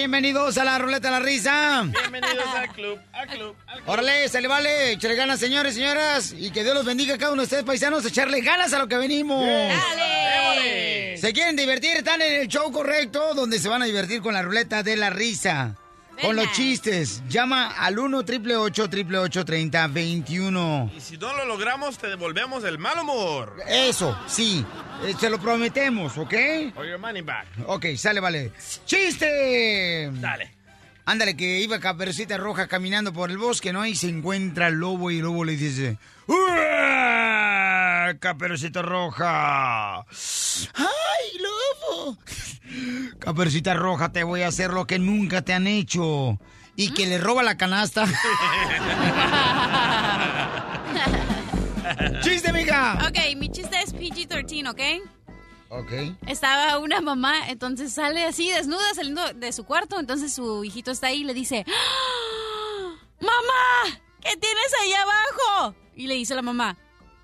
Bienvenidos 0.00 0.56
a 0.56 0.64
la 0.64 0.78
ruleta 0.78 1.08
de 1.08 1.20
la 1.20 1.20
risa. 1.20 1.82
Bienvenidos 1.84 2.46
al 2.56 2.72
club, 2.72 2.98
al 3.12 3.28
club, 3.28 3.54
al 3.66 3.82
club. 3.82 3.88
Órale, 3.90 4.30
se 4.30 4.40
le 4.40 4.48
vale, 4.48 4.92
echarle 4.92 5.14
ganas, 5.14 5.38
señores, 5.38 5.74
señoras. 5.74 6.32
Y 6.32 6.50
que 6.50 6.62
Dios 6.62 6.74
los 6.74 6.86
bendiga 6.86 7.16
a 7.16 7.18
cada 7.18 7.32
uno 7.32 7.42
de 7.42 7.44
ustedes, 7.44 7.64
paisanos, 7.64 8.06
echarle 8.06 8.40
ganas 8.40 8.72
a 8.72 8.78
lo 8.78 8.88
que 8.88 8.96
venimos. 8.96 9.44
¡Dale! 9.46 11.18
¿Se 11.18 11.34
quieren 11.34 11.54
divertir? 11.54 11.98
Están 11.98 12.22
en 12.22 12.40
el 12.40 12.48
show 12.48 12.72
correcto, 12.72 13.34
donde 13.34 13.58
se 13.58 13.68
van 13.68 13.82
a 13.82 13.84
divertir 13.84 14.22
con 14.22 14.32
la 14.32 14.40
ruleta 14.40 14.82
de 14.82 14.96
la 14.96 15.10
risa. 15.10 15.76
Con 16.22 16.36
los 16.36 16.52
chistes. 16.52 17.22
Llama 17.28 17.68
al 17.68 17.98
1 17.98 18.18
888 18.18 19.44
3021 19.44 20.90
Y 20.96 21.00
si 21.00 21.16
no 21.16 21.34
lo 21.34 21.44
logramos, 21.44 21.98
te 21.98 22.08
devolvemos 22.08 22.64
el 22.64 22.78
mal 22.78 22.98
humor. 22.98 23.56
Eso, 23.66 24.16
sí. 24.26 24.64
Eh, 25.04 25.14
se 25.18 25.30
lo 25.30 25.38
prometemos, 25.38 26.16
¿ok? 26.18 26.34
Or 26.76 26.86
your 26.86 26.98
money 26.98 27.22
back. 27.22 27.46
Ok, 27.66 27.86
sale, 27.96 28.20
vale. 28.20 28.52
¡Chiste! 28.84 30.10
Dale. 30.12 30.54
Ándale, 31.06 31.36
que 31.36 31.58
iba 31.58 31.80
Caperucita 31.80 32.36
Roja 32.36 32.68
caminando 32.68 33.12
por 33.12 33.30
el 33.30 33.38
bosque, 33.38 33.72
¿no? 33.72 33.84
Y 33.84 33.96
se 33.96 34.08
encuentra 34.08 34.68
el 34.68 34.74
lobo 34.74 35.10
y 35.10 35.16
el 35.16 35.22
lobo 35.22 35.44
le 35.44 35.56
dice... 35.56 35.98
¡Uah! 36.26 37.29
Caperucita 38.20 38.82
Roja! 38.82 40.00
¡Ay, 40.00 40.04
lobo! 41.40 42.18
Caperucita 43.18 43.72
Roja, 43.72 44.12
te 44.12 44.24
voy 44.24 44.42
a 44.42 44.48
hacer 44.48 44.72
lo 44.72 44.86
que 44.86 44.98
nunca 44.98 45.40
te 45.40 45.54
han 45.54 45.66
hecho. 45.66 46.38
Y 46.76 46.92
que 46.92 47.06
le 47.06 47.16
roba 47.16 47.42
la 47.42 47.56
canasta. 47.56 48.04
¡Chiste, 52.20 52.52
mija! 52.52 52.98
Ok, 53.08 53.16
mi 53.38 53.48
chiste 53.48 53.80
es 53.80 53.94
PG-13, 53.94 54.68
¿ok? 54.68 54.80
Ok. 55.70 55.92
Estaba 56.26 56.76
una 56.78 57.00
mamá, 57.00 57.48
entonces 57.48 57.94
sale 57.94 58.24
así 58.24 58.50
desnuda 58.50 58.92
saliendo 58.94 59.32
de 59.32 59.50
su 59.52 59.64
cuarto, 59.64 59.98
entonces 59.98 60.34
su 60.34 60.62
hijito 60.62 60.90
está 60.90 61.06
ahí 61.06 61.22
y 61.22 61.24
le 61.24 61.32
dice, 61.32 61.64
¡Ah! 61.66 62.96
¡Mamá! 63.20 63.98
¿Qué 64.20 64.36
tienes 64.36 64.74
ahí 64.82 64.92
abajo? 64.92 65.74
Y 65.96 66.06
le 66.06 66.12
dice 66.14 66.34
la 66.34 66.42
mamá, 66.42 66.76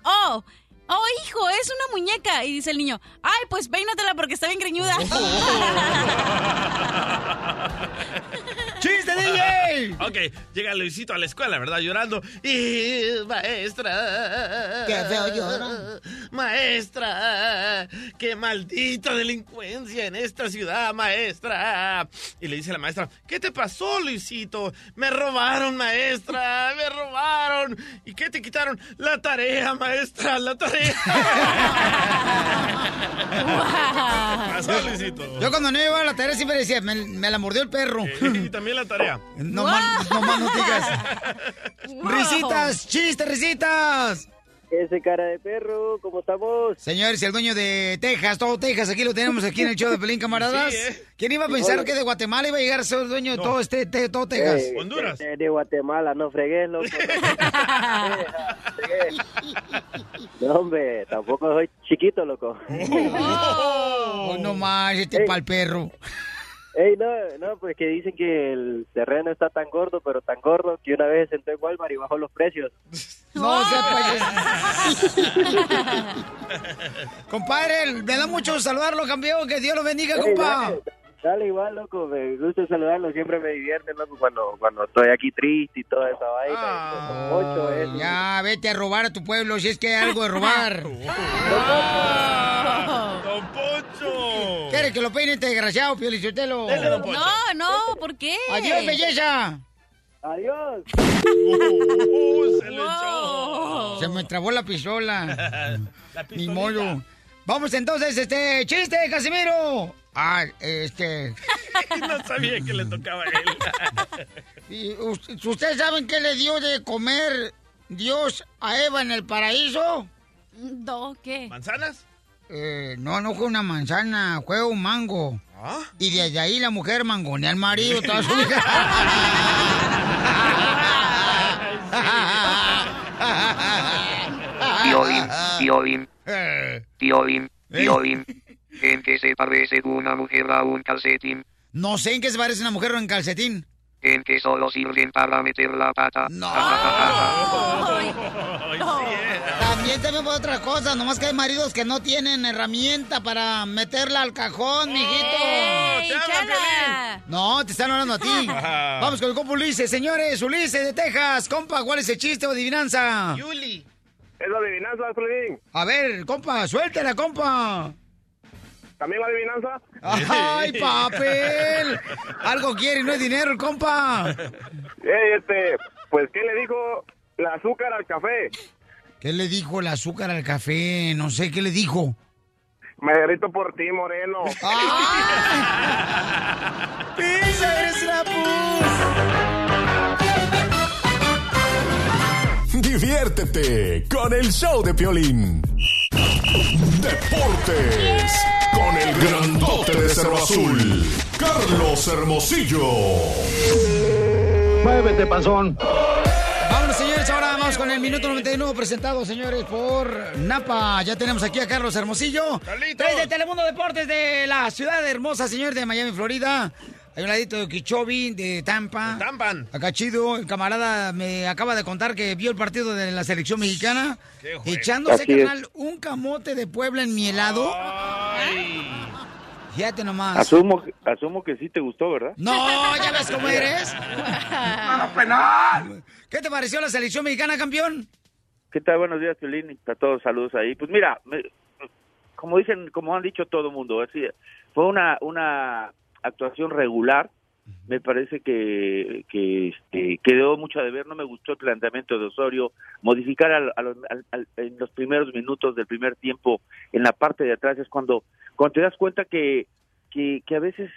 ¡Oh! 0.03 0.43
¡Oh, 0.89 1.03
hijo! 1.25 1.49
Es 1.49 1.69
una 1.69 1.97
muñeca. 1.97 2.45
Y 2.45 2.53
dice 2.53 2.71
el 2.71 2.77
niño, 2.77 3.01
¡ay, 3.21 3.45
pues 3.49 3.67
peínatela 3.67 4.15
porque 4.15 4.35
está 4.35 4.47
bien 4.47 4.59
greñuda! 4.59 4.95
¡Chiste, 9.17 9.31
DJ! 9.31 9.95
Ok, 9.99 10.17
llega 10.53 10.73
Luisito 10.75 11.13
a 11.13 11.17
la 11.17 11.25
escuela, 11.25 11.59
¿verdad? 11.59 11.79
Llorando. 11.79 12.21
Y 12.43 13.01
maestra. 13.27 14.85
Qué 14.87 14.95
feo 15.07 15.35
llora. 15.35 15.99
Maestra. 16.31 17.87
Qué 18.17 18.35
maldita 18.35 19.13
delincuencia 19.13 20.05
en 20.05 20.15
esta 20.15 20.49
ciudad, 20.49 20.93
maestra. 20.93 22.07
Y 22.39 22.47
le 22.47 22.55
dice 22.57 22.71
a 22.71 22.73
la 22.73 22.79
maestra, 22.79 23.09
¿qué 23.27 23.39
te 23.39 23.51
pasó, 23.51 23.99
Luisito? 24.01 24.73
Me 24.95 25.09
robaron, 25.09 25.75
maestra. 25.77 26.73
Me 26.75 26.89
robaron. 26.89 27.77
¿Y 28.05 28.13
qué 28.13 28.29
te 28.29 28.41
quitaron? 28.41 28.79
La 28.97 29.21
tarea, 29.21 29.73
maestra, 29.75 30.39
la 30.39 30.55
tarea. 30.55 30.93
¿Qué 33.29 34.53
pasó, 34.53 34.81
Luisito? 34.81 35.39
Yo 35.39 35.49
cuando 35.49 35.71
no 35.71 35.81
iba 35.81 36.01
a 36.01 36.03
la 36.03 36.15
tarea 36.15 36.35
siempre 36.35 36.57
decía, 36.57 36.81
me, 36.81 36.95
me 36.95 37.29
la 37.29 37.37
mordió 37.37 37.61
el 37.61 37.69
perro. 37.69 38.05
Y 38.21 38.49
también 38.49 38.75
la 38.77 38.85
tarea. 38.85 39.06
No, 39.37 39.63
más, 39.63 40.09
no 40.09 40.21
más 40.21 40.39
no 40.39 40.49
digas. 40.53 40.87
Risitas, 42.03 42.87
chistes, 42.87 43.27
risitas. 43.27 44.29
Ese 44.69 44.99
cara 44.99 45.23
de 45.23 45.39
perro, 45.39 45.97
¿cómo 46.01 46.19
estamos? 46.19 46.77
Señores, 46.77 47.23
el 47.23 47.31
dueño 47.31 47.55
de 47.55 47.97
Texas, 48.01 48.37
todo 48.37 48.59
Texas, 48.59 48.89
aquí 48.89 49.05
lo 49.05 49.13
tenemos 49.13 49.45
aquí 49.45 49.61
en 49.61 49.69
el 49.69 49.77
show 49.77 49.89
de 49.89 49.97
Pelín, 49.97 50.19
camaradas. 50.19 50.73
Sí, 50.73 50.77
¿eh? 50.77 51.03
¿Quién 51.15 51.31
iba 51.31 51.45
a 51.45 51.47
pensar 51.47 51.85
que 51.85 51.93
de 51.93 52.03
Guatemala 52.03 52.49
iba 52.49 52.57
a 52.57 52.59
llegar 52.59 52.81
a 52.81 52.83
ser 52.83 53.03
el 53.03 53.07
dueño 53.07 53.31
de 53.31 53.37
todo 53.37 53.61
este, 53.61 53.85
de 53.85 54.09
todo 54.09 54.27
Texas? 54.27 54.63
Eh, 54.63 54.75
Honduras. 54.77 55.17
De, 55.19 55.37
de 55.37 55.47
Guatemala, 55.47 56.13
no 56.15 56.29
fregué, 56.31 56.67
loco. 56.67 56.85
no, 60.41 60.53
hombre, 60.53 61.05
tampoco 61.05 61.47
soy 61.53 61.69
chiquito, 61.87 62.25
loco. 62.25 62.57
Oh, 62.69 64.35
no 64.37 64.53
más, 64.53 64.95
este 64.95 65.21
pa'l 65.21 65.45
perro. 65.45 65.91
Ey, 66.77 66.95
no, 66.95 67.07
no, 67.39 67.57
pues 67.57 67.75
que 67.75 67.87
dicen 67.87 68.15
que 68.15 68.53
el 68.53 68.85
terreno 68.93 69.31
está 69.31 69.49
tan 69.49 69.67
gordo, 69.71 69.99
pero 69.99 70.21
tan 70.21 70.39
gordo, 70.41 70.79
que 70.83 70.93
una 70.93 71.07
vez 71.07 71.27
entró 71.31 71.51
en 71.51 71.59
Walmart 71.59 71.91
y 71.91 71.95
bajó 71.95 72.19
los 72.19 72.29
precios. 72.29 72.71
No 73.33 73.65
se 73.65 73.75
Compadre, 77.31 77.93
me 78.03 78.15
da 78.15 78.27
mucho 78.27 78.59
saludarlo, 78.59 79.07
campeón. 79.07 79.47
Que 79.47 79.59
Dios 79.59 79.75
lo 79.75 79.83
bendiga, 79.83 80.17
Ey, 80.17 80.21
compa. 80.21 80.75
Dale 81.23 81.47
igual, 81.47 81.75
loco, 81.75 82.07
me 82.07 82.37
gusta 82.37 82.65
saludarlo, 82.67 83.11
siempre 83.11 83.39
me 83.39 83.49
divierte, 83.49 83.93
loco, 83.93 84.17
cuando, 84.17 84.55
cuando 84.59 84.85
estoy 84.85 85.09
aquí 85.09 85.31
triste 85.31 85.79
y 85.79 85.83
toda 85.83 86.09
esa 86.09 86.25
vaina. 86.25 86.57
Ah. 86.57 87.29
Ocho, 87.33 87.73
eh. 87.73 87.87
Ya, 87.97 88.41
vete 88.43 88.69
a 88.69 88.73
robar 88.73 89.05
a 89.05 89.13
tu 89.13 89.23
pueblo 89.23 89.59
si 89.59 89.69
es 89.69 89.77
que 89.77 89.95
hay 89.95 90.09
algo 90.09 90.23
de 90.23 90.29
robar. 90.29 90.83
¡Don 93.23 93.45
Poncho! 93.47 94.69
¿Quiere 94.69 94.93
que 94.93 95.01
lo 95.01 95.11
peine 95.11 95.33
este 95.33 95.47
desgraciado, 95.47 95.97
Poncho. 95.97 96.31
No, 97.13 97.53
no, 97.55 97.95
¿por 97.99 98.15
qué? 98.15 98.37
Adiós, 98.51 98.85
belleza. 98.85 99.59
Adiós. 100.21 100.83
Uh, 100.97 102.59
se 102.59 102.69
le 102.69 102.77
echó. 102.77 103.99
Se 103.99 104.07
me 104.09 104.23
trabó 104.23 104.51
la 104.51 104.63
pistola. 104.63 105.25
La 106.13 106.25
Ni 106.31 106.47
modo. 106.47 107.01
Vamos 107.45 107.73
entonces, 107.73 108.17
este, 108.17 108.65
chiste, 108.65 108.97
Casimiro. 109.09 109.93
Ah, 110.19 110.45
este. 110.59 111.35
No 111.99 112.23
sabía 112.25 112.59
que 112.59 112.73
le 112.73 112.85
tocaba 112.85 113.23
a 113.23 113.27
él. 113.27 114.27
y 114.69 114.91
us- 114.93 115.45
¿Ustedes 115.45 115.77
saben 115.77 116.07
qué 116.07 116.19
le 116.19 116.33
dio 116.35 116.59
de 116.59 116.83
comer 116.83 117.53
Dios 117.87 118.43
a 118.59 118.77
Eva 118.83 119.01
en 119.03 119.11
el 119.11 119.23
paraíso? 119.23 120.07
No, 120.53 121.15
¿qué? 121.23 121.47
¿Manzanas? 121.47 122.03
Eh, 122.49 122.95
no, 122.97 123.21
no 123.21 123.35
fue 123.35 123.45
una 123.45 123.61
manzana, 123.61 124.41
fue 124.45 124.63
un 124.63 124.81
mango. 124.81 125.39
¿Ah? 125.55 125.81
Y 125.99 126.09
desde 126.09 126.39
ahí 126.39 126.59
la 126.59 126.71
mujer 126.71 127.03
mangonea 127.03 127.51
al 127.51 127.55
marido 127.57 128.01
toda 128.01 128.23
su 128.23 128.35
vida. 128.35 128.57
Piolín, 134.83 135.27
Piolín, 135.59 136.09
Eh, 136.25 136.83
Piolín, 136.97 137.43
¿Eh? 137.69 137.77
Piolín. 137.81 138.25
¿En 138.81 139.01
qué 139.01 139.17
se 139.19 139.35
parece 139.35 139.81
una 139.83 140.15
mujer 140.15 140.51
a 140.51 140.63
un 140.63 140.83
calcetín? 140.83 141.45
No 141.73 141.97
sé 141.97 142.15
en 142.15 142.21
qué 142.21 142.29
se 142.29 142.37
parece 142.37 142.61
una 142.61 142.71
mujer 142.71 142.91
en 142.95 143.07
calcetín. 143.07 143.65
En 144.01 144.23
que 144.23 144.39
solo 144.39 144.69
sirven 144.69 145.11
para 145.11 145.41
meter 145.41 145.71
la 145.71 145.93
pata. 145.93 146.27
No. 146.29 146.51
Eh. 147.99 148.13
También 149.59 150.01
te 150.01 150.11
veo 150.11 150.21
otras 150.29 150.59
cosas, 150.59 150.95
nomás 150.95 151.19
que 151.19 151.27
hay 151.27 151.33
maridos 151.33 151.73
que 151.73 151.83
no 151.83 152.01
tienen 152.01 152.45
herramienta 152.45 153.21
para 153.21 153.65
meterla 153.65 154.21
al 154.21 154.33
cajón, 154.33 154.93
mijito. 154.93 155.37
¡Ey, 155.43 156.09
te 156.09 156.13
hablan, 156.13 156.47
chala! 156.47 157.23
No, 157.27 157.65
te 157.65 157.71
están 157.71 157.91
hablando 157.91 158.13
a 158.13 158.19
ti. 158.19 158.47
Vamos 159.01 159.19
con 159.19 159.29
el 159.29 159.35
compa 159.35 159.53
Ulises, 159.53 159.89
señores, 159.89 160.41
Ulises 160.41 160.83
de 160.83 160.93
Texas. 160.93 161.49
Compa, 161.49 161.83
¿cuál 161.83 161.99
es 161.99 162.09
el 162.09 162.17
chiste 162.17 162.45
o 162.45 162.51
adivinanza? 162.51 163.35
Yuli. 163.37 163.85
Es 164.39 164.47
la 164.47 164.57
adivinanza, 164.59 165.03
Piolín. 165.15 165.59
A 165.73 165.85
ver, 165.85 166.25
compa, 166.25 166.67
suéltala, 166.67 167.15
compa. 167.15 167.93
¿También 168.97 169.21
la 169.21 169.27
adivinanza? 169.27 169.79
Ay, 170.01 170.71
papel. 170.79 171.99
Algo 172.43 172.75
quiere, 172.75 173.03
no 173.03 173.13
es 173.13 173.19
dinero, 173.19 173.51
el 173.51 173.57
compa. 173.57 174.29
Ey, 174.29 175.33
este, 175.37 175.77
pues, 176.09 176.27
¿qué 176.33 176.41
le 176.41 176.55
dijo 176.61 177.05
el 177.37 177.45
azúcar 177.45 177.93
al 177.93 178.05
café? 178.05 178.49
¿Qué 179.19 179.33
le 179.33 179.47
dijo 179.47 179.79
el 179.79 179.87
azúcar 179.87 180.31
al 180.31 180.43
café? 180.43 181.13
No 181.15 181.29
sé, 181.29 181.51
¿qué 181.51 181.61
le 181.61 181.69
dijo? 181.71 182.15
Me 182.99 183.13
derrito 183.13 183.51
por 183.51 183.73
ti, 183.75 183.91
moreno. 183.91 184.43
¡Ah! 184.63 185.93
¡Pisa, 187.15 187.81
eres 187.81 188.03
una 188.03 188.23
Diviértete 192.81 194.05
con 194.09 194.33
el 194.33 194.51
show 194.51 194.81
de 194.81 194.95
Piolín. 194.95 195.61
Deportes 197.01 198.56
con 198.77 198.95
el 198.95 199.19
grandote 199.19 200.01
de 200.01 200.09
Cerro 200.09 200.37
Azul, 200.37 201.05
Carlos 201.37 202.07
Hermosillo. 202.07 202.83
Muévete, 204.83 205.25
panzón. 205.25 205.77
Vamos 207.67 207.77
con 207.77 207.91
el 207.91 207.99
minuto 207.99 208.27
91 208.29 208.73
presentado, 208.73 209.25
señores, 209.25 209.63
por 209.65 210.37
Napa. 210.37 211.01
Ya 211.03 211.15
tenemos 211.15 211.43
aquí 211.43 211.59
a 211.59 211.67
Carlos 211.67 211.95
Hermosillo. 211.95 212.61
Desde 212.95 213.27
Telemundo 213.27 213.63
Deportes 213.63 214.07
de 214.07 214.47
la 214.47 214.71
ciudad 214.71 215.05
hermosa, 215.05 215.47
señor, 215.47 215.73
de 215.73 215.85
Miami, 215.85 216.11
Florida. 216.11 216.71
Hay 217.17 217.23
un 217.23 217.29
ladito 217.29 217.57
de 217.57 217.67
Kichobi, 217.67 218.35
de 218.35 218.61
Tampa. 218.63 219.15
Tampan. 219.17 219.67
Acá 219.73 219.91
chido, 219.91 220.35
el 220.37 220.45
camarada 220.45 221.11
me 221.13 221.47
acaba 221.47 221.73
de 221.73 221.83
contar 221.83 222.13
que 222.13 222.35
vio 222.35 222.51
el 222.51 222.55
partido 222.55 222.93
de 222.93 223.11
la 223.11 223.23
selección 223.23 223.59
mexicana. 223.59 224.19
Qué. 224.39 224.55
Echándose, 224.65 225.23
Así 225.23 225.31
es. 225.33 225.37
carnal, 225.47 225.67
un 225.73 225.99
camote 225.99 226.53
de 226.53 226.67
Puebla 226.67 227.01
en 227.01 227.15
mi 227.15 227.27
helado. 227.29 227.73
Fíjate 229.75 230.03
nomás. 230.03 230.37
Asumo, 230.37 230.83
asumo 231.05 231.43
que 231.43 231.57
sí 231.57 231.69
te 231.69 231.79
gustó, 231.79 232.11
¿verdad? 232.11 232.33
No, 232.37 232.53
ya 232.97 233.11
ves 233.11 233.31
cómo 233.31 233.47
eres. 233.49 233.95
¿Qué 236.29 236.37
te 236.39 236.51
pareció 236.51 236.79
la 236.81 236.89
selección 236.89 237.23
mexicana, 237.23 237.57
campeón? 237.57 238.07
¿Qué 238.71 238.79
tal? 238.79 238.99
Buenos 238.99 239.19
días, 239.19 239.35
Piolín. 239.39 239.79
A 239.87 239.95
todos 239.95 240.21
saludos 240.21 240.53
ahí. 240.53 240.75
Pues 240.75 240.91
mira, 240.91 241.19
me- 241.25 241.41
como 242.35 242.59
dicen, 242.59 242.91
como 242.91 243.15
han 243.15 243.23
dicho 243.23 243.45
todo 243.47 243.69
el 243.69 243.73
mundo, 243.73 244.01
así, 244.03 244.21
fue 244.75 244.85
una, 244.85 245.17
una 245.21 245.91
actuación 246.27 246.69
regular. 246.71 247.29
Me 247.89 247.99
parece 247.99 248.39
que, 248.39 249.25
que 249.29 249.69
este, 249.69 250.19
quedó 250.23 250.55
mucho 250.55 250.79
a 250.79 250.83
deber. 250.83 251.05
No 251.05 251.15
me 251.15 251.25
gustó 251.25 251.51
el 251.53 251.57
planteamiento 251.57 252.17
de 252.17 252.27
Osorio. 252.27 252.71
Modificar 253.01 253.51
al- 253.51 253.73
al- 253.75 254.25
al- 254.31 254.47
en 254.55 254.77
los 254.79 254.89
primeros 254.91 255.33
minutos 255.33 255.75
del 255.75 255.85
primer 255.85 256.15
tiempo 256.15 256.61
en 256.93 257.03
la 257.03 257.11
parte 257.11 257.43
de 257.43 257.51
atrás 257.53 257.77
es 257.77 257.89
cuando, 257.89 258.23
cuando 258.55 258.71
te 258.73 258.81
das 258.81 258.95
cuenta 258.95 259.25
que, 259.25 259.67
que, 260.11 260.43
que 260.45 260.55
a 260.55 260.59
veces 260.61 260.89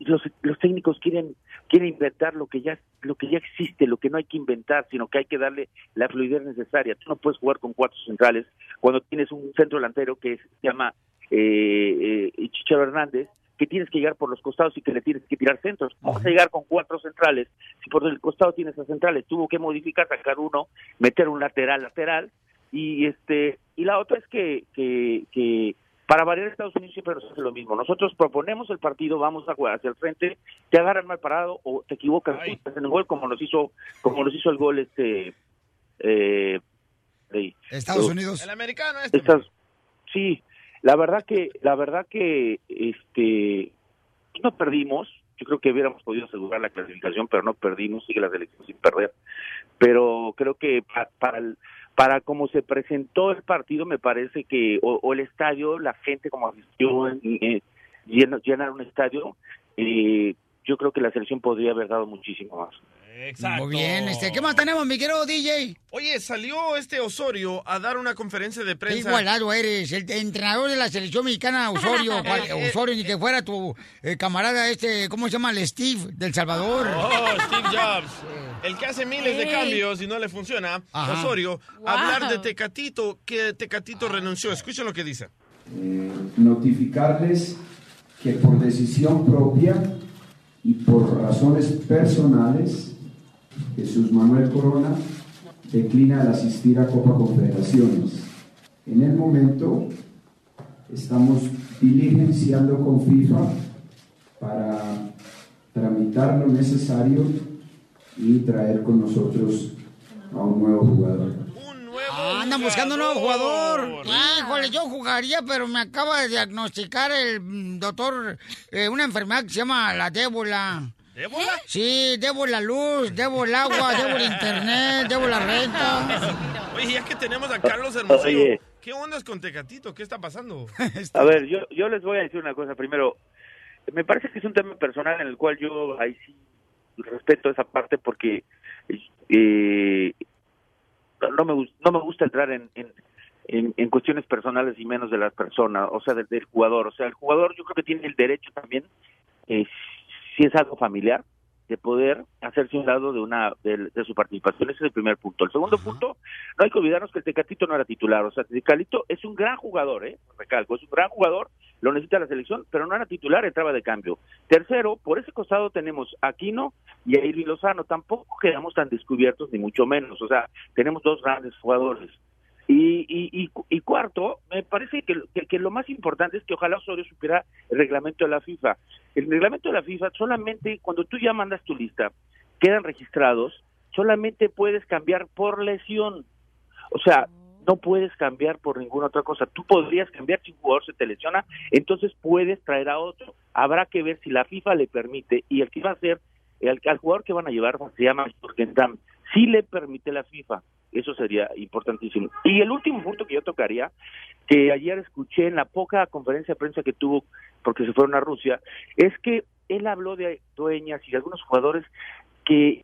los, 0.00 0.20
los 0.42 0.58
técnicos 0.58 0.98
quieren 1.00 1.34
quieren 1.68 1.88
inventar 1.88 2.34
lo 2.34 2.46
que 2.46 2.60
ya 2.60 2.78
lo 3.00 3.14
que 3.14 3.30
ya 3.30 3.38
existe, 3.38 3.86
lo 3.86 3.96
que 3.96 4.10
no 4.10 4.18
hay 4.18 4.24
que 4.24 4.36
inventar, 4.36 4.86
sino 4.90 5.08
que 5.08 5.16
hay 5.18 5.24
que 5.24 5.38
darle 5.38 5.70
la 5.94 6.08
fluidez 6.10 6.42
necesaria. 6.42 6.94
Tú 6.94 7.08
no 7.08 7.16
puedes 7.16 7.38
jugar 7.38 7.58
con 7.58 7.72
cuatro 7.72 7.96
centrales 8.04 8.44
cuando 8.80 9.00
tienes 9.00 9.32
un 9.32 9.50
centro 9.56 9.78
delantero 9.78 10.16
que 10.16 10.36
se 10.36 10.44
llama 10.62 10.92
eh, 11.30 12.30
eh, 12.36 12.48
Chicharo 12.50 12.82
Hernández, 12.82 13.28
que 13.62 13.68
tienes 13.68 13.88
que 13.90 13.98
llegar 13.98 14.16
por 14.16 14.28
los 14.28 14.40
costados 14.40 14.76
y 14.76 14.82
que 14.82 14.90
le 14.90 15.02
tienes 15.02 15.22
que 15.28 15.36
tirar 15.36 15.60
centros. 15.62 15.94
¿Cómo 16.00 16.14
vas 16.14 16.26
a 16.26 16.28
llegar 16.28 16.50
con 16.50 16.64
cuatro 16.64 16.98
centrales 16.98 17.46
si 17.84 17.90
por 17.90 18.04
el 18.08 18.18
costado 18.18 18.52
tienes 18.52 18.76
a 18.76 18.84
centrales? 18.84 19.24
Tuvo 19.26 19.46
que 19.46 19.60
modificar, 19.60 20.08
sacar 20.08 20.40
uno, 20.40 20.66
meter 20.98 21.28
un 21.28 21.38
lateral 21.38 21.80
lateral 21.80 22.32
y 22.72 23.06
este 23.06 23.60
y 23.76 23.84
la 23.84 24.00
otra 24.00 24.18
es 24.18 24.26
que 24.26 24.64
que, 24.74 25.26
que 25.30 25.76
para 26.08 26.24
variar 26.24 26.48
Estados 26.48 26.74
Unidos 26.74 26.92
siempre 26.92 27.14
nos 27.14 27.30
hace 27.30 27.40
lo 27.40 27.52
mismo. 27.52 27.76
Nosotros 27.76 28.12
proponemos 28.16 28.68
el 28.70 28.80
partido, 28.80 29.20
vamos 29.20 29.48
a 29.48 29.54
jugar 29.54 29.76
hacia 29.76 29.90
el 29.90 29.94
frente, 29.94 30.38
te 30.68 30.80
agarran 30.80 31.06
mal 31.06 31.20
parado 31.20 31.60
o 31.62 31.84
te 31.86 31.94
equivocas 31.94 32.40
Ay. 32.42 32.58
en 32.64 32.84
el 32.84 32.90
gol 32.90 33.06
como 33.06 33.28
nos 33.28 33.40
hizo 33.40 33.70
como 34.00 34.24
nos 34.24 34.34
hizo 34.34 34.50
el 34.50 34.56
gol 34.56 34.80
este 34.80 35.34
eh, 36.00 36.58
Estados 37.70 38.10
Unidos. 38.10 38.42
El 38.42 38.50
americano 38.50 38.98
este. 39.04 39.18
estas 39.18 39.42
sí 40.12 40.42
la 40.82 40.96
verdad 40.96 41.24
que 41.24 41.50
la 41.62 41.74
verdad 41.74 42.06
que 42.08 42.60
este 42.68 43.72
no 44.42 44.56
perdimos. 44.56 45.08
Yo 45.38 45.46
creo 45.46 45.58
que 45.58 45.72
hubiéramos 45.72 46.02
podido 46.04 46.26
asegurar 46.26 46.60
la 46.60 46.70
clasificación 46.70 47.26
pero 47.28 47.42
no 47.42 47.54
perdimos. 47.54 48.04
Sigue 48.06 48.20
la 48.20 48.30
selección 48.30 48.64
sin 48.66 48.76
perder. 48.76 49.12
Pero 49.78 50.34
creo 50.36 50.54
que 50.54 50.82
pa- 50.82 51.08
para 51.18 51.38
el- 51.38 51.56
para 51.94 52.20
cómo 52.20 52.48
se 52.48 52.62
presentó 52.62 53.32
el 53.32 53.42
partido 53.42 53.84
me 53.84 53.98
parece 53.98 54.44
que 54.44 54.78
o, 54.82 55.12
el 55.12 55.20
estadio 55.20 55.78
la 55.78 55.92
gente 55.94 56.30
como 56.30 56.48
asistió 56.48 57.08
eh, 57.08 57.60
llena- 58.06 58.40
llenar 58.42 58.70
un 58.70 58.80
estadio 58.80 59.36
eh, 59.76 60.34
yo 60.64 60.76
creo 60.78 60.92
que 60.92 61.00
la 61.02 61.10
selección 61.10 61.40
podría 61.40 61.72
haber 61.72 61.88
dado 61.88 62.06
muchísimo 62.06 62.56
más 62.56 62.74
Exacto. 63.28 63.64
Muy 63.66 63.76
bien, 63.76 64.08
este, 64.08 64.32
¿qué 64.32 64.40
más 64.40 64.54
tenemos, 64.56 64.84
mi 64.86 64.98
querido 64.98 65.24
DJ? 65.26 65.76
Oye, 65.90 66.18
salió 66.20 66.76
este 66.76 67.00
Osorio 67.00 67.62
a 67.68 67.78
dar 67.78 67.96
una 67.98 68.14
conferencia 68.14 68.64
de 68.64 68.72
Qué 68.72 68.76
prensa. 68.76 69.08
igualado 69.08 69.52
eres, 69.52 69.92
el 69.92 70.10
entrenador 70.10 70.68
de 70.70 70.76
la 70.76 70.88
selección 70.88 71.24
mexicana, 71.24 71.70
Osorio. 71.70 72.22
cual- 72.24 72.42
Osorio, 72.68 72.94
ni 72.96 73.04
que 73.04 73.16
fuera 73.16 73.42
tu 73.42 73.74
eh, 74.02 74.16
camarada 74.16 74.68
este, 74.70 75.08
¿cómo 75.08 75.26
se 75.26 75.32
llama? 75.32 75.50
El 75.52 75.66
Steve, 75.66 76.10
del 76.14 76.34
Salvador. 76.34 76.88
Oh, 76.96 77.10
Steve 77.46 77.68
Jobs. 77.68 78.12
El 78.62 78.76
que 78.78 78.86
hace 78.86 79.04
miles 79.04 79.36
de 79.36 79.50
cambios 79.50 80.00
y 80.02 80.06
no 80.06 80.18
le 80.20 80.28
funciona. 80.28 80.80
Ajá. 80.92 81.20
Osorio, 81.20 81.60
Wow. 81.80 81.88
hablar 81.88 82.28
de 82.30 82.38
Tecatito, 82.38 83.18
que 83.24 83.54
Tecatito 83.54 84.08
renunció. 84.08 84.52
Escuchen 84.52 84.84
lo 84.84 84.92
que 84.92 85.02
dice. 85.02 85.28
eh, 85.76 86.10
notificarles 86.36 87.56
que 88.22 88.32
por 88.34 88.58
decisión 88.60 89.26
propia 89.26 89.74
y 90.62 90.74
por 90.74 91.20
razones 91.20 91.66
personales, 91.88 92.91
Jesús 93.76 94.12
Manuel 94.12 94.50
Corona 94.50 94.94
declina 95.72 96.22
el 96.22 96.28
asistir 96.28 96.78
a 96.78 96.86
Copa 96.86 97.14
Confederaciones. 97.14 98.12
En 98.86 99.02
el 99.02 99.14
momento 99.14 99.88
estamos 100.92 101.42
diligenciando 101.80 102.78
con 102.78 103.04
FIFA 103.06 103.52
para 104.40 104.82
tramitar 105.72 106.38
lo 106.38 106.48
necesario 106.48 107.24
y 108.16 108.38
traer 108.40 108.82
con 108.82 109.00
nosotros 109.00 109.72
a 110.34 110.36
un 110.38 110.62
nuevo 110.62 110.84
jugador. 110.84 111.32
Un 111.70 111.86
nuevo 111.86 112.00
Ah, 112.10 112.40
andan 112.42 112.60
buscando 112.60 112.94
un 112.94 113.00
nuevo 113.00 113.20
jugador. 113.20 114.04
Híjole, 114.38 114.70
yo 114.70 114.80
jugaría, 114.82 115.40
pero 115.42 115.66
me 115.66 115.80
acaba 115.80 116.20
de 116.20 116.28
diagnosticar 116.28 117.10
el 117.10 117.40
mm, 117.40 117.78
doctor 117.78 118.38
eh, 118.70 118.88
una 118.88 119.04
enfermedad 119.04 119.44
que 119.44 119.50
se 119.50 119.56
llama 119.56 119.94
la 119.94 120.10
débola. 120.10 120.92
¿Ébola? 121.14 121.52
Sí, 121.66 122.16
debo 122.18 122.46
la 122.46 122.60
luz, 122.60 123.14
debo 123.14 123.44
el 123.44 123.54
agua, 123.54 123.92
debo 123.96 124.16
el 124.16 124.22
internet, 124.22 125.08
debo 125.08 125.26
la 125.26 125.40
renta. 125.40 126.72
Oye, 126.74 126.94
ya 126.94 127.04
que 127.04 127.14
tenemos 127.14 127.50
a 127.50 127.60
Carlos 127.60 127.94
Hermosillo, 127.94 128.42
Oye. 128.42 128.60
¿qué 128.80 128.92
ondas 128.92 129.22
con 129.22 129.40
Tecatito? 129.40 129.94
¿Qué 129.94 130.02
está 130.02 130.18
pasando? 130.18 130.66
A 131.14 131.24
ver, 131.24 131.46
yo, 131.46 131.68
yo 131.70 131.88
les 131.88 132.02
voy 132.02 132.18
a 132.18 132.22
decir 132.22 132.40
una 132.40 132.54
cosa. 132.54 132.74
Primero, 132.74 133.16
me 133.92 134.04
parece 134.04 134.30
que 134.30 134.38
es 134.38 134.44
un 134.44 134.54
tema 134.54 134.74
personal 134.76 135.20
en 135.20 135.26
el 135.28 135.36
cual 135.36 135.58
yo 135.58 136.00
ahí 136.00 136.16
sí 136.24 136.34
respeto 136.96 137.50
esa 137.50 137.64
parte 137.64 137.98
porque 137.98 138.44
eh, 139.28 140.12
no 141.36 141.44
me 141.44 141.68
no 141.84 141.92
me 141.92 142.00
gusta 142.00 142.24
entrar 142.24 142.50
en, 142.50 142.70
en, 142.74 142.92
en, 143.48 143.74
en 143.76 143.90
cuestiones 143.90 144.24
personales 144.26 144.78
y 144.78 144.84
menos 144.86 145.10
de 145.10 145.18
las 145.18 145.32
personas, 145.34 145.88
o 145.92 146.00
sea, 146.00 146.14
del, 146.14 146.26
del 146.26 146.44
jugador. 146.44 146.86
O 146.86 146.92
sea, 146.92 147.06
el 147.06 147.12
jugador 147.12 147.54
yo 147.56 147.64
creo 147.64 147.74
que 147.74 147.82
tiene 147.82 148.06
el 148.06 148.14
derecho 148.14 148.50
también, 148.54 148.84
eh, 149.48 149.66
si 150.36 150.44
es 150.44 150.54
algo 150.54 150.76
familiar, 150.76 151.24
de 151.68 151.78
poder 151.78 152.24
hacerse 152.42 152.76
un 152.76 152.84
lado 152.84 153.12
de 153.12 153.20
una 153.20 153.54
de, 153.62 153.90
de 153.94 154.04
su 154.04 154.14
participación. 154.14 154.68
Ese 154.68 154.78
es 154.78 154.82
el 154.86 154.92
primer 154.92 155.16
punto. 155.16 155.44
El 155.44 155.52
segundo 155.52 155.78
punto, 155.78 156.16
no 156.58 156.64
hay 156.64 156.70
que 156.70 156.78
olvidarnos 156.78 157.10
que 157.10 157.20
el 157.20 157.24
Tecatito 157.24 157.66
no 157.66 157.74
era 157.74 157.86
titular. 157.86 158.24
O 158.24 158.30
sea, 158.30 158.44
Tecatito 158.44 159.04
es 159.08 159.24
un 159.24 159.34
gran 159.34 159.56
jugador, 159.56 160.06
¿eh? 160.06 160.18
Recalco, 160.38 160.74
es 160.74 160.82
un 160.82 160.90
gran 160.90 161.08
jugador, 161.08 161.48
lo 161.80 161.92
necesita 161.92 162.18
la 162.18 162.26
selección, 162.26 162.66
pero 162.70 162.86
no 162.86 162.94
era 162.94 163.06
titular, 163.06 163.44
entraba 163.44 163.72
de 163.72 163.82
cambio. 163.82 164.18
Tercero, 164.48 164.98
por 165.02 165.18
ese 165.18 165.32
costado 165.32 165.70
tenemos 165.70 166.14
a 166.20 166.28
Aquino 166.28 166.74
y 167.06 167.16
a 167.16 167.24
Irving 167.24 167.46
Lozano. 167.46 167.84
Tampoco 167.84 168.36
quedamos 168.40 168.74
tan 168.74 168.88
descubiertos, 168.90 169.50
ni 169.50 169.58
mucho 169.58 169.86
menos. 169.86 170.20
O 170.20 170.28
sea, 170.28 170.50
tenemos 170.74 171.02
dos 171.02 171.22
grandes 171.22 171.56
jugadores. 171.56 172.10
Y, 172.68 173.04
y, 173.08 173.50
y, 173.68 173.80
cuarto, 173.80 174.38
me 174.50 174.62
parece 174.62 175.02
que, 175.02 175.58
lo 175.58 175.70
más 175.70 175.88
importante 175.88 176.38
es 176.38 176.44
que 176.44 176.54
ojalá 176.54 176.78
Osorio 176.78 177.04
supiera 177.04 177.44
el 177.70 177.78
reglamento 177.78 178.24
de 178.24 178.30
la 178.30 178.40
FIFA. 178.40 178.76
El 179.14 179.28
reglamento 179.28 179.68
de 179.68 179.74
la 179.74 179.82
FIFA 179.82 180.10
solamente 180.16 180.78
cuando 180.80 181.04
tú 181.04 181.18
ya 181.18 181.32
mandas 181.32 181.62
tu 181.64 181.74
lista, 181.74 182.12
quedan 182.60 182.84
registrados, 182.84 183.52
solamente 183.94 184.48
puedes 184.48 184.86
cambiar 184.86 185.26
por 185.26 185.62
lesión. 185.62 186.24
O 186.92 186.98
sea, 186.98 187.26
no 187.66 187.76
puedes 187.76 188.14
cambiar 188.16 188.58
por 188.58 188.78
ninguna 188.78 189.06
otra 189.06 189.22
cosa. 189.22 189.46
Tú 189.46 189.64
podrías 189.64 190.10
cambiar 190.10 190.40
si 190.42 190.52
un 190.52 190.58
jugador 190.58 190.84
se 190.84 190.92
te 190.92 191.06
lesiona, 191.06 191.44
entonces 191.70 192.12
puedes 192.20 192.62
traer 192.64 192.88
a 192.88 192.98
otro. 192.98 193.34
Habrá 193.54 193.86
que 193.86 194.02
ver 194.02 194.18
si 194.22 194.30
la 194.30 194.44
FIFA 194.44 194.76
le 194.76 194.86
permite 194.86 195.44
y 195.48 195.62
el 195.62 195.70
que 195.70 195.82
va 195.82 195.92
a 195.92 195.96
ser, 195.96 196.20
el, 196.60 196.80
al 196.86 196.98
jugador 196.98 197.24
que 197.24 197.32
van 197.32 197.46
a 197.46 197.50
llevar 197.50 197.78
se 197.96 198.04
llama. 198.04 198.26
Si 199.34 199.46
le 199.46 199.62
permite 199.62 200.12
la 200.12 200.24
FIFA, 200.24 200.62
eso 200.92 201.14
sería 201.14 201.50
importantísimo. 201.56 202.30
Y 202.44 202.60
el 202.60 202.70
último 202.70 203.02
punto 203.02 203.26
que 203.26 203.34
yo 203.34 203.42
tocaría, 203.42 203.90
que 204.46 204.72
ayer 204.72 204.98
escuché 204.98 205.46
en 205.46 205.56
la 205.56 205.64
poca 205.64 206.06
conferencia 206.06 206.54
de 206.54 206.58
prensa 206.58 206.82
que 206.82 206.92
tuvo 206.92 207.24
porque 207.62 207.86
se 207.86 207.92
fueron 207.92 208.14
a 208.14 208.20
Rusia, 208.20 208.60
es 208.96 209.16
que 209.18 209.44
él 209.68 209.86
habló 209.86 210.16
de 210.16 210.40
dueñas 210.56 211.00
y 211.06 211.10
de 211.10 211.16
algunos 211.16 211.42
jugadores 211.42 211.84
que, 212.44 212.82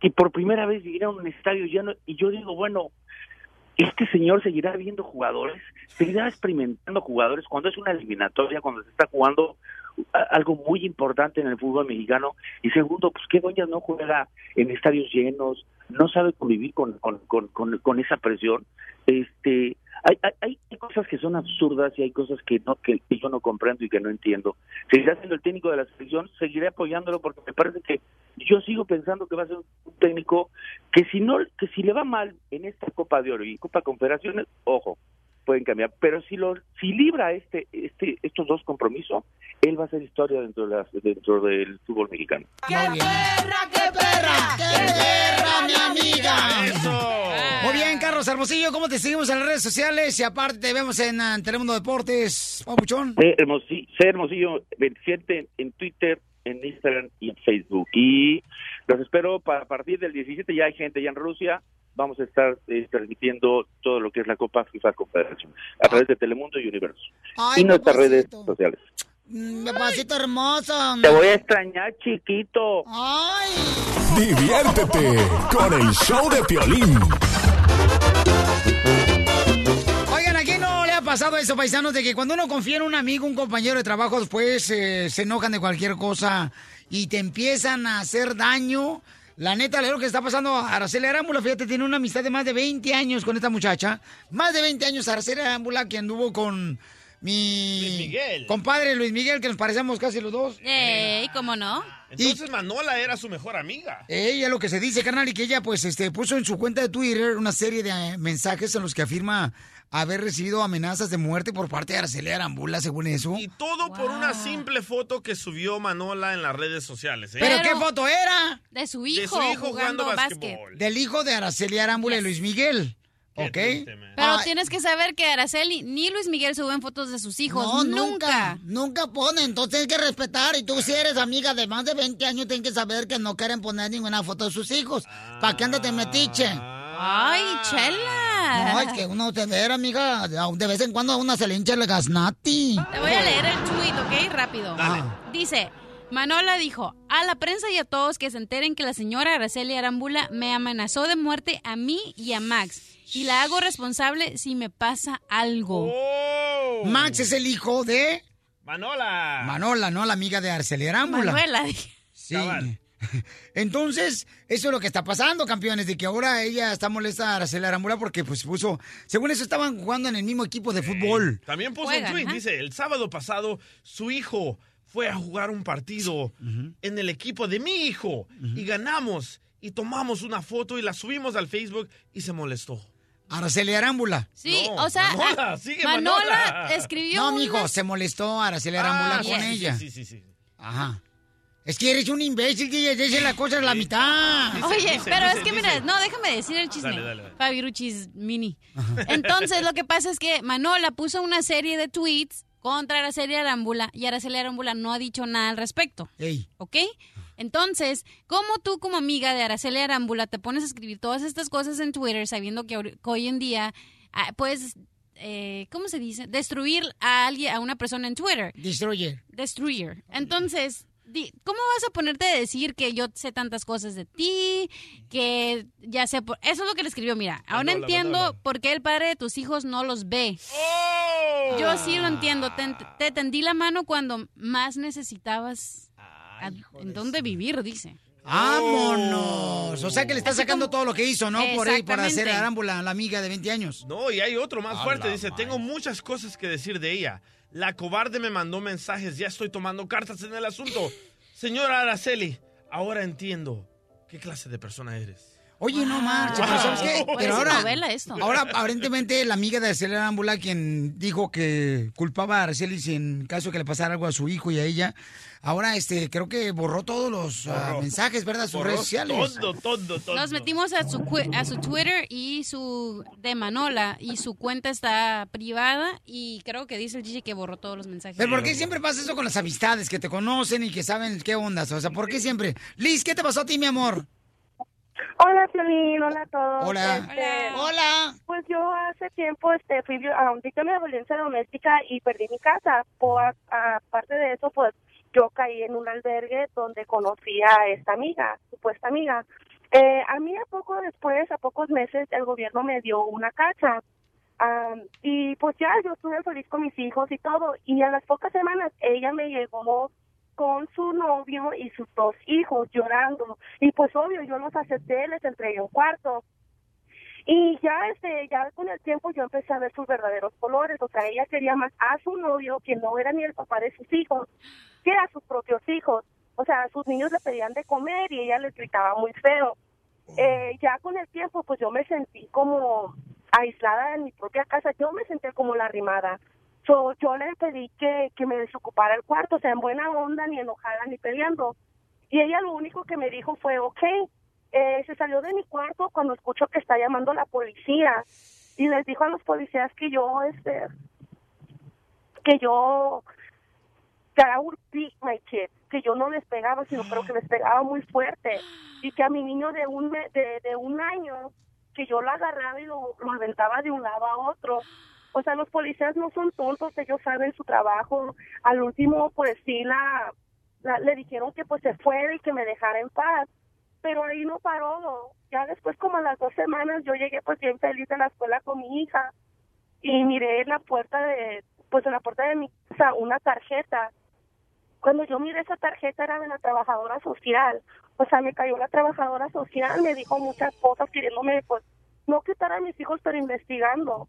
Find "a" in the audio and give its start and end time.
1.16-1.20, 29.44-29.48, 39.84-39.86, 59.62-59.66, 62.20-62.24, 65.82-65.88, 71.26-71.34, 80.36-80.42, 87.86-88.00, 90.54-90.74, 141.12-141.16, 143.12-143.22, 147.08-147.24, 147.78-147.84, 151.64-151.76, 152.32-152.40, 167.32-167.36, 175.08-175.14, 193.58-193.60, 210.62-210.66, 217.00-217.26, 217.54-217.58, 221.88-221.92, 222.26-222.38, 235.96-236.48, 244.78-244.82, 262.40-262.42, 264.06-264.12, 264.58-264.64, 270.74-270.86, 271.32-271.44, 283.40-283.46, 286.22-286.26, 290.06-290.30, 297.42-297.68, 300.06-300.20, 300.36-300.44, 301.30-301.38, 307.82-307.90, 319.52-319.58, 321.80-321.98, 324.92-325.08, 349.04-349.08, 359.02-359.10, 364.06-364.16, 375.96-376.02, 377.92-377.96, 392.52-392.60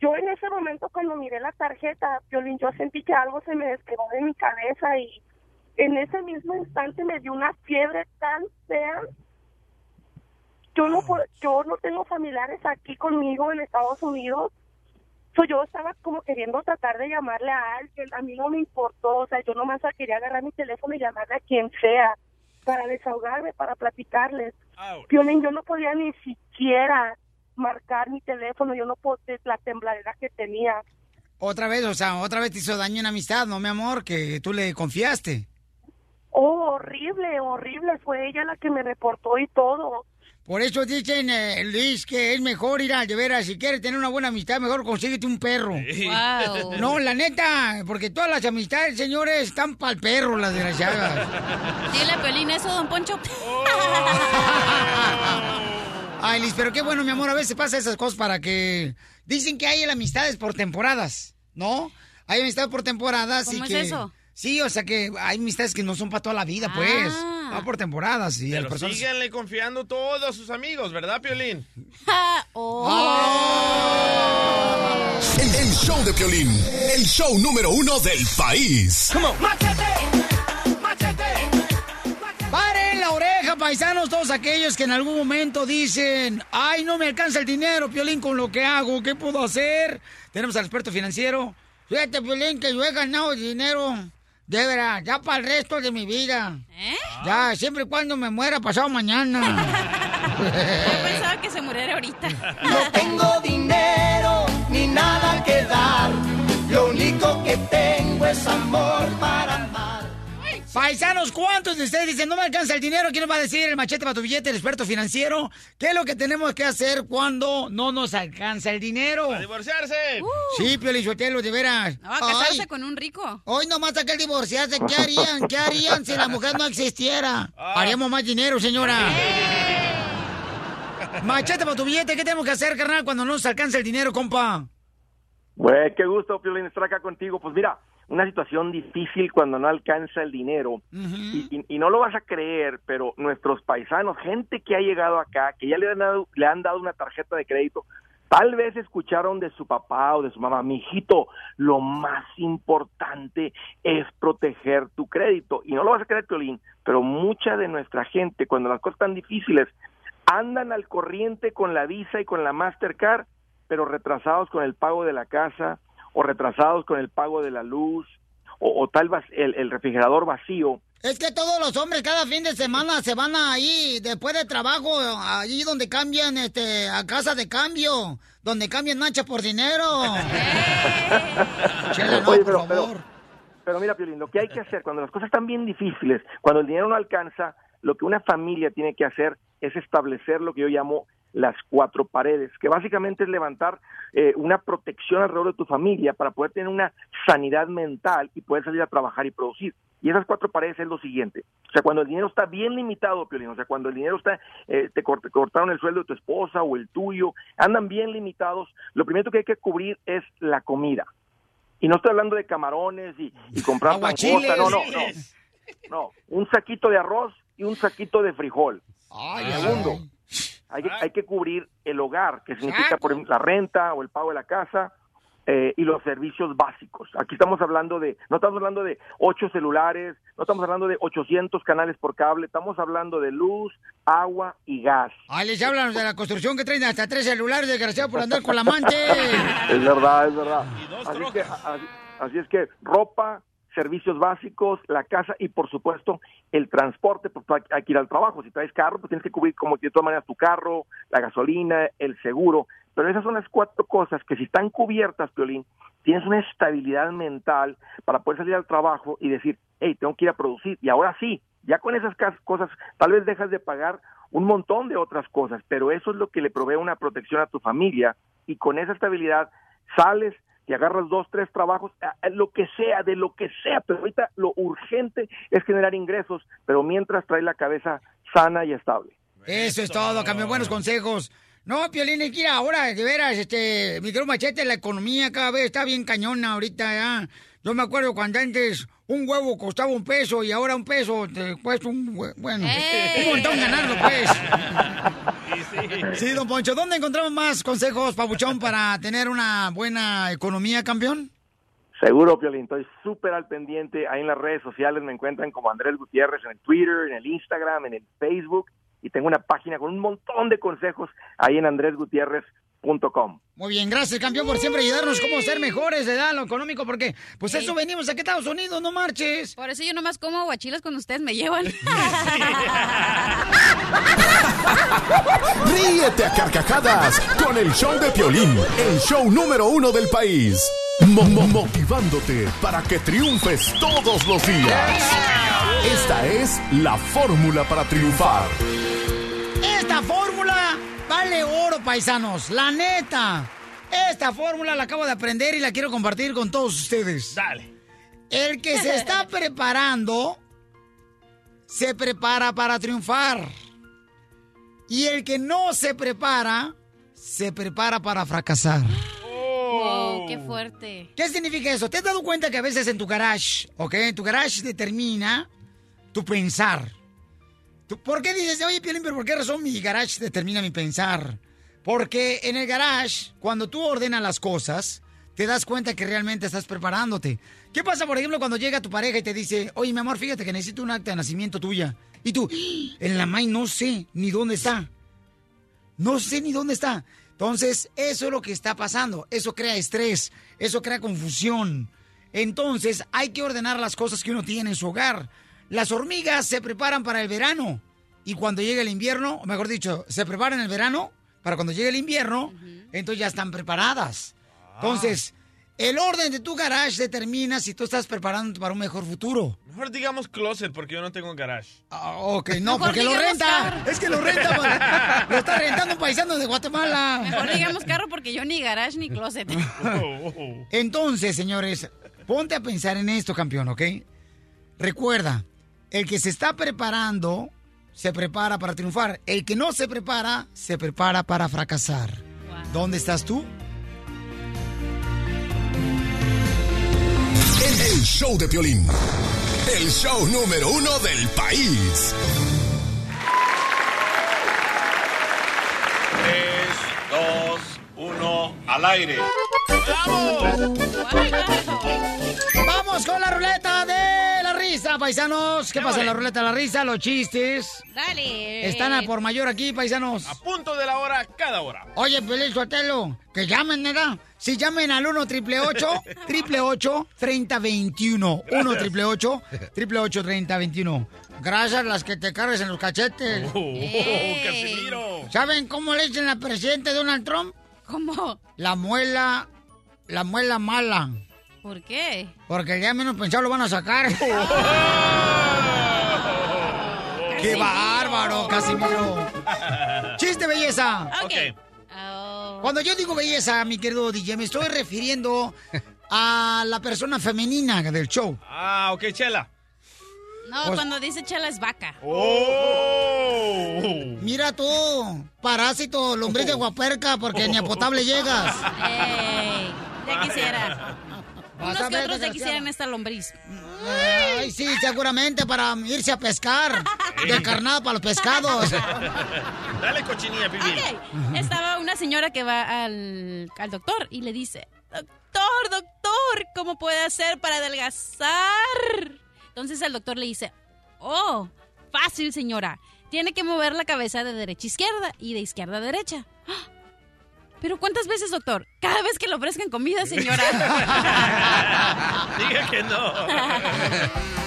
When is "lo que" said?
88.34-88.64, 115.94-116.14, 184.18-184.40, 187.82-188.04, 190.40-190.62, 266.16-266.40, 272.30-272.66, 273.16-273.48, 388.32-388.52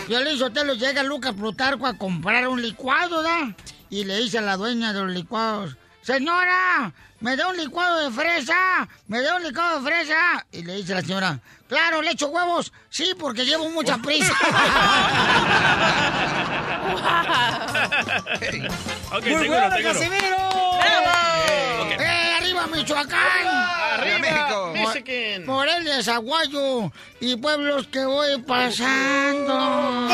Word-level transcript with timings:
Yo 0.08 0.22
le 0.22 0.38
Sotelo 0.38 0.74
llega 0.74 1.04
Lucas 1.04 1.34
Plutarco 1.34 1.88
a 1.88 1.98
comprar 1.98 2.48
un 2.48 2.62
licuado, 2.62 3.22
¿da? 3.22 3.56
Y 3.90 4.06
le 4.06 4.18
dice 4.18 4.38
a 4.38 4.42
la 4.42 4.56
dueña 4.58 4.94
de 4.94 5.02
los 5.02 5.12
licuados, 5.12 5.76
señora, 6.02 6.94
me 7.20 7.36
da 7.36 7.50
un 7.50 7.58
licuado 7.58 8.10
de 8.10 8.12
fresa, 8.12 8.88
me 9.08 9.22
da 9.22 9.36
un 9.36 9.44
licuado 9.44 9.82
de 9.82 9.92
fresa. 9.92 10.46
Y 10.52 10.64
le 10.64 10.78
dice 10.78 10.96
la 10.96 11.02
señora, 11.02 11.40
claro, 11.68 12.02
le 12.02 12.12
echo 12.12 12.28
huevos, 12.28 12.72
sí, 12.90 13.14
porque 13.20 13.46
llevo 13.46 13.70
mucha 13.70 13.98
prisa. 13.98 14.34
Ok, 19.12 19.24
Muy 19.24 19.34
seguro, 19.34 19.48
bueno, 19.60 19.76
seguro. 19.76 19.94
Casimiro. 19.94 20.51
Ok. 22.72 22.78
¡Eh, 22.78 22.78
arriba 22.78 22.78
Michoacán! 22.78 23.48
Arriba, 23.94 24.20
México. 24.20 24.72
Michigan. 24.74 25.46
Morelia, 25.46 26.02
Zaguayo 26.04 26.92
y 27.20 27.36
pueblos 27.36 27.88
que 27.88 28.06
voy 28.06 28.42
pasando. 28.42 30.08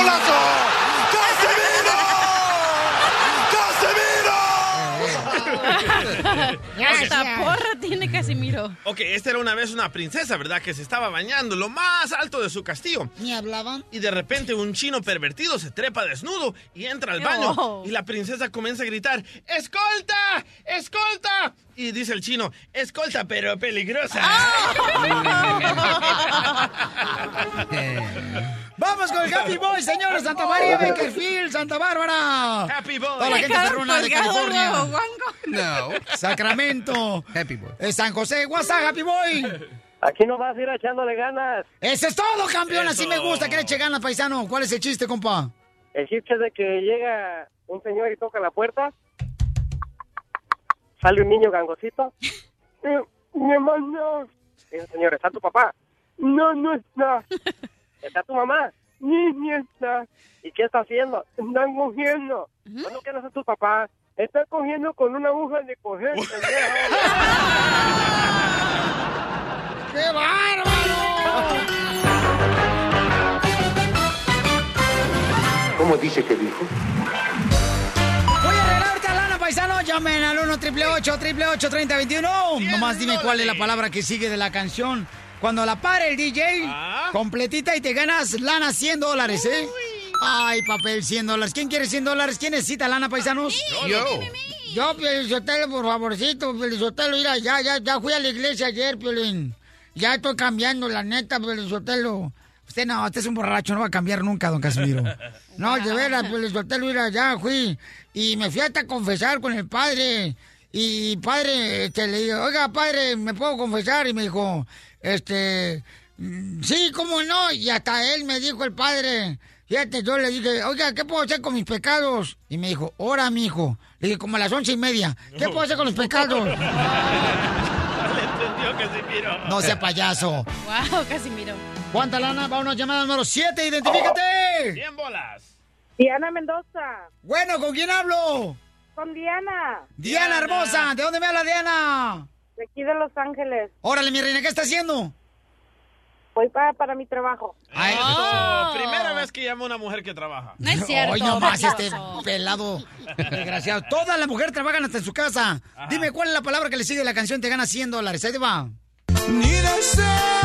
Hasta 5.98 7.44
porra 7.44 7.80
tiene 7.80 8.12
Casimiro. 8.12 8.76
Ok, 8.84 9.00
esta 9.02 9.32
era 9.32 9.40
una 9.40 9.56
vez 9.56 9.72
una 9.72 9.92
princesa, 9.92 10.38
¿verdad? 10.38 10.62
Que 10.62 10.74
se 10.74 10.82
estaba 10.82 11.10
bañando 11.10 11.56
lo 11.56 11.70
más 11.70 12.12
alto 12.14 12.42
de 12.42 12.50
su 12.50 12.64
castillo. 12.64 13.10
¿Ni 13.20 13.34
hablaban? 13.34 13.86
Y 13.92 14.00
de 14.00 14.12
repente 14.12 14.54
un 14.54 14.74
chino 14.74 15.02
pervertido 15.02 15.60
se 15.60 15.72
trepa 15.72 16.06
desnudo 16.06 16.54
y 16.74 16.86
entra 16.86 17.14
al 17.14 17.22
baño. 17.22 17.84
Y 17.86 17.92
la 17.92 18.06
princesa 18.06 18.50
comienza 18.50 18.84
a 18.84 18.86
gritar, 18.86 19.24
¡Escolta! 19.48 20.46
¡Escolta! 20.66 21.54
Y 21.76 21.92
dice 21.92 22.14
el 22.14 22.22
chino, 22.22 22.52
escolta, 22.74 23.26
pero 23.26 23.58
peligrosa. 23.60 24.20
Vamos 28.78 29.12
con 29.12 29.24
el 29.24 29.34
Happy 29.34 29.58
Boy, 29.58 29.82
señores. 29.82 30.24
Santa 30.24 30.46
María, 30.46 30.78
Bakerfield, 30.78 31.52
Santa 31.52 31.78
Bárbara. 31.78 32.63
Happy 32.63 33.00
Boy. 33.00 33.08
Toda 33.10 33.30
la 33.30 33.38
gente 33.38 33.58
perrona 33.58 34.02
de 34.02 34.10
California. 34.10 34.72
No. 35.48 35.90
Sacramento. 36.16 37.24
Happy 37.34 37.56
boy. 37.56 37.72
Eh, 37.80 37.92
San 37.92 38.13
José, 38.13 38.46
WhatsApp, 38.46 38.90
Happy 38.90 39.02
Boy. 39.02 39.70
Aquí 40.02 40.26
no 40.26 40.38
vas 40.38 40.56
a 40.56 40.62
ir 40.62 40.70
echándole 40.70 41.16
ganas. 41.16 41.66
Eso 41.82 42.08
es 42.08 42.16
todo, 42.16 42.46
campeón. 42.52 42.88
Así 42.88 43.02
Eso. 43.04 43.10
me 43.10 43.18
gusta 43.18 43.50
que 43.50 43.56
le 43.56 43.62
eche 43.63 43.78
ganas, 43.78 44.00
paisano. 44.00 44.48
¿Cuál 44.48 44.63
es 44.63 44.72
el 44.72 44.80
chiste, 44.80 45.08
compa? 45.08 45.50
El 45.94 46.08
chiste 46.08 46.36
es 46.36 46.40
de 46.40 46.52
que 46.52 46.82
llega 46.82 47.48
un 47.68 47.82
señor 47.82 48.12
y 48.12 48.18
toca 48.18 48.40
la 48.40 48.52
puerta. 48.52 48.94
Sale 51.02 51.22
un 51.24 51.30
niño 51.30 51.50
gangosito. 51.50 52.13
Mi 53.34 53.54
hermano. 53.54 54.28
Dice, 54.72 54.86
señor, 54.88 55.13
¿está 55.16 55.32
tu 55.32 55.40
papá? 55.40 55.74
No, 56.18 56.54
no 56.54 56.74
está. 56.76 57.24
¿Está 58.08 58.24
tu 58.24 58.34
mamá? 58.34 58.72
Ni, 59.00 59.32
ni 59.34 59.54
está. 59.54 60.06
¿Y 60.41 60.52
qué 60.52 60.63
está 60.63 60.80
haciendo? 60.80 61.24
Están 61.36 61.76
cogiendo. 61.76 62.50
¿Cuándo 62.82 63.02
que 63.02 63.12
no 63.13 63.28
es 63.28 63.34
tu 63.34 63.43
papá? 63.43 63.89
Está 64.15 64.46
cogiendo 64.46 64.93
con 64.93 65.13
una 65.15 65.28
aguja 65.30 65.62
de 65.62 65.76
coger. 65.76 66.15
¡Qué 69.93 70.06
bárbaro! 70.13 70.96
¿Cómo 75.78 75.98
dice 75.98 76.24
que 76.24 76.36
dijo? 76.36 76.65
Voy 78.43 78.56
a 78.56 78.63
arreglar 78.63 78.89
ahorita 78.89 79.13
lana, 79.13 79.38
paisano. 79.38 79.82
Llamen 79.82 80.24
al 80.24 80.39
1 80.39 80.54
888 80.54 81.70
3021 81.70 82.60
Nomás 82.72 82.98
dime 83.00 83.20
cuál 83.22 83.41
es 83.41 83.46
la 83.46 83.56
palabra 83.56 83.89
que 83.89 84.02
sigue 84.02 84.30
de 84.30 84.38
la 84.38 84.52
canción. 84.52 85.08
Cuando 85.41 85.65
la 85.65 85.80
pare 85.80 86.10
el 86.10 86.17
DJ, 86.17 86.63
Ah. 86.67 87.10
completita 87.12 87.76
y 87.76 87.82
te 87.82 87.93
ganas 87.93 88.39
lana 88.41 88.73
100 88.73 89.00
dólares, 89.00 89.45
¿eh? 89.45 89.67
Ay, 90.21 90.62
papel 90.63 91.04
100 91.04 91.28
dólares. 91.28 91.54
¿Quién 91.54 91.67
quiere 91.67 91.86
100 91.86 92.04
dólares? 92.06 92.38
¿Quién 92.39 92.52
necesita 92.54 92.88
lana, 92.88 93.08
paisanos? 93.08 93.56
Yo. 93.88 94.04
Yo, 94.73 94.97
Piolizotelo, 94.97 95.69
por 95.69 95.86
favorcito, 95.86 96.54
Piolizotelo, 96.54 97.15
mira, 97.17 97.38
ya, 97.38 97.62
ya, 97.62 97.78
ya 97.80 98.00
fui 98.02 98.13
a 98.13 98.19
la 98.19 98.30
iglesia 98.30 98.67
ayer, 98.67 98.97
Piolín. 98.97 99.56
Ya 99.95 100.15
estoy 100.15 100.36
cambiando, 100.36 100.89
la 100.89 101.04
neta, 101.04 101.39
Piolizotelo. 101.39 102.34
Usted 102.67 102.86
no, 102.86 103.06
usted 103.06 103.21
es 103.21 103.28
un 103.28 103.34
borracho, 103.36 103.73
no 103.73 103.80
va 103.82 103.88
a 103.88 103.91
cambiar 103.91 104.23
nunca, 104.23 104.50
don 104.50 104.62
Casimiro. 104.62 105.04
No, 105.58 105.76
de 105.78 105.91
veras, 105.93 106.23
Piolizotelo, 106.28 106.86
mira, 106.86 107.10
ya 107.10 107.38
fui. 107.39 107.78
Y 108.13 108.38
me 108.38 108.52
fui 108.52 108.62
hasta 108.62 108.86
confesar 108.86 109.39
con 109.39 109.54
el 109.54 109.67
padre. 109.67 110.36
Y 110.71 111.17
padre, 111.17 111.86
este, 111.86 112.06
le 112.08 112.23
digo, 112.23 112.41
oiga, 112.43 112.69
padre, 112.71 113.15
¿me 113.15 113.34
puedo 113.34 113.58
confesar? 113.58 114.06
Y 114.08 114.13
me 114.13 114.21
dijo, 114.23 114.67
este, 115.02 115.84
mm, 116.18 116.62
sí, 116.64 116.92
¿cómo 116.94 117.22
no? 117.24 117.52
Y 117.52 117.70
hasta 117.70 118.14
él 118.14 118.26
me 118.26 118.40
dijo 118.40 118.64
el 118.64 118.74
padre, 118.74 119.40
fíjate, 119.68 120.04
yo 120.04 120.18
le 120.18 120.30
dije, 120.30 120.64
oiga, 120.64 120.94
¿qué 120.94 121.06
puedo 121.06 121.24
hacer 121.24 121.42
con 121.42 121.54
mis 121.54 121.66
pecados? 121.66 122.38
Y 122.50 122.58
me 122.58 122.70
dijo, 122.70 122.94
ora, 122.98 123.30
mijo. 123.30 123.78
Le 124.00 124.10
dije, 124.10 124.18
como 124.18 124.38
a 124.38 124.40
las 124.40 124.52
once 124.52 124.72
y 124.72 124.78
media, 124.78 125.16
¿qué 125.38 125.46
puedo 125.46 125.62
hacer 125.62 125.78
con 125.78 125.86
los 125.86 125.96
pecados? 125.96 126.46
Le 126.48 126.54
entendió 128.24 128.78
Casimiro. 128.78 129.48
No 129.50 129.62
sea 129.62 129.80
payaso. 129.80 130.46
Wow, 130.66 131.06
Casimiro. 131.08 131.56
¿Cuánta 131.92 132.20
lana? 132.20 132.48
Vámonos, 132.48 132.76
llamada 132.76 133.02
número 133.02 133.24
7, 133.24 133.68
identifícate. 133.68 134.74
100 134.74 134.96
bolas. 134.96 135.44
Diana 135.98 136.30
Mendoza. 136.32 137.10
Bueno, 137.24 137.60
¿con 137.60 137.74
quién 137.74 137.90
hablo? 137.90 138.56
Con 138.94 139.14
Diana. 139.14 139.82
Diana, 139.96 140.40
hermosa, 140.40 140.94
¿de 140.96 141.04
dónde 141.04 141.20
me 141.20 141.26
habla 141.28 141.44
Diana? 141.44 142.28
De 142.58 142.65
aquí 142.65 142.84
de 142.84 142.93
Los 142.96 143.15
Ángeles. 143.15 143.72
Órale, 143.82 144.12
mi 144.12 144.22
reina, 144.22 144.41
¿qué 144.41 144.48
está 144.48 144.63
haciendo? 144.63 145.12
Voy 146.34 146.50
para, 146.50 146.74
para 146.74 146.93
mi 146.93 147.06
trabajo. 147.08 147.56
Ay, 147.74 147.96
Eso, 147.96 148.74
Primera 148.76 149.13
vez 149.13 149.32
que 149.32 149.43
llama 149.43 149.65
una 149.65 149.78
mujer 149.78 150.04
que 150.04 150.13
trabaja. 150.13 150.54
No 150.60 150.70
es 150.70 150.86
cierto. 150.86 151.13
Hoy 151.13 151.20
nomás 151.20 151.63
este 151.63 151.89
pelado 152.24 152.84
desgraciado. 153.17 153.82
Todas 153.89 154.20
las 154.20 154.28
mujeres 154.28 154.54
trabajan 154.54 154.86
hasta 154.86 155.00
en 155.00 155.04
su 155.04 155.13
casa. 155.13 155.60
Dime 155.89 156.12
cuál 156.12 156.28
es 156.28 156.34
la 156.36 156.41
palabra 156.41 156.70
que 156.70 156.78
le 156.78 156.84
sigue 156.84 157.02
a 157.02 157.04
la 157.04 157.13
canción 157.15 157.41
Te 157.41 157.50
gana 157.50 157.65
100 157.65 157.89
dólares. 157.89 158.24
Ahí 158.24 158.32
te 158.32 158.38
va. 158.38 158.67
¡Ay, 159.15 160.37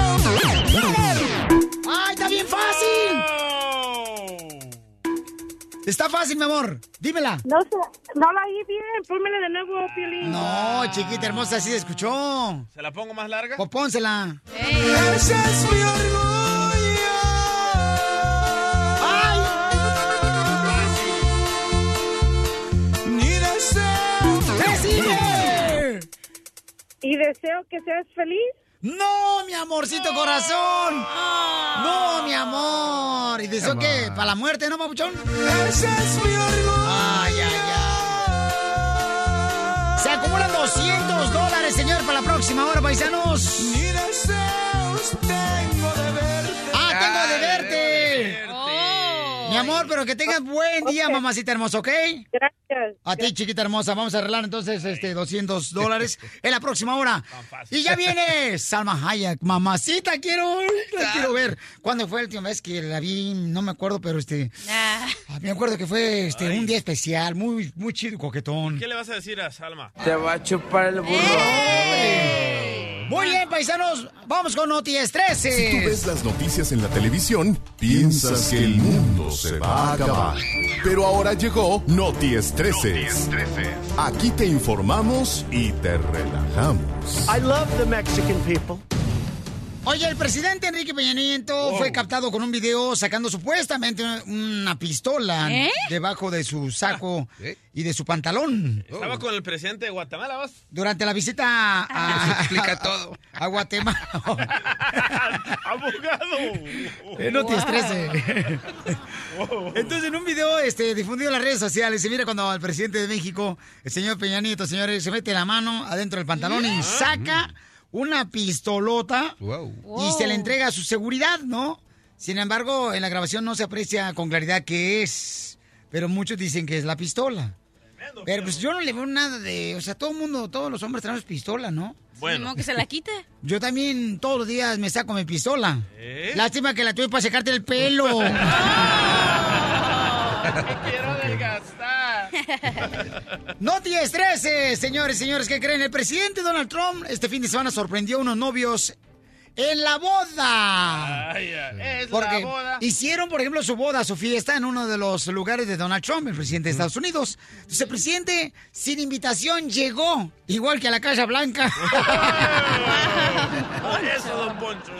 Está 5.86 6.08
fácil, 6.08 6.36
mi 6.36 6.44
amor. 6.44 6.78
Dímela. 7.00 7.38
No 7.44 7.60
sé, 7.62 7.76
no 8.14 8.32
la 8.32 8.40
oí 8.46 8.64
bien. 8.68 8.82
Pónmela 9.08 9.38
de 9.40 9.48
nuevo, 9.50 9.86
Piolín. 9.94 10.30
No, 10.30 10.82
chiquita 10.92 11.26
hermosa, 11.26 11.56
así 11.56 11.70
se 11.70 11.76
escuchó. 11.78 12.66
¿Se 12.72 12.82
la 12.82 12.92
pongo 12.92 13.14
más 13.14 13.28
larga? 13.28 13.56
Pues 13.56 13.68
pónsela. 13.68 14.40
Ese 14.54 15.34
es 15.34 15.72
mi 15.72 15.80
orgullo. 15.82 16.32
Ni 23.06 23.28
deseo. 23.28 24.40
¿Qué 24.64 24.76
sigue? 24.76 26.00
Y 27.02 27.16
deseo 27.16 27.64
que 27.68 27.80
seas 27.80 28.06
feliz. 28.14 28.38
No, 28.82 29.44
mi 29.46 29.54
amorcito 29.54 30.12
corazón. 30.12 31.06
No, 31.84 32.24
mi 32.24 32.34
amor. 32.34 33.40
¿Y 33.40 33.46
deseo 33.46 33.78
qué? 33.78 34.10
¿Para 34.10 34.26
la 34.26 34.34
muerte, 34.34 34.68
no, 34.68 34.76
papuchón? 34.76 35.12
Ese 35.68 35.86
es 35.86 36.24
mi 36.24 36.34
orgullo. 36.34 36.74
Ay, 36.88 37.32
ay, 37.40 37.60
ay. 38.34 39.98
Se 40.02 40.10
acumulan 40.10 40.52
200 40.52 41.32
dólares, 41.32 41.76
señor, 41.76 42.00
para 42.04 42.20
la 42.20 42.26
próxima 42.26 42.66
hora, 42.66 42.80
paisanos. 42.80 43.60
Ni 43.72 43.82
deseos 43.82 45.10
tengo 45.20 45.92
de 46.02 46.11
amor, 49.62 49.86
pero 49.88 50.04
que 50.04 50.16
tengas 50.16 50.40
buen 50.42 50.84
día, 50.84 51.08
mamacita 51.08 51.52
hermosa, 51.52 51.78
¿ok? 51.78 51.88
Gracias. 52.32 52.96
A 53.04 53.16
ti, 53.16 53.32
chiquita 53.32 53.62
hermosa. 53.62 53.94
Vamos 53.94 54.14
a 54.14 54.18
arreglar 54.18 54.44
entonces 54.44 54.84
este 54.84 55.14
200 55.14 55.72
dólares 55.72 56.18
en 56.42 56.50
la 56.50 56.60
próxima 56.60 56.96
hora. 56.96 57.22
Y 57.70 57.82
ya 57.82 57.96
viene 57.96 58.58
Salma 58.58 59.08
Hayek. 59.08 59.40
Mamacita, 59.42 60.18
quiero, 60.20 60.60
la 60.98 61.12
quiero 61.12 61.32
ver. 61.32 61.58
¿Cuándo 61.80 62.08
fue 62.08 62.20
la 62.20 62.24
última 62.26 62.48
vez 62.48 62.62
que 62.62 62.82
la 62.82 63.00
vi? 63.00 63.34
No 63.34 63.62
me 63.62 63.70
acuerdo, 63.70 64.00
pero 64.00 64.18
este... 64.18 64.50
Ah, 64.68 65.06
ah, 65.28 65.38
Me 65.40 65.50
acuerdo 65.50 65.76
que 65.76 65.86
fue 65.86 66.26
este 66.26 66.48
un 66.48 66.66
día 66.66 66.76
especial, 66.78 67.34
muy, 67.34 67.72
muy 67.76 67.92
chido, 67.92 68.18
coquetón. 68.18 68.78
¿Qué 68.78 68.86
le 68.86 68.94
vas 68.94 69.08
a 69.08 69.14
decir 69.14 69.40
a 69.40 69.50
Salma? 69.50 69.92
Te 70.04 70.14
va 70.14 70.34
a 70.34 70.42
chupar 70.42 70.88
el 70.88 71.00
burro. 71.00 72.51
Muy 73.08 73.26
bien, 73.26 73.48
paisanos. 73.48 74.08
Vamos 74.26 74.56
con 74.56 74.68
Noti 74.68 74.94
13. 74.94 75.52
Si 75.52 75.70
tú 75.70 75.86
ves 75.86 76.06
las 76.06 76.24
noticias 76.24 76.72
en 76.72 76.82
la 76.82 76.88
televisión, 76.88 77.58
piensas 77.78 78.48
que 78.48 78.58
el 78.58 78.76
mundo 78.76 79.30
se 79.30 79.58
va 79.58 79.90
a 79.90 79.92
acabar. 79.94 80.36
Pero 80.84 81.06
ahora 81.06 81.34
llegó 81.34 81.82
Noti 81.86 82.34
Estreses. 82.34 83.28
Aquí 83.98 84.30
te 84.30 84.46
informamos 84.46 85.44
y 85.50 85.72
te 85.72 85.98
relajamos. 85.98 86.82
I 87.28 87.40
love 87.40 87.68
the 87.78 87.86
Mexican 87.86 88.38
people. 88.46 88.78
Oye, 89.84 90.08
el 90.08 90.14
presidente 90.16 90.68
Enrique 90.68 90.94
Peña 90.94 91.12
Nieto 91.12 91.76
fue 91.76 91.90
captado 91.90 92.30
con 92.30 92.40
un 92.40 92.52
video 92.52 92.94
sacando 92.94 93.28
supuestamente 93.28 94.04
una 94.26 94.78
pistola 94.78 95.52
¿Eh? 95.52 95.70
debajo 95.90 96.30
de 96.30 96.44
su 96.44 96.70
saco 96.70 97.28
y 97.74 97.82
de 97.82 97.92
su 97.92 98.04
pantalón. 98.04 98.84
Estaba 98.88 99.18
con 99.18 99.34
el 99.34 99.42
presidente 99.42 99.86
de 99.86 99.90
Guatemala, 99.90 100.36
¿vas? 100.36 100.52
Durante 100.70 101.04
la 101.04 101.12
visita 101.12 101.86
a, 101.90 102.22
Eso 102.22 102.40
explica 102.40 102.78
todo. 102.78 103.18
a 103.32 103.46
Guatemala. 103.48 104.08
¡Abogado! 105.64 106.36
Eh, 107.18 107.30
no 107.32 107.44
te 107.44 107.56
estreses. 107.56 108.10
Entonces, 109.74 110.04
en 110.04 110.14
un 110.14 110.24
video 110.24 110.60
este, 110.60 110.94
difundido 110.94 111.30
en 111.30 111.34
las 111.34 111.42
redes 111.42 111.58
sociales, 111.58 112.00
se 112.00 112.08
mira 112.08 112.24
cuando 112.24 112.52
el 112.52 112.60
presidente 112.60 112.98
de 112.98 113.08
México, 113.08 113.58
el 113.82 113.90
señor 113.90 114.16
Peña 114.16 114.40
Nieto, 114.40 114.64
señores, 114.64 115.02
se 115.02 115.10
mete 115.10 115.32
la 115.32 115.44
mano 115.44 115.84
adentro 115.86 116.18
del 116.18 116.26
pantalón 116.26 116.64
y 116.64 116.82
saca 116.84 117.52
una 117.92 118.30
pistolota 118.30 119.36
y 119.40 120.12
se 120.18 120.26
le 120.26 120.34
entrega 120.34 120.66
a 120.66 120.72
su 120.72 120.82
seguridad, 120.82 121.40
¿no? 121.40 121.80
Sin 122.16 122.38
embargo, 122.38 122.92
en 122.94 123.02
la 123.02 123.08
grabación 123.08 123.44
no 123.44 123.54
se 123.54 123.64
aprecia 123.64 124.12
con 124.14 124.28
claridad 124.28 124.64
qué 124.64 125.02
es, 125.02 125.58
pero 125.90 126.08
muchos 126.08 126.38
dicen 126.38 126.66
que 126.66 126.78
es 126.78 126.84
la 126.84 126.96
pistola. 126.96 127.54
Pero 128.24 128.42
pues 128.42 128.58
yo 128.58 128.72
no 128.72 128.80
le 128.80 128.92
veo 128.92 129.06
nada 129.06 129.38
de... 129.38 129.74
O 129.76 129.80
sea, 129.80 129.94
todo 129.94 130.10
el 130.10 130.16
mundo, 130.16 130.50
todos 130.50 130.70
los 130.70 130.82
hombres 130.82 131.02
tenemos 131.02 131.24
pistola, 131.24 131.70
¿no? 131.70 131.94
Bueno. 132.18 132.54
que 132.54 132.62
se 132.62 132.74
la 132.74 132.86
quite. 132.86 133.10
Yo 133.42 133.58
también 133.58 134.20
todos 134.20 134.38
los 134.38 134.46
días 134.46 134.78
me 134.78 134.88
saco 134.90 135.12
mi 135.12 135.24
pistola. 135.24 135.82
¿Eh? 135.96 136.32
Lástima 136.36 136.72
que 136.72 136.84
la 136.84 136.94
tuve 136.94 137.08
para 137.08 137.20
secarte 137.20 137.50
el 137.50 137.64
pelo. 137.64 138.06
No 143.60 143.80
te 143.82 144.02
estreses, 144.02 144.78
señores 144.78 145.18
señores, 145.18 145.48
¿qué 145.48 145.60
creen? 145.60 145.82
El 145.82 145.90
presidente 145.90 146.42
Donald 146.42 146.68
Trump 146.68 147.04
este 147.08 147.28
fin 147.28 147.42
de 147.42 147.48
semana 147.48 147.70
sorprendió 147.70 148.18
a 148.18 148.20
unos 148.20 148.36
novios 148.36 148.96
en 149.56 149.80
la 149.82 149.98
boda. 149.98 151.32
Es 151.38 152.06
Porque 152.08 152.40
la 152.40 152.46
boda. 152.46 152.78
hicieron, 152.80 153.28
por 153.28 153.40
ejemplo, 153.40 153.62
su 153.62 153.76
boda, 153.76 154.04
su 154.04 154.16
fiesta 154.16 154.56
en 154.56 154.64
uno 154.64 154.86
de 154.86 154.98
los 154.98 155.26
lugares 155.28 155.66
de 155.66 155.76
Donald 155.76 156.02
Trump, 156.04 156.26
el 156.28 156.34
presidente 156.34 156.68
de 156.68 156.72
Estados 156.72 156.96
Unidos. 156.96 157.38
Entonces, 157.56 157.80
el 157.80 157.88
presidente, 157.88 158.52
sin 158.70 158.98
invitación, 159.00 159.68
llegó, 159.68 160.30
igual 160.46 160.80
que 160.80 160.88
a 160.88 160.90
la 160.90 161.00
Casa 161.00 161.26
Blanca. 161.26 161.72
Eso, 164.16 164.36
don 164.36 164.58
Poncho. 164.58 164.92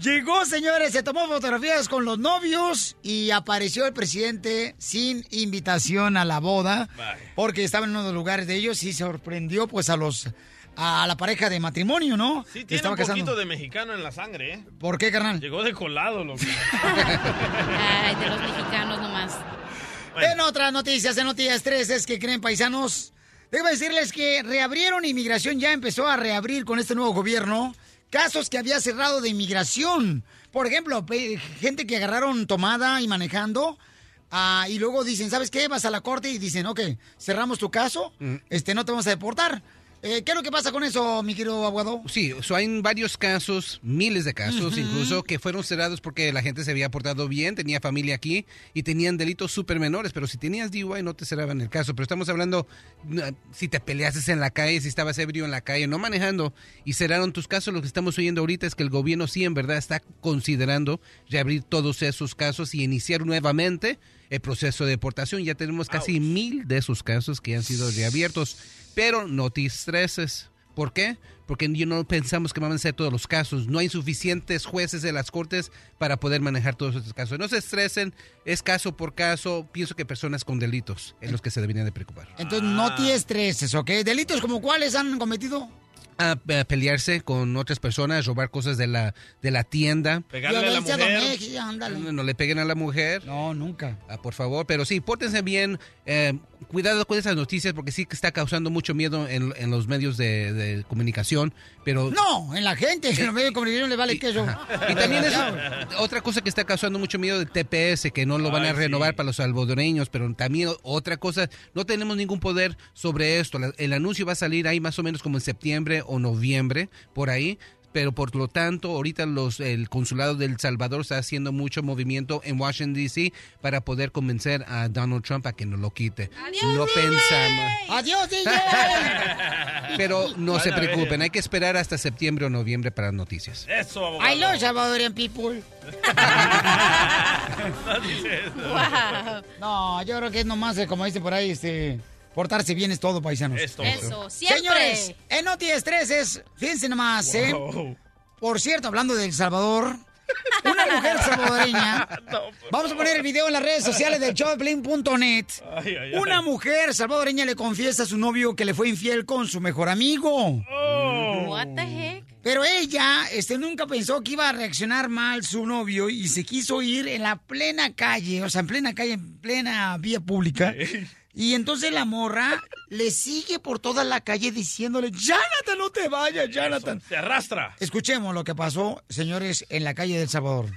Llegó, 0.00 0.44
señores, 0.46 0.92
se 0.92 1.02
tomó 1.02 1.26
fotografías 1.26 1.88
con 1.88 2.04
los 2.04 2.18
novios 2.18 2.96
y 3.02 3.30
apareció 3.30 3.86
el 3.86 3.92
presidente 3.92 4.74
sin 4.78 5.26
invitación 5.30 6.16
a 6.16 6.24
la 6.24 6.40
boda, 6.40 6.88
porque 7.34 7.64
estaba 7.64 7.84
en 7.84 7.90
uno 7.90 8.00
de 8.00 8.06
los 8.06 8.14
lugares 8.14 8.46
de 8.46 8.56
ellos 8.56 8.82
y 8.82 8.92
sorprendió 8.92 9.66
pues 9.68 9.90
a 9.90 9.96
los 9.96 10.28
a 10.76 11.06
la 11.06 11.16
pareja 11.16 11.48
de 11.48 11.58
matrimonio, 11.60 12.16
¿no? 12.16 12.44
Sí, 12.52 12.64
tiene 12.64 12.76
estaba 12.76 12.94
un 12.94 12.98
casando. 12.98 13.24
poquito 13.24 13.38
de 13.38 13.46
mexicano 13.46 13.94
en 13.94 14.02
la 14.02 14.12
sangre, 14.12 14.54
¿eh? 14.54 14.64
¿Por 14.78 14.98
qué, 14.98 15.10
carnal? 15.10 15.40
Llegó 15.40 15.62
de 15.62 15.72
colado, 15.72 16.24
loco. 16.24 16.40
Ay, 16.82 18.14
de 18.16 18.26
los 18.28 18.40
mexicanos 18.40 19.00
nomás. 19.00 19.34
En 20.20 20.40
otras 20.40 20.72
noticias, 20.72 21.16
en 21.18 21.24
noticias 21.26 21.62
3, 21.62 21.90
es 21.90 22.06
que 22.06 22.18
creen 22.18 22.40
paisanos. 22.40 23.12
Debo 23.50 23.68
decirles 23.68 24.12
que 24.12 24.42
reabrieron 24.42 25.04
inmigración, 25.04 25.60
ya 25.60 25.72
empezó 25.72 26.06
a 26.06 26.16
reabrir 26.16 26.64
con 26.64 26.78
este 26.78 26.94
nuevo 26.94 27.12
gobierno 27.12 27.74
casos 28.10 28.48
que 28.50 28.58
había 28.58 28.80
cerrado 28.80 29.20
de 29.20 29.28
inmigración. 29.28 30.24
Por 30.52 30.66
ejemplo, 30.66 31.04
gente 31.60 31.86
que 31.86 31.96
agarraron 31.96 32.46
tomada 32.46 33.00
y 33.00 33.08
manejando. 33.08 33.78
ah, 34.30 34.66
y 34.68 34.78
luego 34.78 35.04
dicen, 35.04 35.30
¿sabes 35.30 35.50
qué? 35.50 35.68
Vas 35.68 35.84
a 35.84 35.90
la 35.90 36.00
corte 36.00 36.30
y 36.30 36.38
dicen, 36.38 36.66
ok, 36.66 36.80
cerramos 37.18 37.58
tu 37.58 37.70
caso, 37.70 38.12
este, 38.48 38.74
no 38.74 38.84
te 38.84 38.92
vamos 38.92 39.06
a 39.06 39.10
deportar. 39.10 39.62
Eh, 40.02 40.22
¿Qué 40.22 40.32
es 40.32 40.36
lo 40.36 40.42
que 40.42 40.50
pasa 40.50 40.72
con 40.72 40.84
eso, 40.84 41.22
mi 41.22 41.34
querido 41.34 41.64
abogado? 41.64 42.02
Sí, 42.06 42.32
o 42.32 42.42
sea, 42.42 42.58
hay 42.58 42.80
varios 42.80 43.16
casos, 43.16 43.80
miles 43.82 44.24
de 44.24 44.34
casos 44.34 44.76
incluso, 44.78 45.22
que 45.22 45.38
fueron 45.38 45.64
cerrados 45.64 46.00
porque 46.00 46.32
la 46.32 46.42
gente 46.42 46.64
se 46.64 46.70
había 46.70 46.90
portado 46.90 47.28
bien, 47.28 47.54
tenía 47.54 47.80
familia 47.80 48.14
aquí 48.14 48.46
y 48.74 48.82
tenían 48.82 49.16
delitos 49.16 49.52
súper 49.52 49.80
menores, 49.80 50.12
pero 50.12 50.26
si 50.26 50.36
tenías 50.36 50.70
DUI 50.70 51.02
no 51.02 51.14
te 51.14 51.24
cerraban 51.24 51.60
el 51.60 51.70
caso. 51.70 51.94
Pero 51.94 52.04
estamos 52.04 52.28
hablando 52.28 52.66
si 53.52 53.68
te 53.68 53.80
peleases 53.80 54.28
en 54.28 54.38
la 54.38 54.50
calle, 54.50 54.80
si 54.80 54.88
estabas 54.88 55.18
ebrio 55.18 55.44
en 55.44 55.50
la 55.50 55.62
calle, 55.62 55.86
no 55.86 55.98
manejando 55.98 56.52
y 56.84 56.92
cerraron 56.92 57.32
tus 57.32 57.48
casos. 57.48 57.72
Lo 57.72 57.80
que 57.80 57.88
estamos 57.88 58.18
oyendo 58.18 58.42
ahorita 58.42 58.66
es 58.66 58.74
que 58.74 58.82
el 58.82 58.90
gobierno 58.90 59.26
sí 59.26 59.44
en 59.44 59.54
verdad 59.54 59.78
está 59.78 60.00
considerando 60.20 61.00
reabrir 61.28 61.62
todos 61.62 62.02
esos 62.02 62.34
casos 62.34 62.74
y 62.74 62.82
iniciar 62.82 63.24
nuevamente 63.24 63.98
el 64.30 64.40
proceso 64.40 64.84
de 64.84 64.90
deportación. 64.90 65.42
Ya 65.44 65.54
tenemos 65.54 65.88
casi 65.88 66.20
mil 66.20 66.66
de 66.66 66.78
esos 66.78 67.02
casos 67.02 67.40
que 67.40 67.56
han 67.56 67.62
sido 67.62 67.90
reabiertos, 67.90 68.58
pero 68.94 69.26
no 69.26 69.50
te 69.50 69.64
estreses. 69.64 70.50
¿Por 70.74 70.92
qué? 70.92 71.16
Porque 71.46 71.68
no 71.68 72.06
pensamos 72.06 72.52
que 72.52 72.60
van 72.60 72.72
a 72.72 72.78
ser 72.78 72.92
todos 72.92 73.10
los 73.10 73.26
casos. 73.26 73.66
No 73.66 73.78
hay 73.78 73.88
suficientes 73.88 74.66
jueces 74.66 75.00
de 75.00 75.12
las 75.12 75.30
cortes 75.30 75.72
para 75.96 76.18
poder 76.18 76.42
manejar 76.42 76.74
todos 76.74 76.96
estos 76.96 77.14
casos. 77.14 77.38
No 77.38 77.48
se 77.48 77.56
estresen, 77.56 78.14
es 78.44 78.62
caso 78.62 78.94
por 78.94 79.14
caso. 79.14 79.66
Pienso 79.72 79.96
que 79.96 80.04
personas 80.04 80.44
con 80.44 80.58
delitos 80.58 81.16
es 81.22 81.32
los 81.32 81.40
que 81.40 81.50
se 81.50 81.62
deberían 81.62 81.86
de 81.86 81.92
preocupar. 81.92 82.28
Entonces, 82.36 82.68
no 82.68 82.94
te 82.94 83.14
estreses, 83.14 83.74
¿ok? 83.74 83.88
¿Delitos 84.04 84.40
como 84.42 84.60
cuáles 84.60 84.94
han 84.94 85.18
cometido? 85.18 85.70
A, 86.18 86.30
a 86.32 86.64
pelearse 86.64 87.20
con 87.20 87.56
otras 87.56 87.78
personas, 87.78 88.24
robar 88.24 88.50
cosas 88.50 88.78
de 88.78 88.86
la, 88.86 89.14
de 89.42 89.50
la 89.50 89.64
tienda. 89.64 90.22
Pegarle 90.30 90.58
a 90.58 90.62
la 90.62 90.80
Violencia 90.80 90.96
mujer. 90.96 91.90
No, 92.00 92.12
no 92.12 92.22
le 92.22 92.34
peguen 92.34 92.58
a 92.58 92.64
la 92.64 92.74
mujer. 92.74 93.24
No, 93.26 93.52
nunca. 93.52 93.98
Ah, 94.08 94.16
por 94.22 94.32
favor, 94.32 94.66
pero 94.66 94.84
sí, 94.86 95.00
pórtense 95.00 95.42
bien. 95.42 95.78
eh, 96.06 96.38
cuidado 96.68 97.06
con 97.06 97.18
esas 97.18 97.36
noticias 97.36 97.74
porque 97.74 97.92
sí 97.92 98.06
que 98.06 98.14
está 98.14 98.32
causando 98.32 98.70
mucho 98.70 98.94
miedo 98.94 99.28
en, 99.28 99.52
en 99.58 99.70
los 99.70 99.86
medios 99.88 100.16
de, 100.16 100.52
de 100.54 100.84
comunicación. 100.84 101.52
Pero 101.84 102.10
No, 102.10 102.56
en 102.56 102.64
la 102.64 102.74
gente, 102.76 103.10
en 103.10 103.26
los 103.26 103.34
medios 103.34 103.50
de 103.50 103.54
comunicación 103.54 103.90
le 103.90 103.96
vale 103.96 104.18
queso. 104.18 104.46
Y 104.88 104.94
también 104.94 105.22
es 105.24 105.34
otra 105.98 106.22
cosa 106.22 106.40
que 106.40 106.48
está 106.48 106.64
causando 106.64 106.98
mucho 106.98 107.18
miedo 107.18 107.38
del 107.38 107.50
TPS, 107.50 108.10
que 108.10 108.24
no 108.24 108.38
lo 108.38 108.50
van 108.50 108.64
a 108.64 108.68
Ay, 108.68 108.72
renovar 108.74 109.10
sí. 109.10 109.16
para 109.16 109.26
los 109.26 109.36
salvadoreños, 109.36 110.08
pero 110.08 110.32
también 110.34 110.70
otra 110.82 111.18
cosa, 111.18 111.48
no 111.74 111.84
tenemos 111.84 112.16
ningún 112.16 112.40
poder 112.40 112.76
sobre 112.94 113.38
esto. 113.38 113.58
La- 113.58 113.72
El 113.76 113.92
anuncio 113.92 114.24
va 114.24 114.32
a 114.32 114.36
salir 114.36 114.66
ahí 114.66 114.80
más 114.80 114.98
o 114.98 115.02
menos 115.02 115.22
como 115.22 115.36
en 115.36 115.42
septiembre 115.42 116.02
o 116.08 116.18
noviembre, 116.18 116.88
por 117.14 117.30
ahí. 117.30 117.58
Pero 117.92 118.12
por 118.12 118.34
lo 118.36 118.46
tanto, 118.46 118.90
ahorita 118.90 119.24
los, 119.24 119.58
el 119.58 119.88
consulado 119.88 120.34
del 120.34 120.58
Salvador 120.60 121.00
está 121.00 121.16
haciendo 121.16 121.50
mucho 121.50 121.82
movimiento 121.82 122.42
en 122.44 122.60
Washington, 122.60 122.92
D.C. 122.92 123.32
para 123.62 123.80
poder 123.80 124.12
convencer 124.12 124.66
a 124.68 124.88
Donald 124.90 125.24
Trump 125.24 125.46
a 125.46 125.54
que 125.54 125.64
no 125.64 125.78
lo 125.78 125.90
quite. 125.94 126.28
no 126.74 126.84
pensamos. 126.84 127.72
¡Adiós, 127.88 128.28
DJ! 128.28 128.50
Pero 129.96 130.28
no 130.36 130.58
se 130.58 130.74
preocupen, 130.74 131.22
hay 131.22 131.30
que 131.30 131.38
esperar 131.38 131.78
hasta 131.78 131.96
septiembre 131.96 132.44
o 132.44 132.50
noviembre 132.50 132.90
para 132.90 133.08
las 133.08 133.14
noticias. 133.14 133.66
Eso, 133.66 134.04
abogado. 134.04 134.30
I 134.30 134.38
love 134.40 134.58
Salvadorian 134.60 135.14
people. 135.14 135.62
No 137.86 138.00
dice 138.00 138.40
eso. 138.40 138.52
Wow. 138.56 139.42
No, 139.60 140.02
yo 140.02 140.18
creo 140.18 140.30
que 140.30 140.40
es 140.40 140.46
nomás, 140.46 140.76
eh, 140.78 140.86
como 140.86 141.04
dice 141.04 141.20
por 141.20 141.32
ahí, 141.32 141.50
este, 141.52 141.98
portarse 142.36 142.74
bien 142.74 142.92
es 142.92 143.00
todo, 143.00 143.22
paisanos. 143.22 143.58
Es 143.58 143.74
todo. 143.74 143.86
Eso, 143.86 144.28
siempre. 144.28 144.58
Señores, 144.58 145.14
en 145.30 145.44
Noti 145.46 145.70
Estreses, 145.70 146.42
fíjense 146.54 146.86
nomás, 146.86 147.34
¿eh? 147.34 147.50
Wow. 147.54 147.96
Por 148.38 148.60
cierto, 148.60 148.88
hablando 148.88 149.14
de 149.14 149.24
El 149.24 149.32
Salvador, 149.32 149.96
una 150.62 150.96
mujer 150.96 151.18
salvadoreña, 151.18 152.08
vamos 152.70 152.92
a 152.92 152.94
poner 152.94 153.16
el 153.16 153.22
video 153.22 153.46
en 153.46 153.54
las 153.54 153.62
redes 153.62 153.84
sociales 153.84 154.20
de 154.20 154.34
ay. 155.74 156.12
Una 156.12 156.42
mujer 156.42 156.92
salvadoreña 156.92 157.46
le 157.46 157.56
confiesa 157.56 158.02
a 158.02 158.06
su 158.06 158.18
novio 158.18 158.54
que 158.54 158.66
le 158.66 158.74
fue 158.74 158.90
infiel 158.90 159.24
con 159.24 159.48
su 159.48 159.62
mejor 159.62 159.88
amigo. 159.88 160.62
Oh. 160.70 161.44
What 161.48 161.68
the 161.74 161.82
heck? 161.82 162.24
Pero 162.42 162.64
ella 162.64 163.24
este, 163.32 163.56
nunca 163.56 163.86
pensó 163.86 164.22
que 164.22 164.32
iba 164.32 164.50
a 164.50 164.52
reaccionar 164.52 165.08
mal 165.08 165.42
su 165.42 165.64
novio 165.66 166.10
y 166.10 166.28
se 166.28 166.44
quiso 166.44 166.82
ir 166.82 167.08
en 167.08 167.22
la 167.22 167.36
plena 167.36 167.94
calle, 167.94 168.42
o 168.42 168.50
sea, 168.50 168.60
en 168.60 168.66
plena 168.66 168.94
calle, 168.94 169.14
en 169.14 169.38
plena 169.38 169.96
vía 169.98 170.20
pública. 170.20 170.74
Y 171.38 171.54
entonces 171.54 171.92
la 171.92 172.06
morra 172.06 172.62
le 172.88 173.10
sigue 173.10 173.58
por 173.58 173.78
toda 173.78 174.04
la 174.04 174.22
calle 174.22 174.50
diciéndole, 174.52 175.10
Jonathan, 175.10 175.76
no 175.78 175.90
te 175.90 176.08
vayas, 176.08 176.48
Jonathan. 176.48 176.98
Se 177.02 177.14
arrastra. 177.14 177.76
Escuchemos 177.78 178.34
lo 178.34 178.42
que 178.42 178.54
pasó, 178.54 179.02
señores, 179.10 179.66
en 179.68 179.84
la 179.84 179.92
calle 179.92 180.18
del 180.18 180.30
Salvador. 180.30 180.70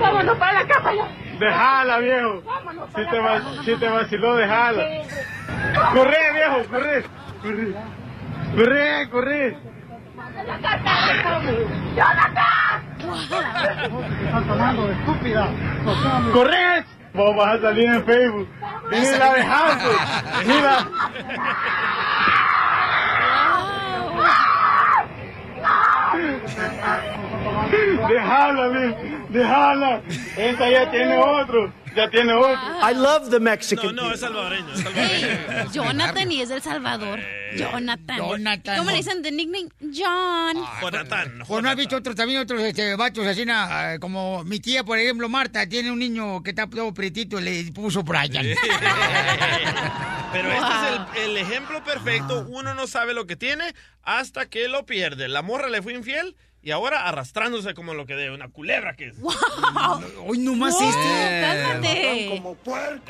Vámonos 0.00 0.38
para 0.38 0.52
la 0.62 0.66
casa 0.66 0.94
ya. 0.94 1.08
Déjala, 1.38 1.98
viejo. 1.98 2.42
Si 2.96 3.10
te, 3.10 3.18
va- 3.18 3.64
si 3.64 3.76
te 3.76 3.88
vaciló, 3.88 4.36
déjala. 4.36 4.84
Corre, 5.92 6.32
viejo, 6.32 6.70
corre. 6.70 7.04
Corre, 8.54 9.10
corre. 9.10 9.52
corre. 9.52 9.75
Estúpida. 14.92 15.48
Corre. 16.32 16.84
Vos 17.14 17.46
a 17.46 17.58
salir 17.58 17.86
en 17.86 18.04
Facebook. 18.04 18.48
Ni 18.90 19.10
la 19.18 19.32
dejamos. 19.32 19.96
Ni 20.46 20.60
la... 20.60 20.86
Déjala, 28.08 28.68
mi, 28.68 28.94
déjala. 29.30 30.00
Esa 30.36 30.70
ya 30.70 30.90
tiene 30.90 31.18
otro, 31.18 31.72
ya 31.96 32.10
tiene 32.10 32.32
otro. 32.32 32.58
I 32.82 32.94
love 32.94 33.30
the 33.30 33.40
Mexican 33.40 33.94
No, 33.94 34.08
no, 34.08 34.12
es 34.12 34.20
salvadoreño, 34.20 34.72
es 34.72 34.80
salvadoreño. 34.80 35.72
Jonathan 35.72 36.32
y 36.32 36.40
es 36.42 36.48
del 36.48 36.62
Salvador. 36.62 37.20
Jonathan. 37.56 38.18
Jonathan. 38.18 38.78
¿Cómo 38.78 38.90
le 38.90 38.96
dicen 38.98 39.22
de 39.22 39.32
nickname? 39.32 39.68
John. 39.80 40.62
Jonathan. 40.82 41.42
Pues 41.46 41.62
no 41.62 41.70
has 41.70 41.76
visto 41.76 41.96
otros 41.96 42.14
también 42.14 42.40
otros 42.40 42.60
este, 42.60 42.94
vatos 42.96 43.26
así, 43.26 43.46
na, 43.46 43.92
ah, 43.92 43.98
como 43.98 44.44
mi 44.44 44.60
tía, 44.60 44.84
por 44.84 44.98
ejemplo, 44.98 45.28
Marta, 45.28 45.66
tiene 45.66 45.90
un 45.90 45.98
niño 45.98 46.42
que 46.42 46.50
está 46.50 46.66
todo 46.68 46.92
pretito 46.92 47.40
y 47.40 47.42
le 47.42 47.72
puso 47.72 48.02
Brian. 48.02 48.32
Pero 50.32 50.52
este 50.52 50.72
es 50.72 51.24
el, 51.24 51.30
el 51.30 51.36
ejemplo 51.38 51.82
perfecto. 51.82 52.46
Uno 52.48 52.74
no 52.74 52.86
sabe 52.86 53.14
lo 53.14 53.26
que 53.26 53.36
tiene 53.36 53.74
hasta 54.02 54.46
que 54.46 54.68
lo 54.68 54.84
pierde. 54.84 55.28
La 55.28 55.42
morra 55.42 55.68
le 55.68 55.80
fue 55.82 55.94
infiel 55.94 56.36
y 56.66 56.72
ahora 56.72 57.06
arrastrándose 57.06 57.74
como 57.74 57.94
lo 57.94 58.06
que 58.06 58.16
de 58.16 58.32
una 58.32 58.48
culebra 58.48 58.96
que 58.96 59.06
es. 59.06 59.14
Hoy 60.26 60.38
nomás 60.38 60.74
Wow, 60.74 60.88
este. 60.88 61.40
cálmate. 61.40 62.26
como 62.28 62.54
puerco. 62.56 63.04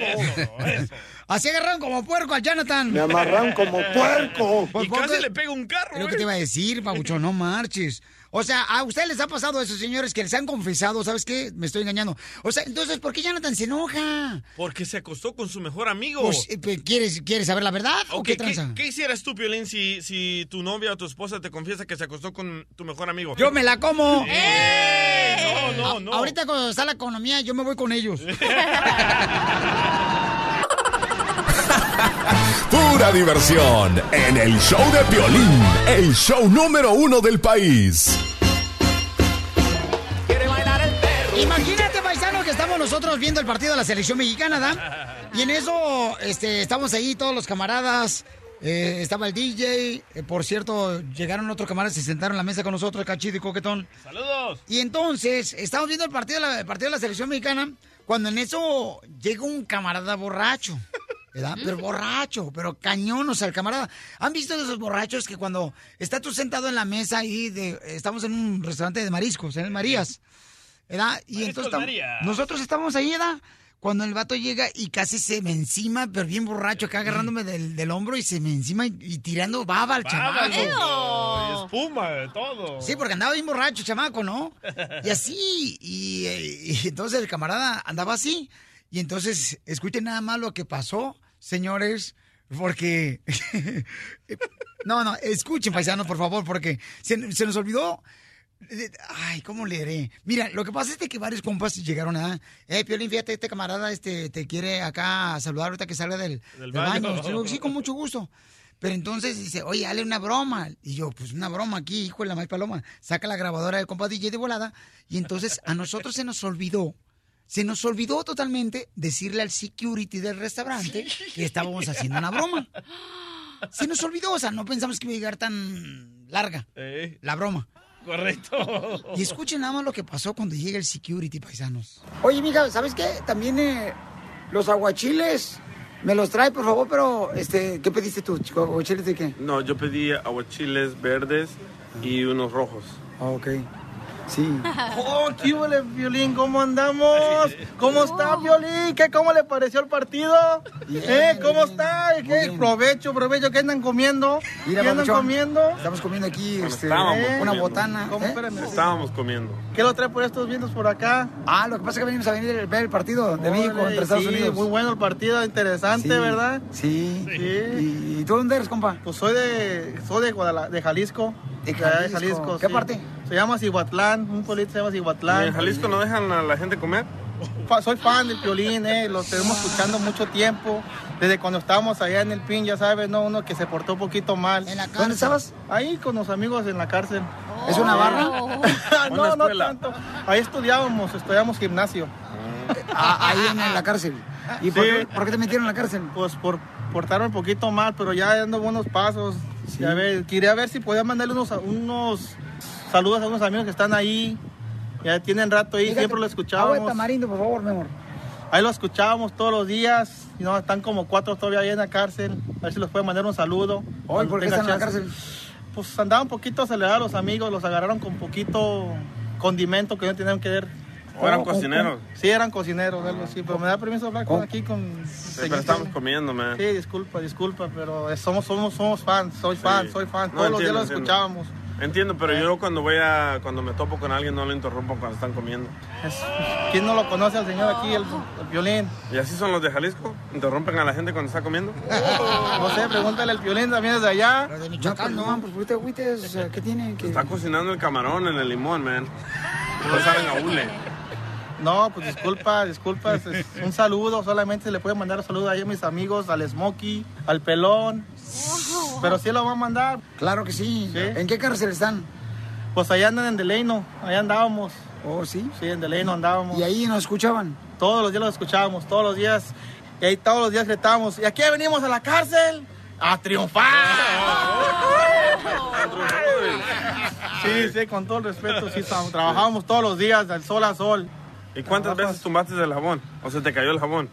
Así 1.28 1.48
agarraron 1.48 1.80
como 1.80 2.04
puerco 2.04 2.34
al 2.34 2.42
Jonathan. 2.42 2.92
Me 2.92 3.00
amarran 3.00 3.52
como 3.52 3.78
puerco. 3.92 4.68
Pues, 4.72 4.86
Y 4.86 4.88
casi 4.90 5.02
porque- 5.08 5.20
le 5.20 5.30
pega 5.30 5.50
un 5.50 5.66
carro, 5.66 5.92
Es 5.94 6.00
lo 6.00 6.06
que 6.06 6.12
güey. 6.12 6.16
te 6.16 6.22
iba 6.22 6.32
a 6.32 6.36
decir, 6.36 6.82
Pabuchón, 6.84 7.22
no 7.22 7.32
marches. 7.32 8.02
O 8.30 8.42
sea, 8.42 8.62
¿a 8.62 8.82
ustedes 8.82 9.08
les 9.08 9.20
ha 9.20 9.26
pasado 9.28 9.60
eso, 9.62 9.76
señores, 9.76 10.12
que 10.12 10.22
les 10.22 10.34
han 10.34 10.44
confesado, 10.46 11.02
¿sabes 11.04 11.24
qué? 11.24 11.52
Me 11.54 11.66
estoy 11.66 11.82
engañando. 11.82 12.16
O 12.42 12.52
sea, 12.52 12.64
entonces, 12.64 12.98
¿por 12.98 13.12
qué 13.14 13.22
Jonathan 13.22 13.54
se 13.56 13.64
enoja? 13.64 14.42
Porque 14.56 14.84
se 14.84 14.98
acostó 14.98 15.34
con 15.34 15.48
su 15.48 15.60
mejor 15.60 15.88
amigo. 15.88 16.20
Pues, 16.22 16.46
eh, 16.50 16.58
¿quieres, 16.84 17.22
¿Quieres 17.22 17.46
saber 17.46 17.62
la 17.64 17.70
verdad 17.70 17.96
o 18.10 18.22
qué 18.22 18.36
tranza? 18.36 18.72
¿qué, 18.74 18.88
hicieras 18.88 19.22
tú, 19.22 19.34
Piolín, 19.34 19.64
si, 19.66 20.02
si 20.02 20.46
tu 20.50 20.62
novia 20.62 20.92
o 20.92 20.96
tu 20.96 21.06
esposa 21.06 21.40
te 21.40 21.50
confiesa 21.50 21.86
que 21.86 21.96
se 21.96 22.04
acostó 22.04 22.32
con 22.34 22.66
tu 22.76 22.84
mejor 22.84 23.08
amigo? 23.08 23.34
Yo 23.36 23.50
me 23.52 23.62
la 23.62 23.80
como. 23.80 24.26
¡Eh! 24.28 25.72
No, 25.78 25.94
no, 25.94 26.00
no. 26.00 26.12
A- 26.12 26.18
Ahorita 26.18 26.44
cuando 26.46 26.68
está 26.70 26.84
la 26.84 26.92
economía, 26.92 27.40
yo 27.40 27.54
me 27.54 27.62
voy 27.62 27.76
con 27.76 27.90
ellos. 27.92 28.20
Pura 32.70 33.12
diversión 33.12 34.02
en 34.12 34.36
el 34.36 34.58
show 34.58 34.80
de 34.92 35.02
violín, 35.16 35.62
el 35.86 36.14
show 36.14 36.48
número 36.48 36.92
uno 36.92 37.20
del 37.20 37.38
país. 37.40 38.18
Imagínate, 41.38 42.02
paisano, 42.02 42.42
que 42.42 42.50
estamos 42.50 42.78
nosotros 42.78 43.18
viendo 43.18 43.40
el 43.40 43.46
partido 43.46 43.72
de 43.72 43.76
la 43.76 43.84
selección 43.84 44.18
mexicana, 44.18 44.58
¿da? 44.58 45.28
Y 45.34 45.42
en 45.42 45.50
eso, 45.50 46.18
este, 46.20 46.62
estamos 46.62 46.92
ahí 46.94 47.14
todos 47.14 47.34
los 47.34 47.46
camaradas. 47.46 48.24
eh, 48.62 49.00
estaba 49.02 49.28
el 49.28 49.34
DJ, 49.34 50.02
eh, 50.14 50.22
por 50.22 50.42
cierto, 50.42 51.00
llegaron 51.14 51.50
otros 51.50 51.68
camaradas, 51.68 51.94
se 51.94 52.02
sentaron 52.02 52.32
en 52.34 52.38
la 52.38 52.42
mesa 52.42 52.62
con 52.62 52.72
nosotros, 52.72 53.04
Cachito 53.04 53.36
y 53.36 53.40
Coquetón. 53.40 53.86
¡Saludos! 54.02 54.60
Y 54.66 54.80
entonces, 54.80 55.52
estamos 55.52 55.88
viendo 55.88 56.06
el 56.06 56.10
partido, 56.10 56.40
de 56.40 56.46
la- 56.46 56.60
el 56.60 56.66
partido 56.66 56.86
de 56.90 56.96
la 56.96 57.00
selección 57.00 57.28
mexicana, 57.28 57.70
cuando 58.06 58.30
en 58.30 58.38
eso 58.38 59.00
llega 59.20 59.42
un 59.42 59.64
camarada 59.66 60.14
borracho. 60.16 60.78
¿Verdad? 61.36 61.54
Pero 61.62 61.76
borracho, 61.76 62.50
pero 62.50 62.78
cañón, 62.78 63.28
o 63.28 63.34
sea, 63.34 63.46
el 63.46 63.52
camarada. 63.52 63.90
¿Han 64.20 64.32
visto 64.32 64.56
de 64.56 64.62
esos 64.62 64.78
borrachos 64.78 65.26
que 65.26 65.36
cuando 65.36 65.74
estás 65.98 66.22
tú 66.22 66.32
sentado 66.32 66.66
en 66.66 66.74
la 66.74 66.86
mesa 66.86 67.24
y 67.24 67.50
de, 67.50 67.78
estamos 67.84 68.24
en 68.24 68.32
un 68.32 68.62
restaurante 68.62 69.04
de 69.04 69.10
mariscos, 69.10 69.54
en 69.58 69.66
el 69.66 69.70
Marías, 69.70 70.22
¿verdad? 70.88 71.20
Y 71.26 71.40
Mariscos 71.40 71.66
entonces 71.66 72.00
nosotros 72.22 72.58
estábamos 72.62 72.96
ahí, 72.96 73.10
¿verdad? 73.10 73.42
Cuando 73.80 74.04
el 74.04 74.14
vato 74.14 74.34
llega 74.34 74.68
y 74.72 74.88
casi 74.88 75.18
se 75.18 75.42
me 75.42 75.52
encima, 75.52 76.06
pero 76.10 76.26
bien 76.26 76.46
borracho, 76.46 76.86
acá 76.86 77.00
agarrándome 77.00 77.44
del, 77.44 77.76
del 77.76 77.90
hombro 77.90 78.16
y 78.16 78.22
se 78.22 78.40
me 78.40 78.50
encima 78.50 78.86
y, 78.86 78.96
y 78.98 79.18
tirando 79.18 79.66
baba 79.66 79.96
al 79.96 80.04
y 80.04 81.64
espuma, 81.64 82.32
todo. 82.32 82.80
Sí, 82.80 82.96
porque 82.96 83.12
andaba 83.12 83.34
bien 83.34 83.44
borracho, 83.44 83.84
chamaco, 83.84 84.24
¿no? 84.24 84.54
Y 85.04 85.10
así, 85.10 85.76
y, 85.82 86.26
y 86.28 86.88
entonces 86.88 87.20
el 87.20 87.28
camarada 87.28 87.82
andaba 87.84 88.14
así. 88.14 88.48
Y 88.90 89.00
entonces, 89.00 89.60
escuchen 89.66 90.04
nada 90.04 90.20
más 90.20 90.38
lo 90.38 90.54
que 90.54 90.64
pasó, 90.64 91.16
señores, 91.46 92.16
porque... 92.56 93.20
no, 94.84 95.04
no, 95.04 95.14
escuchen, 95.16 95.72
paisanos, 95.72 96.06
por 96.06 96.18
favor, 96.18 96.44
porque 96.44 96.80
se, 97.02 97.32
se 97.32 97.46
nos 97.46 97.56
olvidó... 97.56 98.02
Ay, 99.10 99.42
¿cómo 99.42 99.66
leeré? 99.66 100.10
Mira, 100.24 100.48
lo 100.48 100.64
que 100.64 100.72
pasa 100.72 100.96
es 100.98 101.08
que 101.08 101.18
varios 101.18 101.42
compas 101.42 101.76
llegaron 101.76 102.16
a... 102.16 102.40
Eh, 102.66 102.84
Piolín, 102.84 103.10
fíjate, 103.10 103.34
este 103.34 103.48
camarada 103.48 103.92
este, 103.92 104.30
te 104.30 104.46
quiere 104.46 104.80
acá 104.80 105.38
saludar 105.40 105.66
ahorita 105.66 105.86
que 105.86 105.94
salga 105.94 106.16
del, 106.16 106.40
Del 106.58 106.72
del 106.72 106.82
baño. 106.82 107.46
sí, 107.46 107.58
con 107.58 107.72
mucho 107.72 107.92
gusto. 107.92 108.30
Pero 108.78 108.94
entonces 108.94 109.38
dice, 109.38 109.62
oye, 109.62 109.82
dale 109.82 110.02
una 110.02 110.18
broma. 110.18 110.68
Y 110.82 110.94
yo, 110.94 111.10
pues 111.10 111.32
una 111.32 111.48
broma 111.48 111.78
aquí, 111.78 112.06
hijo 112.06 112.22
de 112.22 112.30
la 112.30 112.34
maíz 112.34 112.48
paloma. 112.48 112.82
Saca 113.00 113.28
la 113.28 113.36
grabadora 113.36 113.76
del 113.76 113.86
compa 113.86 114.08
DJ 114.08 114.30
de 114.30 114.36
volada. 114.38 114.72
Y 115.08 115.18
entonces 115.18 115.60
a 115.64 115.74
nosotros 115.74 116.14
se 116.14 116.24
nos 116.24 116.42
olvidó, 116.42 116.94
se 117.46 117.64
nos 117.64 117.84
olvidó 117.84 118.24
totalmente 118.24 118.88
decirle 118.96 119.42
al 119.42 119.50
security 119.50 120.18
del 120.20 120.38
restaurante 120.38 121.06
que 121.34 121.44
estábamos 121.44 121.88
haciendo 121.88 122.18
una 122.18 122.30
broma. 122.30 122.68
Se 123.70 123.86
nos 123.86 124.02
olvidó, 124.02 124.32
o 124.32 124.38
sea, 124.38 124.50
no 124.50 124.64
pensamos 124.64 124.98
que 124.98 125.06
iba 125.06 125.12
a 125.12 125.16
llegar 125.16 125.36
tan 125.36 126.26
larga 126.28 126.66
Eh, 126.76 127.18
la 127.22 127.34
broma. 127.36 127.66
correcto. 128.04 128.56
Y 129.16 129.22
escuchen 129.22 129.60
nada 129.60 129.72
más 129.72 129.84
lo 129.84 129.92
que 129.92 130.04
pasó 130.04 130.34
cuando 130.34 130.54
llega 130.54 130.78
el 130.78 130.84
security, 130.84 131.40
paisanos. 131.40 132.02
Oye, 132.22 132.42
mija, 132.42 132.70
¿sabes 132.70 132.94
qué? 132.94 133.06
También 133.26 133.58
eh, 133.58 133.92
los 134.52 134.68
aguachiles 134.68 135.58
me 136.04 136.14
los 136.14 136.30
trae, 136.30 136.50
por 136.52 136.64
favor, 136.64 136.86
pero, 136.88 137.32
este, 137.32 137.80
¿qué 137.80 137.90
pediste 137.90 138.22
tú, 138.22 138.38
chico? 138.38 138.62
¿Aguachiles 138.64 139.06
de 139.06 139.14
qué? 139.14 139.34
No, 139.40 139.60
yo 139.60 139.76
pedí 139.76 140.12
aguachiles 140.12 141.00
verdes 141.00 141.48
y 142.02 142.24
unos 142.24 142.52
rojos. 142.52 142.84
ok. 143.20 143.48
Sí. 144.26 144.60
Oh, 144.98 145.28
¿qué 145.42 145.52
huele, 145.52 145.82
Violín? 145.82 146.34
¿Cómo 146.34 146.60
andamos? 146.60 147.20
¿Cómo 147.78 148.04
está, 148.04 148.36
Violín? 148.36 148.94
¿Qué, 148.94 149.10
¿Cómo 149.10 149.32
le 149.32 149.44
pareció 149.44 149.80
el 149.80 149.86
partido? 149.86 150.34
¿Eh? 150.90 151.38
¿Cómo 151.42 151.64
está? 151.64 152.14
¿Qué? 152.26 152.52
Provecho, 152.56 153.12
provecho. 153.12 153.50
¿Qué 153.50 153.58
andan 153.58 153.80
comiendo? 153.82 154.40
Mira, 154.66 154.82
¿Qué 154.82 154.88
andan 154.88 155.06
comiendo? 155.06 155.60
Estamos 155.70 156.00
comiendo 156.00 156.26
aquí 156.28 156.56
este, 156.62 156.86
estábamos 156.86 157.16
una 157.18 157.38
comiendo. 157.38 157.60
botana. 157.62 158.06
¿Cómo? 158.10 158.26
¿eh? 158.26 158.34
Estábamos 158.64 159.10
comiendo. 159.10 159.52
¿Qué 159.74 159.82
lo 159.82 159.94
trae 159.94 160.08
por 160.08 160.22
estos 160.22 160.48
vientos 160.48 160.70
por 160.70 160.86
acá? 160.86 161.28
Ah, 161.46 161.68
lo 161.68 161.78
que 161.78 161.84
pasa 161.84 161.92
es 161.92 161.98
que 161.98 162.04
venimos 162.06 162.26
a 162.26 162.32
venir 162.32 162.58
a 162.60 162.66
ver 162.66 162.82
el 162.82 162.90
partido 162.90 163.36
de 163.36 163.50
México 163.50 163.78
entre 163.86 164.02
Estados 164.02 164.24
sí, 164.24 164.28
Unidos. 164.30 164.54
Muy 164.54 164.68
bueno 164.68 164.90
el 164.92 164.98
partido, 164.98 165.44
interesante, 165.44 166.08
Sí, 166.08 166.20
¿verdad? 166.20 166.60
Sí. 166.70 167.26
Sí. 167.30 167.36
¿Y, 167.38 168.16
y 168.20 168.24
tú 168.24 168.36
dónde 168.36 168.56
eres, 168.56 168.68
compa? 168.68 168.96
Pues 169.04 169.16
soy 169.16 169.34
de, 169.34 170.00
soy 170.06 170.24
de, 170.24 170.32
Guadala- 170.32 170.68
de 170.70 170.80
Jalisco. 170.82 171.34
De 171.72 171.84
allá 171.84 172.08
Jalisco. 172.10 172.58
¿Qué 172.58 172.66
sí. 172.66 172.72
parte? 172.72 173.00
Se 173.28 173.34
llama 173.34 173.58
Cihuatlán, 173.58 174.30
un 174.30 174.42
pueblito 174.44 174.72
se 174.72 174.78
llama 174.78 174.90
Cihuatlán. 174.90 175.44
¿Y 175.44 175.48
en 175.48 175.54
Jalisco 175.54 175.88
no 175.88 175.98
dejan 175.98 176.30
a 176.32 176.42
la 176.42 176.56
gente 176.56 176.76
comer? 176.78 177.04
Soy 177.82 177.96
fan 177.96 178.28
del 178.28 178.38
violín, 178.38 178.86
eh, 178.86 179.08
lo 179.08 179.22
tenemos 179.22 179.58
escuchando 179.62 179.98
mucho 179.98 180.26
tiempo. 180.26 180.82
Desde 181.20 181.38
cuando 181.38 181.58
estábamos 181.58 182.00
allá 182.00 182.20
en 182.20 182.32
el 182.32 182.40
PIN, 182.40 182.64
ya 182.64 182.76
sabes, 182.76 183.08
¿no? 183.08 183.22
Uno 183.22 183.44
que 183.44 183.54
se 183.54 183.66
portó 183.66 183.94
un 183.94 183.98
poquito 183.98 184.36
mal. 184.36 184.68
¿En 184.68 184.76
la 184.76 184.84
cárcel? 184.84 184.98
¿Dónde 185.00 185.14
estabas? 185.14 185.54
Ahí 185.68 185.96
con 185.96 186.14
los 186.14 186.30
amigos 186.30 186.66
en 186.66 186.78
la 186.78 186.88
cárcel. 186.88 187.22
¿Es 187.68 187.76
una 187.78 187.94
barra? 187.94 188.22
no, 188.22 188.46
Una 189.10 189.36
no 189.36 189.48
tanto. 189.48 189.92
Ahí 190.26 190.40
estudiábamos, 190.40 191.14
estudiamos 191.14 191.58
gimnasio. 191.58 192.06
Ah, 192.94 193.28
ahí 193.30 193.38
en, 193.50 193.60
en 193.60 193.74
la 193.74 193.82
cárcel. 193.82 194.14
¿Y 194.62 194.70
por, 194.70 194.84
Sí. 194.84 194.90
qué, 194.90 195.06
por 195.06 195.24
qué 195.24 195.32
te 195.32 195.38
metieron 195.38 195.64
en 195.64 195.68
la 195.68 195.74
cárcel? 195.74 196.02
Pues 196.14 196.34
por 196.36 196.58
portaron 196.92 197.26
un 197.28 197.32
poquito 197.32 197.70
mal, 197.70 197.94
pero 197.96 198.12
ya 198.12 198.34
dando 198.36 198.60
buenos 198.60 198.86
pasos. 198.86 199.34
Ya 199.78 199.94
ve- 199.94 200.24
quería 200.26 200.54
ver 200.54 200.68
si 200.68 200.80
podía 200.80 201.04
mandarle 201.04 201.34
unos, 201.34 201.50
unos 201.64 202.34
saludos 202.90 203.22
a 203.22 203.26
unos 203.26 203.42
amigos 203.42 203.64
que 203.64 203.70
están 203.70 203.92
ahí. 203.92 204.38
Ya 205.04 205.20
tienen 205.20 205.50
rato 205.50 205.76
ahí, 205.76 205.84
Fíjate, 205.86 206.00
siempre 206.00 206.18
lo 206.18 206.24
Agua 206.24 206.26
de 206.26 206.30
escuchábamos. 206.30 206.86
tamarindo, 206.88 207.28
por 207.28 207.38
favor, 207.38 207.62
mi 207.62 207.70
amor. 207.70 207.86
Ahí 208.50 208.62
lo 208.62 208.70
escuchábamos 208.70 209.32
todos 209.36 209.50
los 209.50 209.66
días. 209.66 210.24
Y 210.38 210.44
no, 210.44 210.56
están 210.56 210.80
como 210.80 211.06
cuatro 211.06 211.36
todavía 211.36 211.60
ahí 211.60 211.68
en 211.70 211.78
la 211.78 211.88
cárcel. 211.88 212.32
A 212.60 212.64
ver 212.64 212.72
si 212.72 212.80
los 212.80 212.90
pueden 212.90 213.06
mandar 213.06 213.24
un 213.26 213.34
saludo. 213.34 213.82
Hoy, 214.06 214.26
¿por 214.26 214.40
qué 214.40 214.46
están 214.46 214.60
en 214.64 214.70
la 214.70 214.78
cárcel? 214.78 215.10
Pues 215.74 215.98
andaban 215.98 216.22
un 216.24 216.28
poquito 216.28 216.62
acelerados 216.62 217.00
los 217.00 217.14
amigos, 217.14 217.50
los 217.50 217.64
agarraron 217.64 217.98
con 217.98 218.14
poquito 218.14 218.86
condimento 219.38 219.98
que 219.98 220.06
no 220.06 220.14
tenían 220.16 220.40
que 220.40 220.48
ver. 220.48 220.68
¿O 221.18 221.26
eran 221.26 221.44
cocineros? 221.44 221.98
Sí, 222.14 222.28
eran 222.28 222.50
cocineros, 222.50 223.04
algo 223.06 223.24
así. 223.24 223.42
Pero 223.42 223.58
me 223.58 223.66
da 223.66 223.78
permiso 223.78 224.06
hablar 224.08 224.26
con 224.26 224.42
aquí 224.42 224.62
con. 224.62 225.02
Sí, 225.06 225.40
pero 225.42 225.56
estamos 225.56 225.88
comiendo, 225.88 226.34
man. 226.34 226.56
Sí, 226.56 226.64
disculpa, 226.64 227.20
disculpa, 227.20 227.68
pero 227.74 228.10
eh, 228.10 228.16
somos, 228.16 228.44
somos, 228.44 228.74
somos 228.74 229.00
fans, 229.02 229.34
soy 229.40 229.56
fan, 229.56 229.86
Sí. 229.86 229.92
soy 229.92 230.06
fan. 230.06 230.30
No, 230.32 230.38
Todos 230.38 230.50
los 230.52 230.60
días 230.60 230.70
entiendo, 230.70 230.72
lo 230.74 230.80
entiendo. 230.82 231.04
escuchábamos. 231.04 231.46
Entiendo, 231.78 232.16
pero 232.16 232.32
yo 232.38 232.58
cuando 232.58 232.80
voy 232.80 232.94
a, 232.96 233.38
cuando 233.42 233.60
me 233.60 233.72
topo 233.74 233.98
con 233.98 234.10
alguien 234.10 234.34
no 234.34 234.46
lo 234.46 234.52
interrumpo 234.54 234.94
cuando 234.96 235.14
están 235.14 235.34
comiendo. 235.34 235.68
Es- 236.06 236.24
¿Quién 236.72 236.86
no 236.86 236.94
lo 236.94 237.06
conoce 237.10 237.36
al 237.36 237.44
señor 237.44 237.74
aquí, 237.76 237.92
el, 237.94 238.02
el 238.02 238.46
violín? 238.50 238.88
¿Y 239.12 239.18
así 239.18 239.36
son 239.36 239.52
los 239.52 239.60
de 239.60 239.70
Jalisco? 239.70 240.14
¿Interrumpen 240.34 240.78
a 240.78 240.84
la 240.84 240.94
gente 240.94 241.12
cuando 241.12 241.26
está 241.28 241.42
comiendo? 241.42 241.72
No 242.60 242.70
sé, 242.74 242.88
pregúntale 242.88 243.32
al 243.32 243.38
violín 243.38 243.70
también 243.70 243.94
desde 243.96 244.08
allá. 244.08 244.46
Pero 244.48 244.60
de 244.60 244.70
Michoacán, 244.70 245.14
no, 245.14 245.38
pues 245.38 245.52
¿por 245.52 245.66
qué 245.66 245.72
agüites? 245.74 246.38
¿qué 246.50 246.60
tiene? 246.62 246.94
que 246.94 247.08
Está 247.08 247.24
cocinando 247.24 247.70
el 247.72 247.78
camarón 247.78 248.26
en 248.26 248.36
el 248.36 248.48
limón, 248.48 248.82
man. 248.82 249.06
No 249.86 250.00
saben 250.00 250.26
a 250.26 250.32
hule. 250.44 250.64
No, 251.62 251.90
pues 251.90 252.06
disculpa, 252.14 252.64
disculpa. 252.66 253.14
es- 253.14 253.26
es 253.26 253.46
un 253.64 253.72
saludo, 253.72 254.22
solamente 254.22 254.64
se 254.64 254.70
le 254.70 254.78
puede 254.80 254.94
mandar 254.94 255.18
un 255.18 255.24
saludo 255.24 255.48
ahí 255.48 255.62
a 255.62 255.64
mis 255.64 255.82
amigos, 255.84 256.28
al 256.28 256.46
Smokey, 256.48 257.04
al 257.26 257.40
Pelón. 257.40 258.04
Pero 259.02 259.18
sí 259.18 259.30
lo 259.32 259.44
va 259.44 259.52
a 259.52 259.56
mandar. 259.56 259.98
Claro 260.18 260.44
que 260.44 260.52
sí. 260.52 260.90
¿En 260.94 261.26
qué 261.26 261.38
cárcel 261.38 261.70
están? 261.70 262.04
Pues 262.74 262.90
allá 262.90 263.08
andan 263.08 263.26
en 263.26 263.36
Deleino, 263.36 263.84
allá 264.04 264.18
andábamos. 264.20 264.72
Oh, 265.06 265.24
sí. 265.24 265.50
Sí, 265.60 265.66
en 265.70 265.80
Deleino 265.80 266.12
andábamos. 266.12 266.58
¿Y 266.58 266.62
ahí 266.62 266.86
nos 266.86 266.98
escuchaban? 266.98 267.56
Todos 267.78 268.02
los 268.02 268.10
días 268.10 268.20
los 268.20 268.34
escuchábamos, 268.34 268.86
todos 268.86 269.02
los 269.04 269.16
días. 269.16 269.44
Y 270.00 270.04
ahí 270.04 270.16
todos 270.18 270.40
los 270.40 270.50
días 270.50 270.66
gritábamos. 270.66 271.18
Y 271.18 271.24
aquí 271.24 271.42
venimos 271.50 271.82
a 271.82 271.88
la 271.88 272.00
cárcel 272.00 272.66
a 273.00 273.16
triunfar. 273.18 273.64
Sí, 277.42 277.68
sí, 277.72 277.86
con 277.86 278.06
todo 278.06 278.18
el 278.18 278.24
respeto, 278.24 278.68
sí, 278.70 278.80
tra- 278.80 279.10
trabajábamos 279.10 279.64
todos 279.64 279.82
los 279.82 279.98
días, 279.98 280.26
del 280.28 280.42
sol 280.42 280.64
a 280.64 280.74
sol. 280.74 281.08
¿Y 281.56 281.62
cuántas 281.62 281.96
veces 281.96 282.20
tumbaste 282.20 282.54
el 282.54 282.72
jabón? 282.72 283.00
¿O 283.26 283.30
se 283.30 283.40
te 283.40 283.52
cayó 283.52 283.72
el 283.72 283.80
jabón? 283.80 284.08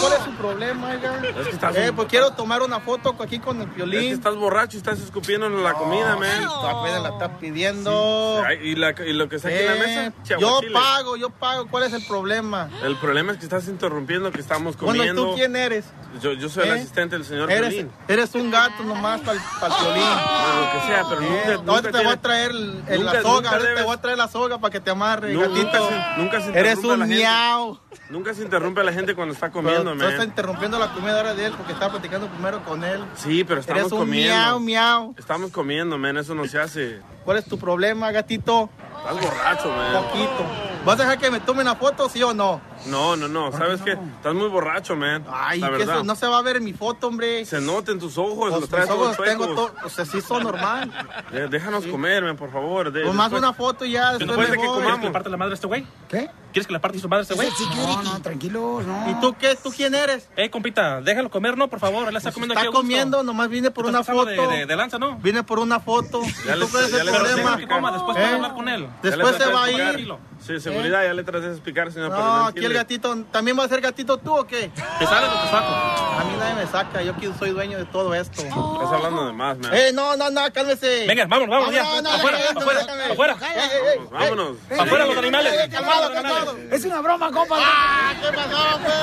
¿Cuál 0.00 0.12
es 0.12 0.22
su 0.24 0.30
problema, 0.36 0.90
oiga? 0.90 1.20
Es 1.40 1.46
que 1.48 1.50
estás- 1.54 1.74
Eh, 1.74 1.92
pues 1.92 2.06
quiero 2.06 2.30
tomar 2.34 2.62
una 2.62 2.78
foto 2.78 3.16
aquí 3.20 3.40
con 3.40 3.56
el 3.56 3.62
Es 3.64 3.68
que 3.70 3.74
violín. 3.82 4.12
estás 4.12 4.36
borracho 4.36 4.76
y 4.76 4.78
estás 4.78 5.00
escupiendo 5.00 5.46
en 5.48 5.64
la 5.64 5.72
comida, 5.72 6.14
man. 6.14 6.44
Apenas 6.64 7.02
la 7.02 7.08
está 7.08 7.36
pidiendo. 7.40 8.44
Ay, 8.46 8.58
¿Y, 8.62 8.76
la- 8.76 8.94
y 9.04 9.12
lo 9.12 9.28
que 9.28 9.36
está 9.36 9.48
aquí 9.48 9.58
en 9.58 9.66
la 9.66 9.74
Eh, 9.74 9.78
mesa? 9.80 10.04
yo 10.04 10.22
Chiahuachiles. 10.38 10.72
pago, 10.72 11.16
yo 11.16 11.30
pago. 11.30 11.66
¿Cuál 11.68 11.82
es 11.82 11.94
el 11.94 12.06
problema? 12.06 12.70
El 12.84 12.94
problema 12.98 13.32
es 13.32 13.38
que 13.38 13.44
estás 13.44 13.66
interrumpiendo 13.66 14.30
que 14.30 14.40
estamos 14.40 14.76
Bueno, 14.76 14.98
comiendo. 14.98 15.30
¿tú 15.30 15.34
quién 15.34 15.56
eres? 15.56 15.86
Yo, 16.22 16.32
yo 16.34 16.48
soy 16.48 16.68
el 16.68 16.74
¿Eh? 16.76 16.78
asistente 16.78 17.16
del 17.16 17.24
señor 17.24 17.50
Eres, 17.50 17.70
Piolín. 17.70 17.90
eres 18.06 18.32
un 18.36 18.52
gato 18.52 18.84
nomás 18.84 19.20
para 19.22 19.32
el 19.32 19.82
violín. 19.82 20.04
Bueno, 20.04 20.60
lo 20.60 20.72
que 20.80 20.86
sea, 20.86 21.04
pero 21.08 21.20
Eh, 21.22 21.28
nunca, 21.28 21.56
nunca 21.64 21.82
te 21.82 21.88
tiene- 21.90 22.04
voy 22.04 22.12
a 22.14 22.20
traer 22.22 22.50
el- 22.52 22.84
el- 22.86 23.00
nunca- 23.00 23.12
la 23.14 23.22
soga, 23.22 23.34
nunca 23.34 23.50
ahorita 23.50 23.58
te 23.58 23.66
debes- 23.66 23.84
voy 23.84 23.94
a 23.94 24.00
traer 24.00 24.18
la 24.18 24.28
soga 24.28 24.58
para 24.58 24.70
que 24.70 24.80
te 24.80 24.90
amarre, 24.92 25.34
gatito. 25.34 25.56
nunca 25.56 25.78
se- 25.78 26.20
nunca 26.22 26.40
se 26.40 26.56
Eres 26.56 26.78
un 26.78 27.08
miau. 27.08 27.80
Nunca 28.10 28.32
se 28.34 28.43
interrumpe 28.44 28.80
a 28.80 28.84
la 28.84 28.92
gente 28.92 29.14
cuando 29.14 29.34
está 29.34 29.50
comiendo, 29.50 29.94
man. 29.94 30.08
estás 30.08 30.24
interrumpiendo 30.26 30.78
la 30.78 30.92
comida 30.92 31.16
ahora 31.16 31.34
de 31.34 31.46
él 31.46 31.52
porque 31.56 31.72
estaba 31.72 31.92
platicando 31.92 32.28
primero 32.28 32.64
con 32.64 32.84
él. 32.84 33.00
Sí, 33.16 33.44
pero 33.44 33.60
estamos 33.60 33.80
Eres 33.82 33.92
un 33.92 33.98
comiendo. 33.98 34.34
miau, 34.34 34.60
miau. 34.60 35.14
Estamos 35.18 35.50
comiendo, 35.50 35.98
man. 35.98 36.16
Eso 36.16 36.34
no 36.34 36.46
se 36.46 36.58
hace. 36.58 37.00
¿Cuál 37.24 37.38
es 37.38 37.44
tu 37.44 37.58
problema, 37.58 38.10
gatito? 38.12 38.70
Estás 38.98 39.20
borracho, 39.20 39.68
man. 39.68 40.04
Poquito. 40.04 40.44
¿Vas 40.84 41.00
a 41.00 41.02
dejar 41.02 41.18
que 41.18 41.30
me 41.30 41.40
tome 41.40 41.62
una 41.62 41.74
foto, 41.74 42.08
sí 42.08 42.22
o 42.22 42.32
no? 42.34 42.60
No, 42.86 43.16
no, 43.16 43.28
no. 43.28 43.50
¿Sabes 43.52 43.80
qué? 43.82 43.92
Estás 43.92 44.34
muy 44.34 44.48
borracho, 44.48 44.94
man. 44.96 45.24
Ay, 45.32 45.60
la 45.60 45.70
verdad. 45.70 45.96
eso 45.96 46.04
no 46.04 46.14
se 46.16 46.26
va 46.26 46.38
a 46.38 46.42
ver 46.42 46.56
en 46.56 46.64
mi 46.64 46.72
foto, 46.72 47.06
hombre. 47.08 47.44
Se 47.46 47.60
nota 47.60 47.92
en 47.92 47.98
tus 47.98 48.18
ojos, 48.18 48.50
Pues 48.50 48.60
los 48.60 48.68
traes 48.68 48.88
mis 48.88 48.94
ojos 48.98 49.16
todos 49.16 49.28
tengo 49.28 49.46
todo, 49.54 49.72
o 49.84 49.88
sea, 49.88 50.04
sí 50.04 50.20
son 50.20 50.42
normal. 50.42 50.92
De- 51.32 51.48
Déjanos 51.48 51.86
comer, 51.86 52.22
man, 52.24 52.36
por 52.36 52.50
favor. 52.52 52.92
De- 52.92 53.02
Pues 53.02 53.14
más 53.14 53.26
después- 53.30 53.42
una 53.42 53.52
foto 53.54 53.84
y 53.84 53.92
ya, 53.92 54.12
después 54.18 54.50
de 54.50 54.56
que 54.58 54.66
comamos. 54.66 54.82
¿Quieres 54.84 54.98
que 55.00 55.06
le 55.06 55.12
parte 55.12 55.28
la 55.30 55.36
madre 55.36 55.52
a 55.52 55.54
este 55.54 55.66
güey? 55.66 55.86
¿Qué? 56.08 56.30
¿Quieres 56.52 56.66
que 56.68 56.72
le 56.72 56.78
parte 56.80 56.98
su 56.98 57.08
madre 57.08 57.20
a 57.20 57.22
este 57.22 57.34
güey? 57.34 57.48
No, 57.76 58.02
no, 58.02 58.22
tranquilos, 58.22 58.84
no. 58.86 59.10
¿Y 59.10 59.14
tú 59.20 59.34
qué? 59.38 59.56
¿Tú 59.56 59.70
quién 59.74 59.94
eres? 59.94 60.28
Eh, 60.36 60.50
compita, 60.50 61.00
déjalo 61.00 61.30
comer, 61.30 61.56
no, 61.58 61.68
por 61.68 61.80
favor. 61.80 62.08
Él 62.08 62.16
está 62.16 62.28
Pues 62.28 62.34
comiendo 62.34 62.52
está 62.54 62.60
aquí 62.60 62.68
gusto. 62.68 62.80
comiendo, 62.82 63.22
nomás 63.22 63.48
vine 63.48 63.70
por 63.70 63.86
una 63.86 64.04
foto. 64.04 64.26
De, 64.26 64.36
de, 64.58 64.66
de 64.66 64.76
lanza, 64.76 64.98
¿no? 64.98 65.16
Vine 65.16 65.42
por 65.42 65.58
una 65.58 65.80
foto. 65.80 66.20
Ya 66.46 66.54
¿Y 66.54 66.58
les- 66.60 66.70
tú 66.70 66.76
ya 66.78 66.82
les 66.82 67.04
de 67.06 67.12
problema? 67.12 67.56
Que 67.56 67.66
coma, 67.66 67.92
después 67.92 68.16
puedes 68.16 68.34
hablar 68.34 68.54
con 68.54 68.68
él. 68.68 68.82
Ya 69.02 69.10
Después 69.10 69.36
se 69.36 69.46
va 69.50 69.64
a 69.64 69.70
ir. 69.70 70.08
Sí, 70.46 70.60
seguridad, 70.60 71.02
ya 71.04 71.14
le 71.14 71.24
traté 71.24 71.46
de 71.46 71.52
explicar, 71.52 71.90
señor. 71.90 72.10
pero 72.10 72.22
No, 72.22 72.46
aquí 72.46 72.64
el 72.64 72.74
gatito, 72.74 73.16
¿también 73.30 73.58
va 73.58 73.64
a 73.64 73.68
ser 73.68 73.80
gatito 73.80 74.18
tú 74.18 74.36
o 74.36 74.46
qué? 74.46 74.70
¿Te 74.98 75.06
sales 75.06 75.30
o 75.30 75.42
te 75.42 75.48
saco? 75.50 75.72
A 75.72 76.24
mí 76.28 76.36
nadie 76.38 76.54
me 76.54 76.66
saca, 76.70 77.00
yo 77.02 77.12
aquí 77.12 77.30
soy 77.38 77.50
dueño 77.50 77.78
de 77.78 77.84
todo 77.86 78.14
esto. 78.14 78.42
Estás 78.42 78.92
hablando 78.92 79.26
de 79.26 79.32
más, 79.32 79.56
man. 79.58 79.72
Eh, 79.74 79.90
no, 79.94 80.16
no, 80.16 80.28
no, 80.30 80.42
cálmese. 80.52 81.06
Venga, 81.08 81.24
vámonos, 81.26 81.48
vámonos 81.50 81.74
ya. 81.74 81.82
No, 81.82 82.02
no, 82.02 82.10
Afuera, 82.10 82.38
afuera, 82.54 82.80
afuera. 83.10 83.32
Eh, 83.40 83.46
eh, 83.56 83.68
eh, 83.96 84.00
vámonos. 84.10 84.56
eh, 84.70 84.76
Afuera 84.78 85.04
eh, 85.04 85.08
los 85.08 85.16
animales. 85.16 85.52
eh, 85.54 85.68
Calmado, 85.70 86.12
calmado. 86.12 86.56
Es 86.70 86.84
una 86.84 87.00
broma, 87.00 87.30
compa. 87.30 87.56
Ah, 87.58 88.12
¿qué 88.20 88.28
pasó, 88.36 88.78
pues? 88.82 88.94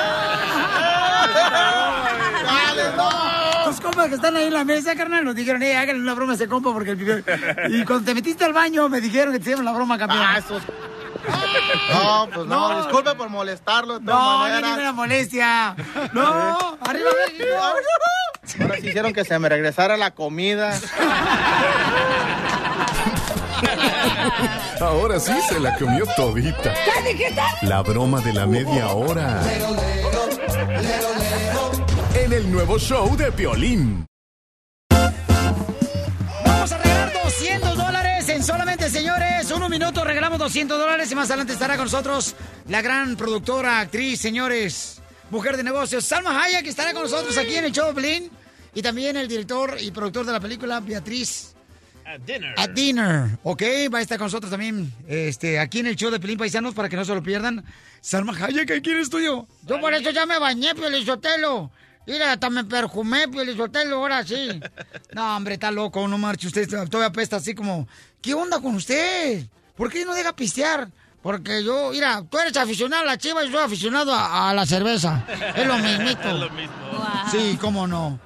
Dale, 2.45 2.83
no. 2.97 3.09
Tus 3.65 3.81
compas 3.81 4.09
que 4.09 4.15
están 4.15 4.35
ahí 4.35 4.45
en 4.45 4.53
la 4.53 4.63
mesa, 4.65 4.95
carnal, 4.95 5.23
nos 5.25 5.35
dijeron, 5.35 5.61
eh, 5.63 5.75
háganle 5.77 6.01
una 6.01 6.13
broma 6.13 6.33
a 6.33 6.35
ese 6.35 6.47
compa 6.47 6.71
porque 6.73 6.91
el 6.91 7.23
Y 7.69 7.85
cuando 7.85 8.05
te 8.05 8.13
metiste 8.13 8.43
al 8.45 8.53
baño, 8.53 8.89
me 8.89 9.01
dijeron 9.01 9.31
que 9.33 9.39
te 9.39 9.43
hicieron 9.43 9.65
la 9.65 9.71
broma, 9.71 9.97
campeón. 9.97 10.21
Ah, 10.23 10.37
esos- 10.37 10.61
No, 11.93 12.27
pues 12.33 12.47
no, 12.47 12.69
No. 12.69 12.77
disculpe 12.83 13.13
por 13.15 13.29
molestarlo 13.29 13.99
de 13.99 14.05
no, 14.05 14.47
no 14.47 14.47
es 14.55 14.61
ninguna 14.63 14.91
molestia. 14.93 15.75
No, 16.13 16.77
arriba 16.81 17.09
México. 17.27 17.57
Ahora 18.61 18.75
sí 18.77 18.87
hicieron 18.87 19.13
que 19.13 19.23
se 19.25 19.37
me 19.39 19.49
regresara 19.49 19.97
la 19.97 20.11
comida. 20.11 20.77
Ahora 24.79 25.19
sí 25.19 25.33
se 25.47 25.59
la 25.59 25.75
comió 25.77 26.05
todita. 26.15 26.73
La 27.61 27.81
broma 27.81 28.19
de 28.21 28.33
la 28.33 28.45
media 28.47 28.89
hora. 28.89 29.41
En 32.15 32.33
el 32.33 32.51
nuevo 32.51 32.77
show 32.79 33.15
de 33.15 33.31
Piolín. 33.31 34.05
Vamos 36.45 36.71
a 36.71 36.77
regalar 36.77 37.13
200 37.23 37.77
dólares 37.77 38.10
en 38.41 38.47
solamente, 38.47 38.89
señores. 38.89 39.51
Uno 39.51 39.69
minuto, 39.69 40.03
regalamos 40.03 40.39
200 40.39 40.79
dólares 40.79 41.11
y 41.11 41.15
más 41.15 41.29
adelante 41.29 41.53
estará 41.53 41.75
con 41.75 41.85
nosotros 41.85 42.35
la 42.69 42.81
gran 42.81 43.15
productora, 43.15 43.79
actriz, 43.79 44.19
señores, 44.19 44.99
mujer 45.29 45.57
de 45.57 45.63
negocios, 45.63 46.05
Salma 46.05 46.43
Hayek, 46.43 46.63
que 46.63 46.69
estará 46.69 46.93
con 46.93 47.03
nosotros 47.03 47.37
aquí 47.37 47.55
en 47.55 47.65
el 47.65 47.71
show 47.71 47.87
de 47.87 47.93
Pelín. 47.93 48.31
Y 48.73 48.81
también 48.81 49.15
el 49.15 49.27
director 49.27 49.77
y 49.79 49.91
productor 49.91 50.25
de 50.25 50.31
la 50.31 50.39
película, 50.39 50.79
Beatriz 50.79 51.53
At 52.03 52.21
dinner. 52.21 52.53
At 52.57 52.69
Dinner, 52.71 53.37
¿ok? 53.43 53.61
Va 53.93 53.99
a 53.99 54.01
estar 54.01 54.17
con 54.17 54.25
nosotros 54.25 54.49
también 54.49 54.91
este, 55.07 55.59
aquí 55.59 55.79
en 55.79 55.87
el 55.87 55.95
show 55.95 56.09
de 56.09 56.19
Pelín 56.19 56.37
Paisanos 56.37 56.73
para 56.73 56.89
que 56.89 56.95
no 56.95 57.05
se 57.05 57.13
lo 57.13 57.21
pierdan. 57.21 57.63
Salma 58.01 58.33
Hayek 58.33 58.71
aquí 58.71 58.89
en 58.89 58.95
el 58.95 59.03
estudio. 59.03 59.47
Yo 59.67 59.79
por 59.79 59.93
eso 59.93 60.09
ya 60.09 60.25
me 60.25 60.39
bañé, 60.39 60.73
Piolizotelo. 60.73 61.69
Mira, 62.07 62.33
hasta 62.33 62.49
me 62.49 62.63
perfumé, 62.65 63.27
Piolizotelo, 63.27 63.97
ahora 63.97 64.25
sí. 64.25 64.59
No, 65.13 65.37
hombre, 65.37 65.53
está 65.55 65.71
loco, 65.71 66.07
no 66.07 66.17
marche 66.17 66.47
usted. 66.47 66.67
Todavía 66.67 67.07
apesta 67.07 67.37
así 67.37 67.53
como, 67.53 67.87
¿qué 68.21 68.33
onda 68.33 68.59
con 68.59 68.75
usted? 68.75 69.45
¿Por 69.75 69.91
qué 69.91 70.03
no 70.05 70.13
deja 70.13 70.35
pistear? 70.35 70.89
Porque 71.21 71.63
yo, 71.63 71.91
mira, 71.91 72.23
tú 72.29 72.39
eres 72.39 72.57
aficionado 72.57 73.03
a 73.03 73.05
la 73.05 73.17
chiva 73.17 73.43
y 73.43 73.47
yo 73.47 73.53
soy 73.53 73.65
aficionado 73.65 74.13
a, 74.13 74.49
a 74.49 74.53
la 74.53 74.65
cerveza. 74.65 75.25
Es 75.55 75.67
lo 75.67 75.77
mismito. 75.77 76.21
Es 76.29 76.33
lo 76.33 76.49
mismo. 76.49 76.73
Sí, 77.31 77.57
cómo 77.61 77.87
no. 77.87 78.19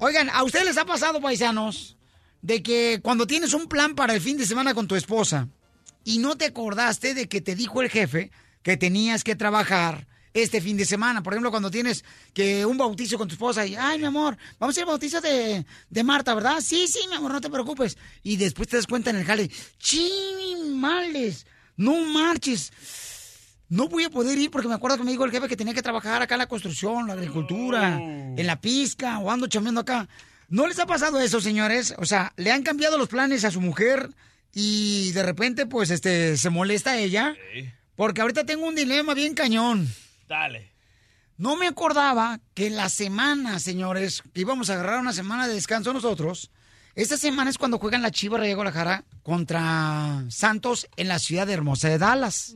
Oigan, 0.00 0.28
¿a 0.30 0.42
ustedes 0.42 0.66
les 0.66 0.76
ha 0.76 0.84
pasado, 0.84 1.20
paisanos, 1.20 1.96
de 2.42 2.62
que 2.62 2.98
cuando 3.02 3.26
tienes 3.26 3.54
un 3.54 3.68
plan 3.68 3.94
para 3.94 4.14
el 4.14 4.20
fin 4.20 4.36
de 4.36 4.46
semana 4.46 4.74
con 4.74 4.88
tu 4.88 4.96
esposa 4.96 5.48
y 6.02 6.18
no 6.18 6.36
te 6.36 6.46
acordaste 6.46 7.14
de 7.14 7.28
que 7.28 7.40
te 7.40 7.54
dijo 7.54 7.80
el 7.80 7.88
jefe 7.90 8.32
que 8.62 8.76
tenías 8.76 9.22
que 9.22 9.36
trabajar 9.36 10.08
este 10.34 10.60
fin 10.60 10.76
de 10.76 10.84
semana? 10.84 11.22
Por 11.22 11.32
ejemplo, 11.32 11.50
cuando 11.50 11.70
tienes 11.70 12.04
que 12.34 12.66
un 12.66 12.76
bautizo 12.76 13.16
con 13.16 13.28
tu 13.28 13.34
esposa 13.34 13.64
y, 13.64 13.76
ay, 13.76 13.98
mi 13.98 14.04
amor, 14.04 14.36
vamos 14.58 14.76
a 14.76 14.80
ir 14.80 14.82
al 14.82 14.88
bautizo 14.88 15.20
de, 15.20 15.64
de 15.88 16.04
Marta, 16.04 16.34
¿verdad? 16.34 16.60
Sí, 16.60 16.86
sí, 16.88 17.00
mi 17.08 17.14
amor, 17.14 17.32
no 17.32 17.40
te 17.40 17.48
preocupes. 17.48 17.96
Y 18.22 18.36
después 18.36 18.68
te 18.68 18.76
das 18.76 18.86
cuenta 18.86 19.10
en 19.10 19.16
el 19.16 19.24
jale, 19.24 19.50
males, 20.74 21.46
no 21.76 21.94
marches. 22.04 22.72
No 23.68 23.88
voy 23.88 24.04
a 24.04 24.10
poder 24.10 24.36
ir 24.38 24.50
porque 24.50 24.68
me 24.68 24.74
acuerdo 24.74 24.98
que 24.98 25.04
me 25.04 25.12
dijo 25.12 25.24
el 25.24 25.30
jefe 25.30 25.48
que 25.48 25.56
tenía 25.56 25.72
que 25.72 25.82
trabajar 25.82 26.20
acá 26.20 26.34
en 26.34 26.40
la 26.40 26.46
construcción, 26.46 27.06
la 27.06 27.14
agricultura, 27.14 27.96
en 27.98 28.46
la 28.46 28.60
pizca 28.60 29.18
o 29.20 29.30
ando 29.30 29.46
chameando 29.46 29.80
acá. 29.80 30.08
¿No 30.48 30.66
les 30.66 30.78
ha 30.78 30.86
pasado 30.86 31.18
eso, 31.20 31.40
señores? 31.40 31.94
O 31.98 32.04
sea, 32.04 32.32
le 32.36 32.52
han 32.52 32.62
cambiado 32.62 32.98
los 32.98 33.08
planes 33.08 33.44
a 33.44 33.50
su 33.50 33.60
mujer 33.60 34.10
y 34.52 35.10
de 35.12 35.22
repente, 35.22 35.66
pues, 35.66 35.90
este, 35.90 36.36
se 36.36 36.50
molesta 36.50 36.98
ella. 36.98 37.34
Porque 37.96 38.20
ahorita 38.20 38.44
tengo 38.44 38.66
un 38.66 38.74
dilema 38.74 39.14
bien 39.14 39.34
cañón. 39.34 39.88
Dale. 40.28 40.72
No 41.36 41.56
me 41.56 41.66
acordaba 41.66 42.40
que 42.54 42.70
la 42.70 42.88
semana, 42.88 43.58
señores, 43.58 44.22
que 44.32 44.40
íbamos 44.40 44.70
a 44.70 44.74
agarrar 44.74 45.00
una 45.00 45.12
semana 45.12 45.48
de 45.48 45.54
descanso 45.54 45.92
nosotros. 45.92 46.50
Esta 46.94 47.16
semana 47.16 47.50
es 47.50 47.58
cuando 47.58 47.78
juegan 47.78 48.02
la 48.02 48.12
Chivas 48.12 48.40
de 48.40 48.54
Guadalajara 48.54 49.04
contra 49.24 50.24
Santos 50.28 50.86
en 50.96 51.08
la 51.08 51.18
ciudad 51.18 51.44
de 51.44 51.54
Hermosa 51.54 51.88
de 51.88 51.98
Dallas. 51.98 52.54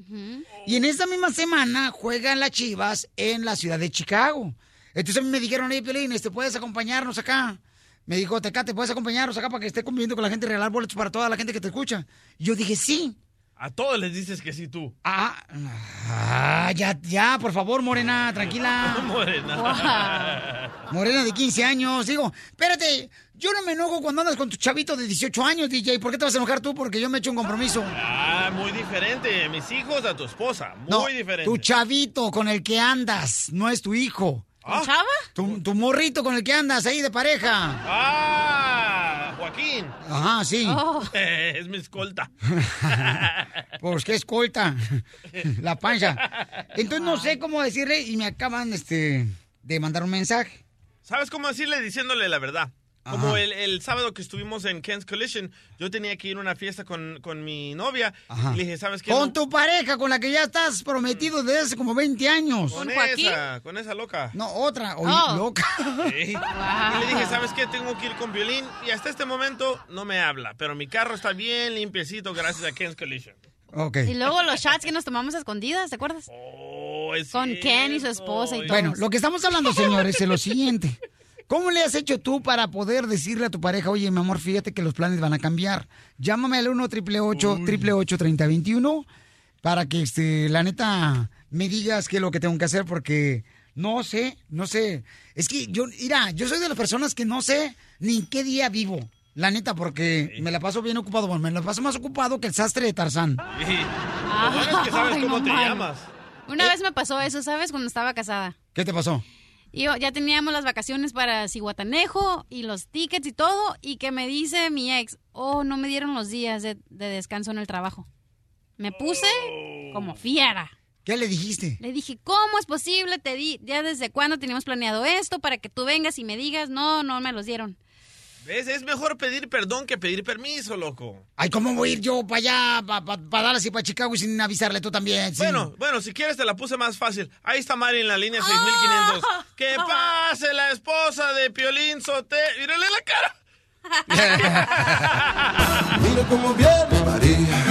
Y 0.64 0.76
en 0.76 0.84
esta 0.84 1.06
misma 1.06 1.32
semana 1.32 1.90
juegan 1.90 2.38
las 2.38 2.52
Chivas 2.52 3.08
en 3.16 3.44
la 3.44 3.56
ciudad 3.56 3.80
de 3.80 3.90
Chicago. 3.90 4.54
Entonces 4.94 5.20
a 5.20 5.24
mí 5.24 5.30
me 5.30 5.40
dijeron, 5.40 5.72
hey, 5.72 5.82
Piolín, 5.82 6.12
este, 6.12 6.30
¿puedes 6.30 6.54
acompañarnos 6.54 7.18
acá? 7.18 7.58
Me 8.06 8.16
dijo, 8.16 8.40
Tecate, 8.40 8.74
¿puedes 8.74 8.90
acompañarnos 8.90 9.36
acá 9.36 9.50
para 9.50 9.60
que 9.60 9.66
esté 9.66 9.82
conviviendo 9.82 10.14
con 10.14 10.22
la 10.22 10.30
gente 10.30 10.46
y 10.46 10.48
regalar 10.48 10.70
boletos 10.70 10.96
para 10.96 11.10
toda 11.10 11.28
la 11.28 11.36
gente 11.36 11.52
que 11.52 11.60
te 11.60 11.68
escucha? 11.68 12.06
Y 12.38 12.44
yo 12.44 12.54
dije, 12.54 12.76
sí. 12.76 13.16
A 13.60 13.70
todos 13.70 13.98
les 13.98 14.12
dices 14.14 14.40
que 14.40 14.52
sí 14.52 14.68
tú. 14.68 14.94
Ah, 15.02 15.34
ah, 16.10 16.70
ya, 16.76 16.96
ya, 17.02 17.38
por 17.40 17.52
favor, 17.52 17.82
Morena, 17.82 18.30
tranquila. 18.32 18.98
Morena. 19.04 20.70
Morena 20.92 21.24
de 21.24 21.32
15 21.32 21.64
años. 21.64 22.06
Digo, 22.06 22.32
espérate, 22.50 23.10
yo 23.34 23.52
no 23.52 23.62
me 23.62 23.72
enojo 23.72 24.00
cuando 24.00 24.20
andas 24.22 24.36
con 24.36 24.48
tu 24.48 24.56
chavito 24.56 24.96
de 24.96 25.06
18 25.06 25.44
años, 25.44 25.68
DJ. 25.68 25.98
¿Por 25.98 26.12
qué 26.12 26.18
te 26.18 26.24
vas 26.24 26.34
a 26.34 26.38
enojar 26.38 26.60
tú? 26.60 26.72
Porque 26.74 27.00
yo 27.00 27.08
me 27.10 27.18
he 27.18 27.20
hecho 27.20 27.30
un 27.30 27.36
compromiso. 27.36 27.82
Ah, 27.84 28.50
muy 28.54 28.70
diferente. 28.70 29.48
Mis 29.48 29.68
hijos 29.72 30.04
a 30.04 30.14
tu 30.16 30.24
esposa. 30.24 30.74
Muy 30.76 30.88
No, 30.90 31.06
diferente. 31.06 31.44
tu 31.44 31.56
chavito 31.58 32.30
con 32.30 32.46
el 32.48 32.62
que 32.62 32.78
andas, 32.78 33.48
no 33.52 33.68
es 33.68 33.82
tu 33.82 33.92
hijo. 33.92 34.44
¿Ah? 34.62 34.82
¿Chava? 34.84 35.02
Tu, 35.32 35.60
tu 35.62 35.74
morrito 35.74 36.22
con 36.22 36.34
el 36.34 36.44
que 36.44 36.52
andas 36.52 36.84
ahí 36.86 37.00
de 37.00 37.10
pareja. 37.10 37.50
Ah, 37.86 38.97
Joaquín. 39.38 39.86
Ajá, 40.10 40.44
sí. 40.44 40.68
es 41.12 41.68
mi 41.68 41.78
escolta. 41.78 42.30
Pues 43.80 44.04
qué 44.04 44.14
escolta. 44.14 44.74
La 45.62 45.76
pancha. 45.76 46.66
Entonces 46.70 47.00
no 47.00 47.16
sé 47.16 47.38
cómo 47.38 47.62
decirle 47.62 48.00
y 48.00 48.16
me 48.16 48.26
acaban 48.26 48.72
este, 48.72 49.24
de 49.62 49.80
mandar 49.80 50.02
un 50.02 50.10
mensaje. 50.10 50.64
¿Sabes 51.00 51.30
cómo 51.30 51.46
decirle 51.46 51.80
diciéndole 51.80 52.28
la 52.28 52.40
verdad? 52.40 52.72
Como 53.10 53.36
el, 53.36 53.52
el 53.52 53.80
sábado 53.82 54.12
que 54.14 54.22
estuvimos 54.22 54.64
en 54.64 54.82
Ken's 54.82 55.04
Collision, 55.06 55.50
yo 55.78 55.90
tenía 55.90 56.16
que 56.16 56.28
ir 56.28 56.36
a 56.36 56.40
una 56.40 56.54
fiesta 56.56 56.84
con, 56.84 57.18
con 57.22 57.44
mi 57.44 57.74
novia. 57.74 58.12
Ajá. 58.28 58.52
Y 58.54 58.58
le 58.58 58.64
dije, 58.64 58.78
¿sabes 58.78 59.02
qué? 59.02 59.10
Con 59.10 59.20
No- 59.28 59.32
tu 59.32 59.48
pareja, 59.48 59.96
con 59.98 60.10
la 60.10 60.18
que 60.18 60.30
ya 60.30 60.44
estás 60.44 60.82
prometido 60.82 61.42
desde 61.42 61.60
hace 61.60 61.76
como 61.76 61.94
20 61.94 62.28
años. 62.28 62.72
Con 62.72 62.90
esa, 62.90 63.60
con 63.62 63.78
esa 63.78 63.94
loca. 63.94 64.30
No, 64.34 64.52
otra, 64.52 64.96
oye, 64.96 65.12
Oh. 65.14 65.36
loca. 65.36 65.66
Sí. 66.10 66.34
Y 66.98 67.00
le 67.00 67.06
dije, 67.06 67.26
¿sabes 67.30 67.52
qué? 67.52 67.66
Tengo 67.66 67.96
que 67.98 68.06
ir 68.06 68.12
con 68.16 68.32
violín. 68.32 68.64
Y 68.86 68.90
hasta 68.90 69.10
este 69.10 69.24
momento 69.24 69.78
no 69.88 70.04
me 70.04 70.20
habla. 70.20 70.54
Pero 70.56 70.74
mi 70.74 70.86
carro 70.86 71.14
está 71.14 71.32
bien 71.32 71.74
limpiecito 71.74 72.34
gracias 72.34 72.64
a 72.64 72.72
Ken's 72.72 72.96
Collision. 72.96 73.34
Ok. 73.74 73.98
Y 74.08 74.14
luego 74.14 74.42
los 74.44 74.60
shots 74.60 74.84
que 74.84 74.92
nos 74.92 75.04
tomamos 75.04 75.34
a 75.34 75.38
escondidas, 75.38 75.90
¿te 75.90 75.96
acuerdas? 75.96 76.26
Con 77.32 77.54
Ken 77.56 77.94
y 77.94 78.00
su 78.00 78.06
esposa 78.06 78.56
y 78.56 78.60
todo. 78.60 78.68
Bueno, 78.68 78.94
lo 78.96 79.10
que 79.10 79.16
estamos 79.16 79.44
hablando, 79.44 79.72
señores, 79.72 80.20
es 80.20 80.28
lo 80.28 80.38
siguiente. 80.38 80.98
¿Cómo 81.48 81.70
le 81.70 81.82
has 81.82 81.94
hecho 81.94 82.20
tú 82.20 82.42
para 82.42 82.68
poder 82.68 83.06
decirle 83.06 83.46
a 83.46 83.50
tu 83.50 83.58
pareja, 83.58 83.88
oye, 83.88 84.10
mi 84.10 84.18
amor, 84.18 84.38
fíjate 84.38 84.74
que 84.74 84.82
los 84.82 84.92
planes 84.92 85.18
van 85.18 85.32
a 85.32 85.38
cambiar? 85.38 85.88
Llámame 86.18 86.58
al 86.58 86.68
1 86.68 86.84
888 86.84 88.18
3021 88.18 89.06
para 89.62 89.86
que, 89.86 90.02
este, 90.02 90.50
la 90.50 90.62
neta, 90.62 91.30
me 91.50 91.70
digas 91.70 92.06
qué 92.06 92.16
es 92.16 92.22
lo 92.22 92.30
que 92.30 92.38
tengo 92.38 92.58
que 92.58 92.66
hacer 92.66 92.84
porque 92.84 93.44
no 93.74 94.04
sé, 94.04 94.36
no 94.50 94.66
sé. 94.66 95.04
Es 95.34 95.48
que 95.48 95.68
yo, 95.68 95.86
mira, 95.86 96.32
yo 96.32 96.46
soy 96.48 96.58
de 96.58 96.68
las 96.68 96.76
personas 96.76 97.14
que 97.14 97.24
no 97.24 97.40
sé 97.40 97.74
ni 97.98 98.18
en 98.18 98.26
qué 98.26 98.44
día 98.44 98.68
vivo. 98.68 99.00
La 99.34 99.50
neta, 99.50 99.74
porque 99.74 100.36
me 100.42 100.50
la 100.50 100.60
paso 100.60 100.82
bien 100.82 100.98
ocupado. 100.98 101.28
Bueno, 101.28 101.42
me 101.42 101.50
la 101.50 101.62
paso 101.62 101.80
más 101.80 101.96
ocupado 101.96 102.40
que 102.40 102.48
el 102.48 102.54
sastre 102.54 102.84
de 102.84 102.92
Tarzán. 102.92 103.38
Sí. 103.66 103.74
Lo 103.74 104.52
bueno 104.52 104.70
es 104.72 104.78
que 104.84 104.90
sabes 104.90 105.14
Ay, 105.14 105.22
cómo 105.22 105.38
no 105.38 105.44
te 105.44 105.50
llamas. 105.50 105.98
Una 106.46 106.64
vez 106.64 106.82
me 106.82 106.92
pasó 106.92 107.18
eso, 107.22 107.42
¿sabes? 107.42 107.70
Cuando 107.70 107.86
estaba 107.86 108.12
casada. 108.12 108.54
¿Qué 108.74 108.84
te 108.84 108.92
pasó? 108.92 109.22
Y 109.72 109.84
ya 109.84 110.12
teníamos 110.12 110.52
las 110.52 110.64
vacaciones 110.64 111.12
para 111.12 111.48
Cihuatanejo 111.48 112.46
y 112.48 112.62
los 112.62 112.88
tickets 112.88 113.26
y 113.26 113.32
todo. 113.32 113.76
Y 113.80 113.96
que 113.96 114.10
me 114.12 114.26
dice 114.26 114.70
mi 114.70 114.92
ex, 114.92 115.18
oh, 115.32 115.64
no 115.64 115.76
me 115.76 115.88
dieron 115.88 116.14
los 116.14 116.28
días 116.28 116.62
de, 116.62 116.78
de 116.88 117.06
descanso 117.06 117.50
en 117.50 117.58
el 117.58 117.66
trabajo. 117.66 118.06
Me 118.76 118.92
puse 118.92 119.26
como 119.92 120.14
fiera. 120.14 120.70
¿Qué 121.04 121.16
le 121.16 121.26
dijiste? 121.26 121.78
Le 121.80 121.92
dije, 121.92 122.18
¿cómo 122.22 122.58
es 122.60 122.66
posible? 122.66 123.18
Te 123.18 123.34
di, 123.34 123.58
ya 123.62 123.82
desde 123.82 124.10
cuándo 124.10 124.38
teníamos 124.38 124.64
planeado 124.64 125.04
esto 125.06 125.38
para 125.38 125.56
que 125.56 125.70
tú 125.70 125.84
vengas 125.84 126.18
y 126.18 126.24
me 126.24 126.36
digas, 126.36 126.68
no, 126.68 127.02
no 127.02 127.20
me 127.20 127.32
los 127.32 127.46
dieron. 127.46 127.78
¿Ves? 128.48 128.66
Es 128.66 128.82
mejor 128.82 129.18
pedir 129.18 129.50
perdón 129.50 129.84
que 129.84 129.98
pedir 129.98 130.24
permiso, 130.24 130.74
loco. 130.74 131.22
Ay, 131.36 131.50
¿cómo 131.50 131.74
voy 131.74 131.90
a 131.90 131.92
ir 131.92 132.00
yo 132.00 132.26
para 132.26 132.38
allá, 132.38 132.82
para 133.06 133.42
dar 133.44 133.54
así 133.56 133.70
para 133.70 133.82
Chicago 133.82 134.14
y 134.14 134.18
sin 134.18 134.40
avisarle 134.40 134.80
tú 134.80 134.90
también? 134.90 135.34
sin- 135.34 135.44
Bueno, 135.44 135.74
bueno, 135.76 136.00
si 136.00 136.14
quieres 136.14 136.38
te 136.38 136.46
la 136.46 136.56
puse 136.56 136.78
más 136.78 136.96
fácil. 136.96 137.30
Ahí 137.42 137.58
está 137.60 137.76
Mari 137.76 138.00
en 138.00 138.08
la 138.08 138.16
línea 138.16 138.40
6500. 138.42 139.22
¡Que 139.54 139.76
pase 139.86 140.54
la 140.54 140.70
esposa 140.70 141.34
de 141.34 141.50
Piolín 141.50 142.00
Sote! 142.00 142.36
¡Mírale 142.58 142.86
la 142.88 143.02
cara! 143.04 143.34
Mira 146.00 146.22
cómo 146.28 146.54
viene 146.54 147.04
María. 147.04 147.67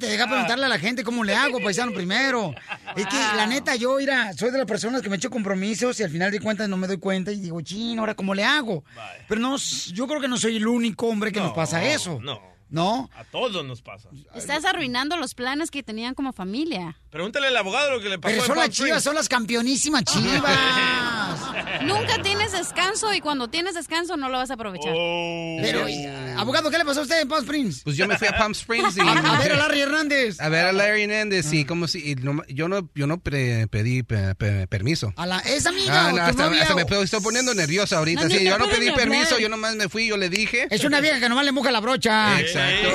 Espérate, 0.00 0.06
deja 0.06 0.26
preguntarle 0.26 0.66
a 0.66 0.68
la 0.68 0.78
gente 0.78 1.04
cómo 1.04 1.24
le 1.24 1.34
hago, 1.34 1.60
paisano, 1.60 1.92
primero. 1.92 2.54
Es 2.96 3.06
que, 3.06 3.16
la 3.36 3.46
neta, 3.46 3.76
yo, 3.76 3.96
mira, 3.96 4.32
soy 4.32 4.50
de 4.50 4.58
las 4.58 4.66
personas 4.66 5.02
que 5.02 5.08
me 5.08 5.16
echo 5.16 5.30
compromisos 5.30 5.98
y 6.00 6.02
al 6.02 6.10
final 6.10 6.30
de 6.30 6.40
cuentas 6.40 6.68
no 6.68 6.76
me 6.76 6.86
doy 6.86 6.98
cuenta 6.98 7.32
y 7.32 7.40
digo, 7.40 7.60
chino, 7.60 8.02
ahora 8.02 8.14
cómo 8.14 8.34
le 8.34 8.44
hago. 8.44 8.84
Pero 9.28 9.40
no, 9.40 9.56
yo 9.56 10.06
creo 10.06 10.20
que 10.20 10.28
no 10.28 10.36
soy 10.36 10.56
el 10.56 10.66
único 10.66 11.06
hombre 11.06 11.32
que 11.32 11.40
nos 11.40 11.52
pasa 11.52 11.84
eso. 11.84 12.18
No. 12.22 12.50
¿No? 12.70 13.10
A 13.16 13.24
todos 13.24 13.64
nos 13.66 13.82
pasa. 13.82 14.08
Estás 14.32 14.64
arruinando 14.64 15.16
los 15.16 15.34
planes 15.34 15.72
que 15.72 15.82
tenían 15.82 16.14
como 16.14 16.32
familia. 16.32 16.96
Pregúntale 17.10 17.48
al 17.48 17.56
abogado 17.56 17.90
lo 17.90 18.00
que 18.00 18.08
le 18.08 18.18
pasó 18.18 18.30
Pero 18.32 18.42
en 18.42 18.46
son 18.46 18.56
las 18.56 18.64
Palm 18.66 18.72
chivas, 18.72 18.88
Springs. 18.88 19.02
son 19.04 19.14
las 19.16 19.28
campeonísimas 19.28 20.04
chivas. 20.50 21.82
Nunca 21.82 22.22
tienes 22.22 22.52
descanso 22.52 23.12
y 23.12 23.20
cuando 23.20 23.48
tienes 23.48 23.74
descanso 23.74 24.16
no 24.16 24.28
lo 24.28 24.38
vas 24.38 24.50
a 24.50 24.54
aprovechar. 24.54 24.92
Pero, 24.92 25.88
y, 25.88 26.06
abogado, 26.36 26.70
¿qué 26.70 26.78
le 26.78 26.84
pasó 26.84 27.00
a 27.00 27.02
usted 27.02 27.20
en 27.22 27.28
Palm 27.28 27.42
Springs? 27.42 27.82
Pues 27.82 27.96
yo 27.96 28.06
me 28.06 28.16
fui 28.16 28.28
a 28.28 28.32
Palm 28.38 28.52
Springs 28.52 28.96
y... 28.96 29.00
A, 29.10 29.12
a 29.12 29.38
ver 29.40 29.52
a 29.52 29.56
Larry 29.56 29.80
Hernández. 29.80 30.40
A 30.40 30.48
ver 30.48 30.66
a 30.66 30.72
Larry 30.72 31.02
Hernández, 31.02 31.52
y 31.52 31.64
como 31.64 31.88
si... 31.88 32.12
y 32.12 32.14
no- 32.14 32.44
yo 32.48 32.68
no, 32.68 32.88
yo 32.94 33.06
no 33.08 33.18
pre- 33.18 33.66
pedí 33.68 34.02
pe- 34.04 34.34
pe- 34.36 34.66
permiso. 34.68 35.12
A 35.16 35.26
la, 35.26 35.38
¿Es 35.40 35.66
amiga 35.66 36.02
Ah, 36.02 36.06
o 36.06 36.10
no, 36.10 36.16
tu 36.16 36.22
hasta, 36.22 36.44
novia 36.46 36.62
hasta 36.62 36.74
me 36.76 36.82
o- 36.84 37.02
estoy 37.02 37.20
poniendo 37.20 37.54
nerviosa 37.54 37.98
ahorita. 37.98 38.22
No, 38.24 38.30
sí, 38.30 38.44
yo 38.44 38.56
no 38.58 38.68
pedí 38.68 38.88
hablar. 38.88 39.08
permiso, 39.08 39.38
yo 39.38 39.48
nomás 39.48 39.74
me 39.74 39.88
fui, 39.88 40.06
yo 40.06 40.16
le 40.16 40.28
dije. 40.28 40.68
Es 40.70 40.84
una 40.84 41.00
vieja 41.00 41.18
que 41.18 41.28
nomás 41.28 41.44
le 41.44 41.52
moja 41.52 41.70
la 41.72 41.80
brocha. 41.80 42.38
Exacto. 42.40 42.88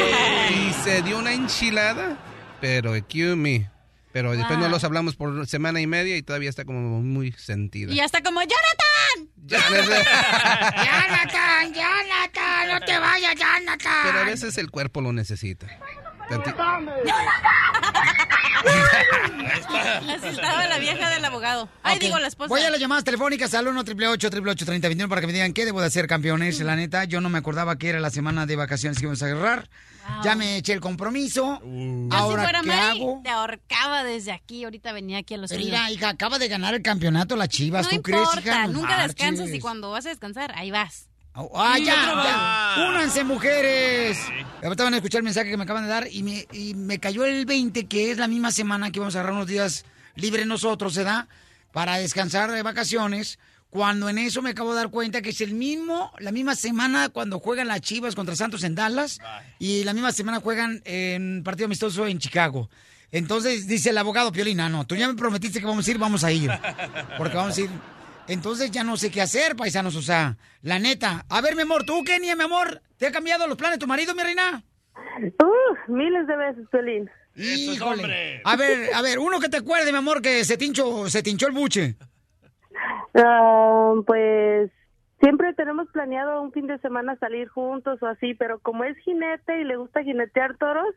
Y 0.53 0.73
se 0.85 1.01
dio 1.01 1.17
una 1.19 1.33
enchilada, 1.33 2.17
pero 2.61 2.95
excuse 2.95 3.35
me. 3.35 3.69
Pero 4.15 4.31
después 4.31 4.57
no 4.57 4.69
los 4.69 4.81
hablamos 4.85 5.17
por 5.17 5.45
semana 5.45 5.81
y 5.81 5.87
media 5.87 6.15
y 6.15 6.23
todavía 6.23 6.49
está 6.49 6.63
como 6.63 7.01
muy 7.01 7.33
sentida. 7.33 7.91
Y 7.91 7.99
hasta 7.99 8.23
como, 8.23 8.39
¡Jonathan! 8.39 9.29
Jonathan, 9.45 10.05
Jonathan, 11.73 12.69
no 12.69 12.79
te 12.85 12.97
vayas, 12.97 13.35
Jonathan. 13.35 13.91
Pero 14.05 14.19
a 14.19 14.23
veces 14.23 14.57
el 14.57 14.71
cuerpo 14.71 15.01
lo 15.01 15.11
necesita. 15.11 15.67
Tanti- 16.29 16.55
Así 20.15 20.27
estaba 20.29 20.65
la 20.67 20.77
vieja 20.79 21.09
del 21.09 21.25
abogado. 21.25 21.67
Ay, 21.83 21.99
digo, 21.99 22.17
la 22.17 22.27
esposa. 22.27 22.47
Voy 22.47 22.61
a 22.61 22.69
las 22.69 22.79
llamadas 22.79 23.03
telefónicas 23.03 23.53
al 23.53 23.67
1 23.67 23.81
888 23.81 24.65
3021 24.65 25.09
para 25.09 25.19
que 25.19 25.27
me 25.27 25.33
digan 25.33 25.51
qué 25.51 25.65
debo 25.65 25.81
de 25.81 25.87
hacer, 25.87 26.07
campeones. 26.07 26.61
La 26.61 26.77
neta, 26.77 27.03
yo 27.03 27.19
no 27.19 27.27
me 27.29 27.37
acordaba 27.37 27.77
que 27.77 27.89
era 27.89 27.99
la 27.99 28.11
semana 28.11 28.45
de 28.45 28.55
vacaciones 28.55 28.97
que 28.97 29.03
íbamos 29.03 29.21
a 29.23 29.25
agarrar. 29.25 29.67
Ya 30.23 30.35
me 30.35 30.57
eché 30.57 30.73
el 30.73 30.81
compromiso. 30.81 31.59
Yo 31.63 32.07
Ahora, 32.15 32.43
si 32.43 32.45
fuera 32.45 32.61
¿qué 32.61 32.67
Mari, 32.67 33.01
hago? 33.01 33.21
te 33.23 33.29
ahorcaba 33.29 34.03
desde 34.03 34.31
aquí. 34.31 34.63
Ahorita 34.63 34.91
venía 34.93 35.17
aquí 35.19 35.33
a 35.33 35.37
los 35.37 35.51
mira, 35.51 35.89
hija, 35.91 36.09
acaba 36.09 36.37
de 36.39 36.47
ganar 36.47 36.73
el 36.73 36.81
campeonato 36.81 37.35
la 37.35 37.47
Chivas. 37.47 37.83
No 37.85 37.89
¿Tú 37.89 37.95
importa, 37.95 38.31
crees, 38.41 38.45
hija? 38.45 38.67
No 38.67 38.73
nunca 38.73 38.89
marches. 38.97 39.15
descansas 39.15 39.53
y 39.53 39.59
cuando 39.59 39.91
vas 39.91 40.05
a 40.05 40.09
descansar, 40.09 40.53
ahí 40.55 40.71
vas. 40.71 41.09
¡Ah, 41.33 41.77
ya! 41.77 41.85
Ya. 42.77 42.87
¡Únanse, 42.89 43.23
mujeres! 43.25 44.17
Ahorita 44.63 44.83
van 44.85 44.93
a 44.93 44.97
escuchar 44.97 45.19
el 45.19 45.25
mensaje 45.25 45.49
que 45.49 45.57
me 45.57 45.63
acaban 45.63 45.83
de 45.83 45.89
dar 45.89 46.07
y 46.09 46.23
me, 46.23 46.47
y 46.53 46.75
me 46.75 46.99
cayó 46.99 47.25
el 47.25 47.45
20, 47.45 47.87
que 47.87 48.11
es 48.11 48.17
la 48.17 48.27
misma 48.27 48.51
semana 48.51 48.91
que 48.91 48.99
vamos 48.99 49.15
a 49.15 49.19
agarrar 49.19 49.35
unos 49.35 49.47
días 49.47 49.83
libres 50.15 50.45
nosotros, 50.47 50.93
¿se 50.93 51.03
da? 51.03 51.27
Para 51.73 51.97
descansar 51.97 52.51
de 52.51 52.61
vacaciones. 52.61 53.37
Cuando 53.75 54.07
en 54.07 54.17
eso 54.19 54.41
me 54.41 54.51
acabo 54.51 54.69
de 54.69 54.77
dar 54.77 54.89
cuenta 54.89 55.21
que 55.21 55.31
es 55.31 55.41
el 55.41 55.53
mismo, 55.53 56.13
la 56.19 56.31
misma 56.31 56.55
semana 56.55 57.09
cuando 57.09 57.41
juegan 57.41 57.67
las 57.67 57.81
Chivas 57.81 58.15
contra 58.15 58.33
Santos 58.33 58.63
en 58.63 58.73
Dallas 58.73 59.19
y 59.59 59.83
la 59.83 59.91
misma 59.91 60.13
semana 60.13 60.39
juegan 60.39 60.81
en 60.85 61.43
partido 61.43 61.65
amistoso 61.65 62.07
en 62.07 62.17
Chicago. 62.17 62.69
Entonces 63.11 63.67
dice 63.67 63.89
el 63.89 63.97
abogado 63.97 64.31
Piolina, 64.31 64.69
no, 64.69 64.87
tú 64.87 64.95
ya 64.95 65.09
me 65.09 65.15
prometiste 65.15 65.59
que 65.59 65.65
vamos 65.65 65.85
a 65.85 65.91
ir, 65.91 65.97
vamos 65.97 66.23
a 66.23 66.31
ir. 66.31 66.49
Porque 67.17 67.35
vamos 67.35 67.57
a 67.57 67.61
ir. 67.63 67.69
Entonces 68.29 68.71
ya 68.71 68.85
no 68.85 68.95
sé 68.95 69.11
qué 69.11 69.21
hacer, 69.21 69.57
paisanos, 69.57 69.97
o 69.97 70.01
sea, 70.01 70.37
la 70.61 70.79
neta. 70.79 71.25
A 71.27 71.41
ver, 71.41 71.57
mi 71.57 71.63
amor, 71.63 71.83
¿tú, 71.83 72.01
Kenia, 72.05 72.37
mi 72.37 72.45
amor? 72.45 72.81
¿Te 72.95 73.07
ha 73.07 73.11
cambiado 73.11 73.45
los 73.45 73.57
planes 73.57 73.77
tu 73.77 73.87
marido, 73.87 74.15
mi 74.15 74.23
reina? 74.23 74.63
Uh, 75.19 75.91
miles 75.91 76.25
de 76.27 76.37
veces, 76.37 76.65
Pelín. 76.71 77.09
Híjole. 77.35 78.41
A 78.45 78.55
ver, 78.55 78.93
a 78.93 79.01
ver, 79.01 79.19
uno 79.19 79.41
que 79.41 79.49
te 79.49 79.57
acuerde, 79.57 79.91
mi 79.91 79.97
amor, 79.97 80.21
que 80.21 80.45
se 80.45 80.55
tinchó, 80.55 81.09
se 81.09 81.21
tinchó 81.21 81.47
el 81.47 81.53
buche. 81.53 81.97
Ah, 83.15 83.93
pues 84.05 84.71
siempre 85.19 85.53
tenemos 85.53 85.87
planeado 85.89 86.41
un 86.41 86.51
fin 86.51 86.67
de 86.67 86.77
semana 86.79 87.15
salir 87.17 87.47
juntos 87.47 88.01
o 88.01 88.07
así, 88.07 88.33
pero 88.33 88.59
como 88.59 88.83
es 88.83 88.97
jinete 88.99 89.61
y 89.61 89.63
le 89.63 89.77
gusta 89.77 90.03
jinetear 90.03 90.57
toros, 90.57 90.93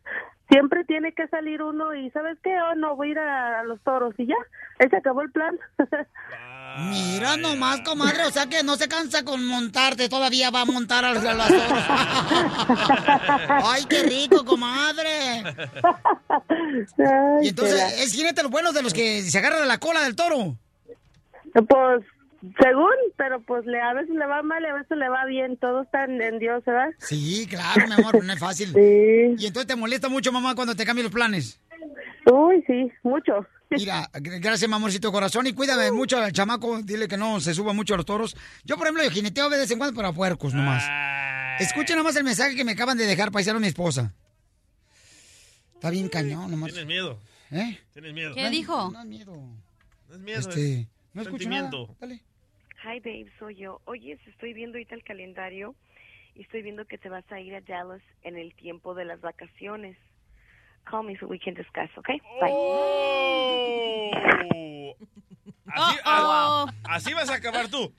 siempre 0.51 0.85
tiene 0.85 1.13
que 1.13 1.29
salir 1.29 1.63
uno 1.63 1.95
y 1.95 2.11
¿sabes 2.11 2.39
qué? 2.43 2.55
Oh, 2.61 2.75
no, 2.75 2.97
voy 2.97 3.09
a 3.09 3.11
ir 3.13 3.19
a, 3.19 3.61
a 3.61 3.65
los 3.65 3.81
toros 3.83 4.15
y 4.19 4.27
ya, 4.27 4.37
ahí 4.81 4.89
se 4.89 4.97
acabó 4.97 5.23
el 5.23 5.31
plan. 5.31 5.59
Mira 6.91 7.37
nomás, 7.37 7.81
comadre, 7.81 8.27
o 8.27 8.31
sea 8.31 8.47
que 8.47 8.63
no 8.63 8.77
se 8.77 8.87
cansa 8.89 9.25
con 9.25 9.45
montarte, 9.47 10.09
todavía 10.09 10.51
va 10.51 10.61
a 10.61 10.65
montar 10.65 11.05
a 11.05 11.15
las, 11.15 11.25
a 11.25 11.35
las 11.35 11.49
toros. 11.49 11.85
Ay, 13.65 13.85
qué 13.89 14.03
rico, 14.03 14.45
comadre. 14.45 15.43
Y 17.43 17.49
entonces, 17.49 18.03
es 18.03 18.13
jinete 18.13 18.43
los 18.43 18.51
buenos 18.51 18.75
de 18.75 18.83
los 18.83 18.93
que 18.93 19.23
se 19.23 19.39
agarran 19.39 19.61
de 19.61 19.67
la 19.67 19.79
cola 19.79 20.03
del 20.03 20.17
toro. 20.17 20.57
Pues 21.67 22.05
según, 22.63 22.93
pero 23.17 23.41
pues 23.43 23.67
le, 23.67 23.81
a 23.81 23.93
veces 23.95 24.15
le 24.15 24.27
va 24.27 24.43
mal 24.43 24.63
y 24.63 24.67
a 24.67 24.75
veces 24.75 24.97
le 24.97 25.09
va 25.09 25.25
bien, 25.25 25.57
todo 25.57 25.83
está 25.83 26.05
en, 26.05 26.21
en 26.23 26.39
Dios, 26.39 26.63
¿verdad? 26.65 26.91
Sí, 26.99 27.47
claro, 27.49 27.87
mi 27.89 27.95
amor, 27.95 28.25
no 28.25 28.33
es 28.33 28.39
fácil. 28.39 28.69
Sí. 28.75 29.35
Y 29.39 29.47
entonces 29.47 29.67
te 29.67 29.77
molesta 29.77 30.09
mucho, 30.09 30.31
mamá, 30.33 30.55
cuando 30.55 30.75
te 30.77 30.85
cambian 30.85 31.05
los 31.05 31.13
planes. 31.13 31.61
Uy, 32.31 32.63
sí, 32.67 32.93
mucho. 33.03 33.47
Mira, 33.71 34.09
gr- 34.13 34.41
gracias, 34.41 34.69
mi 34.69 34.75
amorcito 34.77 35.11
corazón. 35.11 35.47
Y 35.47 35.53
cuídame 35.53 35.91
mucho 35.93 36.17
al 36.19 36.33
chamaco. 36.33 36.81
Dile 36.83 37.09
que 37.09 37.17
no 37.17 37.41
se 37.41 37.55
suba 37.55 37.73
mucho 37.73 37.95
a 37.95 37.97
los 37.99 38.07
toros. 38.07 38.37
Yo, 38.65 38.77
por 38.77 38.87
ejemplo, 38.87 39.05
yo 39.05 39.11
jineteo 39.11 39.49
de 39.51 39.59
vez 39.59 39.71
en 39.71 39.79
cuando, 39.79 39.95
pero 39.97 40.09
a 40.09 40.13
puercos 40.13 40.55
nomás. 40.55 40.85
Escuchen 41.61 41.97
nomás 41.97 42.15
el 42.17 42.25
mensaje 42.25 42.55
que 42.55 42.65
me 42.65 42.73
acaban 42.73 42.97
de 42.97 43.05
dejar 43.07 43.31
paisano 43.33 43.59
mi 43.61 43.67
esposa. 43.67 44.13
Está 45.75 45.91
bien 45.91 46.09
cañón 46.09 46.51
nomás. 46.51 46.69
Tienes 46.73 46.87
miedo. 46.87 47.19
¿Eh? 47.51 47.79
Tienes 47.93 48.13
miedo. 48.15 48.35
¿Qué 48.35 48.49
dijo? 48.51 48.91
No 48.91 49.01
es 49.01 49.07
miedo. 49.07 49.33
No 50.09 50.15
es 50.15 50.21
miedo, 50.21 50.41
Este, 50.41 50.81
es 50.81 50.87
no 51.19 51.23
escucho. 51.23 51.49
Hi, 52.85 53.01
babe, 53.01 53.31
soy 53.39 53.57
yo. 53.57 53.81
Oye, 53.85 54.19
estoy 54.27 54.53
viendo 54.53 54.77
ahorita 54.77 54.95
el 54.95 55.03
calendario 55.03 55.75
y 56.35 56.43
estoy 56.43 56.63
viendo 56.63 56.85
que 56.87 56.97
te 56.99 57.09
vas 57.09 57.25
a 57.33 57.41
ir 57.41 57.55
a 57.55 57.61
Dallas 57.61 58.03
en 58.23 58.37
el 58.39 58.55
tiempo 58.55 58.95
de 58.95 59.05
las 59.05 59.21
vacaciones. 59.21 59.99
Call 60.85 61.05
me 61.05 61.17
so 61.19 61.27
we 61.27 61.39
can 61.39 61.55
discuss, 61.55 61.91
okay? 61.99 62.21
Bye. 62.41 62.55
Así, 65.67 65.99
a- 66.05 66.67
así 66.85 67.13
vas 67.15 67.29
a 67.31 67.35
acabar 67.35 67.69
tú. 67.69 67.93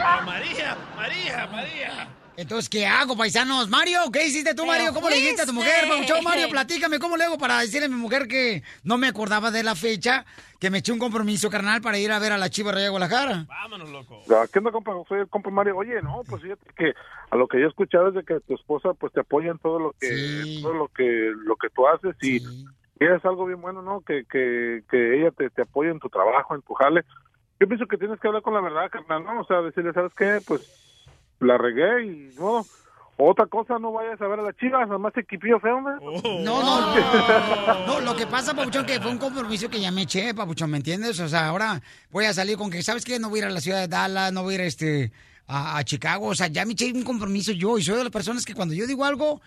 Ah, 0.00 0.22
María, 0.24 0.76
María, 0.96 1.46
María. 1.46 2.08
Entonces, 2.38 2.68
¿qué 2.68 2.86
hago, 2.86 3.16
paisanos? 3.16 3.68
Mario, 3.68 3.98
¿qué 4.12 4.24
hiciste 4.24 4.54
tú, 4.54 4.64
Mario? 4.64 4.94
¿Cómo 4.94 5.10
le 5.10 5.16
dijiste 5.16 5.42
a 5.42 5.46
tu 5.46 5.52
mujer? 5.52 5.88
Mario, 6.22 6.48
platícame, 6.48 7.00
¿cómo 7.00 7.16
le 7.16 7.24
hago 7.24 7.36
para 7.36 7.58
decirle 7.58 7.86
a 7.86 7.88
mi 7.88 7.96
mujer 7.96 8.28
que 8.28 8.62
no 8.84 8.96
me 8.96 9.08
acordaba 9.08 9.50
de 9.50 9.64
la 9.64 9.74
fecha, 9.74 10.24
que 10.60 10.70
me 10.70 10.78
eché 10.78 10.92
un 10.92 11.00
compromiso, 11.00 11.50
carnal, 11.50 11.80
para 11.80 11.98
ir 11.98 12.12
a 12.12 12.20
ver 12.20 12.30
a 12.30 12.38
la 12.38 12.48
Chiva 12.48 12.70
Rey 12.70 12.84
de 12.84 12.90
Guadalajara? 12.90 13.44
Vámonos, 13.48 13.90
loco. 13.90 14.22
¿Qué 14.52 14.58
onda, 14.60 14.70
compa? 14.70 14.92
Soy 15.08 15.18
el 15.18 15.28
compa 15.28 15.50
Mario. 15.50 15.78
Oye, 15.78 16.00
no, 16.00 16.22
pues 16.28 16.40
fíjate 16.40 16.64
que 16.76 16.94
a 17.28 17.34
lo 17.34 17.48
que 17.48 17.58
yo 17.58 17.66
he 17.66 17.68
escuchado 17.70 18.10
es 18.10 18.14
de 18.14 18.22
que 18.22 18.38
tu 18.38 18.54
esposa 18.54 18.94
pues 18.94 19.12
te 19.12 19.18
apoya 19.18 19.50
en 19.50 19.58
todo 19.58 19.80
lo 19.80 19.92
que 19.98 20.60
todo 20.62 20.74
lo 20.74 20.86
que 20.86 21.32
lo 21.44 21.56
que 21.56 21.70
tú 21.70 21.88
haces 21.88 22.14
y, 22.22 22.36
y 22.36 23.04
es 23.04 23.24
algo 23.24 23.46
bien 23.46 23.60
bueno, 23.60 23.82
¿no? 23.82 24.02
Que, 24.02 24.24
que, 24.30 24.84
que 24.88 25.18
ella 25.18 25.32
te, 25.32 25.50
te 25.50 25.62
apoya 25.62 25.90
en 25.90 25.98
tu 25.98 26.08
trabajo, 26.08 26.54
en 26.54 26.62
tu 26.62 26.72
jale. 26.74 27.04
Yo 27.58 27.66
pienso 27.66 27.86
que 27.86 27.98
tienes 27.98 28.20
que 28.20 28.28
hablar 28.28 28.42
con 28.42 28.54
la 28.54 28.60
verdad, 28.60 28.88
carnal, 28.92 29.24
¿no? 29.24 29.40
O 29.40 29.44
sea, 29.44 29.60
decirle, 29.60 29.92
¿sabes 29.92 30.12
qué? 30.16 30.38
Pues 30.46 30.87
la 31.40 31.58
regué 31.58 32.04
y 32.04 32.34
no. 32.38 32.64
Otra 33.20 33.46
cosa, 33.46 33.80
no 33.80 33.90
vayas 33.90 34.20
a 34.20 34.28
ver 34.28 34.38
a 34.38 34.42
las 34.42 34.56
chivas, 34.56 34.86
nada 34.86 34.98
más 34.98 35.16
equipillo 35.16 35.58
feo. 35.58 35.80
No, 35.80 36.00
no, 36.00 36.62
no. 36.62 36.94
No, 37.86 38.00
lo 38.00 38.14
que 38.14 38.28
pasa, 38.28 38.54
Papuchón, 38.54 38.86
que 38.86 39.00
fue 39.00 39.10
un 39.10 39.18
compromiso 39.18 39.68
que 39.68 39.80
ya 39.80 39.90
me 39.90 40.02
eché, 40.02 40.32
Papuchón, 40.34 40.70
¿me 40.70 40.76
entiendes? 40.76 41.18
O 41.18 41.28
sea, 41.28 41.48
ahora 41.48 41.82
voy 42.12 42.26
a 42.26 42.32
salir 42.32 42.56
con 42.56 42.70
que, 42.70 42.80
¿sabes 42.80 43.04
qué? 43.04 43.18
No 43.18 43.28
voy 43.28 43.40
a 43.40 43.42
ir 43.42 43.48
a 43.48 43.50
la 43.50 43.60
ciudad 43.60 43.80
de 43.80 43.88
Dallas, 43.88 44.32
no 44.32 44.44
voy 44.44 44.54
a 44.54 44.58
ir 44.58 44.60
este, 44.60 45.10
a, 45.48 45.78
a 45.78 45.84
Chicago. 45.84 46.26
O 46.26 46.34
sea, 46.36 46.46
ya 46.46 46.64
me 46.64 46.74
eché 46.74 46.92
un 46.92 47.02
compromiso 47.02 47.50
yo 47.50 47.76
y 47.76 47.82
soy 47.82 47.96
de 47.96 48.04
las 48.04 48.12
personas 48.12 48.44
que 48.44 48.54
cuando 48.54 48.74
yo 48.74 48.86
digo 48.86 49.04
algo, 49.04 49.40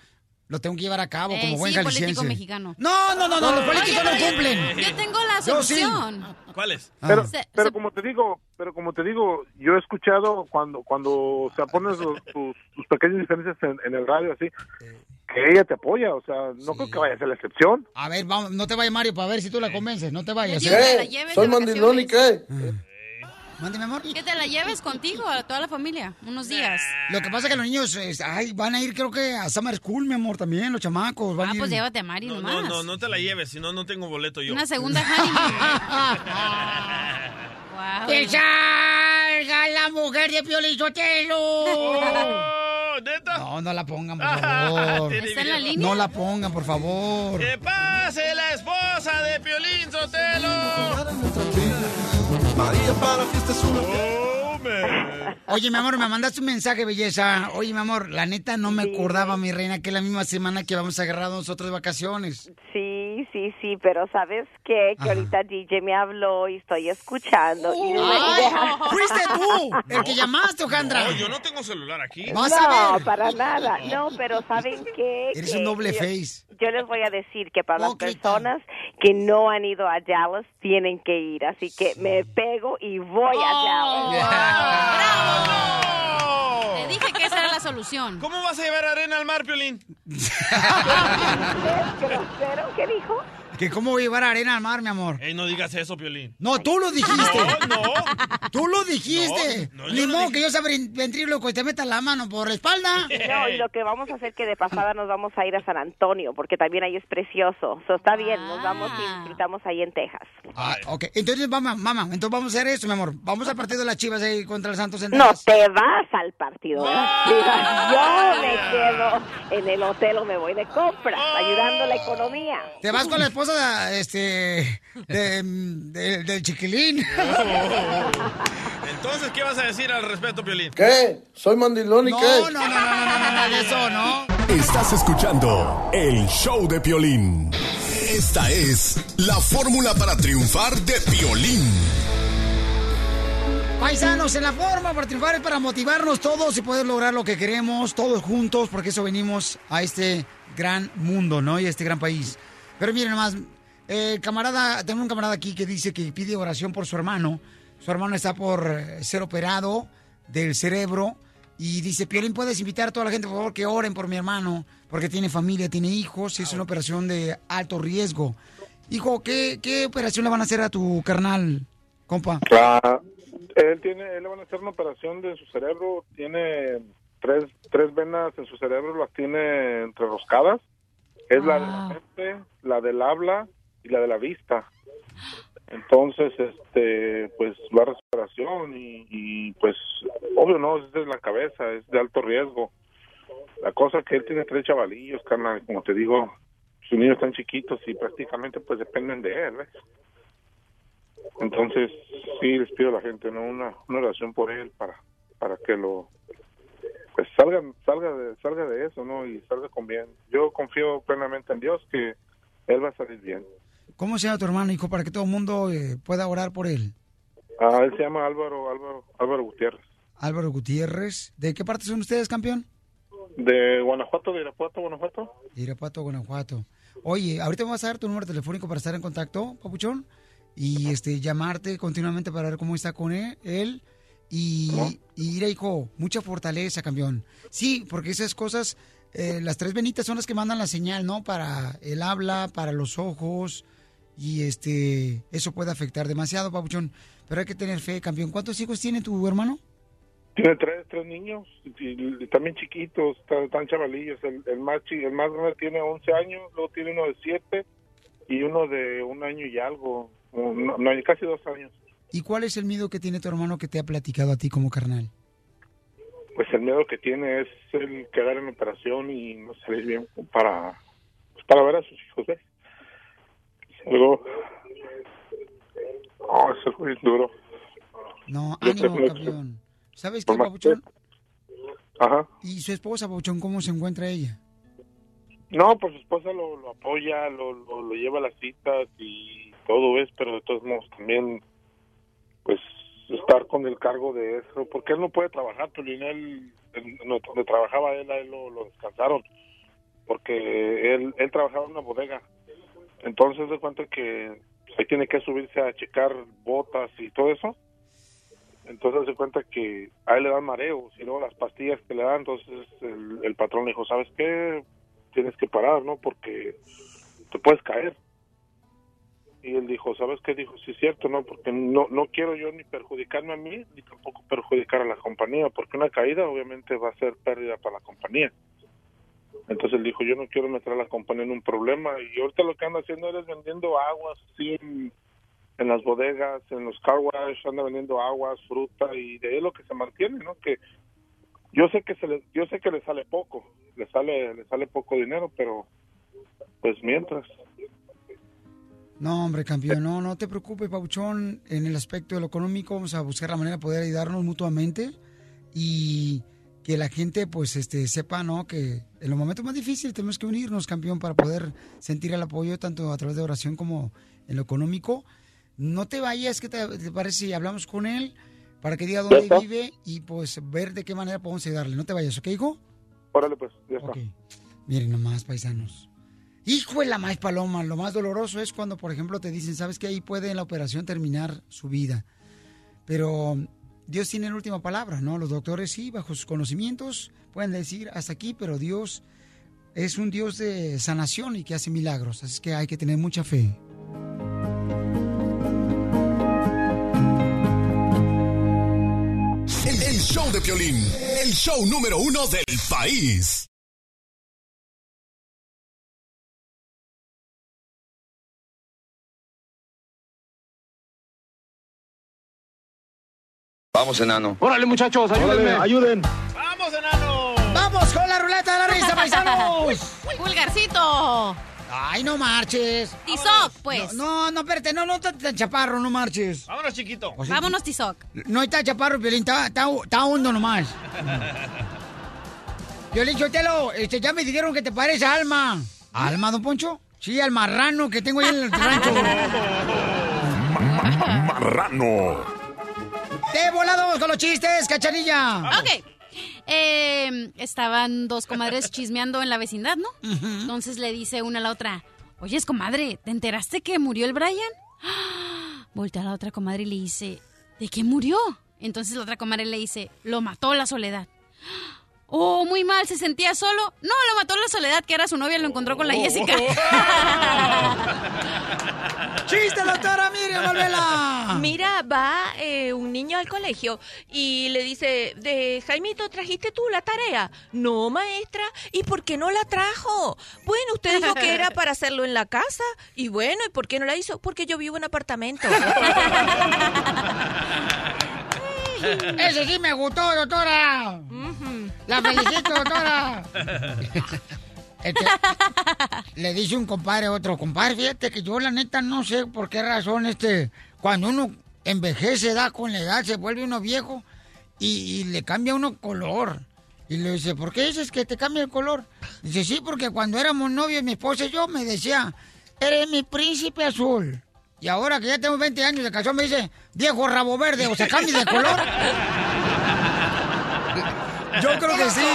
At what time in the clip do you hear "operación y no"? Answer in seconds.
268.49-269.53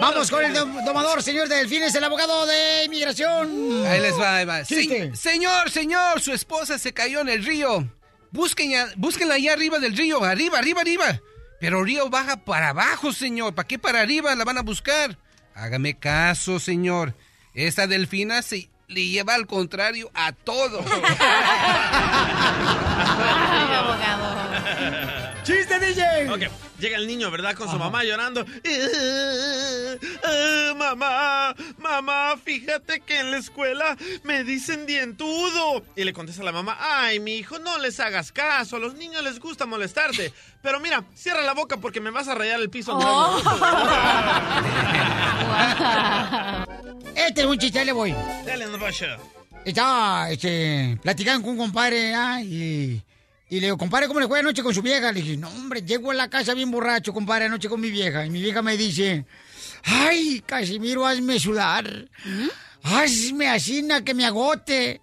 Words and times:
Vamos 0.00 0.30
con 0.30 0.44
el 0.44 0.54
dom- 0.54 0.84
domador, 0.84 1.22
señor 1.22 1.48
Delfines, 1.48 1.94
el 1.94 2.04
abogado 2.04 2.46
de 2.46 2.84
inmigración. 2.84 3.84
Ahí 3.86 4.00
les 4.00 4.18
va, 4.18 4.36
ahí 4.36 4.44
va. 4.44 4.64
Se- 4.64 5.14
señor, 5.14 5.70
señor, 5.70 6.20
su 6.20 6.32
esposa 6.32 6.78
se 6.78 6.92
cayó 6.92 7.20
en 7.20 7.28
el 7.28 7.44
río. 7.44 7.86
Busquen 8.30 8.72
búsquenla 8.96 9.34
allá 9.34 9.52
arriba 9.52 9.78
del 9.78 9.96
río, 9.96 10.22
arriba, 10.24 10.58
arriba, 10.58 10.80
arriba. 10.82 11.20
Pero 11.60 11.80
el 11.80 11.86
río 11.86 12.08
baja 12.10 12.36
para 12.36 12.70
abajo, 12.70 13.12
señor. 13.12 13.54
¿Para 13.54 13.66
qué 13.68 13.78
para 13.78 14.00
arriba 14.00 14.34
la 14.34 14.44
van 14.44 14.58
a 14.58 14.62
buscar? 14.62 15.18
Hágame 15.54 15.98
caso, 15.98 16.58
señor. 16.58 17.14
Esta 17.56 17.86
delfina 17.86 18.42
se 18.42 18.68
le 18.86 19.06
lleva 19.06 19.34
al 19.34 19.46
contrario 19.46 20.10
a 20.14 20.32
todo. 20.32 20.84
¡Chiste, 25.46 25.78
DJ! 25.78 26.28
Ok, 26.28 26.50
llega 26.80 26.96
el 26.96 27.06
niño, 27.06 27.30
¿verdad? 27.30 27.54
Con 27.54 27.70
su 27.70 27.78
mamá 27.78 28.02
llorando. 28.02 28.44
Eh, 28.64 29.96
eh, 30.02 30.72
mamá, 30.76 31.54
mamá, 31.78 32.34
fíjate 32.44 32.98
que 32.98 33.20
en 33.20 33.30
la 33.30 33.36
escuela 33.36 33.96
me 34.24 34.42
dicen 34.42 34.86
dientudo. 34.86 35.84
Y 35.94 36.02
le 36.02 36.12
contesta 36.12 36.42
la 36.42 36.50
mamá, 36.50 36.76
ay, 36.80 37.20
mi 37.20 37.36
hijo, 37.36 37.60
no 37.60 37.78
les 37.78 38.00
hagas 38.00 38.32
caso. 38.32 38.74
A 38.74 38.80
los 38.80 38.94
niños 38.94 39.22
les 39.22 39.38
gusta 39.38 39.66
molestarte. 39.66 40.32
Pero 40.62 40.80
mira, 40.80 41.04
cierra 41.14 41.42
la 41.42 41.54
boca 41.54 41.76
porque 41.76 42.00
me 42.00 42.10
vas 42.10 42.26
a 42.26 42.34
rayar 42.34 42.60
el 42.60 42.68
piso. 42.68 42.98
Este 47.14 47.42
es 47.42 47.46
un 47.46 47.56
chiste, 47.56 47.84
le 47.84 47.92
voy. 47.92 48.12
Dale, 48.44 48.66
no 48.66 48.78
vaya. 48.78 49.16
Estaba 49.64 50.28
este, 50.28 50.98
platicando 51.02 51.42
con 51.42 51.52
un 51.52 51.58
compadre 51.58 52.14
ah, 52.14 52.42
y, 52.42 53.00
y 53.48 53.60
le 53.60 53.66
digo, 53.66 53.78
compadre, 53.78 54.08
¿cómo 54.08 54.18
le 54.18 54.26
fue 54.26 54.40
anoche 54.40 54.62
con 54.62 54.74
su 54.74 54.82
vieja? 54.82 55.12
Le 55.12 55.22
dije, 55.22 55.36
no, 55.36 55.48
hombre, 55.48 55.82
llego 55.82 56.10
a 56.10 56.14
la 56.14 56.28
casa 56.28 56.52
bien 56.52 56.70
borracho, 56.70 57.12
compadre, 57.12 57.44
anoche 57.44 57.68
con 57.68 57.80
mi 57.80 57.90
vieja. 57.90 58.26
Y 58.26 58.30
mi 58.30 58.42
vieja 58.42 58.60
me 58.60 58.76
dice, 58.76 59.24
ay, 59.84 60.42
Casimiro, 60.44 61.06
hazme 61.06 61.38
sudar. 61.38 62.08
Hazme 62.82 63.48
así 63.48 63.82
na, 63.82 64.02
que 64.02 64.14
me 64.14 64.26
agote. 64.26 65.00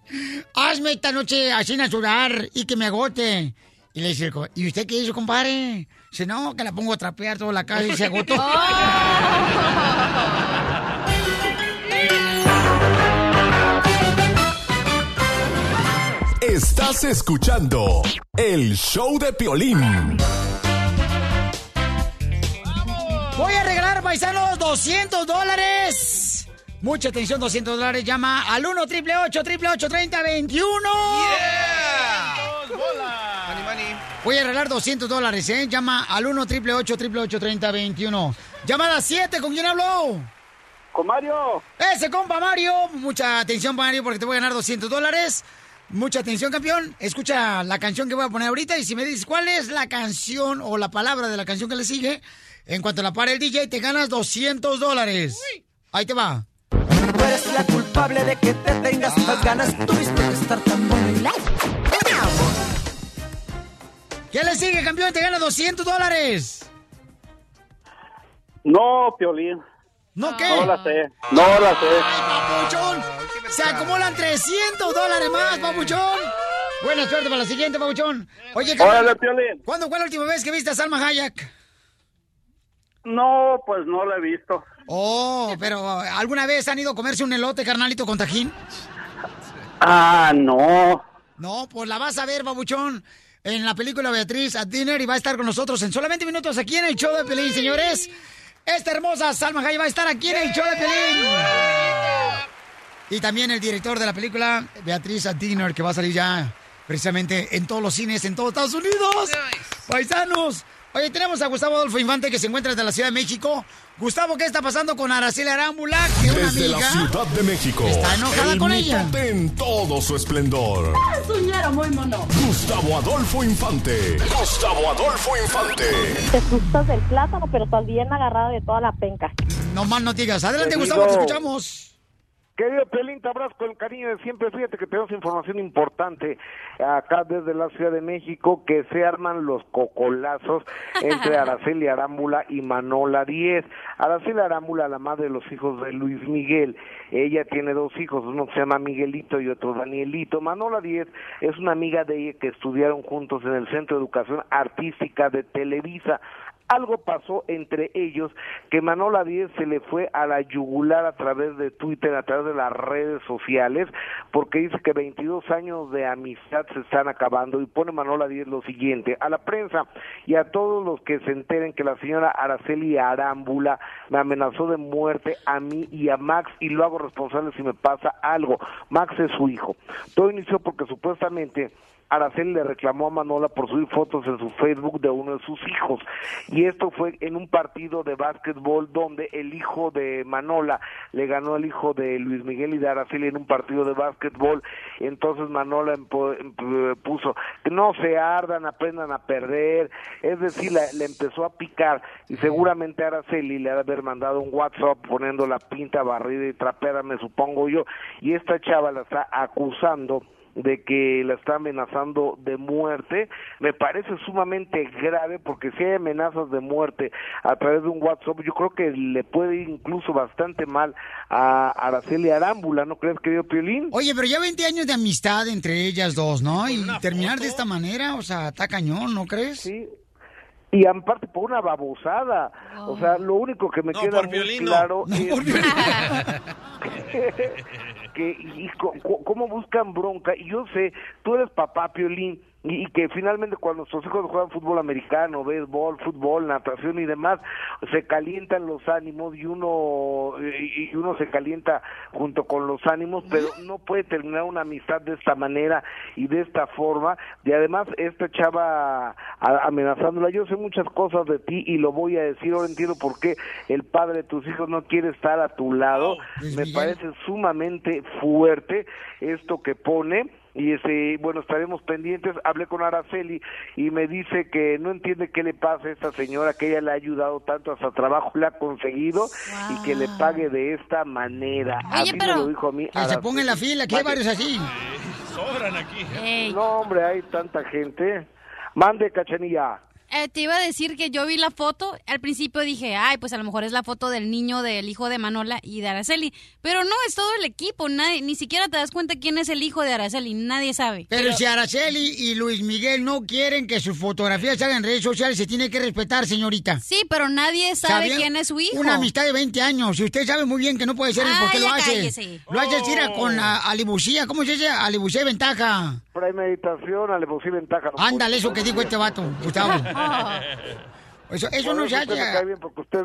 Hazme 0.54 0.92
esta 0.92 1.10
noche 1.10 1.52
así 1.52 1.76
na 1.76 1.88
sudar 1.88 2.50
y 2.52 2.66
que 2.66 2.76
me 2.76 2.86
agote. 2.86 3.54
Y 3.94 4.00
le 4.00 4.08
dice, 4.08 4.30
¿y 4.54 4.66
usted 4.66 4.86
qué 4.86 4.98
hizo, 4.98 5.14
compadre? 5.14 5.88
Dice, 6.10 6.26
no, 6.26 6.54
que 6.54 6.64
la 6.64 6.72
pongo 6.72 6.92
a 6.92 6.98
trapear 6.98 7.38
toda 7.38 7.52
la 7.52 7.64
casa 7.64 7.86
y 7.86 7.96
se 7.96 8.04
agotó. 8.04 8.34
Estás 16.54 17.02
escuchando 17.02 18.00
el 18.36 18.76
show 18.76 19.18
de 19.18 19.32
Piolín. 19.32 20.16
Voy 23.36 23.52
a 23.52 23.64
regalar, 23.64 24.00
paisanos, 24.04 24.56
200 24.60 25.26
dólares. 25.26 26.46
Mucha 26.80 27.08
atención, 27.08 27.40
200 27.40 27.76
dólares. 27.76 28.04
Llama 28.04 28.42
al 28.42 28.64
1 28.64 28.86
triple 28.86 29.16
8 29.16 29.42
30 29.42 30.22
21. 30.22 30.90
Voy 34.22 34.38
a 34.38 34.42
regalar 34.42 34.68
200 34.68 35.08
dólares, 35.08 35.48
¿eh? 35.48 35.66
Llama 35.68 36.04
al 36.04 36.24
1 36.24 36.46
triple 36.46 36.72
8 36.72 36.96
30 36.96 37.72
21. 37.72 38.34
Llamada 38.64 39.00
7, 39.00 39.40
¿con 39.40 39.52
quién 39.52 39.66
habló? 39.66 40.20
Con 40.92 41.04
Mario. 41.08 41.64
Ese 41.92 42.08
compa 42.08 42.38
Mario. 42.38 42.72
Mucha 42.92 43.40
atención, 43.40 43.74
Mario, 43.74 44.04
porque 44.04 44.20
te 44.20 44.24
voy 44.24 44.36
a 44.36 44.40
ganar 44.40 44.52
200 44.52 44.88
dólares. 44.88 45.44
Mucha 45.94 46.18
atención, 46.18 46.50
campeón. 46.50 46.96
Escucha 46.98 47.62
la 47.62 47.78
canción 47.78 48.08
que 48.08 48.16
voy 48.16 48.24
a 48.24 48.28
poner 48.28 48.48
ahorita 48.48 48.76
y 48.76 48.84
si 48.84 48.96
me 48.96 49.04
dices 49.04 49.24
cuál 49.24 49.46
es 49.46 49.68
la 49.68 49.88
canción 49.88 50.60
o 50.60 50.76
la 50.76 50.90
palabra 50.90 51.28
de 51.28 51.36
la 51.36 51.44
canción 51.44 51.70
que 51.70 51.76
le 51.76 51.84
sigue, 51.84 52.20
en 52.66 52.82
cuanto 52.82 53.00
la 53.00 53.12
pare 53.12 53.34
el 53.34 53.38
DJ, 53.38 53.68
te 53.68 53.78
ganas 53.78 54.08
200 54.08 54.80
dólares. 54.80 55.40
Ahí 55.92 56.04
te 56.04 56.12
va. 56.12 56.46
Tú 56.68 57.24
eres 57.24 57.46
la 57.52 57.64
culpable 57.64 58.24
de 58.24 58.34
que 58.34 58.54
te 58.54 58.74
tengas 58.80 59.16
las 59.24 59.44
ganas. 59.44 59.86
Tuviste 59.86 60.20
que 60.20 60.32
estar 60.32 60.58
tan 60.62 60.88
buena. 60.88 61.30
¿Qué 64.32 64.42
le 64.42 64.56
sigue, 64.56 64.82
campeón? 64.82 65.12
Te 65.12 65.20
gana 65.20 65.38
200 65.38 65.86
dólares. 65.86 66.68
No, 68.64 69.14
Piolín. 69.16 69.60
¿No 70.16 70.36
qué? 70.36 70.48
No 70.48 70.66
la 70.66 70.82
sé. 70.82 71.08
No 71.30 71.60
la 71.60 71.70
sé. 71.78 71.86
Papuchón. 72.26 73.23
Se 73.50 73.62
acumulan 73.62 74.14
300 74.14 74.94
dólares 74.94 75.30
más, 75.30 75.58
papuchón. 75.58 76.18
Buena 76.82 77.08
suerte 77.08 77.28
para 77.28 77.42
la 77.42 77.44
siguiente, 77.46 77.78
papuchón. 77.78 78.28
Oye, 78.54 78.76
Órale. 78.78 79.14
¿cuándo 79.64 79.88
fue 79.88 79.98
la 79.98 80.04
última 80.04 80.24
vez 80.24 80.44
que 80.44 80.50
viste 80.50 80.70
a 80.70 80.74
Salma 80.74 81.06
Hayek? 81.06 81.50
No, 83.04 83.60
pues 83.66 83.86
no 83.86 84.04
la 84.04 84.16
he 84.16 84.20
visto. 84.20 84.64
Oh, 84.88 85.54
pero 85.58 86.00
¿alguna 86.00 86.46
vez 86.46 86.68
han 86.68 86.78
ido 86.78 86.92
a 86.92 86.94
comerse 86.94 87.22
un 87.24 87.32
elote, 87.32 87.64
carnalito, 87.64 88.06
con 88.06 88.18
tajín? 88.18 88.52
Ah, 89.80 90.32
no. 90.34 91.04
No, 91.36 91.68
pues 91.70 91.88
la 91.88 91.98
vas 91.98 92.16
a 92.18 92.26
ver, 92.26 92.42
babuchón, 92.44 93.04
en 93.42 93.64
la 93.64 93.74
película 93.74 94.10
Beatriz 94.10 94.56
at 94.56 94.66
Dinner 94.68 95.00
y 95.00 95.06
va 95.06 95.14
a 95.14 95.16
estar 95.18 95.36
con 95.36 95.46
nosotros 95.46 95.82
en 95.82 95.92
solamente 95.92 96.24
minutos 96.24 96.56
aquí 96.58 96.76
en 96.76 96.86
el 96.86 96.94
show 96.96 97.14
de 97.14 97.24
Pelín, 97.24 97.52
señores. 97.52 98.08
Esta 98.64 98.92
hermosa 98.92 99.34
Salma 99.34 99.60
Hayek 99.60 99.80
va 99.80 99.84
a 99.84 99.88
estar 99.88 100.08
aquí 100.08 100.30
en 100.30 100.48
el 100.48 100.52
show 100.52 100.64
de 100.64 100.76
Pelín. 100.76 101.26
Y 103.14 103.20
también 103.20 103.50
el 103.52 103.60
director 103.60 103.96
de 103.98 104.06
la 104.06 104.12
película 104.12 104.66
Beatriz 104.84 105.26
at 105.26 105.36
Dinner, 105.36 105.72
que 105.72 105.82
va 105.84 105.90
a 105.90 105.94
salir 105.94 106.12
ya 106.12 106.52
precisamente 106.86 107.56
en 107.56 107.64
todos 107.66 107.80
los 107.80 107.94
cines 107.94 108.24
en 108.24 108.34
todos 108.34 108.48
Estados 108.48 108.74
Unidos. 108.74 109.30
Paisanos. 109.88 110.64
Oye, 110.94 111.10
tenemos 111.10 111.40
a 111.42 111.46
Gustavo 111.48 111.76
Adolfo 111.76 111.98
Infante 111.98 112.30
que 112.30 112.38
se 112.38 112.46
encuentra 112.48 112.70
desde 112.72 112.84
la 112.84 112.92
Ciudad 112.92 113.08
de 113.08 113.12
México. 113.12 113.64
Gustavo, 113.98 114.36
¿qué 114.36 114.44
está 114.46 114.62
pasando 114.62 114.96
con 114.96 115.10
Araceli 115.12 115.48
Arámbula? 115.48 115.98
Que 116.22 116.30
una 116.30 116.38
Desde 116.40 116.68
la 116.68 116.76
amiga 116.76 116.90
Ciudad 117.08 117.26
de 117.28 117.42
México. 117.44 117.84
está 117.86 118.14
enojada 118.14 118.52
el 118.52 118.58
con 118.58 118.72
ella. 118.72 119.06
en 119.14 119.54
todo 119.56 120.00
su 120.00 120.14
esplendor. 120.16 120.92
Suñero 121.26 121.72
muy 121.72 121.90
mono. 121.90 122.26
Gustavo 122.46 122.96
Adolfo 122.98 123.42
Infante. 123.44 124.16
Gustavo 124.38 124.90
Adolfo 124.90 125.30
Infante. 125.42 125.84
Te 126.32 126.40
gustas 126.50 126.86
del 126.88 127.00
plátano, 127.02 127.46
pero 127.50 127.64
estás 127.64 127.86
bien 127.86 128.12
agarrada 128.12 128.50
de 128.50 128.60
toda 128.60 128.80
la 128.80 128.92
penca. 128.92 129.32
No 129.72 129.84
más 129.84 130.02
no 130.02 130.12
digas. 130.12 130.42
Adelante, 130.44 130.74
Te 130.74 130.80
Gustavo, 130.80 131.02
te 131.06 131.10
digo. 131.10 131.22
escuchamos. 131.22 131.93
Querido 132.56 132.86
Pelín, 132.86 133.20
te 133.20 133.28
abrazo 133.28 133.56
con 133.58 133.70
el 133.70 133.76
cariño 133.76 134.06
de 134.06 134.22
siempre. 134.22 134.48
Fíjate 134.52 134.78
que 134.78 134.86
tenemos 134.86 135.10
información 135.10 135.58
importante 135.58 136.38
acá 136.78 137.24
desde 137.24 137.52
la 137.52 137.68
Ciudad 137.70 137.90
de 137.90 138.00
México 138.00 138.62
que 138.64 138.84
se 138.92 139.04
arman 139.04 139.44
los 139.44 139.64
cocolazos 139.72 140.62
entre 141.02 141.36
Araceli 141.36 141.88
Arámbula 141.88 142.44
y 142.48 142.62
Manola 142.62 143.24
Díez. 143.24 143.64
Araceli 143.98 144.38
Arámbula, 144.38 144.86
la 144.86 145.00
madre 145.00 145.24
de 145.24 145.30
los 145.30 145.50
hijos 145.50 145.82
de 145.82 145.92
Luis 145.94 146.22
Miguel, 146.28 146.76
ella 147.10 147.44
tiene 147.44 147.74
dos 147.74 147.92
hijos, 147.98 148.24
uno 148.24 148.46
se 148.54 148.60
llama 148.60 148.78
Miguelito 148.78 149.40
y 149.40 149.48
otro 149.48 149.74
Danielito. 149.74 150.40
Manola 150.40 150.80
Díez 150.80 151.08
es 151.40 151.58
una 151.58 151.72
amiga 151.72 152.04
de 152.04 152.18
ella 152.18 152.38
que 152.40 152.48
estudiaron 152.48 153.02
juntos 153.02 153.42
en 153.44 153.54
el 153.54 153.68
Centro 153.70 153.96
de 153.96 154.02
Educación 154.04 154.44
Artística 154.50 155.28
de 155.28 155.42
Televisa. 155.42 156.20
Algo 156.74 156.98
pasó 156.98 157.44
entre 157.46 157.92
ellos 157.94 158.32
que 158.68 158.80
Manola 158.80 159.22
Díez 159.22 159.48
se 159.56 159.64
le 159.64 159.78
fue 159.78 160.10
a 160.12 160.26
la 160.26 160.40
yugular 160.40 161.06
a 161.06 161.12
través 161.12 161.56
de 161.56 161.70
Twitter, 161.70 162.16
a 162.16 162.24
través 162.24 162.46
de 162.46 162.54
las 162.54 162.72
redes 162.72 163.22
sociales, 163.28 163.86
porque 164.32 164.58
dice 164.58 164.80
que 164.82 164.92
22 164.92 165.48
años 165.52 165.92
de 165.92 166.04
amistad 166.04 166.66
se 166.72 166.80
están 166.80 167.06
acabando 167.06 167.60
y 167.60 167.66
pone 167.66 167.92
Manola 167.92 168.26
Díez 168.26 168.48
lo 168.48 168.60
siguiente, 168.62 169.16
a 169.20 169.28
la 169.28 169.38
prensa 169.38 169.86
y 170.26 170.34
a 170.34 170.50
todos 170.50 170.84
los 170.84 171.00
que 171.02 171.20
se 171.20 171.30
enteren 171.30 171.74
que 171.74 171.84
la 171.84 171.96
señora 171.98 172.30
Araceli 172.30 172.98
Arámbula 172.98 173.78
me 174.10 174.18
amenazó 174.18 174.66
de 174.66 174.76
muerte 174.76 175.36
a 175.46 175.60
mí 175.60 175.88
y 175.92 176.08
a 176.08 176.16
Max 176.16 176.50
y 176.58 176.70
lo 176.70 176.84
hago 176.84 176.98
responsable 176.98 177.52
si 177.56 177.62
me 177.62 177.74
pasa 177.74 178.14
algo. 178.20 178.58
Max 178.90 179.14
es 179.20 179.30
su 179.30 179.48
hijo. 179.48 179.76
Todo 180.16 180.32
inició 180.32 180.58
porque 180.58 180.86
supuestamente 180.86 181.70
Araceli 182.08 182.52
le 182.52 182.62
reclamó 182.64 183.06
a 183.08 183.10
Manola 183.10 183.48
por 183.48 183.68
subir 183.68 183.88
fotos 183.88 184.26
en 184.26 184.38
su 184.38 184.50
Facebook 184.50 185.00
de 185.00 185.10
uno 185.10 185.36
de 185.38 185.44
sus 185.44 185.60
hijos. 185.68 186.00
Y 186.48 186.64
esto 186.64 186.90
fue 186.90 187.16
en 187.20 187.36
un 187.36 187.48
partido 187.48 188.02
de 188.04 188.14
básquetbol 188.14 188.92
donde 188.92 189.28
el 189.32 189.54
hijo 189.54 189.90
de 189.90 190.22
Manola 190.24 190.80
le 191.12 191.26
ganó 191.26 191.54
al 191.54 191.64
hijo 191.64 191.94
de 191.94 192.18
Luis 192.18 192.44
Miguel 192.44 192.74
y 192.74 192.78
de 192.78 192.88
Araceli 192.88 193.28
en 193.28 193.36
un 193.36 193.46
partido 193.46 193.84
de 193.84 193.94
básquetbol. 193.94 194.62
Entonces 195.00 195.48
Manola 195.48 195.94
empo- 195.94 196.36
emp- 196.38 196.96
puso 197.02 197.34
no 197.70 197.92
se 197.94 198.18
ardan, 198.18 198.66
aprendan 198.66 199.10
a 199.10 199.18
perder. 199.26 199.90
Es 200.22 200.38
decir, 200.40 200.72
le 200.72 201.04
empezó 201.04 201.44
a 201.44 201.50
picar 201.56 202.02
y 202.28 202.36
seguramente 202.36 203.02
Araceli 203.04 203.58
le 203.58 203.70
ha 203.70 203.74
de 203.74 203.80
haber 203.80 204.02
mandado 204.02 204.40
un 204.40 204.50
WhatsApp 204.52 204.98
poniendo 205.08 205.46
la 205.46 205.58
pinta 205.58 206.02
barrida 206.02 206.46
y 206.46 206.52
trapeada, 206.52 207.02
me 207.02 207.18
supongo 207.18 207.68
yo. 207.68 207.84
Y 208.20 208.34
esta 208.34 208.60
chava 208.60 208.92
la 208.92 209.02
está 209.02 209.28
acusando 209.32 210.22
de 210.54 210.82
que 210.84 211.22
la 211.24 211.34
está 211.34 211.56
amenazando 211.56 212.36
de 212.38 212.56
muerte, 212.56 213.28
me 213.60 213.72
parece 213.72 214.10
sumamente 214.24 214.84
grave 215.02 215.38
porque 215.38 215.70
si 215.72 215.84
hay 215.84 215.94
amenazas 215.94 216.50
de 216.50 216.60
muerte 216.60 217.10
a 217.42 217.56
través 217.56 217.82
de 217.82 217.88
un 217.88 218.02
WhatsApp, 218.02 218.40
yo 218.44 218.52
creo 218.52 218.70
que 218.70 218.90
le 218.90 219.24
puede 219.24 219.56
ir 219.56 219.68
incluso 219.68 220.12
bastante 220.12 220.66
mal 220.66 220.94
a 221.28 221.70
Araceli 221.70 222.30
Arámbula, 222.30 222.84
¿no 222.84 222.96
crees, 222.96 223.18
querido 223.20 223.44
Piolín? 223.44 223.88
Oye, 223.92 224.14
pero 224.14 224.26
ya 224.26 224.38
20 224.40 224.64
años 224.64 224.86
de 224.86 224.92
amistad 224.92 225.48
entre 225.48 225.86
ellas 225.86 226.14
dos, 226.14 226.42
¿no? 226.42 226.68
Y 226.68 226.84
terminar 227.00 227.38
de 227.38 227.48
esta 227.48 227.64
manera, 227.64 228.14
o 228.14 228.22
sea, 228.22 228.48
está 228.48 228.68
cañón, 228.68 229.14
¿no 229.14 229.26
crees? 229.26 229.60
Sí. 229.60 229.88
Y 230.70 230.86
aparte 230.86 231.28
por 231.28 231.44
una 231.44 231.60
babosada, 231.60 232.50
o 232.88 232.98
sea, 232.98 233.16
lo 233.18 233.34
único 233.34 233.70
que 233.70 233.82
me 233.82 233.92
No, 233.92 234.00
queda 234.00 234.22
por 234.22 234.28
muy 234.28 234.58
claro 234.58 235.04
No, 235.06 235.14
es... 235.14 235.30
que, 238.14 238.30
y 238.30 238.68
co- 238.78 238.94
cómo 239.24 239.48
buscan 239.48 239.92
bronca, 239.92 240.34
y 240.36 240.48
yo 240.48 240.66
sé, 240.68 240.92
tú 241.22 241.34
eres 241.34 241.50
papá, 241.50 241.92
Piolín, 241.92 242.40
y, 242.64 242.86
que 242.92 243.10
finalmente 243.10 243.56
cuando 243.56 243.82
nuestros 243.82 244.04
hijos 244.06 244.30
juegan 244.30 244.48
fútbol 244.48 244.78
americano, 244.78 245.44
béisbol, 245.44 245.98
fútbol, 246.00 246.46
natación 246.46 246.98
y 246.98 247.04
demás, 247.04 247.38
se 247.92 248.06
calientan 248.06 248.66
los 248.66 248.86
ánimos 248.88 249.36
y 249.36 249.44
uno 249.44 250.32
y 250.40 250.94
uno 250.96 251.14
se 251.18 251.28
calienta 251.28 251.82
junto 252.12 252.44
con 252.44 252.66
los 252.66 252.80
ánimos, 252.86 253.22
pero 253.30 253.48
no 253.64 253.78
puede 253.78 254.04
terminar 254.04 254.44
una 254.44 254.62
amistad 254.62 255.02
de 255.02 255.12
esta 255.12 255.34
manera 255.34 255.84
y 256.16 256.26
de 256.26 256.40
esta 256.40 256.66
forma. 256.68 257.18
Y 257.44 257.52
además 257.52 257.86
esta 257.98 258.30
chava 258.30 259.14
amenazándola, 259.40 260.30
yo 260.30 260.46
sé 260.46 260.56
muchas 260.56 260.86
cosas 260.86 261.26
de 261.26 261.38
ti 261.38 261.64
y 261.66 261.76
lo 261.76 261.92
voy 261.92 262.16
a 262.16 262.22
decir, 262.22 262.54
ahora 262.54 262.68
entiendo 262.68 262.94
por 262.98 263.20
qué 263.20 263.36
el 263.68 263.82
padre 263.82 264.18
de 264.18 264.22
tus 264.22 264.46
hijos 264.46 264.70
no 264.70 264.84
quiere 264.84 265.10
estar 265.10 265.38
a 265.38 265.50
tu 265.50 265.74
lado. 265.74 266.16
Me 266.56 266.64
parece 266.72 267.10
sumamente 267.26 268.02
fuerte 268.20 268.86
esto 269.20 269.62
que 269.62 269.74
pone 269.74 270.30
y 270.54 270.72
ese 270.72 271.16
bueno 271.20 271.40
estaremos 271.40 271.82
pendientes. 271.82 272.34
Hablé 272.44 272.66
con 272.66 272.82
Araceli 272.82 273.42
y 273.76 273.90
me 273.90 274.06
dice 274.06 274.48
que 274.50 274.78
no 274.78 274.90
entiende 274.90 275.30
qué 275.30 275.42
le 275.42 275.52
pasa 275.52 275.88
a 275.88 275.90
esta 275.90 276.12
señora 276.12 276.54
que 276.54 276.70
ella 276.70 276.80
le 276.80 276.90
ha 276.92 276.94
ayudado 276.94 277.40
tanto 277.40 277.72
hasta 277.72 277.90
trabajo 277.90 278.30
le 278.34 278.46
ha 278.46 278.52
conseguido 278.52 279.26
y 279.70 279.82
que 279.84 279.94
le 279.94 280.06
pague 280.18 280.48
de 280.48 280.74
esta 280.74 281.04
manera. 281.04 281.78
Oye, 281.90 282.02
Así 282.02 282.12
me 282.12 282.18
pero 282.18 282.36
lo 282.36 282.48
dijo 282.48 282.68
a 282.68 282.72
mí 282.72 282.88
que 282.88 283.04
se 283.04 283.18
ponga 283.18 283.40
en 283.40 283.46
la 283.46 283.56
fila, 283.56 283.86
que 283.86 283.96
hay 283.96 284.04
varios 284.04 284.26
así. 284.26 284.58
Sobran 285.34 285.76
aquí. 285.76 286.52
no 286.54 286.80
hombre 286.80 287.02
hay 287.04 287.22
tanta 287.22 287.64
gente. 287.64 288.26
Mande 288.74 289.10
cachanilla 289.10 289.80
Eh, 290.16 290.28
te 290.28 290.42
iba 290.42 290.54
a 290.54 290.60
decir 290.60 290.96
que 290.96 291.10
yo 291.10 291.26
vi 291.26 291.36
la 291.36 291.50
foto, 291.50 291.98
al 292.06 292.20
principio 292.20 292.60
dije, 292.60 292.94
ay, 292.94 293.18
pues 293.18 293.32
a 293.32 293.36
lo 293.36 293.42
mejor 293.42 293.64
es 293.64 293.72
la 293.72 293.82
foto 293.82 294.10
del 294.10 294.30
niño 294.30 294.62
del 294.62 294.88
hijo 294.88 295.08
de 295.08 295.18
Manola 295.18 295.58
y 295.60 295.80
de 295.80 295.88
Araceli, 295.88 296.32
pero 296.62 296.84
no, 296.84 296.94
es 297.08 297.16
todo 297.16 297.28
el 297.40 297.44
equipo, 297.44 297.88
nadie, 297.88 298.22
ni 298.22 298.36
siquiera 298.36 298.68
te 298.68 298.76
das 298.76 298.92
cuenta 298.92 299.16
quién 299.16 299.38
es 299.38 299.48
el 299.48 299.60
hijo 299.64 299.82
de 299.82 299.92
Araceli, 299.92 300.34
nadie 300.34 300.72
sabe. 300.72 301.08
Pero 301.10 301.36
si 301.36 301.46
Araceli 301.46 302.14
y 302.16 302.36
Luis 302.36 302.62
Miguel 302.62 303.02
no 303.02 303.22
quieren 303.22 303.66
que 303.66 303.80
sus 303.80 303.98
fotografías 303.98 304.56
se 304.56 304.64
hagan 304.66 304.76
en 304.76 304.82
redes 304.84 305.02
sociales, 305.02 305.36
se 305.36 305.48
tiene 305.48 305.68
que 305.68 305.80
respetar, 305.80 306.28
señorita. 306.28 306.78
Sí, 306.78 307.02
pero 307.10 307.28
nadie 307.28 307.74
sabe 307.74 308.10
¿Sabía? 308.10 308.16
quién 308.16 308.36
es 308.36 308.46
su 308.46 308.60
hijo. 308.60 308.78
Una 308.78 308.94
amistad 308.94 309.24
de 309.24 309.32
20 309.32 309.62
años. 309.62 309.98
Y 309.98 310.04
usted 310.04 310.24
sabe 310.24 310.44
muy 310.44 310.60
bien 310.60 310.78
que 310.78 310.86
no 310.86 310.94
puede 310.94 311.12
ser 311.12 311.26
Ah, 311.26 311.40
porque 311.42 311.58
lo 311.58 311.68
hace. 311.68 311.92
cállese. 311.92 312.40
Lo 312.48 312.60
hace 312.60 312.80
tira 312.82 313.12
con 313.14 313.36
a, 313.40 313.56
alevosía. 313.56 314.28
¿Cómo 314.28 314.44
se 314.44 314.52
dice? 314.52 314.68
Alevosía 314.68 315.22
de 315.22 315.24
ventaja. 315.24 316.03
Premeditación 316.14 317.10
alevosía 317.10 317.50
y 317.50 317.54
ventaja 317.56 317.90
no 317.90 318.02
Ándale, 318.02 318.36
eso 318.38 318.52
que 318.52 318.62
dijo 318.62 318.80
este 318.80 318.96
vato, 318.96 319.22
Gustavo. 319.42 319.72
Eso, 321.30 321.48
eso 321.50 321.74
no 321.74 321.88
se 321.88 321.94
usted 321.96 322.14
me 322.14 322.20
hace. 322.20 322.32
cae 322.32 322.44
bien 322.44 322.58
porque 322.60 322.80
usted 322.82 323.00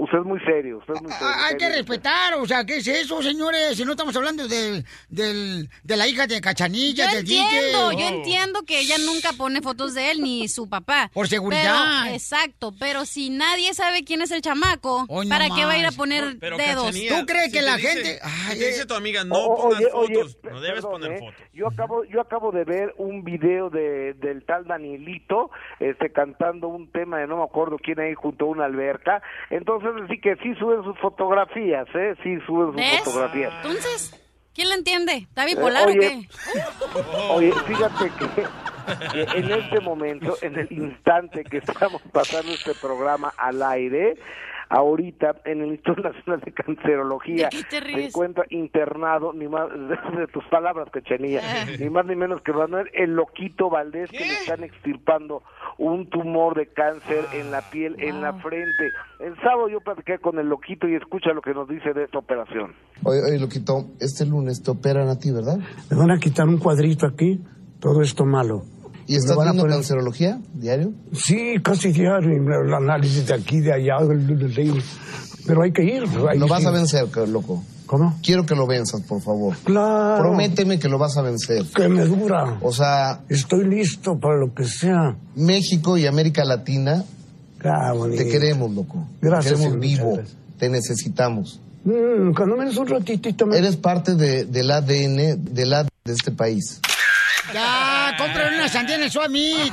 usted 0.00 0.18
es 0.18 0.24
muy 0.24 0.40
serio 0.40 0.78
usted 0.78 0.94
es 0.94 1.02
muy 1.02 1.12
serio 1.12 1.26
Ah, 1.28 1.46
Hay 1.46 1.54
me 1.54 1.58
que 1.58 1.68
respetar, 1.70 2.34
o 2.34 2.46
sea, 2.46 2.64
¿qué 2.64 2.76
es 2.76 2.86
eso, 2.86 3.22
señores? 3.22 3.76
Si 3.76 3.84
no 3.84 3.92
estamos 3.92 4.14
hablando 4.16 4.46
del, 4.48 4.84
del, 5.08 5.68
de 5.82 5.96
la 5.96 6.06
hija 6.06 6.26
de 6.26 6.36
Yo 6.36 6.40
Cachanilla, 6.40 7.06
del 7.08 7.18
entiendo, 7.20 7.90
DJ. 7.90 8.00
yo 8.02 8.08
entiendo 8.16 8.62
que 8.64 8.80
ella 8.80 8.96
nunca 9.04 9.32
pone 9.36 9.60
fotos 9.62 9.94
de 9.94 10.10
él 10.10 10.20
ni 10.22 10.48
su 10.48 10.68
papá. 10.68 11.10
Por 11.12 11.28
seguridad. 11.28 12.02
Pero- 12.04 12.14
exacto, 12.14 12.72
pero 12.78 13.04
si 13.04 13.30
nadie 13.30 13.74
sabe 13.74 14.04
quién 14.04 14.22
es 14.22 14.30
el 14.30 14.40
chamaco, 14.42 15.06
¿para 15.28 15.46
qué 15.50 15.64
va 15.64 15.72
a 15.72 15.78
ir 15.78 15.86
a 15.86 15.92
poner 15.92 16.38
Pero, 16.40 16.56
dedos? 16.56 16.86
Cachanilla, 16.86 17.20
¿Tú 17.20 17.26
crees 17.26 17.46
si 17.46 17.52
que 17.52 17.62
la 17.62 17.76
dice- 17.76 17.88
gente- 17.90 18.18
Ay, 18.22 18.52
si 18.54 18.58
te 18.60 18.66
dice 18.68 18.82
eh. 18.82 18.86
tu 18.86 18.94
amiga, 18.94 19.24
no 19.24 19.34
pongas 19.34 19.78
oye, 19.80 19.88
oye, 19.94 20.14
fotos, 20.14 20.36
pe- 20.36 20.50
no 20.50 20.60
debes 20.60 20.74
perdón, 20.84 20.90
poner 20.92 21.12
¿eh? 21.12 21.18
fotos. 21.20 21.42
Yo 21.52 21.66
acabo, 21.68 22.04
yo 22.04 22.20
acabo 22.20 22.52
de 22.52 22.64
ver 22.64 22.94
un 22.98 23.24
video 23.24 23.68
de, 23.70 24.14
del 24.14 24.44
tal 24.44 24.64
Danielito, 24.66 25.50
este, 25.80 26.10
cantando 26.12 26.68
un 26.68 26.90
tema 26.92 27.18
de 27.18 27.26
no 27.26 27.38
me 27.38 27.44
acuerdo 27.44 27.78
quién 27.82 27.98
ahí 28.00 28.14
junto 28.14 28.44
a 28.44 28.48
una 28.48 28.64
alberca. 28.64 29.22
Entonces 29.50 29.87
sí 30.08 30.20
que 30.20 30.36
sí 30.36 30.54
suben 30.56 30.82
sus 30.84 30.98
fotografías, 30.98 31.86
¿eh? 31.94 32.14
Sí 32.22 32.38
suben 32.46 32.68
sus 32.68 32.76
¿Ves? 32.76 33.02
fotografías. 33.04 33.52
Entonces, 33.62 34.20
¿quién 34.54 34.68
la 34.68 34.74
entiende? 34.76 35.12
¿Está 35.28 35.44
Eh, 35.44 35.54
bipolar 35.54 35.84
o 35.86 35.90
oye, 35.90 35.98
qué? 36.00 36.28
Oye, 37.30 37.52
fíjate 37.66 38.10
que 38.18 39.38
en 39.38 39.50
este 39.52 39.80
momento, 39.80 40.36
en 40.42 40.58
el 40.58 40.68
instante 40.72 41.44
que 41.44 41.58
estamos 41.58 42.00
pasando 42.12 42.52
este 42.52 42.72
programa 42.74 43.32
al 43.36 43.62
aire, 43.62 44.16
ahorita 44.68 45.36
en 45.44 45.62
el 45.62 45.68
Instituto 45.72 46.02
Nacional 46.02 46.40
de 46.44 46.52
Cancerología 46.52 47.48
¿De 47.50 47.80
te 47.80 48.06
encuentra 48.06 48.44
internado, 48.50 49.32
ni 49.32 49.48
más 49.48 49.68
de, 50.16 50.26
tus 50.32 50.44
palabras, 50.50 50.88
Cachanilla, 50.90 51.40
ni 51.78 51.88
más 51.90 52.06
ni 52.06 52.16
menos 52.16 52.40
que 52.42 52.52
Manuel 52.52 52.88
el 52.92 53.14
Loquito 53.14 53.70
Valdés, 53.70 54.10
que 54.10 54.18
le 54.18 54.32
están 54.32 54.64
extirpando 54.64 55.42
un 55.78 56.08
tumor 56.08 56.56
de 56.56 56.66
cáncer 56.66 57.24
en 57.34 57.50
la 57.50 57.62
piel, 57.70 57.96
en 57.98 58.20
la 58.20 58.32
frente. 58.34 58.90
El 59.20 59.34
sábado 59.36 59.68
yo 59.68 59.80
platiqué 59.80 60.18
con 60.18 60.38
el 60.38 60.48
Loquito 60.48 60.88
y 60.88 60.96
escucha 60.96 61.32
lo 61.32 61.40
que 61.40 61.54
nos 61.54 61.68
dice 61.68 61.92
de 61.92 62.04
esta 62.04 62.18
operación. 62.18 62.74
Oye, 63.04 63.20
oye, 63.22 63.38
Loquito, 63.38 63.86
este 64.00 64.26
lunes 64.26 64.62
te 64.62 64.70
operan 64.70 65.08
a 65.08 65.18
ti, 65.18 65.30
¿verdad? 65.30 65.58
Me 65.90 65.96
van 65.96 66.10
a 66.10 66.18
quitar 66.18 66.46
un 66.48 66.58
cuadrito 66.58 67.06
aquí, 67.06 67.40
todo 67.80 68.02
esto 68.02 68.24
malo. 68.24 68.62
¿Y 69.08 69.16
estás 69.16 69.36
viendo 69.36 69.62
poner- 69.62 69.76
cancerología 69.76 70.38
diario? 70.54 70.92
Sí, 71.12 71.54
casi 71.62 71.90
diario, 71.92 72.30
el 72.30 72.72
análisis 72.74 73.26
de 73.26 73.34
aquí, 73.34 73.58
de 73.60 73.72
allá, 73.72 74.04
del- 74.06 74.82
pero 75.46 75.62
hay 75.62 75.72
que 75.72 75.82
ir. 75.82 76.02
Lo 76.36 76.46
vas 76.46 76.64
a 76.66 76.70
vencer, 76.70 77.06
loco. 77.28 77.64
¿Cómo? 77.86 78.18
Quiero 78.22 78.44
que 78.44 78.54
lo 78.54 78.66
venzas, 78.66 79.00
por 79.00 79.22
favor. 79.22 79.56
Claro. 79.64 80.18
Prométeme 80.22 80.78
que 80.78 80.90
lo 80.90 80.98
vas 80.98 81.16
a 81.16 81.22
vencer. 81.22 81.64
Que 81.74 81.88
me 81.88 82.04
dura. 82.04 82.58
O 82.60 82.70
sea, 82.70 83.22
Estoy 83.30 83.64
listo 83.64 84.18
para 84.18 84.36
lo 84.36 84.52
que 84.52 84.64
sea. 84.64 85.16
México 85.34 85.96
y 85.96 86.06
América 86.06 86.44
Latina, 86.44 87.02
Ah, 87.64 87.92
te 88.16 88.28
queremos, 88.28 88.70
loco. 88.72 89.08
Gracias, 89.22 89.54
Te 89.54 89.60
queremos 89.60 89.80
vivo. 89.80 90.14
gracias. 90.16 90.36
Te 90.58 90.68
necesitamos. 90.68 91.60
Mm, 91.84 92.34
cuando 92.36 92.56
menos 92.56 92.76
un 92.76 92.86
ratitito 92.88 93.46
me... 93.46 93.56
Eres 93.56 93.76
parte 93.76 94.14
de, 94.16 94.44
del 94.44 94.70
ADN 94.70 95.36
del 95.54 95.72
ADN 95.72 95.88
de 96.04 96.12
este 96.12 96.30
país. 96.30 96.80
Ya, 97.52 98.14
cómprale 98.18 98.56
una 98.56 98.68
sandía 98.68 98.96
en 98.96 99.02
el 99.04 99.10
Suami. 99.10 99.70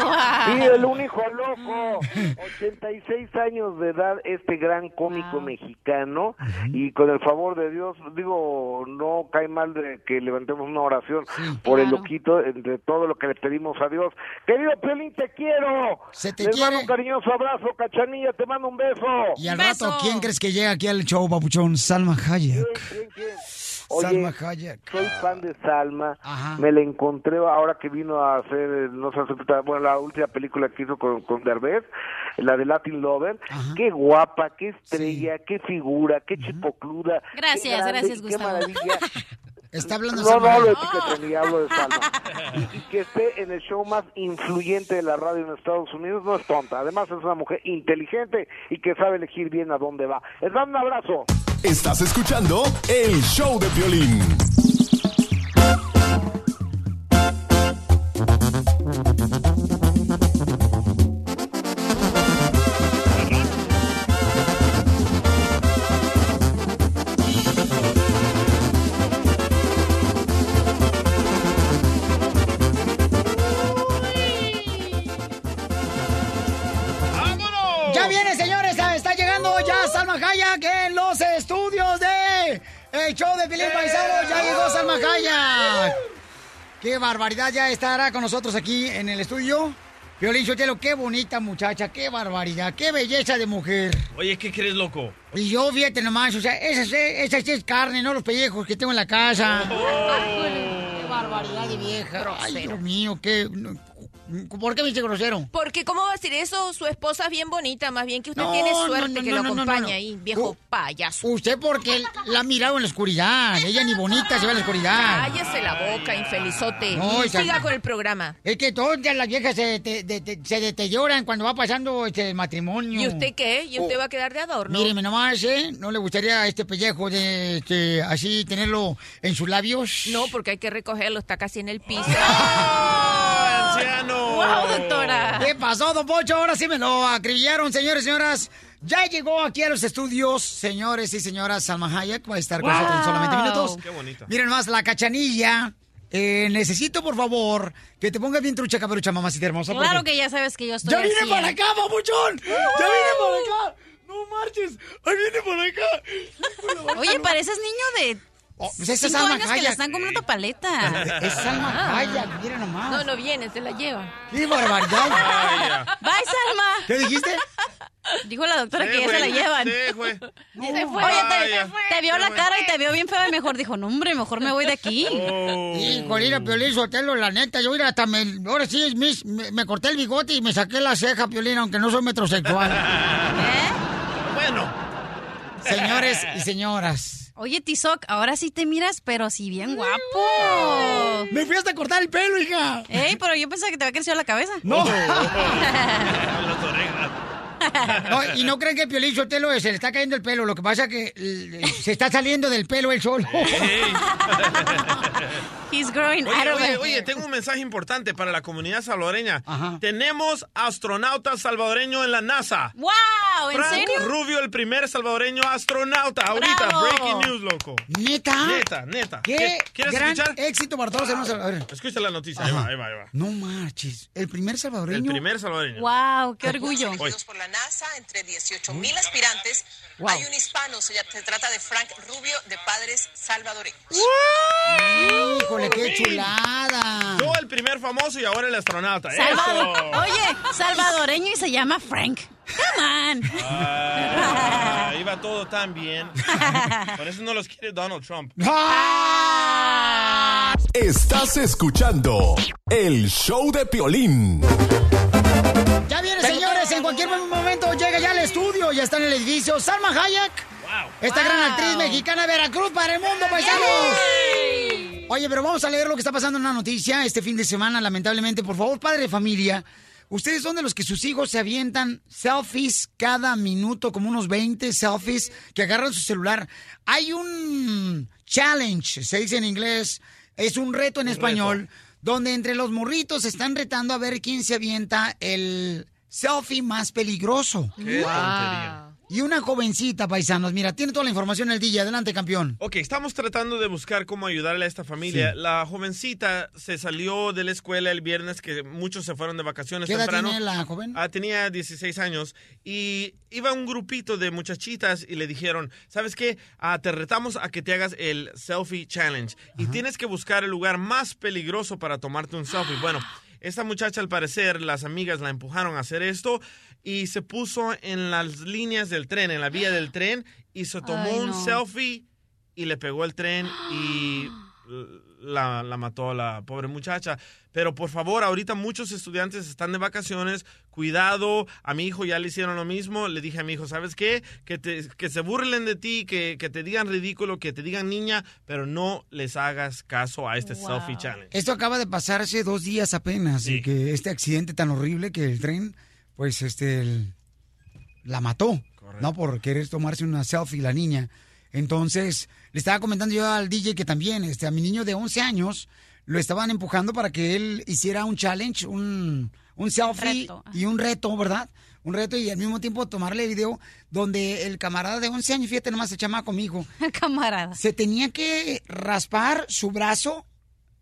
Sí, 0.00 0.62
el 0.62 0.84
único 0.84 1.22
loco. 1.30 1.98
86 2.56 3.28
años 3.36 3.78
de 3.80 3.90
edad, 3.90 4.16
este 4.24 4.56
gran 4.56 4.88
cómico 4.90 5.40
mexicano. 5.40 6.36
Y 6.72 6.92
con 6.92 7.10
el 7.10 7.18
favor 7.20 7.54
de 7.58 7.70
Dios, 7.70 7.96
digo, 8.16 8.84
no 8.86 9.28
cae 9.32 9.48
mal 9.48 9.74
de 9.74 10.00
que 10.06 10.20
levantemos 10.20 10.68
una 10.68 10.80
oración 10.80 11.24
por 11.62 11.80
el 11.80 11.90
loquito, 11.90 12.38
de 12.40 12.78
todo 12.78 13.06
lo 13.06 13.14
que 13.16 13.26
le 13.28 13.34
pedimos 13.34 13.76
a 13.80 13.88
Dios. 13.88 14.12
Querido 14.46 14.70
Pelín, 14.80 15.12
te 15.14 15.28
quiero. 15.34 15.98
Se 16.12 16.32
te 16.32 16.44
Les 16.44 16.54
quiere. 16.56 16.70
mando 16.70 16.80
un 16.80 16.86
cariñoso 16.86 17.32
abrazo, 17.32 17.66
Cachanilla, 17.76 18.32
te 18.32 18.46
mando 18.46 18.68
un 18.68 18.76
beso. 18.76 19.06
Y 19.36 19.48
al 19.48 19.58
rato, 19.58 19.98
¿quién 20.00 20.20
crees 20.20 20.38
que 20.38 20.52
llega 20.52 20.70
aquí 20.70 20.86
al 20.88 21.04
show, 21.04 21.28
papuchón? 21.28 21.76
Salma 21.76 22.16
Hayek. 22.30 22.80
Oye, 23.90 24.08
Salma 24.08 24.32
Hayek. 24.40 24.80
soy 24.90 25.06
fan 25.20 25.40
de 25.40 25.54
Salma. 25.62 26.16
Me 26.58 26.70
la 26.72 26.80
encontré 26.80 27.36
ahora 27.38 27.76
que 27.80 27.88
vino 27.88 28.20
a 28.22 28.38
hacer, 28.38 28.52
eh, 28.70 28.88
no 28.92 29.10
sé, 29.12 29.18
bueno, 29.64 29.80
la 29.80 29.98
última 29.98 30.26
película 30.28 30.68
que 30.68 30.84
hizo 30.84 30.96
con, 30.96 31.20
con 31.22 31.42
Derbez, 31.42 31.84
la 32.36 32.56
de 32.56 32.64
Latin 32.64 33.00
Lover. 33.00 33.38
Qué 33.76 33.90
guapa, 33.90 34.50
qué 34.56 34.68
estrella, 34.70 35.38
qué 35.38 35.58
figura, 35.60 36.20
qué 36.20 36.38
chipocluda. 36.38 37.20
qué 37.32 37.36
Gracias, 37.38 37.78
grande 37.78 37.92
gracias, 37.92 38.18
y 38.18 38.22
qué 38.22 38.28
Gustavo. 38.28 38.52
maravilla. 38.52 38.98
Está 39.72 39.94
hablando 39.94 40.22
No, 40.22 40.40
no 40.40 40.46
hablo 40.46 40.66
de 40.66 40.74
ti, 40.74 40.86
Cachanilla, 40.92 41.40
hablo 41.40 41.62
de 41.62 41.68
Salma. 41.68 41.96
Y, 42.54 42.76
y 42.76 42.80
que 42.90 43.00
esté 43.00 43.40
en 43.40 43.52
el 43.52 43.60
show 43.60 43.84
más 43.84 44.04
influyente 44.16 44.96
de 44.96 45.02
la 45.02 45.16
radio 45.16 45.46
en 45.46 45.54
Estados 45.54 45.92
Unidos 45.94 46.24
no 46.24 46.36
es 46.36 46.46
tonta. 46.46 46.80
Además 46.80 47.06
es 47.06 47.22
una 47.22 47.34
mujer 47.34 47.60
inteligente 47.64 48.48
y 48.68 48.80
que 48.80 48.94
sabe 48.96 49.16
elegir 49.16 49.48
bien 49.48 49.70
a 49.70 49.78
dónde 49.78 50.06
va. 50.06 50.20
Les 50.40 50.52
mando 50.52 50.76
un 50.78 50.84
abrazo. 50.84 51.24
Estás 51.62 52.00
escuchando 52.00 52.64
el 52.88 53.22
show 53.22 53.60
de 53.60 53.68
violín. 53.68 54.20
El 83.10 83.16
Show 83.16 83.36
de 83.36 83.42
Filipe 83.48 83.70
Paisano. 83.72 84.28
Ya 84.28 84.42
llegó 84.44 84.70
Salma 84.70 84.94
Hayek. 84.94 85.94
Qué 86.80 86.96
barbaridad, 86.96 87.52
ya 87.52 87.68
estará 87.68 88.12
con 88.12 88.22
nosotros 88.22 88.54
aquí 88.54 88.86
en 88.86 89.08
el 89.08 89.18
estudio. 89.18 89.74
Violín 90.20 90.46
Sotelo, 90.46 90.78
qué 90.78 90.94
bonita 90.94 91.40
muchacha, 91.40 91.88
qué 91.88 92.08
barbaridad, 92.08 92.72
qué 92.74 92.92
belleza 92.92 93.36
de 93.36 93.46
mujer. 93.46 93.90
Oye, 94.16 94.36
¿qué 94.38 94.52
crees, 94.52 94.74
loco? 94.74 95.12
Y 95.34 95.48
yo, 95.48 95.72
fíjate 95.72 96.02
nomás, 96.02 96.34
o 96.36 96.40
sea, 96.40 96.54
esa, 96.56 96.84
sí- 96.84 96.94
esa 96.94 97.40
sí 97.40 97.50
es 97.50 97.64
carne, 97.64 98.00
no 98.02 98.14
los 98.14 98.22
pellejos 98.22 98.64
que 98.66 98.76
tengo 98.76 98.92
en 98.92 98.96
la 98.96 99.06
casa. 99.06 99.62
Qué 99.68 101.08
barbaridad 101.08 101.66
de 101.68 101.76
vieja. 101.78 102.36
Ay, 102.38 102.54
Dios 102.54 102.80
mío, 102.80 103.18
qué... 103.20 103.48
¿Por 104.60 104.74
qué 104.74 104.82
me 104.82 104.88
dice 104.88 105.02
grosero? 105.02 105.48
Porque, 105.50 105.84
¿cómo 105.84 106.02
va 106.02 106.10
a 106.10 106.12
decir 106.12 106.32
eso? 106.32 106.72
Su 106.72 106.86
esposa 106.86 107.24
es 107.24 107.30
bien 107.30 107.48
bonita, 107.50 107.90
más 107.90 108.06
bien 108.06 108.22
que 108.22 108.30
usted 108.30 108.42
No, 108.42 108.52
tiene 108.52 108.70
suerte 108.74 109.08
no, 109.08 109.22
que 109.22 109.32
lo 109.32 109.40
acompaña 109.40 109.94
ahí, 109.94 110.16
viejo 110.22 110.56
payaso. 110.68 111.28
Usted 111.28 111.58
porque 111.58 112.02
la 112.26 112.40
ha 112.40 112.42
mirado 112.42 112.76
en 112.76 112.82
la 112.82 112.88
oscuridad. 112.88 113.58
Ella 113.64 113.84
ni 113.84 113.94
bonita 113.94 114.38
se 114.38 114.46
ve 114.46 114.52
en 114.52 114.58
la 114.58 114.64
oscuridad. 114.64 115.28
Cállese 115.28 115.62
la 115.62 115.74
boca, 115.96 116.14
infelizote. 116.14 116.96
No, 116.96 117.24
y 117.24 117.28
siga 117.28 117.60
con 117.60 117.72
el 117.72 117.80
programa. 117.80 118.36
Es 118.44 118.56
que 118.56 118.72
todas 118.72 118.98
las 119.14 119.28
viejas 119.28 119.54
se, 119.54 119.80
te- 119.80 120.38
se 120.44 120.60
deterioran 120.60 121.24
cuando 121.24 121.44
va 121.44 121.54
pasando 121.54 122.06
este 122.06 122.32
matrimonio. 122.34 123.00
¿Y 123.00 123.08
usted 123.08 123.34
qué? 123.34 123.64
¿Y 123.64 123.78
usted 123.80 123.96
Oh. 123.96 123.98
va 123.98 124.04
a 124.04 124.08
quedar 124.08 124.32
de 124.32 124.40
adorno? 124.40 124.78
Míreme 124.78 125.02
nomás, 125.02 125.42
¿eh? 125.44 125.72
¿No 125.78 125.90
le 125.90 125.98
gustaría 125.98 126.46
este 126.46 126.64
pellejo 126.64 127.10
de 127.10 127.58
este, 127.58 128.02
así 128.02 128.44
tenerlo 128.44 128.96
en 129.22 129.34
sus 129.34 129.48
labios? 129.48 130.04
No, 130.10 130.26
porque 130.30 130.52
hay 130.52 130.58
que 130.58 130.70
recogerlo, 130.70 131.18
está 131.18 131.36
casi 131.36 131.60
en 131.60 131.68
el 131.68 131.80
piso. 131.80 132.02
anciano! 133.72 134.30
¡Wow, 134.36 134.68
doctora! 134.78 135.40
¿Qué 135.44 135.54
pasó, 135.54 135.92
don 135.94 136.06
Pocho? 136.06 136.36
Ahora 136.36 136.56
sí 136.56 136.66
me 136.68 136.78
lo 136.78 137.06
acribillaron, 137.06 137.72
señores 137.72 138.02
y 138.02 138.06
señoras. 138.06 138.50
Ya 138.82 139.04
llegó 139.06 139.40
aquí 139.42 139.62
a 139.62 139.68
los 139.68 139.82
estudios, 139.82 140.42
señores 140.42 141.12
y 141.12 141.20
señoras, 141.20 141.64
Salma 141.64 141.86
Hayek 142.00 142.30
va 142.30 142.36
a 142.36 142.38
estar 142.38 142.60
con 142.62 142.70
nosotros 142.72 142.96
en 142.98 143.04
solamente 143.04 143.36
minutos. 143.36 143.76
Qué 143.82 143.90
bonito. 143.90 144.24
Miren 144.28 144.48
más, 144.48 144.66
la 144.68 144.82
cachanilla. 144.82 145.74
Eh, 146.12 146.48
necesito, 146.50 147.02
por 147.04 147.14
favor, 147.14 147.72
que 148.00 148.10
te 148.10 148.18
pongas 148.18 148.42
bien 148.42 148.54
trucha, 148.56 148.80
caperucha, 148.80 149.12
mamacita 149.12 149.46
hermosa. 149.46 149.72
Claro 149.74 149.98
porque- 149.98 150.12
que 150.12 150.16
ya 150.16 150.28
sabes 150.30 150.56
que 150.56 150.66
yo 150.66 150.74
estoy 150.74 150.90
¡Ya 150.92 151.00
vine 151.02 151.14
100. 151.14 151.28
para 151.28 151.48
acá, 151.48 151.64
papuchón! 151.76 152.38
¡Ya 152.38 152.86
vine 152.86 153.12
para 153.20 153.66
acá! 153.68 153.76
¡No 154.08 154.26
marches! 154.26 154.72
¡Ahí 155.04 155.14
viene 155.16 155.40
para 155.46 155.62
acá! 155.68 156.98
Oye, 156.98 157.20
pareces 157.20 157.58
niño 157.58 158.14
de 158.14 158.20
pues 158.76 158.88
esa 158.88 158.92
es 158.92 159.00
cinco 159.00 159.18
Salma 159.18 159.34
años 159.34 159.50
que 159.50 159.62
le 159.62 159.68
están 159.68 159.92
comiendo 159.92 160.22
paleta. 160.22 161.18
Es 161.22 161.32
Salma 161.34 161.96
Hayek, 161.98 162.42
mira 162.42 162.58
nomás. 162.58 162.90
No, 162.90 163.04
no 163.04 163.16
viene, 163.16 163.48
se 163.50 163.60
la 163.60 163.70
lleva. 163.70 164.12
¡Qué 164.30 164.46
barbaridad! 164.46 165.86
Bye, 166.00 166.12
Salma. 166.24 166.86
¿Qué 166.86 166.98
dijiste? 166.98 167.36
Dijo 168.24 168.46
la 168.46 168.56
doctora 168.56 168.86
que 168.90 169.00
ya 169.00 169.08
se 169.08 169.20
la 169.20 169.26
llevan. 169.26 169.64
se 169.86 169.94
fue. 169.94 170.12
Se 170.14 170.86
fue. 170.86 171.04
Oye, 171.04 171.20
te, 171.28 171.94
te 171.94 172.00
vio 172.00 172.18
la 172.18 172.30
cara 172.30 172.56
y 172.60 172.66
te 172.66 172.78
vio 172.78 172.92
bien 172.92 173.06
feo 173.06 173.18
y 173.28 173.30
mejor 173.30 173.56
dijo, 173.56 173.76
no, 173.76 173.86
hombre, 173.86 174.14
mejor 174.14 174.40
me 174.40 174.50
voy 174.52 174.64
de 174.66 174.72
aquí. 174.72 175.06
Híjole, 175.06 176.24
mira, 176.24 176.40
Piolín 176.40 176.74
Sotelo, 176.74 177.14
la 177.14 177.30
neta, 177.30 177.60
yo 177.60 177.70
mira, 177.70 177.88
hasta 177.88 178.06
me, 178.06 178.24
ahora 178.46 178.66
sí, 178.66 178.82
es 178.82 178.94
mis- 178.94 179.24
me, 179.24 179.52
me 179.52 179.64
corté 179.66 179.88
el 179.88 179.96
bigote 179.96 180.32
y 180.34 180.40
me 180.42 180.52
saqué 180.52 180.80
la 180.80 180.96
ceja, 180.96 181.28
Piolín, 181.28 181.58
aunque 181.58 181.78
no 181.78 181.90
soy 181.90 182.02
metrosexual. 182.02 182.70
Bueno. 184.34 184.72
Señores 185.62 186.26
y 186.36 186.40
señoras. 186.40 187.29
Oye, 187.42 187.62
Tizoc, 187.62 188.04
ahora 188.06 188.36
sí 188.36 188.50
te 188.50 188.66
miras, 188.66 189.00
pero 189.00 189.30
sí 189.30 189.48
bien 189.48 189.74
guapo. 189.74 189.96
Me 191.32 191.46
fui 191.46 191.56
hasta 191.56 191.74
cortar 191.74 192.02
el 192.02 192.10
pelo, 192.10 192.38
hija. 192.38 192.82
Ey, 192.90 193.16
pero 193.16 193.34
yo 193.34 193.48
pensaba 193.48 193.70
que 193.72 193.78
te 193.78 193.84
había 193.84 193.94
crecido 193.94 194.14
la 194.14 194.24
cabeza. 194.24 194.52
No. 194.62 194.84
Las 194.84 196.62
orejas. 196.62 197.29
No, 198.10 198.34
y 198.36 198.44
no 198.44 198.58
creen 198.58 198.76
que 198.76 198.86
Piolín 198.86 199.14
Sotelo 199.14 199.50
se 199.60 199.68
le 199.68 199.74
está 199.74 199.92
cayendo 199.92 200.16
el 200.16 200.22
pelo, 200.22 200.44
lo 200.44 200.54
que 200.54 200.62
pasa 200.62 200.88
que 200.88 201.12
eh, 201.14 201.62
se 201.82 201.92
está 201.92 202.10
saliendo 202.10 202.48
del 202.50 202.66
pelo 202.66 202.92
el 202.92 203.00
sol. 203.02 203.26
He's 205.72 205.92
growing 205.92 206.26
Oye, 206.26 206.36
out 206.36 206.48
of 206.48 206.60
oye, 206.60 206.72
it. 206.72 206.78
oye, 206.80 207.02
tengo 207.02 207.24
un 207.24 207.30
mensaje 207.30 207.60
importante 207.60 208.12
para 208.12 208.32
la 208.32 208.40
comunidad 208.42 208.82
salvadoreña. 208.82 209.44
Tenemos 209.80 210.44
astronauta 210.52 211.36
salvadoreño 211.36 212.02
en 212.04 212.10
la 212.10 212.20
NASA. 212.20 212.72
¡Wow! 212.74 212.90
¿En 213.52 213.56
Frank 213.56 213.70
serio? 213.74 214.08
Rubio, 214.08 214.40
el 214.40 214.50
primer 214.50 214.88
salvadoreño 214.88 215.42
astronauta. 215.44 216.22
Ahorita, 216.22 216.66
¡Bravo! 216.66 216.82
breaking 216.82 217.18
news, 217.20 217.40
loco. 217.42 217.76
¿Neta? 217.86 218.46
Neta, 218.48 218.84
neta. 218.86 219.20
¡Qué 219.22 219.58
¿Quieres 219.72 219.94
gran 219.94 220.10
escuchar? 220.10 220.34
éxito 220.40 220.76
para 220.76 220.90
todos! 220.90 221.08
hermanos. 221.08 221.30
A 221.30 221.46
ver. 221.46 221.64
Escucha 221.70 222.00
la 222.00 222.10
noticia, 222.10 222.44
ahí 222.44 222.52
va, 222.52 222.66
ahí 222.66 222.74
va, 222.74 222.86
ahí 222.86 222.94
va. 222.94 223.04
No 223.12 223.26
marches. 223.30 224.10
¿El 224.14 224.28
primer 224.28 224.58
salvadoreño? 224.58 224.98
El 224.98 225.04
primer 225.04 225.38
salvadoreño. 225.38 225.80
¡Wow! 225.82 226.36
¡Qué 226.36 226.48
orgullo! 226.48 226.90
Por 226.96 227.36
la 227.36 227.46
NASA, 227.46 227.59
entre 227.96 228.22
18 228.22 228.72
mil 228.74 228.96
aspirantes, 228.96 229.64
hay 230.06 230.24
un 230.24 230.32
hispano, 230.34 230.80
se, 230.80 230.94
se 230.94 231.22
trata 231.22 231.50
de 231.50 231.58
Frank 231.60 231.88
Rubio, 232.08 232.36
de 232.46 232.56
padres 232.64 233.08
salvadoreños. 233.12 233.78
¡Híjole, 235.42 235.68
qué 235.70 235.94
chulada! 235.94 237.16
Yo 237.20 237.32
el 237.38 237.46
primer 237.48 237.78
famoso 237.80 238.18
y 238.18 238.24
ahora 238.24 238.48
el 238.48 238.54
astronauta. 238.54 239.10
Salvador- 239.10 239.76
¡Eso! 239.76 240.00
Oye, 240.00 240.36
salvadoreño 240.54 241.32
y 241.32 241.36
se 241.36 241.50
llama 241.50 241.78
Frank. 241.80 242.20
Come 242.46 242.86
on. 243.12 243.22
Ah, 243.44 244.92
iba 244.98 245.20
todo 245.20 245.46
tan 245.46 245.72
bien. 245.74 246.10
Por 246.96 247.06
eso 247.06 247.22
no 247.22 247.34
los 247.34 247.46
quiere 247.46 247.72
Donald 247.72 248.04
Trump. 248.04 248.32
Estás 250.72 251.36
escuchando 251.36 252.34
el 252.70 253.08
show 253.08 253.52
de 253.52 253.66
Piolín. 253.66 254.40
Ya 255.88 256.00
viene, 256.00 256.19
señores, 256.70 256.72
en 256.72 256.82
cualquier 256.82 257.08
momento 257.08 257.72
llega 257.72 257.98
ya 257.98 258.10
al 258.12 258.18
estudio, 258.18 258.72
ya 258.72 258.84
está 258.84 258.96
en 258.98 259.04
el 259.04 259.12
edificio 259.14 259.58
Salma 259.58 259.88
Hayek. 259.88 260.32
Esta 261.00 261.22
gran 261.22 261.52
actriz 261.52 261.76
mexicana 261.76 262.22
de 262.22 262.28
Veracruz 262.28 262.70
para 262.70 262.94
el 262.94 263.00
mundo, 263.00 263.26
paisanos. 263.28 263.66
Oye, 265.08 265.28
pero 265.28 265.42
vamos 265.42 265.64
a 265.64 265.70
leer 265.70 265.88
lo 265.88 265.94
que 265.94 266.00
está 266.00 266.12
pasando 266.12 266.38
en 266.38 266.44
una 266.44 266.52
noticia 266.52 267.04
este 267.04 267.22
fin 267.22 267.36
de 267.36 267.44
semana, 267.44 267.80
lamentablemente. 267.80 268.44
Por 268.44 268.56
favor, 268.56 268.78
padre 268.78 269.02
de 269.02 269.08
familia, 269.08 269.64
ustedes 270.08 270.42
son 270.42 270.54
de 270.54 270.62
los 270.62 270.74
que 270.74 270.84
sus 270.84 271.04
hijos 271.04 271.30
se 271.30 271.40
avientan 271.40 272.02
selfies 272.08 272.88
cada 272.96 273.34
minuto, 273.34 273.90
como 273.90 274.08
unos 274.08 274.28
20 274.28 274.72
selfies, 274.72 275.32
que 275.54 275.62
agarran 275.62 275.92
su 275.92 276.00
celular. 276.00 276.48
Hay 276.86 277.12
un 277.12 278.08
challenge, 278.26 279.02
se 279.02 279.18
dice 279.18 279.38
en 279.38 279.44
inglés, 279.44 280.00
es 280.36 280.56
un 280.56 280.72
reto 280.72 281.00
en 281.00 281.08
español, 281.08 281.68
donde 282.00 282.32
entre 282.32 282.54
los 282.54 282.70
morritos 282.70 283.24
están 283.24 283.56
retando 283.56 283.92
a 283.92 283.98
ver 283.98 284.20
quién 284.20 284.44
se 284.44 284.54
avienta 284.54 285.16
el 285.18 285.86
selfie 286.10 286.60
más 286.60 286.92
peligroso. 286.92 287.72
Qué 287.76 288.02
tontería. 288.02 288.86
Y 289.12 289.22
una 289.22 289.40
jovencita, 289.40 290.06
paisanos, 290.06 290.52
mira, 290.52 290.72
tiene 290.72 290.92
toda 290.92 291.02
la 291.02 291.10
información 291.10 291.50
el 291.50 291.58
DJ. 291.58 291.80
Adelante, 291.80 292.14
campeón. 292.14 292.54
Ok, 292.60 292.76
estamos 292.76 293.12
tratando 293.12 293.58
de 293.58 293.66
buscar 293.66 294.06
cómo 294.06 294.28
ayudarle 294.28 294.66
a 294.66 294.68
esta 294.68 294.84
familia. 294.84 295.32
Sí. 295.32 295.38
La 295.40 295.66
jovencita 295.66 296.48
se 296.54 296.78
salió 296.78 297.32
de 297.32 297.42
la 297.42 297.50
escuela 297.50 297.90
el 297.90 298.02
viernes, 298.02 298.40
que 298.40 298.62
muchos 298.62 299.04
se 299.04 299.16
fueron 299.16 299.36
de 299.36 299.42
vacaciones 299.42 299.88
¿Qué 299.88 299.94
edad 299.94 300.04
temprano. 300.04 300.28
tiene 300.28 300.44
la 300.44 300.64
joven? 300.64 300.92
Ah, 300.94 301.08
tenía 301.08 301.50
16 301.50 301.98
años 301.98 302.36
y 302.62 303.14
iba 303.30 303.52
un 303.52 303.66
grupito 303.66 304.16
de 304.16 304.30
muchachitas 304.30 305.04
y 305.08 305.16
le 305.16 305.26
dijeron, 305.26 305.72
¿sabes 305.88 306.14
qué? 306.14 306.38
Ah, 306.58 306.78
te 306.80 306.92
retamos 306.92 307.34
a 307.34 307.48
que 307.48 307.62
te 307.62 307.74
hagas 307.74 307.96
el 307.98 308.30
selfie 308.36 308.86
challenge 308.86 309.36
y 309.58 309.66
tienes 309.66 309.98
que 309.98 310.06
buscar 310.06 310.44
el 310.44 310.50
lugar 310.50 310.78
más 310.78 311.16
peligroso 311.16 311.80
para 311.80 311.98
tomarte 311.98 312.36
un 312.36 312.46
selfie. 312.46 312.76
Bueno, 312.80 313.00
esta 313.40 313.64
muchacha 313.64 314.00
al 314.00 314.08
parecer 314.08 314.60
las 314.60 314.84
amigas 314.84 315.20
la 315.20 315.30
empujaron 315.30 315.76
a 315.76 315.80
hacer 315.80 316.02
esto 316.02 316.40
y 316.82 317.06
se 317.08 317.22
puso 317.22 317.74
en 317.82 318.10
las 318.10 318.40
líneas 318.40 318.88
del 318.90 319.08
tren, 319.08 319.30
en 319.30 319.40
la 319.40 319.50
vía 319.50 319.70
del 319.70 319.92
tren 319.92 320.24
y 320.52 320.66
se 320.66 320.80
tomó 320.80 321.10
Ay, 321.10 321.18
un 321.20 321.34
selfie 321.34 322.04
y 322.54 322.64
le 322.66 322.76
pegó 322.76 323.04
el 323.04 323.14
tren 323.14 323.46
y 323.72 324.28
la, 325.20 325.62
la 325.62 325.76
mató 325.76 326.10
a 326.10 326.14
la 326.14 326.42
pobre 326.46 326.68
muchacha. 326.68 327.18
Pero 327.52 327.74
por 327.74 327.90
favor, 327.90 328.22
ahorita 328.24 328.54
muchos 328.54 328.92
estudiantes 328.92 329.48
están 329.48 329.72
de 329.72 329.78
vacaciones. 329.78 330.46
Cuidado, 330.70 331.46
a 331.64 331.74
mi 331.74 331.84
hijo 331.86 332.04
ya 332.04 332.18
le 332.18 332.28
hicieron 332.28 332.54
lo 332.56 332.64
mismo. 332.64 333.08
Le 333.08 333.20
dije 333.20 333.40
a 333.40 333.44
mi 333.44 333.54
hijo, 333.54 333.66
¿sabes 333.66 333.96
qué? 333.96 334.22
Que, 334.44 334.56
te- 334.56 334.88
que 334.96 335.10
se 335.10 335.20
burlen 335.20 335.64
de 335.64 335.74
ti, 335.76 336.04
que, 336.06 336.36
que 336.38 336.48
te 336.48 336.62
digan 336.62 336.86
ridículo, 336.88 337.38
que 337.38 337.52
te 337.52 337.62
digan 337.62 337.88
niña, 337.88 338.24
pero 338.46 338.66
no 338.66 339.04
les 339.10 339.36
hagas 339.36 339.82
caso 339.82 340.28
a 340.28 340.38
este 340.38 340.54
selfie 340.54 340.96
challenge. 340.96 341.36
Esto 341.36 341.52
acaba 341.52 341.78
de 341.78 341.86
pasar 341.88 342.20
hace 342.22 342.44
dos 342.44 342.62
días 342.62 342.94
apenas, 342.94 343.46
y 343.48 343.62
que 343.62 343.92
este 343.92 344.10
accidente 344.10 344.54
tan 344.54 344.70
horrible 344.70 345.10
que 345.10 345.24
el 345.24 345.40
tren, 345.40 345.74
pues, 346.14 346.40
este, 346.42 346.80
el- 346.82 347.14
la 348.04 348.20
mató, 348.20 348.62
¿no? 349.00 349.12
Por 349.12 349.40
querer 349.40 349.68
tomarse 349.68 350.04
una 350.04 350.22
selfie 350.24 350.62
la 350.62 350.72
niña. 350.72 351.10
Entonces, 351.52 352.28
le 352.52 352.58
estaba 352.58 352.80
comentando 352.80 353.14
yo 353.14 353.30
al 353.30 353.48
DJ 353.48 353.74
que 353.74 353.84
también, 353.84 354.24
este, 354.24 354.46
a 354.46 354.50
mi 354.50 354.60
niño 354.60 354.84
de 354.84 354.94
11 354.94 355.20
años, 355.20 355.68
lo 356.06 356.18
estaban 356.18 356.50
empujando 356.50 356.92
para 356.92 357.10
que 357.10 357.36
él 357.36 357.62
hiciera 357.66 358.04
un 358.04 358.16
challenge, 358.16 358.66
un, 358.66 359.30
un 359.56 359.70
selfie 359.70 360.22
Reto, 360.22 360.44
y 360.52 360.64
un 360.64 360.78
reto, 360.78 361.16
¿verdad? 361.16 361.48
Un 361.82 361.94
reto 361.94 362.16
y 362.16 362.28
al 362.28 362.36
mismo 362.36 362.60
tiempo 362.60 362.88
tomarle 362.88 363.26
video 363.26 363.58
donde 363.90 364.46
el 364.46 364.58
camarada 364.58 365.00
de 365.00 365.08
11 365.08 365.34
años, 365.34 365.48
fíjate 365.48 365.70
nomás, 365.70 365.88
se 365.88 365.96
chama 365.96 366.24
conmigo. 366.24 366.66
Camarada. 366.92 367.54
Se 367.54 367.72
tenía 367.72 368.10
que 368.10 368.62
raspar 368.66 369.46
su 369.48 369.70
brazo 369.70 370.26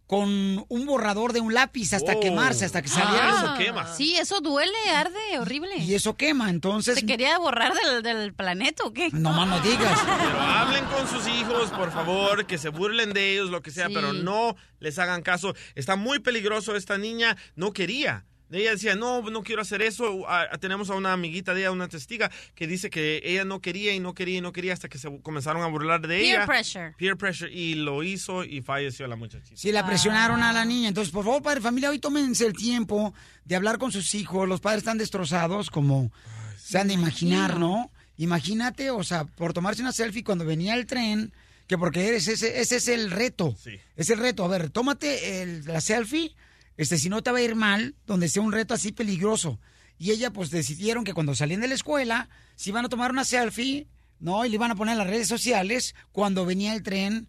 con 0.09 0.65
un 0.69 0.87
borrador 0.87 1.35
de 1.35 1.41
un 1.41 1.53
lápiz 1.53 1.93
hasta 1.93 2.15
Oh. 2.15 2.21
quemarse, 2.21 2.65
hasta 2.65 2.81
que 2.81 2.89
saliera. 2.89 3.55
Ah, 3.77 3.95
Sí, 3.95 4.17
eso 4.17 4.41
duele, 4.41 4.73
arde, 4.91 5.39
horrible. 5.39 5.77
Y 5.77 5.95
eso 5.95 6.17
quema, 6.17 6.49
entonces... 6.49 6.95
¿Se 6.95 7.05
quería 7.05 7.39
borrar 7.39 7.75
del, 7.75 8.03
del 8.03 8.33
planeta 8.33 8.85
o 8.85 8.93
qué? 8.95 9.11
No 9.13 9.33
más 9.35 9.47
no 9.47 9.61
digas. 9.69 10.01
Pero 10.19 10.41
hablen 10.41 10.85
con 10.87 11.07
sus 11.07 11.29
hijos, 11.29 11.69
por 11.71 11.93
favor, 11.93 12.47
que 12.47 12.57
se 12.57 12.71
burlen 12.71 13.13
de 13.13 13.33
ellos, 13.35 13.51
lo 13.51 13.61
que 13.61 13.71
sea, 13.71 13.89
Sí. 13.89 13.93
pero 13.95 14.15
no 14.15 14.57
les 14.81 14.99
hagan 14.99 15.21
caso. 15.21 15.55
Está 15.75 15.95
muy 15.97 16.21
peligroso 16.21 16.75
esta 16.75 16.97
niña, 16.97 17.37
no 17.55 17.75
quería. 17.75 18.25
Ella 18.51 18.71
decía, 18.71 18.95
no, 18.95 19.21
no 19.23 19.43
quiero 19.43 19.61
hacer 19.63 19.83
eso. 19.83 20.25
Tenemos 20.61 20.89
a 20.91 20.95
una 20.95 21.13
amiguita 21.13 21.53
de 21.53 21.61
ella, 21.61 21.71
una 21.71 21.89
testiga, 21.89 22.31
que 22.55 22.67
dice 22.67 22.89
que 22.89 23.21
ella 23.25 23.45
no 23.45 23.61
quería 23.61 23.93
y 23.95 24.01
no 24.01 24.15
quería 24.15 24.39
y 24.39 24.41
no 24.41 24.53
quería 24.53 24.73
hasta 24.73 24.89
que 24.89 24.97
se 24.99 25.21
comenzaron 25.21 25.63
a 25.63 25.67
burlar 25.67 26.01
de 26.01 26.09
Peer 26.09 26.21
ella. 26.37 26.47
pressure. 26.47 26.95
Peer 26.97 27.17
pressure. 27.17 27.53
Y 27.53 27.75
lo 27.75 28.03
hizo 28.03 28.45
y 28.45 28.63
falleció 28.63 29.07
la 29.07 29.17
muchachita. 29.17 29.55
Sí, 29.55 29.71
la 29.71 29.87
presionaron 29.87 30.43
a 30.43 30.53
la 30.53 30.65
niña. 30.65 30.89
Entonces, 30.89 31.13
por 31.13 31.25
favor, 31.25 31.43
padre, 31.43 31.61
familia, 31.61 31.91
hoy 31.91 31.99
tómense 31.99 32.47
el 32.47 32.55
tiempo 32.55 33.13
de 33.45 33.57
hablar 33.57 33.77
con 33.79 33.93
sus 33.93 34.15
hijos. 34.15 34.49
Los 34.49 34.61
padres 34.61 34.79
están 34.79 34.97
destrozados, 34.99 35.69
como 35.71 36.11
se 36.59 36.79
han 36.79 36.89
de 36.89 36.95
imaginar, 36.95 37.59
¿no? 37.59 37.91
Imagínate, 38.17 38.91
o 38.91 39.05
sea, 39.05 39.25
por 39.25 39.53
tomarse 39.53 39.81
una 39.83 39.93
selfie 39.93 40.25
cuando 40.25 40.45
venía 40.45 40.75
el 40.75 40.87
tren, 40.87 41.33
que 41.67 41.79
porque 41.79 42.09
eres 42.09 42.29
ese, 42.29 42.61
ese 42.61 42.77
es 42.77 42.89
el 42.89 43.11
reto. 43.11 43.55
Es 43.97 44.11
el 44.11 44.19
reto. 44.19 44.45
A 44.45 44.49
ver, 44.49 44.71
tómate 44.71 45.43
el- 45.43 45.65
la 45.67 45.81
selfie, 45.81 46.35
este, 46.79 46.97
si 46.97 47.11
no 47.11 47.23
te 47.23 47.31
va 47.31 47.39
a 47.39 47.43
ir 47.43 47.57
mal, 47.57 47.95
donde 48.07 48.29
sea 48.29 48.41
un 48.41 48.53
reto 48.53 48.73
así 48.73 48.93
peligroso. 48.93 49.61
Y 49.99 50.13
ella, 50.13 50.33
pues, 50.33 50.51
decidieron 50.51 51.05
que 51.05 51.13
cuando 51.13 51.35
salían 51.35 51.61
de 51.61 51.69
la 51.69 51.75
escuela, 51.75 52.31
si 52.55 52.71
iban 52.71 52.87
a 52.87 52.89
tomar 52.89 53.11
una 53.11 53.25
selfie, 53.25 53.89
¿no? 54.21 54.47
Y 54.47 54.49
le 54.49 54.55
iban 54.55 54.71
a 54.71 54.77
poner 54.77 54.93
en 54.93 54.99
las 54.99 55.09
redes 55.09 55.29
sociales 55.29 55.95
cuando 56.13 56.47
venía 56.47 56.73
el 56.73 56.85
tren, 56.85 57.29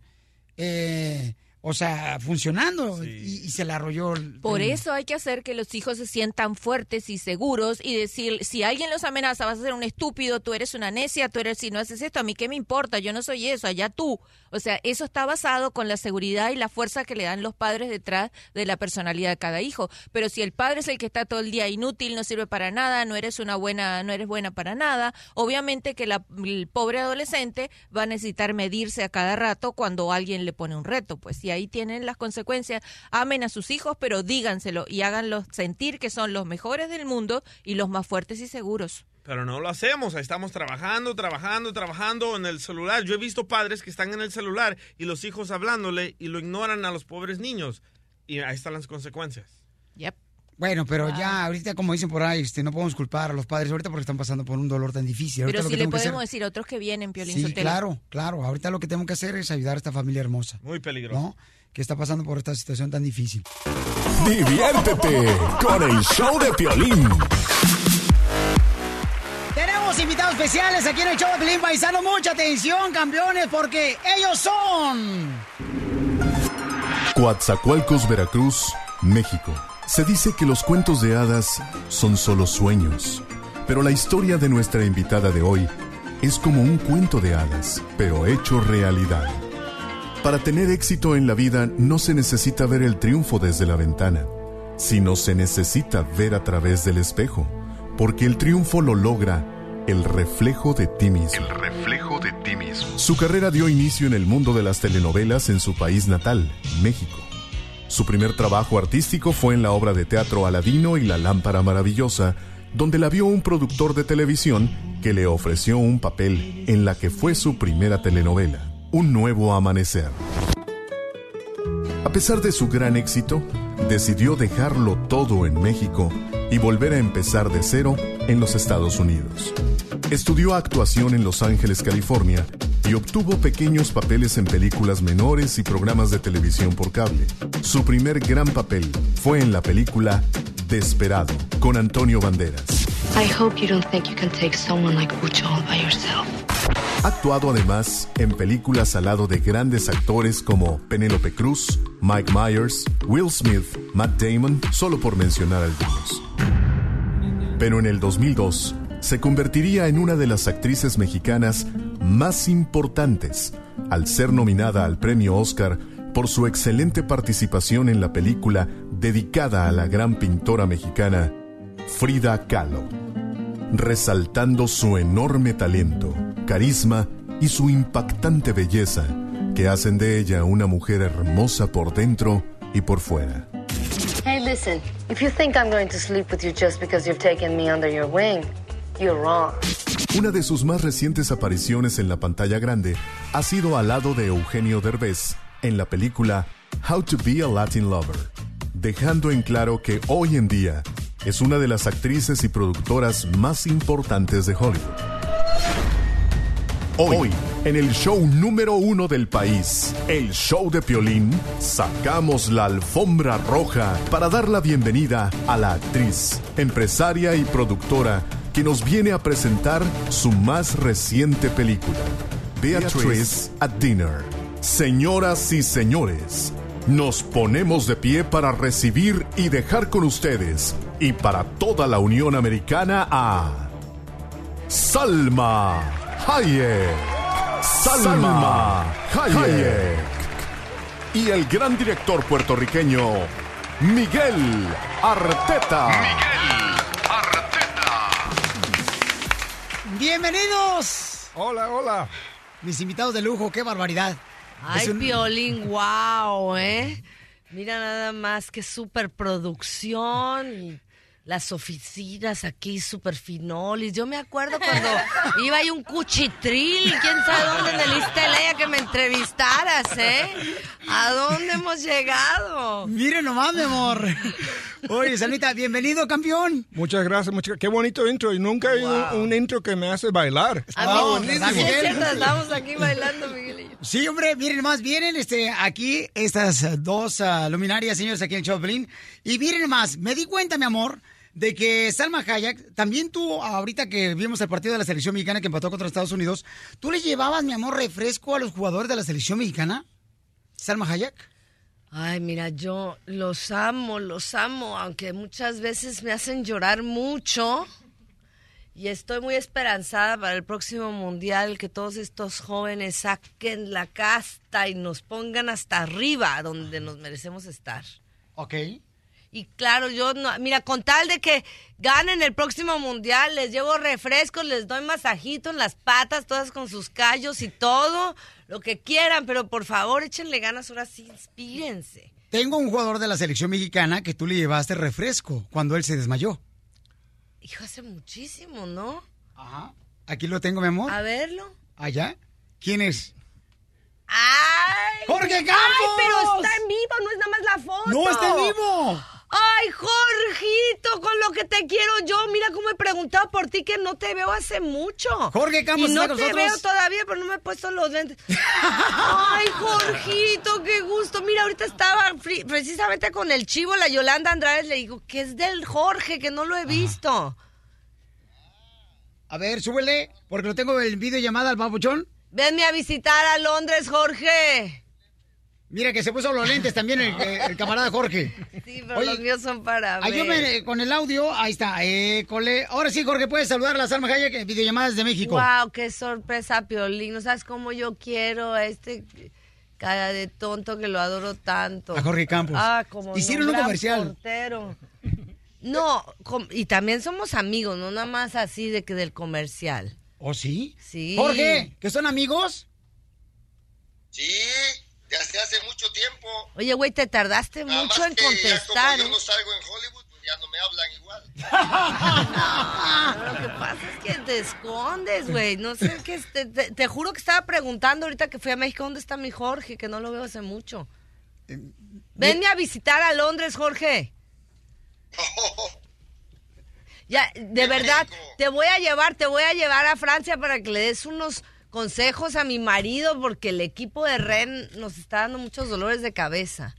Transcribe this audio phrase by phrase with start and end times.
[0.56, 3.04] eh, o sea, funcionando.
[3.04, 4.14] Y, y se le arrolló.
[4.16, 7.96] el Por eso hay que hacer que los hijos se sientan fuertes y seguros y
[7.98, 11.40] decir, si alguien los amenaza, vas a ser un estúpido, tú eres una necia, tú
[11.40, 13.90] eres, si no haces esto, a mí qué me importa, yo no soy eso, allá
[13.90, 14.20] tú.
[14.52, 17.54] O sea, eso está basado con la seguridad y la fuerza que le dan los
[17.54, 19.90] padres detrás de la personalidad de cada hijo.
[20.12, 22.72] Pero si el padre es el que está todo el día inútil, no sirve para
[22.72, 27.00] nada, no eres una buena, no eres buena para nada, obviamente que la- el pobre
[27.00, 31.38] adolescente va a necesitar medirse a cada rato cuando alguien le pone un reto, pues
[31.50, 32.84] y ahí tienen las consecuencias.
[33.10, 37.44] Amen a sus hijos, pero díganselo y háganlos sentir que son los mejores del mundo
[37.64, 39.06] y los más fuertes y seguros.
[39.24, 43.04] Pero no lo hacemos, estamos trabajando, trabajando, trabajando en el celular.
[43.04, 46.38] Yo he visto padres que están en el celular y los hijos hablándole y lo
[46.38, 47.82] ignoran a los pobres niños.
[48.28, 49.64] Y ahí están las consecuencias.
[49.96, 50.29] Yep.
[50.60, 53.72] Bueno, pero ya ahorita, como dicen por ahí, este, no podemos culpar a los padres
[53.72, 55.44] ahorita porque están pasando por un dolor tan difícil.
[55.46, 57.36] Ahorita Pero lo que le tengo que podemos hacer- decir a otros que vienen, Piolín
[57.36, 57.62] Sí, Sotelo.
[57.62, 58.44] claro, claro.
[58.46, 60.60] Ahorita lo que tengo que hacer es ayudar a esta familia hermosa.
[60.62, 61.18] Muy peligroso.
[61.18, 61.38] ¿No?
[61.72, 63.42] Que está pasando por esta situación tan difícil.
[64.28, 65.28] Diviértete
[65.64, 67.08] con el show de Piolín.
[69.56, 72.02] Tenemos invitados especiales aquí en el show de Pelín Paisano.
[72.04, 75.30] Mucha atención, campeones, porque ellos son...
[77.16, 79.54] Coatzacoalcos, Veracruz, México.
[79.90, 83.24] Se dice que los cuentos de hadas son solo sueños,
[83.66, 85.68] pero la historia de nuestra invitada de hoy
[86.22, 89.26] es como un cuento de hadas, pero hecho realidad.
[90.22, 94.28] Para tener éxito en la vida no se necesita ver el triunfo desde la ventana,
[94.78, 97.48] sino se necesita ver a través del espejo,
[97.98, 99.44] porque el triunfo lo logra
[99.88, 101.48] el reflejo de ti mismo.
[101.48, 103.00] El reflejo de ti mismo.
[103.00, 106.52] Su carrera dio inicio en el mundo de las telenovelas en su país natal,
[106.84, 107.29] México.
[107.90, 112.36] Su primer trabajo artístico fue en la obra de teatro Aladino y la lámpara maravillosa,
[112.76, 114.70] donde la vio un productor de televisión
[115.02, 120.10] que le ofreció un papel en la que fue su primera telenovela, Un nuevo amanecer.
[122.06, 123.42] A pesar de su gran éxito,
[123.90, 126.10] decidió dejarlo todo en México
[126.52, 127.96] y volver a empezar de cero
[128.30, 129.54] en los Estados Unidos.
[130.12, 132.46] Estudió actuación en Los Ángeles, California,
[132.88, 137.26] y obtuvo pequeños papeles en películas menores y programas de televisión por cable.
[137.62, 138.90] Su primer gran papel
[139.22, 140.24] fue en la película
[140.68, 142.88] Desperado, con Antonio Banderas.
[143.16, 146.28] I hope you don't think you can take someone like Ucho all by yourself.
[147.04, 152.86] Ha actuado además en películas al lado de grandes actores como Penélope Cruz, Mike Myers,
[153.08, 153.66] Will Smith,
[153.96, 156.22] Matt Damon, solo por mencionar algunos.
[157.60, 161.68] Pero en el 2002 se convertiría en una de las actrices mexicanas
[162.02, 163.54] más importantes
[163.90, 165.78] al ser nominada al premio Oscar
[166.14, 171.32] por su excelente participación en la película dedicada a la gran pintora mexicana
[171.88, 172.88] Frida Kahlo
[173.72, 176.14] resaltando su enorme talento,
[176.46, 177.08] carisma
[177.40, 179.06] y su impactante belleza,
[179.56, 183.49] que hacen de ella una mujer hermosa por dentro y por fuera.
[184.50, 187.70] Listen, if you think I'm going to sleep with you just because you've taken me
[187.70, 188.44] under your wing,
[189.00, 189.54] you're wrong.
[190.18, 192.96] Una de sus más recientes apariciones en la pantalla grande
[193.34, 196.48] ha sido al lado de Eugenio Derbez en la película
[196.90, 198.16] How to Be a Latin Lover,
[198.74, 200.82] dejando en claro que hoy en día
[201.26, 205.20] es una de las actrices y productoras más importantes de Hollywood.
[206.98, 207.30] Hoy,
[207.66, 213.98] en el show número uno del país, el show de Piolín, sacamos la alfombra roja
[214.10, 218.24] para dar la bienvenida a la actriz, empresaria y productora
[218.54, 222.00] que nos viene a presentar su más reciente película,
[222.62, 224.24] Beatrice at Dinner.
[224.62, 226.54] Señoras y señores,
[226.88, 232.36] nos ponemos de pie para recibir y dejar con ustedes y para toda la Unión
[232.36, 233.70] Americana a
[234.68, 235.82] Salma
[236.28, 237.19] Hayek.
[237.70, 238.84] Salma
[239.14, 240.00] Hayek.
[241.14, 243.14] Y el gran director puertorriqueño
[243.82, 244.68] Miguel
[245.02, 245.90] Arteta.
[250.00, 251.30] ¡Bienvenidos!
[251.36, 252.08] Hola, hola.
[252.64, 254.18] Mis invitados de lujo, qué barbaridad.
[254.66, 257.02] Ay, Es un- Piolín, wow, ¿eh?
[257.52, 260.80] Mira nada más que superproducción
[261.30, 263.94] las oficinas aquí, super finolis.
[263.94, 264.90] Yo me acuerdo cuando
[265.46, 270.28] iba ahí un cuchitril, quién sabe dónde en el Istelea que me entrevistaras, ¿eh?
[270.90, 272.88] ¿A dónde hemos llegado?
[272.88, 274.08] Miren nomás, mi amor.
[274.90, 276.66] Oye, Sanita, bienvenido, campeón.
[276.72, 278.34] Muchas gracias, muchas Qué bonito intro.
[278.34, 280.66] Y nunca hay un, un intro que me hace bailar.
[280.68, 283.78] Cierto, estamos aquí bailando, Miguel y yo.
[283.84, 288.90] Sí, hombre, miren más, vienen este, aquí estas dos ah, luminarias, señores, aquí en Choplin.
[289.24, 291.00] Y miren más, me di cuenta, mi amor,
[291.34, 295.42] de que Salma Hayek, también tú, ahorita que vimos el partido de la selección mexicana
[295.42, 296.46] que empató contra Estados Unidos,
[296.80, 299.86] ¿tú le llevabas, mi amor, refresco a los jugadores de la selección mexicana?
[300.56, 301.14] Salma Hayek.
[301.92, 307.66] Ay, mira, yo los amo, los amo, aunque muchas veces me hacen llorar mucho.
[308.76, 314.70] Y estoy muy esperanzada para el próximo mundial que todos estos jóvenes saquen la casta
[314.70, 317.84] y nos pongan hasta arriba donde nos merecemos estar.
[318.36, 318.54] Ok.
[319.32, 321.46] Y claro, yo no, mira, con tal de que
[321.78, 326.68] ganen el próximo mundial, les llevo refrescos, les doy masajito en las patas, todas con
[326.68, 328.16] sus callos y todo,
[328.48, 332.12] lo que quieran, pero por favor échenle ganas, ahora sí, inspírense.
[332.32, 335.96] Tengo un jugador de la selección mexicana que tú le llevaste refresco cuando él se
[335.96, 336.40] desmayó.
[337.42, 339.04] Hijo, hace muchísimo, ¿no?
[339.36, 339.74] Ajá.
[340.08, 340.92] Aquí lo tengo, mi amor.
[340.92, 341.56] A verlo.
[341.76, 342.16] ¿Allá?
[342.60, 343.14] ¿Quién es?
[344.08, 345.06] ¡Ay!
[345.08, 345.90] ¡Jorge ¡Ay, Campos!
[345.98, 347.90] pero está en vivo, no es nada más la foto!
[347.92, 349.04] ¡No, está en vivo!
[349.32, 352.18] ¡Ay, Jorgito, con lo que te quiero yo!
[352.32, 355.10] Mira cómo he preguntado por ti que no te veo hace mucho.
[355.32, 356.46] Jorge Campos Y no está te nosotros.
[356.46, 358.18] veo todavía, pero no me he puesto los lentes.
[358.64, 361.22] ¡Ay, Jorgito, qué gusto!
[361.22, 365.36] Mira, ahorita estaba fri- precisamente con el chivo, la Yolanda Andrade, le digo que es
[365.38, 367.38] del Jorge, que no lo he visto.
[369.28, 372.08] A ver, súbele, porque lo tengo en videollamada al babuchón.
[372.32, 374.84] Venme a visitar a Londres, Jorge.
[375.72, 378.34] Mira que se puso los lentes también el, el camarada Jorge.
[378.66, 380.06] Sí, pero los míos son para ver.
[380.14, 381.32] Ayúdame con el audio.
[381.34, 381.84] Ahí está.
[381.84, 382.66] Eh, cole.
[382.70, 385.36] Ahora sí, Jorge, puedes saludar a la Salma Hayek en videollamadas de México.
[385.40, 387.14] Wow, qué sorpresa, Piolín.
[387.14, 389.04] No sabes cómo yo quiero a este
[389.78, 391.96] cara de tonto que lo adoro tanto.
[391.96, 392.56] A Jorge Campos.
[392.60, 394.08] Ah, como Hicieron un comercial.
[394.08, 394.76] portero.
[395.62, 396.04] No,
[396.52, 399.98] y también somos amigos, no nada más así de que del comercial.
[400.18, 400.76] ¿Oh, sí?
[400.80, 401.16] Sí.
[401.18, 402.68] Jorge, ¿que son amigos?
[404.10, 404.24] Sí,
[405.10, 406.28] desde hace mucho tiempo.
[406.56, 408.92] Oye, güey, te tardaste Nada mucho en que ya contestar.
[408.98, 409.10] como yo ¿eh?
[409.12, 411.24] no salgo en Hollywood, pues ya no me hablan igual.
[413.20, 415.58] No, lo que pasa es que te escondes, güey.
[415.58, 416.20] No sé qué.
[416.34, 419.32] Te, te- te juro que estaba preguntando ahorita que fui a México dónde está mi
[419.32, 420.88] Jorge, que no lo veo hace mucho.
[422.14, 424.14] Venme a visitar a Londres, Jorge.
[427.08, 428.08] Ya, de verdad,
[428.38, 431.44] te voy a llevar, te voy a llevar a Francia para que le des unos
[431.70, 436.14] consejos a mi marido porque el equipo de Ren nos está dando muchos dolores de
[436.14, 436.76] cabeza.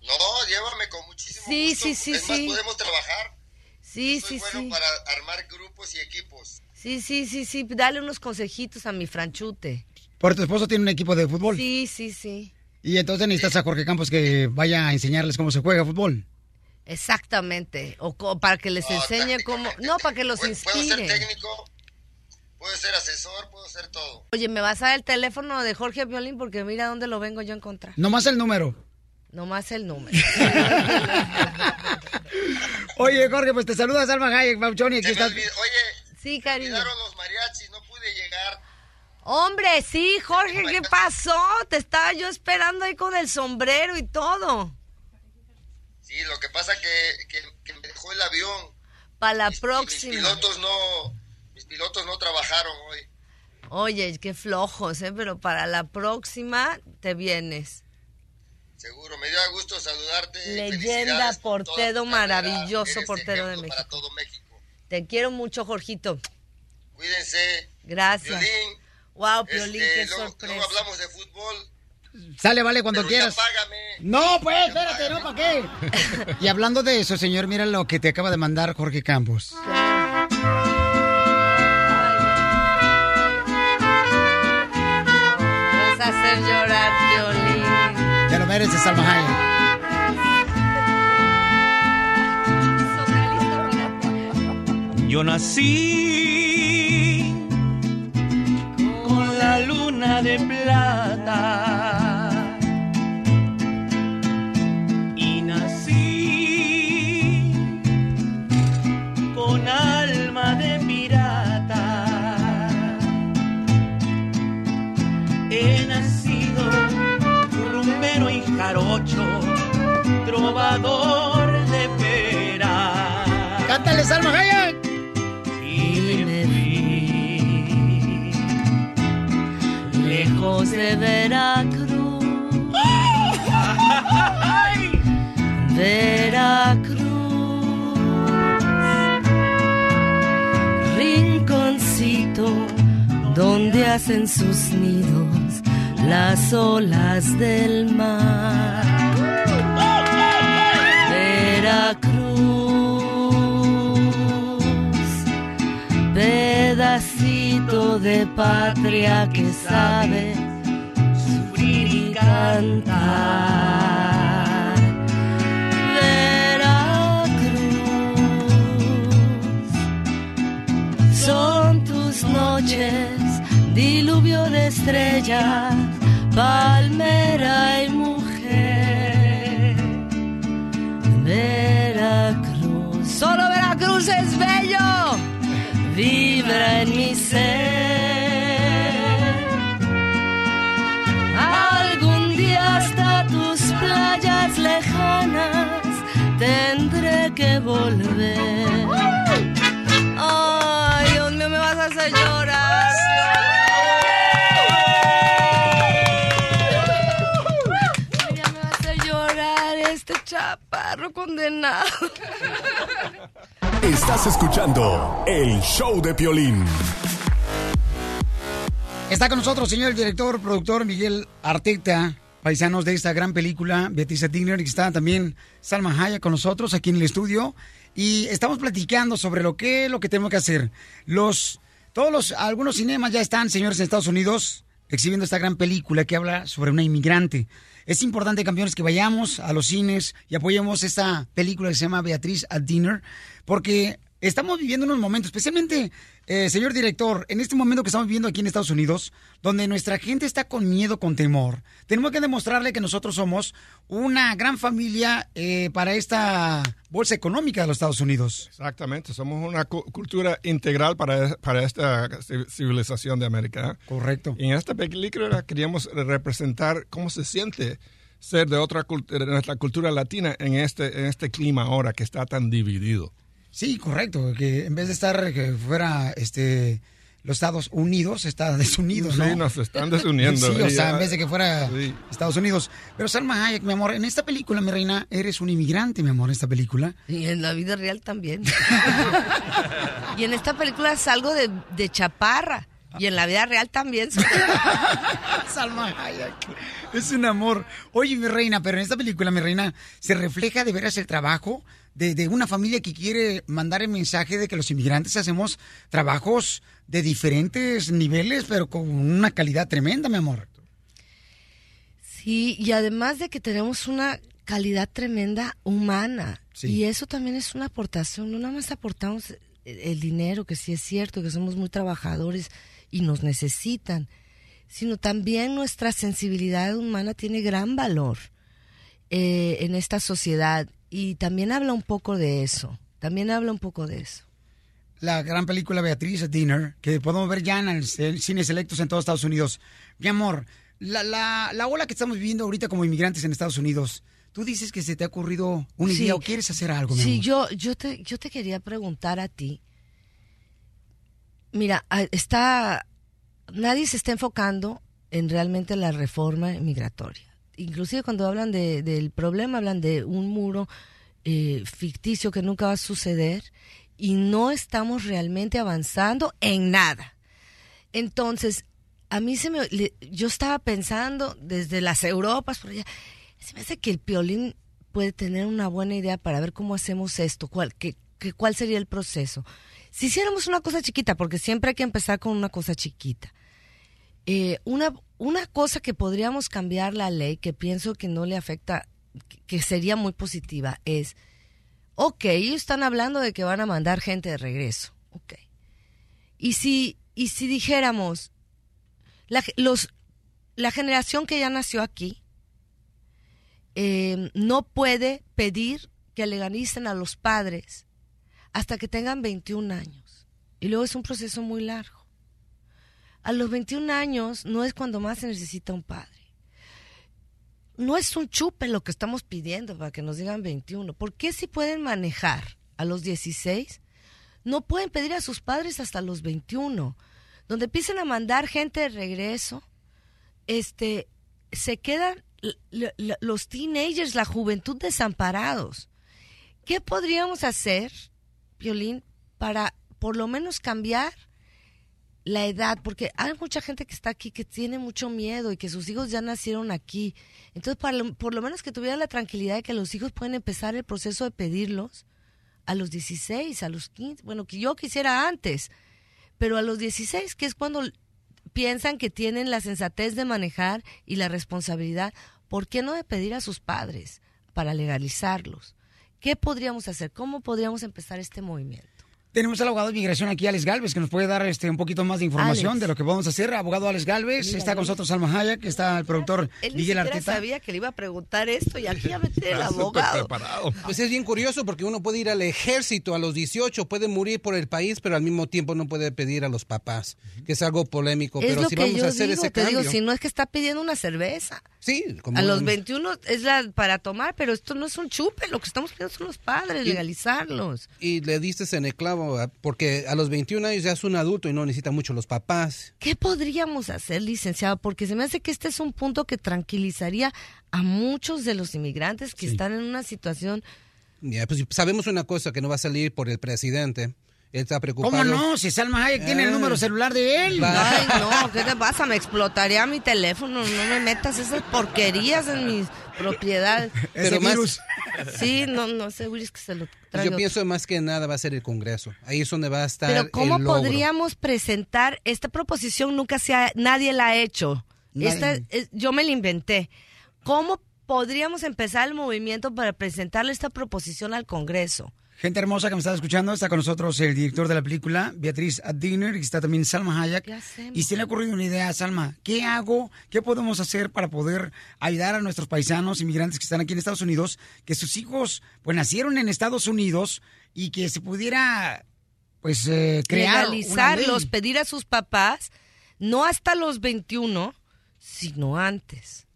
[0.00, 1.84] No, llévame con muchísimo Sí, gusto.
[1.84, 2.46] sí, sí, es más, sí.
[2.48, 3.36] podemos trabajar.
[3.80, 4.68] Sí, Soy sí, bueno sí.
[4.70, 4.86] para
[5.16, 6.62] armar grupos y equipos.
[6.72, 7.66] Sí, sí, sí, sí.
[7.68, 9.86] Dale unos consejitos a mi franchute.
[10.18, 11.56] Porque tu esposo tiene un equipo de fútbol.
[11.56, 12.52] Sí, sí, sí.
[12.82, 16.26] Y entonces necesitas a Jorge Campos que vaya a enseñarles cómo se juega fútbol.
[16.84, 17.96] Exactamente.
[18.00, 19.70] O para que les enseñe cómo.
[19.80, 21.06] No, para que los Puedo ser inspire.
[21.06, 21.64] técnico,
[22.62, 24.24] puedo ser asesor, puedo ser todo.
[24.32, 26.38] Oye, ¿me vas a dar el teléfono de Jorge Violín?
[26.38, 27.92] Porque mira dónde lo vengo yo a encontrar.
[27.96, 28.76] Nomás el número.
[29.32, 30.16] Nomás el número.
[32.98, 35.32] Oye, Jorge, pues te saluda Salma Hayek, Bauchoni, aquí estás.
[36.22, 36.70] Sí, cariño.
[36.72, 38.60] los mariachis, no pude llegar.
[39.24, 41.34] Hombre, sí, Jorge, ¿qué pasó?
[41.68, 44.72] Te estaba yo esperando ahí con el sombrero y todo.
[46.00, 48.66] Sí, lo que pasa que, que, que me dejó el avión.
[49.18, 50.12] Para la Mis próxima.
[50.14, 51.21] pilotos no, mis
[51.72, 52.98] pilotos no trabajaron hoy.
[53.70, 55.10] Oye, qué flojos, ¿eh?
[55.16, 57.84] Pero para la próxima te vienes.
[58.76, 60.54] Seguro, me dio gusto saludarte.
[60.54, 63.74] Leyenda, portero maravilloso, Eres portero de México.
[63.74, 64.60] Para todo México.
[64.88, 66.18] Te quiero mucho, Jorgito.
[66.94, 67.70] Cuídense.
[67.84, 68.38] Gracias.
[68.38, 68.78] Violín,
[69.14, 70.54] Wow, Piolín, este, qué luego, sorpresa.
[70.54, 72.36] luego hablamos de fútbol.
[72.38, 73.34] Sale, vale, cuando Pero quieras.
[73.34, 73.76] págame.
[74.00, 75.22] No, pues, espérate, ¿no?
[75.22, 76.36] ¿Para qué?
[76.42, 79.54] y hablando de eso, señor, mira lo que te acaba de mandar Jorge Campos.
[86.02, 87.64] Hacer llorar, Piolín.
[88.28, 89.52] Te lo mereces, Salma Hayek.
[95.08, 95.62] Yo nací
[99.06, 102.01] con la luna de plata
[120.80, 123.24] trovador de pera.
[123.68, 124.76] ¡Échale, Salma Hayek!
[125.62, 128.32] Y me fui
[130.02, 132.22] lejos de Veracruz.
[135.76, 136.98] Veracruz,
[140.96, 142.46] rinconcito
[143.34, 145.62] donde hacen sus nidos
[146.06, 149.21] las olas del mar.
[151.72, 152.04] Veracruz,
[156.14, 160.34] pedacito de patria que sabe
[161.24, 162.92] sufrir y cantar.
[165.96, 166.92] Veracruz,
[171.14, 173.18] son tus noches,
[173.74, 175.74] diluvio de estrellas,
[176.34, 178.21] palmera y mujer.
[181.24, 185.16] Veracruz, solo Veracruz es bello,
[185.94, 187.42] vibra en mi ser.
[191.38, 195.94] Algún día hasta tus playas lejanas
[196.40, 198.88] tendré que volver.
[200.18, 202.31] Ay, Dios mío, me vas a hacer llorar.
[211.42, 211.86] Condenado.
[213.82, 216.64] Estás escuchando el show de Piolín.
[219.10, 224.30] Está con nosotros, señor el director, productor Miguel Arteta, paisanos de esta gran película, Beatriz
[224.30, 227.54] Digner, y está también Salma Hayek con nosotros aquí en el estudio.
[227.94, 230.70] Y estamos platicando sobre lo que lo que tenemos que hacer.
[231.04, 231.60] Los,
[231.92, 236.16] todos los, algunos cinemas ya están, señores, en Estados Unidos, exhibiendo esta gran película que
[236.16, 237.48] habla sobre una inmigrante.
[237.86, 242.02] Es importante, campeones, que vayamos a los cines y apoyemos esta película que se llama
[242.02, 243.02] Beatriz at Dinner,
[243.44, 245.92] porque estamos viviendo unos momentos, especialmente,
[246.26, 249.12] eh, señor director, en este momento que estamos viviendo aquí en Estados Unidos,
[249.42, 251.62] donde nuestra gente está con miedo, con temor.
[251.86, 253.54] Tenemos que demostrarle que nosotros somos
[253.88, 258.46] una gran familia eh, para esta bolsa económica de los Estados Unidos.
[258.48, 263.78] Exactamente, somos una cu- cultura integral para, para esta ci- civilización de América.
[263.86, 264.34] Correcto.
[264.38, 267.78] Y en esta película queríamos representar cómo se siente
[268.20, 272.24] ser de otra de nuestra cultura latina en este, en este clima ahora que está
[272.24, 273.12] tan dividido.
[273.52, 276.80] Sí, correcto, que en vez de estar que fuera este
[277.24, 279.24] los Estados Unidos, está desunidos, ¿no?
[279.24, 280.52] Sí, nos están desuniendo.
[280.52, 281.70] Sí, o sea, en vez de que fuera
[282.10, 282.68] Estados Unidos.
[282.96, 286.30] Pero Salma Hayek, mi amor, en esta película, mi reina, eres un inmigrante, mi amor,
[286.30, 286.94] en esta película.
[287.06, 288.42] Y en la vida real también.
[290.18, 292.66] y en esta película salgo de, de chaparra.
[292.98, 294.10] Y en la vida real también.
[295.48, 296.34] Salma Hayek.
[296.92, 297.64] Es un amor.
[297.92, 301.64] Oye, mi reina, pero en esta película, mi reina, se refleja de veras el trabajo
[301.94, 305.58] de, de una familia que quiere mandar el mensaje de que los inmigrantes hacemos
[305.90, 310.48] trabajos de diferentes niveles, pero con una calidad tremenda, mi amor.
[312.02, 316.40] Sí, y además de que tenemos una calidad tremenda humana.
[316.62, 318.30] Y eso también es una aportación.
[318.30, 319.30] No nada más aportamos
[319.64, 322.50] el, el dinero, que sí es cierto, que somos muy trabajadores
[322.92, 324.08] y nos necesitan,
[324.68, 328.18] sino también nuestra sensibilidad humana tiene gran valor
[329.10, 330.68] eh, en esta sociedad.
[330.90, 332.78] Y también habla un poco de eso.
[333.00, 334.24] También habla un poco de eso.
[335.00, 338.78] La gran película Beatriz at Dinner, que podemos ver ya en el c- cines selectos
[338.78, 339.58] en todos Estados Unidos.
[339.98, 340.46] Mi amor,
[340.78, 344.70] la, la, la ola que estamos viviendo ahorita como inmigrantes en Estados Unidos, tú dices
[344.70, 346.02] que se te ha ocurrido una Sí.
[346.04, 347.24] idea o quieres hacer algo, mi Sí, amor?
[347.24, 349.60] yo, yo, te, yo te quería preguntar a ti.
[351.52, 352.86] Mira, está,
[353.52, 354.80] nadie se está enfocando
[355.10, 357.24] en realmente la reforma migratoria.
[357.56, 360.68] Inclusive cuando hablan de- del problema, hablan de un muro
[361.24, 363.44] eh, ficticio que nunca va a suceder
[363.96, 367.14] y no estamos realmente avanzando en nada.
[367.92, 368.64] Entonces,
[369.10, 369.58] a mí se me,
[370.10, 372.84] yo estaba pensando desde las Europas, por allá,
[373.38, 374.56] se me hace que el piolín
[374.90, 378.78] puede tener una buena idea para ver cómo hacemos esto, cuál, qué, qué- cuál sería
[378.78, 379.44] el proceso.
[379.92, 383.32] Si hiciéramos una cosa chiquita, porque siempre hay que empezar con una cosa chiquita.
[384.24, 388.88] Eh, una, una cosa que podríamos cambiar la ley, que pienso que no le afecta,
[389.46, 391.14] que- sería muy positiva, es,
[391.96, 395.34] ok, ellos están hablando de que van a mandar gente de regreso, ok.
[396.38, 398.32] Y si, y si dijéramos,
[399.28, 399.92] la, los,
[400.56, 402.22] la generación que ya nació aquí
[403.74, 407.86] eh, no puede pedir que legalicen a los padres
[408.52, 410.26] hasta que tengan 21 años.
[410.60, 412.06] Y luego es un proceso muy largo.
[413.22, 416.08] A los 21 años no es cuando más se necesita un padre.
[417.76, 420.92] No es un chupe lo que estamos pidiendo para que nos digan 21.
[420.92, 423.80] ¿Por qué si pueden manejar a los 16
[424.44, 426.96] no pueden pedir a sus padres hasta los 21.
[427.48, 429.62] Donde empiecen a mandar gente de regreso,
[430.46, 431.08] este,
[431.50, 432.24] se quedan
[433.20, 435.88] los teenagers, la juventud desamparados.
[436.64, 437.92] ¿Qué podríamos hacer,
[438.62, 439.02] Violín,
[439.38, 441.12] para por lo menos cambiar
[442.24, 442.78] la edad?
[442.82, 446.10] Porque hay mucha gente que está aquí que tiene mucho miedo y que sus hijos
[446.10, 447.14] ya nacieron aquí.
[447.54, 450.74] Entonces, para por lo menos que tuvieran la tranquilidad de que los hijos pueden empezar
[450.74, 452.06] el proceso de pedirlos
[452.64, 455.70] a los 16, a los 15, bueno, que yo quisiera antes,
[456.38, 457.82] pero a los 16, que es cuando
[458.52, 462.14] piensan que tienen la sensatez de manejar y la responsabilidad,
[462.48, 464.22] ¿por qué no de pedir a sus padres
[464.52, 465.74] para legalizarlos?
[466.22, 467.10] ¿Qué podríamos hacer?
[467.10, 468.86] ¿Cómo podríamos empezar este movimiento?
[469.32, 472.04] Tenemos al abogado de inmigración aquí, Alex Galvez, que nos puede dar este un poquito
[472.04, 472.80] más de información Alex.
[472.82, 473.52] de lo que podemos hacer.
[473.54, 476.82] Abogado Alex Galvez, Mira, está con nosotros Salma Hayek, que está el productor Él ni
[476.82, 477.32] Miguel siquiera Arteta.
[477.32, 480.28] sabía que le iba a preguntar esto y aquí ya mete el abogado.
[480.84, 484.40] Pues es bien curioso porque uno puede ir al ejército a los 18, puede morir
[484.40, 487.62] por el país, pero al mismo tiempo no puede pedir a los papás, que es
[487.62, 488.38] algo polémico.
[488.40, 490.00] Es pero lo si que vamos yo a hacer digo, ese te cambio, digo, si
[490.02, 491.64] no es que está pidiendo una cerveza.
[491.84, 495.48] Sí, como A los 21 es la para tomar, pero esto no es un chupe,
[495.48, 497.88] lo que estamos pidiendo son los padres, Y- legalizarlos.
[498.00, 501.48] y le diste en el clavo, porque a los 21 años ya es un adulto
[501.48, 502.94] y no necesita mucho los papás.
[503.00, 504.76] ¿Qué podríamos hacer, licenciado?
[504.76, 507.32] Porque se me hace que este es un punto que tranquilizaría
[507.72, 510.62] a muchos de los inmigrantes que están en una situación
[511.24, 514.14] Ya, pues sabemos una cosa, que no va a salir por el presidente.
[514.52, 515.10] Él está preocupado.
[515.12, 515.56] ¿Cómo no?
[515.56, 516.52] Si Salma Hayek tiene el Ah.
[516.52, 517.64] número celular de él.
[517.64, 519.06] Ay, no, ¿qué te pasa?
[519.06, 520.62] Me explotaría mi teléfono.
[520.62, 523.90] No me metas esas porquerías en mis propiedades.
[524.12, 524.80] Pero más-
[525.38, 528.34] Sí, no, no, ese virus que se lo trae yo pienso más que nada va
[528.34, 529.14] a ser el Congreso.
[529.26, 530.80] Ahí es donde va a estar Pero ¿cómo el logro.
[530.82, 533.16] podríamos presentar esta proposición?
[533.16, 534.84] Nunca se ha, nadie la ha hecho.
[535.14, 535.28] Nadie.
[535.34, 536.90] Esta es- yo me la inventé.
[537.42, 542.12] ¿Cómo podríamos empezar el movimiento para presentarle esta proposición al Congreso?
[542.42, 545.80] Gente hermosa que me está escuchando, está con nosotros el director de la película, Beatriz
[545.84, 547.48] Adiner, y está también Salma Hayek.
[547.94, 550.10] Y se le ha ocurrido una idea, Salma, ¿qué hago?
[550.28, 551.70] ¿Qué podemos hacer para poder
[552.00, 555.96] ayudar a nuestros paisanos inmigrantes que están aquí en Estados Unidos, que sus hijos pues
[555.96, 557.42] nacieron en Estados Unidos
[557.74, 559.06] y que se pudiera
[559.60, 562.72] pues eh, crear Legalizarlos, pedir a sus papás,
[563.20, 564.74] no hasta los 21,
[565.20, 566.48] sino antes.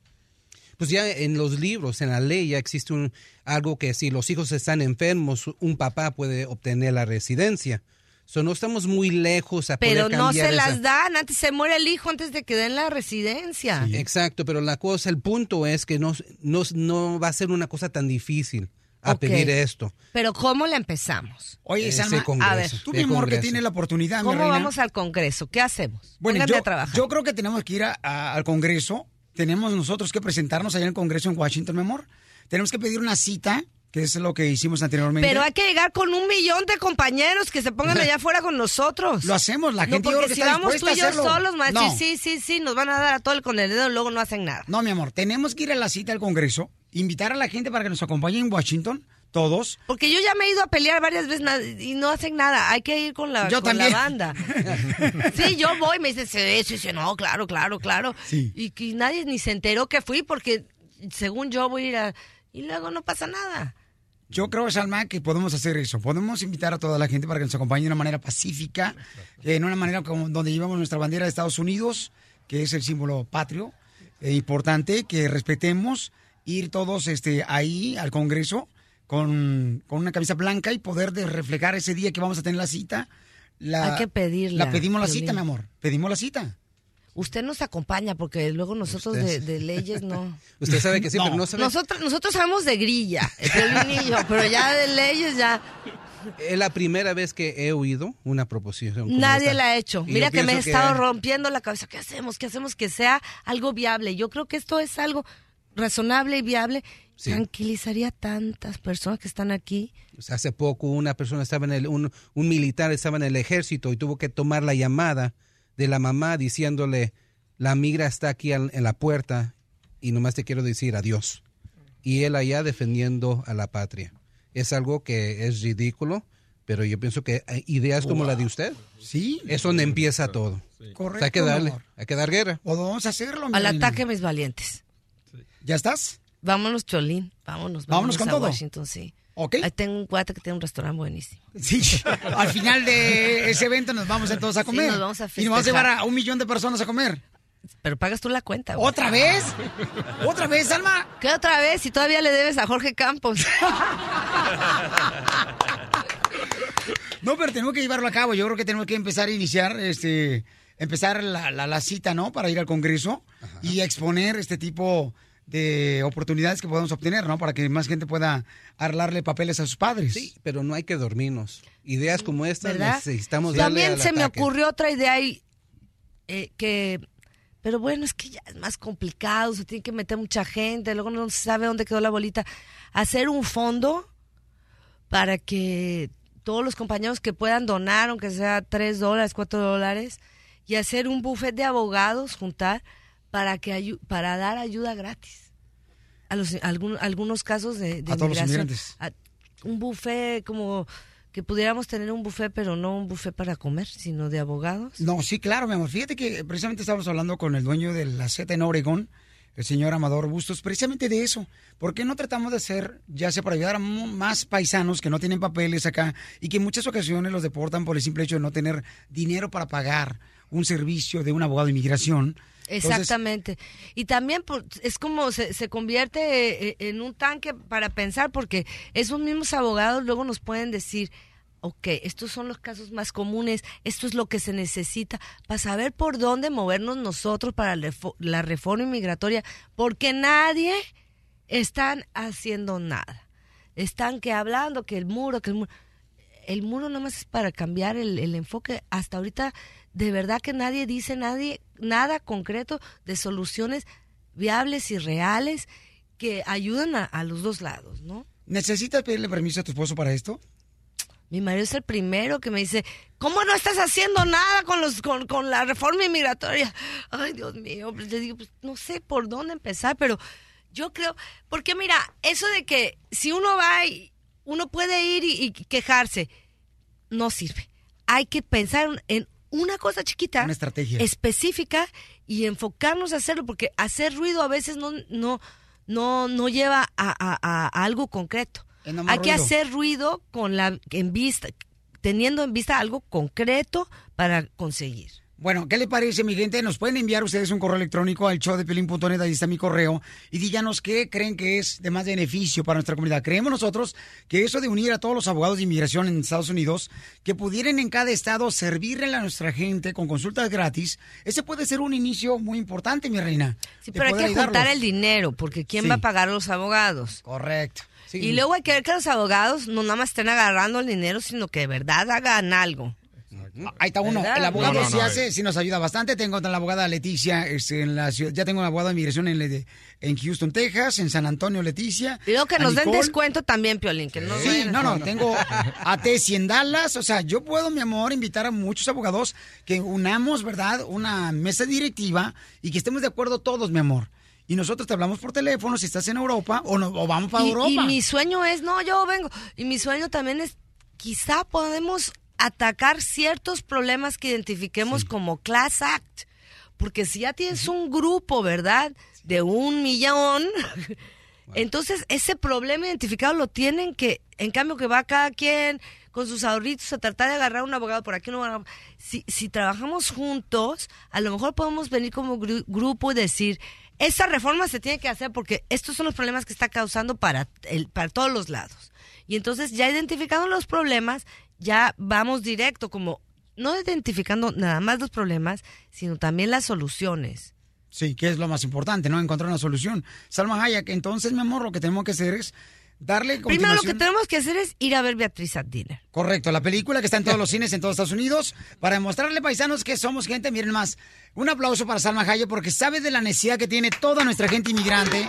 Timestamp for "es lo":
34.02-34.34, 234.06-234.26, 388.28-388.48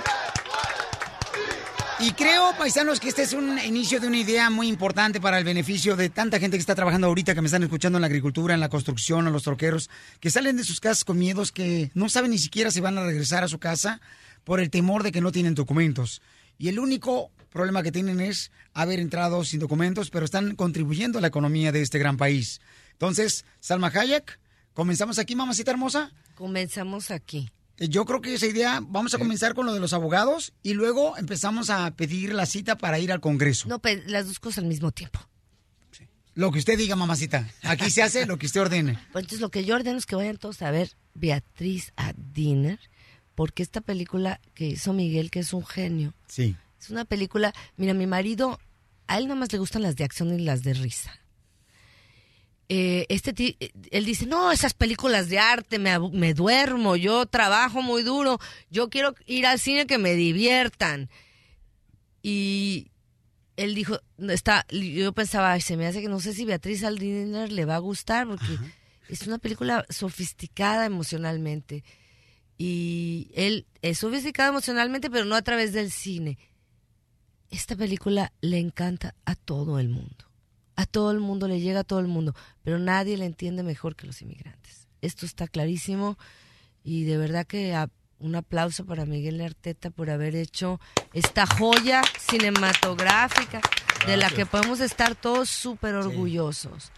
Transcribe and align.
Y 1.99 2.11
creo, 2.11 2.53
paisanos, 2.59 2.99
que 2.99 3.09
este 3.09 3.23
es 3.23 3.33
un 3.33 3.57
inicio 3.57 3.99
de 3.99 4.05
una 4.05 4.19
idea 4.19 4.51
muy 4.51 4.67
importante 4.67 5.19
para 5.19 5.39
el 5.39 5.43
beneficio 5.43 5.95
de 5.95 6.09
tanta 6.09 6.39
gente 6.39 6.55
que 6.55 6.61
está 6.61 6.75
trabajando 6.75 7.07
ahorita, 7.07 7.33
que 7.33 7.41
me 7.41 7.47
están 7.47 7.63
escuchando 7.63 7.97
en 7.97 8.01
la 8.01 8.07
agricultura, 8.07 8.53
en 8.53 8.59
la 8.59 8.69
construcción, 8.69 9.25
a 9.25 9.31
los 9.31 9.41
troqueros, 9.41 9.89
que 10.19 10.29
salen 10.29 10.57
de 10.57 10.63
sus 10.63 10.79
casas 10.79 11.03
con 11.03 11.17
miedos, 11.17 11.51
que 11.51 11.89
no 11.95 12.07
saben 12.07 12.29
ni 12.29 12.37
siquiera 12.37 12.69
si 12.69 12.81
van 12.81 12.99
a 12.99 13.03
regresar 13.03 13.43
a 13.43 13.47
su 13.47 13.57
casa 13.57 13.99
por 14.43 14.59
el 14.59 14.69
temor 14.69 15.01
de 15.01 15.11
que 15.11 15.21
no 15.21 15.31
tienen 15.31 15.55
documentos. 15.55 16.21
Y 16.59 16.67
el 16.67 16.77
único 16.77 17.31
problema 17.49 17.81
que 17.81 17.91
tienen 17.91 18.19
es 18.19 18.51
haber 18.75 18.99
entrado 18.99 19.43
sin 19.43 19.59
documentos, 19.59 20.11
pero 20.11 20.23
están 20.23 20.55
contribuyendo 20.55 21.17
a 21.17 21.21
la 21.21 21.29
economía 21.29 21.71
de 21.71 21.81
este 21.81 21.97
gran 21.97 22.15
país. 22.15 22.61
Entonces, 22.91 23.43
Salma 23.59 23.91
Hayek, 23.91 24.39
comenzamos 24.75 25.17
aquí, 25.17 25.35
mamacita 25.35 25.71
hermosa. 25.71 26.11
Comenzamos 26.35 27.09
aquí. 27.09 27.49
Eh, 27.77 27.89
Yo 27.89 28.05
creo 28.05 28.21
que 28.21 28.33
esa 28.33 28.45
idea, 28.47 28.79
vamos 28.81 29.13
a 29.13 29.17
comenzar 29.17 29.53
con 29.53 29.65
lo 29.65 29.73
de 29.73 29.79
los 29.79 29.93
abogados 29.93 30.53
y 30.63 30.73
luego 30.73 31.17
empezamos 31.17 31.69
a 31.69 31.91
pedir 31.95 32.33
la 32.33 32.45
cita 32.45 32.77
para 32.77 32.99
ir 32.99 33.11
al 33.11 33.19
Congreso. 33.21 33.67
No, 33.69 33.79
pe- 33.79 34.03
las 34.07 34.27
dos 34.27 34.39
cosas 34.39 34.59
al 34.59 34.65
mismo 34.65 34.91
tiempo. 34.91 35.19
Lo 36.35 36.51
que 36.51 36.59
usted 36.59 36.77
diga, 36.77 36.95
mamacita. 36.95 37.49
Aquí 37.63 37.89
se 37.89 38.03
hace 38.03 38.25
lo 38.27 38.37
que 38.37 38.45
usted 38.45 38.61
ordene. 38.61 38.93
Pues 39.11 39.23
entonces 39.23 39.39
lo 39.41 39.49
que 39.49 39.65
yo 39.65 39.75
ordeno 39.75 39.97
es 39.97 40.05
que 40.05 40.15
vayan 40.15 40.37
todos 40.37 40.61
a 40.61 40.69
ver 40.71 40.91
Beatriz 41.15 41.93
at 41.95 42.15
Dinner, 42.15 42.79
porque 43.33 43.63
esta 43.63 43.81
película 43.81 44.39
que 44.53 44.67
hizo 44.67 44.93
Miguel, 44.93 45.31
que 45.31 45.39
es 45.39 45.51
un 45.53 45.65
genio, 45.65 46.13
Sí. 46.27 46.55
es 46.79 46.89
una 46.91 47.05
película, 47.05 47.53
mira, 47.75 47.93
mi 47.95 48.05
marido, 48.05 48.59
a 49.07 49.17
él 49.17 49.23
nada 49.27 49.39
más 49.39 49.51
le 49.51 49.57
gustan 49.57 49.81
las 49.81 49.95
de 49.95 50.03
acción 50.03 50.31
y 50.39 50.43
las 50.43 50.61
de 50.63 50.73
risa. 50.75 51.11
Eh, 52.69 53.05
este 53.09 53.31
ti- 53.33 53.55
eh, 53.59 53.71
él 53.91 54.05
dice, 54.05 54.25
no, 54.25 54.51
esas 54.51 54.73
películas 54.73 55.29
de 55.29 55.39
arte, 55.39 55.79
me, 55.79 55.97
me 56.11 56.33
duermo, 56.33 56.95
yo 56.95 57.25
trabajo 57.25 57.81
muy 57.81 58.03
duro, 58.03 58.39
yo 58.69 58.89
quiero 58.89 59.15
ir 59.25 59.45
al 59.47 59.59
cine 59.59 59.87
que 59.87 59.97
me 59.97 60.15
diviertan. 60.15 61.09
Y 62.21 62.91
él 63.55 63.73
dijo, 63.75 63.99
está, 64.17 64.65
yo 64.69 65.13
pensaba, 65.13 65.53
"Ay, 65.53 65.61
se 65.61 65.77
me 65.77 65.87
hace 65.87 66.01
que 66.01 66.09
no 66.09 66.19
sé 66.19 66.33
si 66.33 66.45
Beatriz 66.45 66.83
Aldiner 66.83 67.51
le 67.51 67.65
va 67.65 67.75
a 67.75 67.79
gustar, 67.79 68.27
porque 68.27 68.57
es 69.09 69.25
una 69.27 69.37
película 69.37 69.85
sofisticada 69.89 70.85
emocionalmente. 70.85 71.83
Y 72.57 73.29
él 73.35 73.65
es 73.81 73.99
sofisticado 73.99 74.49
emocionalmente, 74.49 75.09
pero 75.09 75.25
no 75.25 75.35
a 75.35 75.41
través 75.41 75.73
del 75.73 75.91
cine. 75.91 76.37
Esta 77.49 77.75
película 77.75 78.33
le 78.41 78.57
encanta 78.59 79.15
a 79.25 79.35
todo 79.35 79.79
el 79.79 79.87
mundo. 79.89 80.25
A 80.77 80.85
todo 80.85 81.11
el 81.11 81.19
mundo, 81.19 81.47
le 81.49 81.59
llega 81.59 81.81
a 81.81 81.83
todo 81.83 81.99
el 81.99 82.07
mundo, 82.07 82.33
pero 82.63 82.79
nadie 82.79 83.17
la 83.17 83.25
entiende 83.25 83.63
mejor 83.63 83.95
que 83.97 84.07
los 84.07 84.21
inmigrantes. 84.21 84.87
Esto 85.01 85.25
está 85.25 85.47
clarísimo 85.47 86.17
y 86.83 87.03
de 87.03 87.17
verdad 87.17 87.45
que 87.45 87.73
a- 87.75 87.89
un 88.19 88.35
aplauso 88.35 88.85
para 88.85 89.05
Miguel 89.05 89.41
Arteta 89.41 89.89
por 89.91 90.09
haber 90.09 90.35
hecho 90.35 90.79
esta 91.13 91.45
joya 91.45 92.01
cinematográfica 92.19 93.61
de 94.07 94.17
la 94.17 94.29
que 94.29 94.45
podemos 94.45 94.79
estar 94.79 95.15
todos 95.15 95.49
súper 95.49 95.95
orgullosos. 95.95 96.91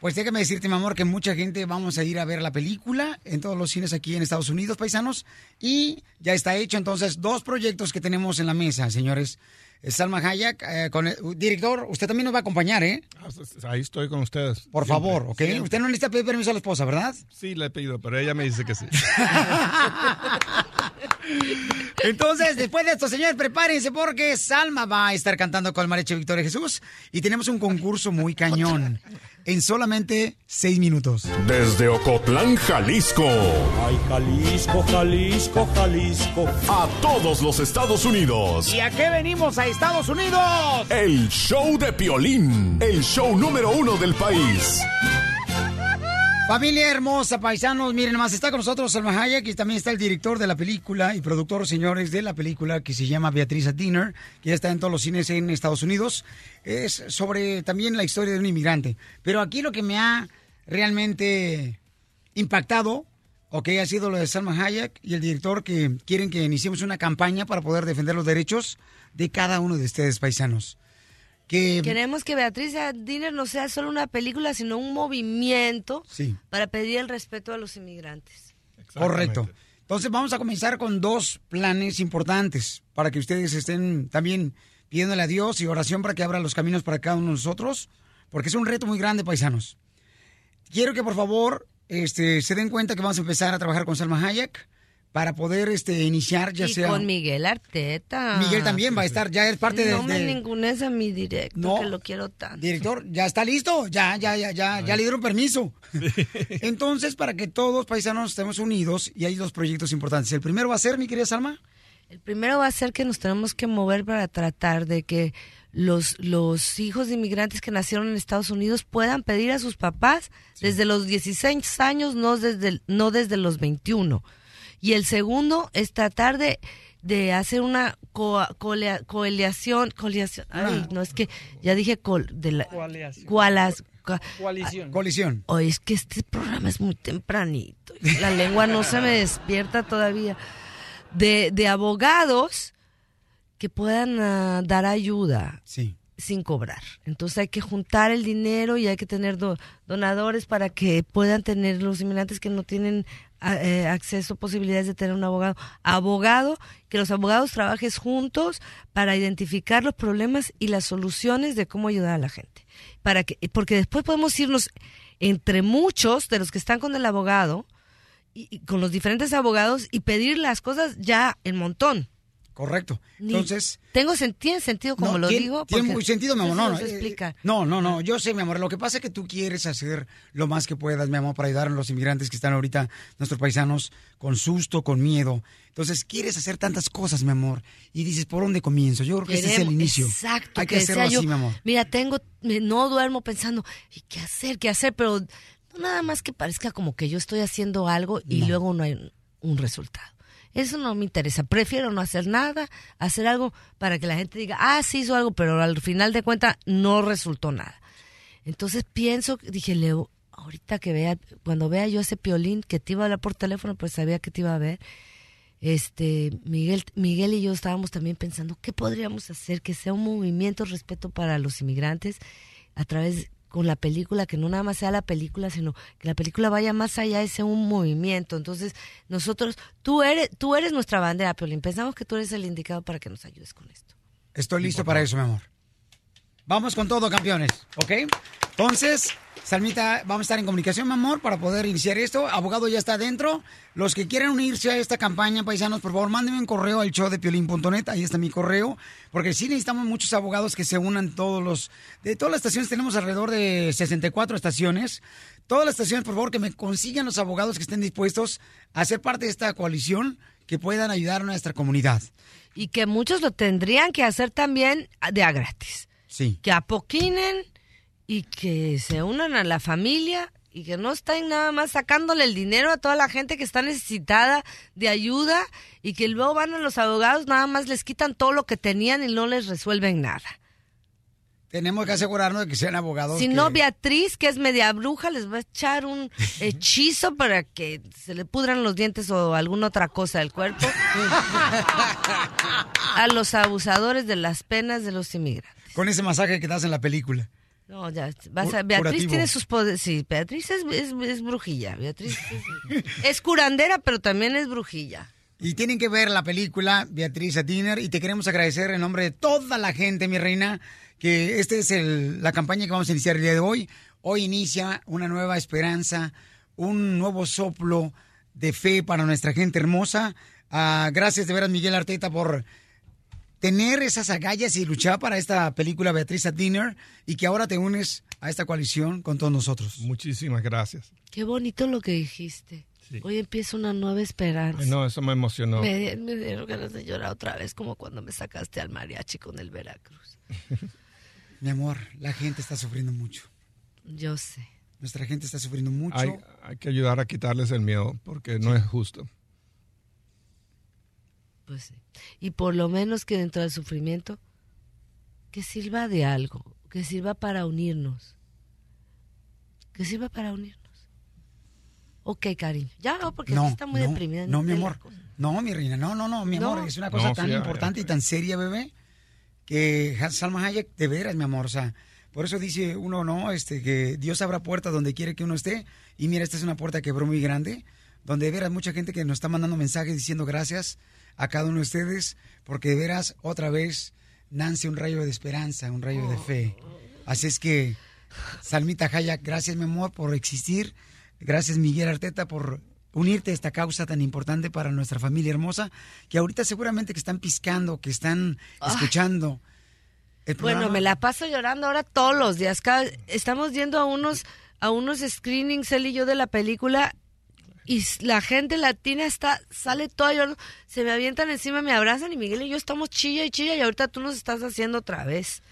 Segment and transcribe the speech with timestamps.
[0.00, 3.18] Pues déjame decirte, mi amor, que mucha gente vamos a ir a ver la película
[3.24, 5.24] en todos los cines aquí en Estados Unidos, paisanos.
[5.58, 9.38] Y ya está hecho, entonces, dos proyectos que tenemos en la mesa, señores.
[9.82, 13.02] Eh, Salma Hayek, eh, con el- director, usted también nos va a acompañar, ¿eh?
[13.68, 14.60] Ahí estoy con ustedes.
[14.72, 15.36] Por Siempre, favor, ¿ok?
[15.38, 15.60] siempre.
[15.60, 17.14] Usted no necesita pedir permiso a la esposa, ¿verdad?
[17.30, 18.86] Sí, le he pedido, pero ella me dice que sí.
[22.02, 26.14] Entonces, después de esto, señores, prepárense porque Salma va a estar cantando con el mariachi
[26.14, 29.00] Victoria Jesús y tenemos un concurso muy cañón
[29.44, 31.26] en solamente seis minutos.
[31.46, 33.24] Desde Ocotlán, Jalisco.
[33.24, 36.46] Ay, Jalisco, Jalisco, Jalisco.
[36.68, 38.72] A todos los Estados Unidos.
[38.74, 40.90] ¿Y a qué venimos a Estados Unidos?
[40.90, 42.78] El show de Piolín.
[42.80, 44.80] El show número uno del país.
[46.46, 50.38] Familia hermosa, paisanos, miren más, está con nosotros Salma Hayek y también está el director
[50.38, 54.14] de la película y productor, señores, de la película que se llama Beatriz at Dinner,
[54.40, 56.24] que ya está en todos los cines en Estados Unidos.
[56.62, 58.96] Es sobre también la historia de un inmigrante.
[59.24, 60.28] Pero aquí lo que me ha
[60.68, 61.80] realmente
[62.34, 63.06] impactado,
[63.50, 66.96] ok, ha sido lo de Salma Hayek y el director que quieren que iniciemos una
[66.96, 68.78] campaña para poder defender los derechos
[69.14, 70.78] de cada uno de ustedes, paisanos.
[71.46, 76.36] Que, Queremos que Beatriz Diner no sea solo una película, sino un movimiento Sí.
[76.50, 78.54] para pedir el respeto a los inmigrantes.
[78.94, 79.48] Correcto.
[79.82, 84.54] Entonces vamos a comenzar con dos planes importantes para que ustedes estén también
[84.88, 87.88] pidiéndole a Dios y oración para que abra los caminos para cada uno de nosotros,
[88.30, 89.78] porque es un reto muy grande, paisanos.
[90.72, 93.94] Quiero que por favor este, se den cuenta que vamos a empezar a trabajar con
[93.94, 94.68] Salma Hayek
[95.16, 96.88] para poder este, iniciar ya y sea...
[96.88, 98.36] con Miguel Arteta.
[98.38, 101.10] Miguel también va a estar, ya es parte de- No me de- ningunes a mi
[101.10, 101.80] directo, No.
[101.80, 102.58] que lo quiero tanto.
[102.60, 105.72] Director, ya está listo, ya, ya, ya, ya, ya le dieron permiso.
[106.50, 110.30] Entonces, para que todos paisanos estemos unidos, y hay dos proyectos importantes.
[110.32, 111.62] El primero va a ser, mi querida Salma.
[112.10, 115.32] El primero va a ser que nos tenemos que mover para tratar de que
[115.72, 120.30] los, los hijos de inmigrantes que nacieron en Estados Unidos puedan pedir a sus papás
[120.60, 124.22] desde los 16 años, no desde, no desde los 21.
[124.80, 126.58] Y el segundo es tratar de,
[127.02, 131.28] de hacer una co- colea- coaliación, coaliación, ay, no es que
[131.62, 133.26] ya dije col, de la, Coaliación.
[133.26, 134.90] coalas- co- Coalición.
[134.92, 135.42] Colisión.
[135.46, 137.94] Oye, es que este programa es muy tempranito.
[138.20, 140.36] La lengua no se me despierta todavía.
[141.12, 142.74] De, de abogados
[143.58, 145.62] que puedan ah, dar ayuda
[146.18, 146.82] sin cobrar.
[147.04, 151.42] Entonces hay que juntar el dinero y hay que tener do- donadores para que puedan
[151.42, 153.06] tener los inmigrantes que no tienen
[153.40, 155.56] ah, eh, acceso, posibilidades de tener un abogado.
[155.82, 156.58] Abogado,
[156.88, 158.60] que los abogados trabajen juntos
[158.92, 162.66] para identificar los problemas y las soluciones de cómo ayudar a la gente.
[163.02, 164.70] Para que, porque después podemos irnos
[165.20, 167.66] entre muchos de los que están con el abogado
[168.34, 172.08] y, y con los diferentes abogados y pedir las cosas ya en montón.
[172.56, 173.02] Correcto.
[173.18, 175.66] Entonces, tengo tiene sentido como No, lo tiene- digo.
[175.66, 176.56] Tiene muy sentido, mi amor.
[176.56, 177.36] No, no, eh, explica.
[177.42, 178.58] no, no, no, yo sé, mi amor.
[178.58, 181.48] Lo que pasa es que tú quieres hacer lo más que puedas, mi amor, para
[181.48, 182.88] ayudar a los inmigrantes que están ahorita,
[183.18, 185.44] nuestros paisanos, con susto, con miedo.
[185.68, 187.62] Entonces, quieres hacer tantas cosas, mi amor.
[187.92, 189.04] Y dices, ¿por dónde comienzo?
[189.04, 190.06] Yo creo que ese es el inicio.
[190.06, 190.58] Exacto.
[190.62, 191.52] Hay que hacerlo decía yo, así, mi amor.
[191.62, 194.58] Mira, tengo, no duermo pensando, ¿y qué hacer?
[194.58, 194.94] ¿Qué hacer?
[194.94, 195.26] Pero no
[195.78, 199.58] nada más que parezca como que yo estoy haciendo algo y luego no hay un
[199.58, 200.15] resultado.
[200.56, 201.42] Eso no me interesa.
[201.42, 205.32] Prefiero no hacer nada, hacer algo para que la gente diga, ah, sí hizo algo,
[205.32, 207.78] pero al final de cuentas no resultó nada.
[208.46, 213.02] Entonces pienso, dije, Leo, ahorita que vea, cuando vea yo ese piolín que te iba
[213.02, 214.80] a hablar por teléfono, pues sabía que te iba a ver.
[215.60, 220.64] Este, Miguel, Miguel y yo estábamos también pensando qué podríamos hacer que sea un movimiento
[220.64, 222.16] de respeto para los inmigrantes
[222.74, 226.14] a través con la película, que no nada más sea la película, sino que la
[226.14, 228.36] película vaya más allá y sea un movimiento.
[228.36, 228.74] Entonces,
[229.08, 231.62] nosotros, tú eres, tú eres nuestra bandera, Piolín.
[231.62, 233.94] Pensamos que tú eres el indicado para que nos ayudes con esto.
[234.34, 235.40] Estoy listo para eso, mi amor.
[236.46, 237.90] Vamos con todo, campeones, ¿ok?
[238.50, 239.10] Entonces,
[239.42, 242.28] Salmita, vamos a estar en comunicación, mi amor, para poder iniciar esto.
[242.28, 243.42] Abogado ya está adentro.
[243.74, 247.10] Los que quieran unirse a esta campaña, paisanos, por favor, mándenme un correo al show
[247.10, 247.88] de piolín.net.
[247.88, 248.78] Ahí está mi correo.
[249.10, 251.70] Porque sí necesitamos muchos abogados que se unan todos los...
[252.04, 255.02] De todas las estaciones tenemos alrededor de 64 estaciones.
[255.48, 258.40] Todas las estaciones, por favor, que me consigan los abogados que estén dispuestos
[258.72, 262.02] a ser parte de esta coalición que puedan ayudar a nuestra comunidad.
[262.54, 265.85] Y que muchos lo tendrían que hacer también de a gratis.
[266.16, 266.38] Sí.
[266.40, 267.44] Que apoquinen
[268.06, 272.34] y que se unan a la familia y que no estén nada más sacándole el
[272.34, 274.42] dinero a toda la gente que está necesitada
[274.74, 275.38] de ayuda
[275.82, 279.04] y que luego van a los abogados, nada más les quitan todo lo que tenían
[279.04, 280.40] y no les resuelven nada.
[281.50, 283.18] Tenemos que asegurarnos de que sean abogados.
[283.18, 286.10] Si que- no, Beatriz, que es media bruja, les va a echar un
[286.40, 290.66] hechizo para que se le pudran los dientes o alguna otra cosa del cuerpo
[292.94, 295.55] a los abusadores de las penas de los inmigrantes.
[295.76, 297.30] Con ese masaje que das en la película.
[297.68, 299.10] No, ya, vas a- Cu- Beatriz curativo.
[299.10, 299.82] tiene sus poderes.
[299.82, 301.76] Sí, Beatriz es, es, es brujilla.
[301.76, 302.16] Beatriz
[302.70, 305.08] es, es curandera, pero también es brujilla.
[305.38, 309.02] Y tienen que ver la película Beatriz a Dinner y te queremos agradecer en nombre
[309.04, 310.60] de toda la gente, mi reina,
[310.98, 313.68] que esta es el- la campaña que vamos a iniciar el día de hoy.
[314.00, 316.12] Hoy inicia una nueva esperanza,
[316.54, 317.92] un nuevo soplo
[318.32, 320.14] de fe para nuestra gente hermosa.
[320.50, 322.44] Ah, gracias de veras, Miguel Arteta, por
[323.46, 327.58] tener esas agallas y luchar para esta película Beatriz a Dinner y que ahora te
[327.58, 329.78] unes a esta coalición con todos nosotros.
[329.78, 330.92] Muchísimas gracias.
[331.12, 332.66] Qué bonito lo que dijiste.
[332.88, 333.00] Sí.
[333.04, 334.64] Hoy empieza una nueva esperanza.
[334.64, 335.60] Ay, no, eso me emocionó.
[335.60, 339.38] Me, me dieron ganas de llorar otra vez, como cuando me sacaste al mariachi con
[339.38, 340.18] el Veracruz.
[341.40, 343.30] Mi amor, la gente está sufriendo mucho.
[343.84, 344.48] Yo sé.
[344.80, 345.96] Nuestra gente está sufriendo mucho.
[345.96, 346.10] Hay,
[346.42, 349.08] hay que ayudar a quitarles el miedo porque no es justo.
[351.44, 351.74] Pues sí.
[352.20, 354.18] Y por lo menos que dentro del sufrimiento,
[355.30, 358.16] que sirva de algo, que sirva para unirnos.
[359.72, 360.88] Que sirva para unirnos.
[362.02, 362.70] Ok, cariño.
[362.78, 364.26] Ya, no, porque sí está muy no, deprimida.
[364.26, 364.78] No, mi amor.
[365.18, 365.76] No, mi reina.
[365.76, 366.52] No, no, no, mi No.
[366.52, 366.68] amor.
[366.68, 367.82] Es una cosa No, tan sí, ya, importante ya.
[367.82, 368.72] y tan seria, bebé,
[369.44, 371.46] que Salma Hayek, de veras, mi amor.
[371.46, 371.74] O sea,
[372.12, 375.66] por eso dice uno, no, este, que Dios abra puertas donde quiere que uno esté.
[375.98, 377.64] Y mira, esta es una puerta que abrió muy grande,
[378.04, 380.78] donde de veras mucha gente que nos está mandando mensajes diciendo gracias
[381.16, 383.92] a cada uno de ustedes, porque de veras, otra vez,
[384.30, 386.56] nace un rayo de esperanza, un rayo de fe.
[387.06, 387.76] Así es que,
[388.42, 390.74] Salmita Hayek, gracias, mi amor, por existir.
[391.20, 392.60] Gracias, Miguel Arteta, por
[392.92, 395.70] unirte a esta causa tan importante para nuestra familia hermosa,
[396.08, 398.72] que ahorita seguramente que están piscando, que están Ay.
[398.74, 399.40] escuchando.
[400.24, 402.60] el Bueno, me la paso llorando ahora todos los días.
[402.60, 404.24] Cada- estamos yendo a unos,
[404.60, 406.94] a unos screenings, él y yo, de la película.
[407.66, 410.36] Y la gente latina está, sale toda llorando.
[410.66, 413.60] Se me avientan encima, me abrazan y Miguel y yo estamos chilla y chilla y
[413.60, 415.42] ahorita tú nos estás haciendo otra vez.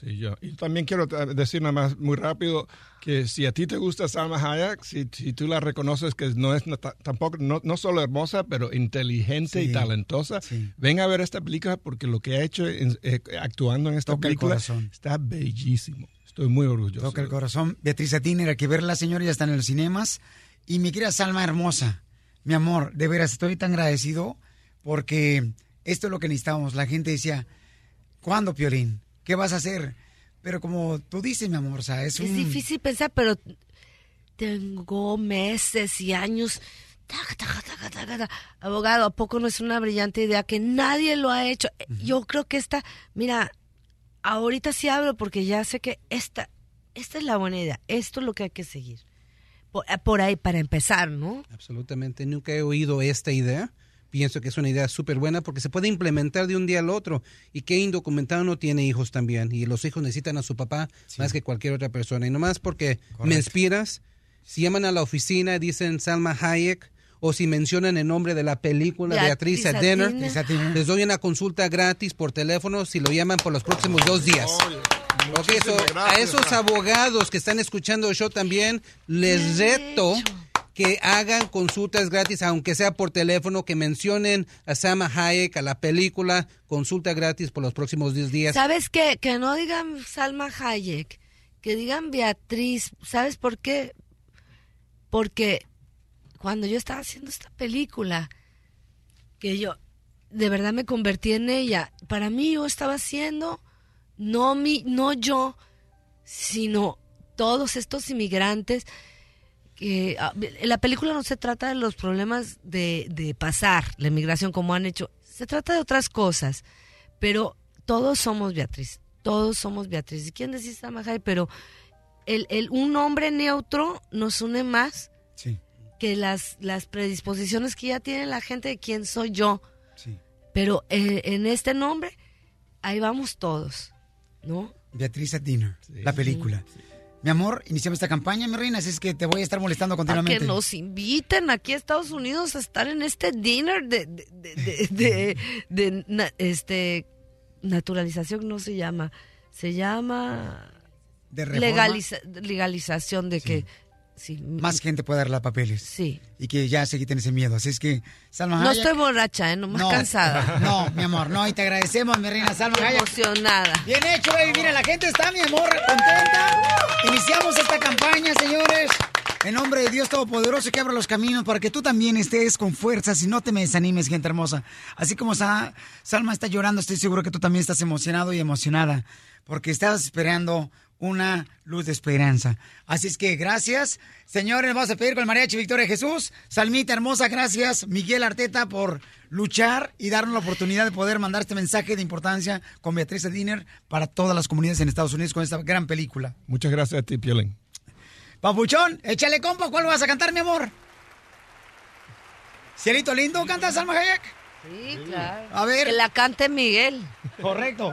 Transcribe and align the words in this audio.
Sí, 0.00 0.18
yo. 0.18 0.34
Y 0.42 0.50
también 0.52 0.86
quiero 0.86 1.04
eh, 1.04 1.34
decir 1.34 1.62
nada 1.62 1.72
más 1.72 1.96
muy 1.98 2.16
rápido 2.16 2.68
que 3.00 3.26
si 3.28 3.46
a 3.46 3.52
ti 3.52 3.66
te 3.66 3.76
gusta 3.76 4.08
Salma 4.08 4.36
Hayek, 4.38 4.82
si, 4.84 5.08
si 5.12 5.32
tú 5.32 5.46
la 5.46 5.60
reconoces 5.60 6.14
que 6.14 6.28
no 6.34 6.54
es 6.54 6.64
tampoco 7.02 7.36
no, 7.38 7.60
no 7.64 7.76
solo 7.76 8.02
hermosa, 8.02 8.44
pero 8.44 8.72
inteligente 8.72 9.62
Sí, 9.62 9.70
y 9.70 9.72
talentosa, 9.72 10.40
ven 10.78 11.00
a 11.00 11.06
ver 11.06 11.20
esta 11.20 11.40
película 11.40 11.76
porque 11.76 12.06
lo 12.06 12.20
que 12.20 12.36
ha 12.36 12.42
hecho 12.42 12.66
en- 12.68 12.98
eh, 13.02 13.20
actuando 13.40 13.90
en 13.90 13.98
esta 13.98 14.12
Toca 14.14 14.28
el 14.28 14.36
película 14.36 14.56
está 14.90 15.16
bellísimo. 15.18 16.08
Estoy 16.26 16.48
muy 16.48 16.66
orgulloso. 16.66 17.06
Toca 17.06 17.20
el 17.22 17.28
corazón. 17.28 17.78
Beatriz 17.82 18.12
Atiner, 18.14 18.48
hay 18.48 18.56
que 18.56 18.66
verla, 18.66 18.96
señora, 18.96 19.24
ya 19.24 19.30
está 19.30 19.44
en 19.44 19.56
los 19.56 19.66
cinemas. 19.66 20.20
Y 20.66 20.78
mi 20.78 20.92
querida 20.92 21.12
Salma 21.12 21.44
hermosa, 21.44 22.02
mi 22.44 22.54
amor, 22.54 22.92
de 22.94 23.08
veras 23.08 23.32
estoy 23.32 23.56
tan 23.56 23.72
agradecido 23.72 24.36
porque 24.82 25.52
esto 25.84 26.06
es 26.06 26.10
lo 26.10 26.18
que 26.18 26.28
necesitábamos. 26.28 26.74
La 26.74 26.86
gente 26.86 27.10
decía, 27.10 27.46
¿cuándo, 28.20 28.54
Piolín? 28.54 29.00
¿Qué 29.24 29.34
vas 29.34 29.52
a 29.52 29.56
hacer? 29.56 29.94
Pero 30.42 30.60
como 30.60 30.98
tú 30.98 31.22
dices, 31.22 31.48
mi 31.48 31.56
amor, 31.56 31.80
o 31.80 31.82
sea, 31.82 32.04
es, 32.04 32.20
Es 32.20 32.30
un... 32.30 32.36
difícil 32.36 32.78
pensar, 32.78 33.10
pero 33.10 33.38
tengo 34.36 35.16
meses 35.16 36.00
y 36.00 36.12
años. 36.12 36.60
Taca, 37.06 37.34
taca, 37.34 37.62
taca, 37.62 37.90
taca, 37.90 38.06
taca. 38.06 38.30
Abogado, 38.60 39.06
¿a 39.06 39.10
poco 39.10 39.40
no 39.40 39.46
es 39.46 39.60
una 39.60 39.80
brillante 39.80 40.22
idea 40.22 40.42
que 40.42 40.60
nadie 40.60 41.16
lo 41.16 41.30
ha 41.30 41.46
hecho? 41.46 41.68
Yo 42.02 42.22
creo 42.22 42.44
que 42.44 42.56
esta, 42.56 42.82
mira, 43.14 43.52
ahorita 44.22 44.72
sí 44.72 44.88
hablo 44.88 45.16
porque 45.16 45.44
ya 45.44 45.64
sé 45.64 45.80
que 45.80 45.98
esta, 46.10 46.48
esta 46.94 47.18
es 47.18 47.24
la 47.24 47.36
buena 47.36 47.60
idea. 47.60 47.80
Esto 47.88 48.20
es 48.20 48.26
lo 48.26 48.32
que 48.32 48.44
hay 48.44 48.50
que 48.50 48.64
seguir. 48.64 49.00
Por, 49.74 49.84
eh, 49.90 49.98
por 49.98 50.20
ahí, 50.20 50.36
para 50.36 50.60
empezar, 50.60 51.10
¿no? 51.10 51.42
Absolutamente. 51.50 52.26
Nunca 52.26 52.52
he 52.52 52.62
oído 52.62 53.02
esta 53.02 53.32
idea. 53.32 53.72
Pienso 54.08 54.40
que 54.40 54.46
es 54.46 54.56
una 54.56 54.68
idea 54.68 54.86
súper 54.86 55.18
buena 55.18 55.40
porque 55.40 55.60
se 55.60 55.68
puede 55.68 55.88
implementar 55.88 56.46
de 56.46 56.54
un 56.56 56.64
día 56.64 56.78
al 56.78 56.90
otro. 56.90 57.24
Y 57.52 57.62
que 57.62 57.76
indocumentado 57.76 58.44
no 58.44 58.56
tiene 58.56 58.86
hijos 58.86 59.10
también. 59.10 59.48
Y 59.50 59.66
los 59.66 59.84
hijos 59.84 60.00
necesitan 60.00 60.38
a 60.38 60.44
su 60.44 60.54
papá 60.54 60.88
más 61.18 61.32
que 61.32 61.42
cualquier 61.42 61.72
otra 61.72 61.88
persona. 61.88 62.24
Y 62.24 62.30
nomás 62.30 62.60
porque 62.60 63.00
me 63.24 63.34
inspiras, 63.34 64.00
si 64.44 64.62
llaman 64.62 64.84
a 64.84 64.92
la 64.92 65.02
oficina, 65.02 65.58
dicen 65.58 65.98
Salma 65.98 66.38
Hayek, 66.40 66.92
o 67.18 67.32
si 67.32 67.48
mencionan 67.48 67.96
el 67.96 68.06
nombre 68.06 68.36
de 68.36 68.44
la 68.44 68.60
película 68.60 69.16
Beatriz 69.16 69.66
at 69.66 69.80
Dinner, 69.80 70.14
les 70.14 70.86
doy 70.86 71.02
una 71.02 71.18
consulta 71.18 71.68
gratis 71.68 72.14
por 72.14 72.30
teléfono 72.30 72.84
si 72.84 73.00
lo 73.00 73.10
llaman 73.10 73.38
por 73.38 73.52
los 73.52 73.64
próximos 73.64 74.02
dos 74.06 74.24
días. 74.24 74.52
So, 75.64 75.76
a 75.96 76.18
esos 76.18 76.52
abogados 76.52 77.30
que 77.30 77.38
están 77.38 77.58
escuchando 77.58 78.10
el 78.10 78.14
show 78.14 78.28
también, 78.28 78.82
les 79.06 79.58
reto 79.58 80.16
que 80.74 80.98
hagan 81.02 81.48
consultas 81.48 82.10
gratis, 82.10 82.42
aunque 82.42 82.74
sea 82.74 82.92
por 82.92 83.10
teléfono, 83.10 83.64
que 83.64 83.76
mencionen 83.76 84.46
a 84.66 84.74
Sama 84.74 85.10
Hayek, 85.14 85.56
a 85.56 85.62
la 85.62 85.80
película, 85.80 86.48
consulta 86.66 87.14
gratis 87.14 87.50
por 87.50 87.62
los 87.62 87.72
próximos 87.72 88.12
10 88.12 88.32
días. 88.32 88.54
¿Sabes 88.54 88.90
qué? 88.90 89.16
Que 89.18 89.38
no 89.38 89.54
digan 89.54 90.04
Salma 90.04 90.50
Hayek, 90.58 91.20
que 91.60 91.76
digan 91.76 92.10
Beatriz. 92.10 92.90
¿Sabes 93.02 93.36
por 93.36 93.56
qué? 93.58 93.94
Porque 95.10 95.64
cuando 96.38 96.66
yo 96.66 96.76
estaba 96.76 97.00
haciendo 97.00 97.30
esta 97.30 97.50
película, 97.50 98.28
que 99.38 99.58
yo 99.58 99.76
de 100.30 100.48
verdad 100.50 100.72
me 100.72 100.84
convertí 100.84 101.32
en 101.32 101.48
ella, 101.48 101.92
para 102.08 102.28
mí 102.28 102.52
yo 102.52 102.66
estaba 102.66 102.94
haciendo, 102.94 103.60
no, 104.16 104.54
mi, 104.54 104.82
no 104.86 105.12
yo, 105.12 105.56
sino 106.24 106.98
todos 107.36 107.76
estos 107.76 108.08
inmigrantes 108.10 108.84
que 109.74 110.16
ah, 110.20 110.32
la 110.62 110.78
película 110.78 111.12
no 111.14 111.22
se 111.22 111.36
trata 111.36 111.68
de 111.68 111.74
los 111.74 111.96
problemas 111.96 112.58
de, 112.62 113.06
de 113.10 113.34
pasar 113.34 113.84
la 113.98 114.08
inmigración 114.08 114.52
como 114.52 114.72
han 114.74 114.86
hecho, 114.86 115.10
se 115.22 115.46
trata 115.46 115.74
de 115.74 115.80
otras 115.80 116.08
cosas, 116.08 116.62
pero 117.18 117.56
todos 117.84 118.20
somos 118.20 118.54
Beatriz, 118.54 119.00
todos 119.22 119.58
somos 119.58 119.88
Beatriz. 119.88 120.28
¿Y 120.28 120.32
quién 120.32 120.52
decís 120.52 120.78
Salma 120.78 121.00
Hayek? 121.00 121.22
Pero 121.22 121.48
el, 122.26 122.46
el, 122.50 122.70
un 122.70 122.92
nombre 122.92 123.30
neutro 123.30 124.00
nos 124.12 124.40
une 124.40 124.62
más 124.64 125.10
Sí. 125.34 125.58
que 125.98 126.14
las, 126.14 126.56
las 126.60 126.86
predisposiciones 126.86 127.74
que 127.74 127.88
ya 127.88 127.98
tiene 128.00 128.26
la 128.26 128.40
gente 128.40 128.68
de 128.68 128.78
quién 128.78 129.04
soy 129.04 129.32
yo. 129.32 129.60
Sí. 129.96 130.18
Pero 130.52 130.84
eh, 130.88 131.22
en 131.24 131.46
este 131.46 131.74
nombre, 131.74 132.16
ahí 132.82 133.00
vamos 133.00 133.36
todos, 133.38 133.92
¿no? 134.46 134.72
Beatriz 134.92 135.34
at 135.34 135.42
Dinner, 135.42 135.76
la 135.88 136.12
película. 136.12 136.62
Mi 137.22 137.30
amor, 137.30 137.64
iniciamos 137.68 137.96
esta 137.96 138.06
campaña, 138.08 138.46
mi 138.48 138.56
reina, 138.56 138.78
así 138.78 138.90
es 138.90 139.00
que 139.00 139.14
te 139.14 139.24
voy 139.24 139.40
a 139.40 139.44
estar 139.44 139.58
molestando 139.58 139.96
continuamente. 139.96 140.40
que 140.40 140.46
nos 140.46 140.74
inviten 140.74 141.48
aquí 141.48 141.72
a 141.72 141.76
Estados 141.76 142.10
Unidos 142.10 142.54
a 142.54 142.58
estar 142.58 142.86
en 142.86 143.00
este 143.00 143.32
dinner 143.32 143.88
de, 143.88 144.04
de, 144.06 144.26
de, 144.30 144.86
de- 144.90 145.36
de- 145.70 146.04
na- 146.08 146.30
este 146.38 147.06
naturalización 147.62 148.46
no 148.46 148.58
se 148.58 148.76
llama, 148.76 149.10
se 149.50 149.72
llama 149.72 150.70
¿De 151.30 151.46
legaliza- 151.46 152.20
legalización 152.24 153.30
de 153.30 153.40
que 153.40 153.64
sí, 154.16 154.38
Más 154.42 154.80
gente 154.80 155.02
puede 155.04 155.18
dar 155.18 155.30
los 155.30 155.40
papeles. 155.40 155.82
Sí. 155.82 156.20
Y 156.38 156.48
que 156.48 156.68
ya 156.68 156.84
se 156.86 156.98
quiten 156.98 157.18
ese 157.18 157.32
miedo. 157.32 157.56
Así 157.56 157.68
es 157.68 157.78
que, 157.78 158.02
Salma 158.30 158.62
no 158.62 158.70
Hayek- 158.70 158.76
estoy 158.78 158.96
borracha, 158.96 159.52
¿eh? 159.52 159.56
nomás 159.56 159.80
No, 159.82 159.90
cansada. 159.90 160.58
No, 160.62 160.90
mi 160.90 161.02
amor, 161.04 161.30
no, 161.30 161.46
y 161.48 161.52
te 161.52 161.62
agradecemos, 161.62 162.18
mi 162.18 162.28
reina 162.30 162.52
Salma 162.54 162.76
Hayek. 162.78 162.98
Emocionada. 163.00 163.72
Bien 163.86 164.00
hecho, 164.06 164.32
baby. 164.32 164.52
Mira, 164.56 164.72
la 164.72 164.82
gente 164.82 165.06
está, 165.08 165.30
mi 165.32 165.40
amor, 165.40 165.68
contenta. 165.86 166.60
Iniciamos 167.08 167.56
esta 167.58 167.78
campaña, 167.78 168.32
señores. 168.40 168.90
En 169.44 169.52
nombre 169.54 169.82
de 169.82 169.90
Dios 169.90 170.08
Todopoderoso 170.08 170.70
que 170.70 170.80
abra 170.80 170.94
los 170.94 171.06
caminos 171.06 171.44
para 171.44 171.60
que 171.60 171.70
tú 171.70 171.82
también 171.82 172.16
estés 172.16 172.56
con 172.56 172.74
fuerzas 172.74 173.22
y 173.22 173.26
no 173.26 173.42
te 173.42 173.52
me 173.52 173.60
desanimes, 173.60 174.08
gente 174.08 174.26
hermosa. 174.26 174.64
Así 174.96 175.16
como 175.16 175.34
Sa- 175.34 175.74
Salma 176.02 176.32
está 176.32 176.46
llorando, 176.46 176.80
estoy 176.80 176.96
seguro 176.96 177.22
que 177.22 177.30
tú 177.30 177.38
también 177.40 177.60
estás 177.60 177.82
emocionado 177.82 178.32
y 178.32 178.38
emocionada 178.40 179.04
porque 179.44 179.70
estás 179.70 180.04
esperando 180.04 180.70
una 181.04 181.46
luz 181.64 181.86
de 181.86 181.92
esperanza. 181.92 182.58
Así 182.86 183.08
es 183.08 183.18
que 183.18 183.36
gracias. 183.36 184.00
Señores, 184.24 184.74
vamos 184.74 184.90
a 184.90 184.96
pedir 184.96 185.14
con 185.14 185.22
el 185.22 185.26
mariachi 185.26 185.56
Victoria 185.56 185.86
Jesús. 185.86 186.32
Salmita 186.48 186.92
hermosa, 186.92 187.28
gracias. 187.28 187.86
Miguel 187.86 188.22
Arteta 188.22 188.66
por 188.66 189.00
luchar 189.28 189.92
y 189.98 190.10
darnos 190.10 190.32
la 190.32 190.38
oportunidad 190.38 190.84
de 190.84 190.92
poder 190.92 191.18
mandar 191.18 191.42
este 191.42 191.54
mensaje 191.54 191.96
de 191.96 192.02
importancia 192.02 192.62
con 192.80 192.94
Beatriz 192.94 193.30
Diner 193.30 193.66
para 193.88 194.06
todas 194.06 194.34
las 194.34 194.48
comunidades 194.48 194.80
en 194.80 194.88
Estados 194.88 195.12
Unidos 195.12 195.34
con 195.34 195.42
esta 195.42 195.58
gran 195.58 195.86
película. 195.86 196.34
Muchas 196.46 196.72
gracias 196.72 197.00
a 197.00 197.02
ti, 197.02 197.18
Piolín. 197.18 197.56
Papuchón, 198.40 199.00
échale 199.02 199.40
compa, 199.40 199.70
¿cuál 199.70 199.86
vas 199.86 200.02
a 200.02 200.06
cantar, 200.06 200.32
mi 200.32 200.40
amor? 200.40 200.70
Cielito 202.76 203.14
lindo, 203.14 203.44
canta 203.46 203.72
Salma 203.72 203.94
Hayek. 203.94 204.22
Sí, 204.64 204.98
claro. 205.06 205.48
A 205.52 205.64
ver. 205.66 205.86
Que 205.86 205.92
la 205.92 206.08
cante 206.08 206.48
Miguel. 206.48 207.02
Correcto. 207.40 207.92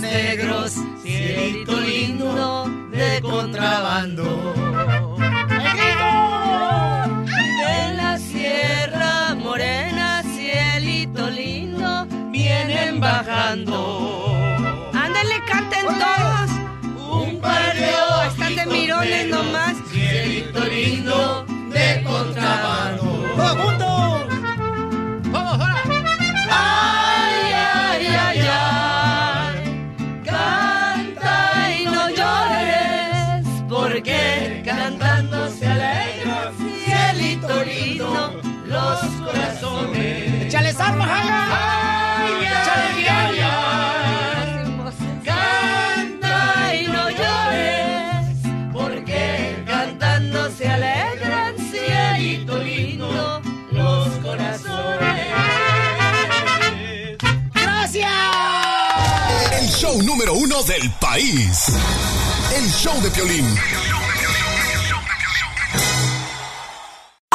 Negros, 0.00 0.74
cielito 1.02 1.80
lindo 1.80 2.70
de 2.90 3.20
contrabando. 3.20 4.54
De 7.60 7.94
la 7.94 8.18
Sierra 8.18 9.34
Morena, 9.34 10.22
cielito 10.34 11.28
lindo, 11.30 12.06
vienen 12.30 13.00
bajando. 13.00 14.36
Ándale, 14.92 15.42
canten 15.46 15.86
todos. 15.86 16.50
Un 17.10 17.40
par 17.40 17.74
de 17.74 17.90
Están 18.28 18.56
de 18.56 18.66
mirones 18.66 19.28
nomás. 19.28 19.76
Cielito 19.90 20.64
lindo 20.64 21.44
de 21.70 22.02
contrabando. 22.04 23.07
Número 60.18 60.34
uno 60.34 60.62
del 60.64 60.90
país. 61.00 61.66
El 62.56 62.72
show 62.72 63.00
de 63.00 63.10
Piolín. 63.10 63.97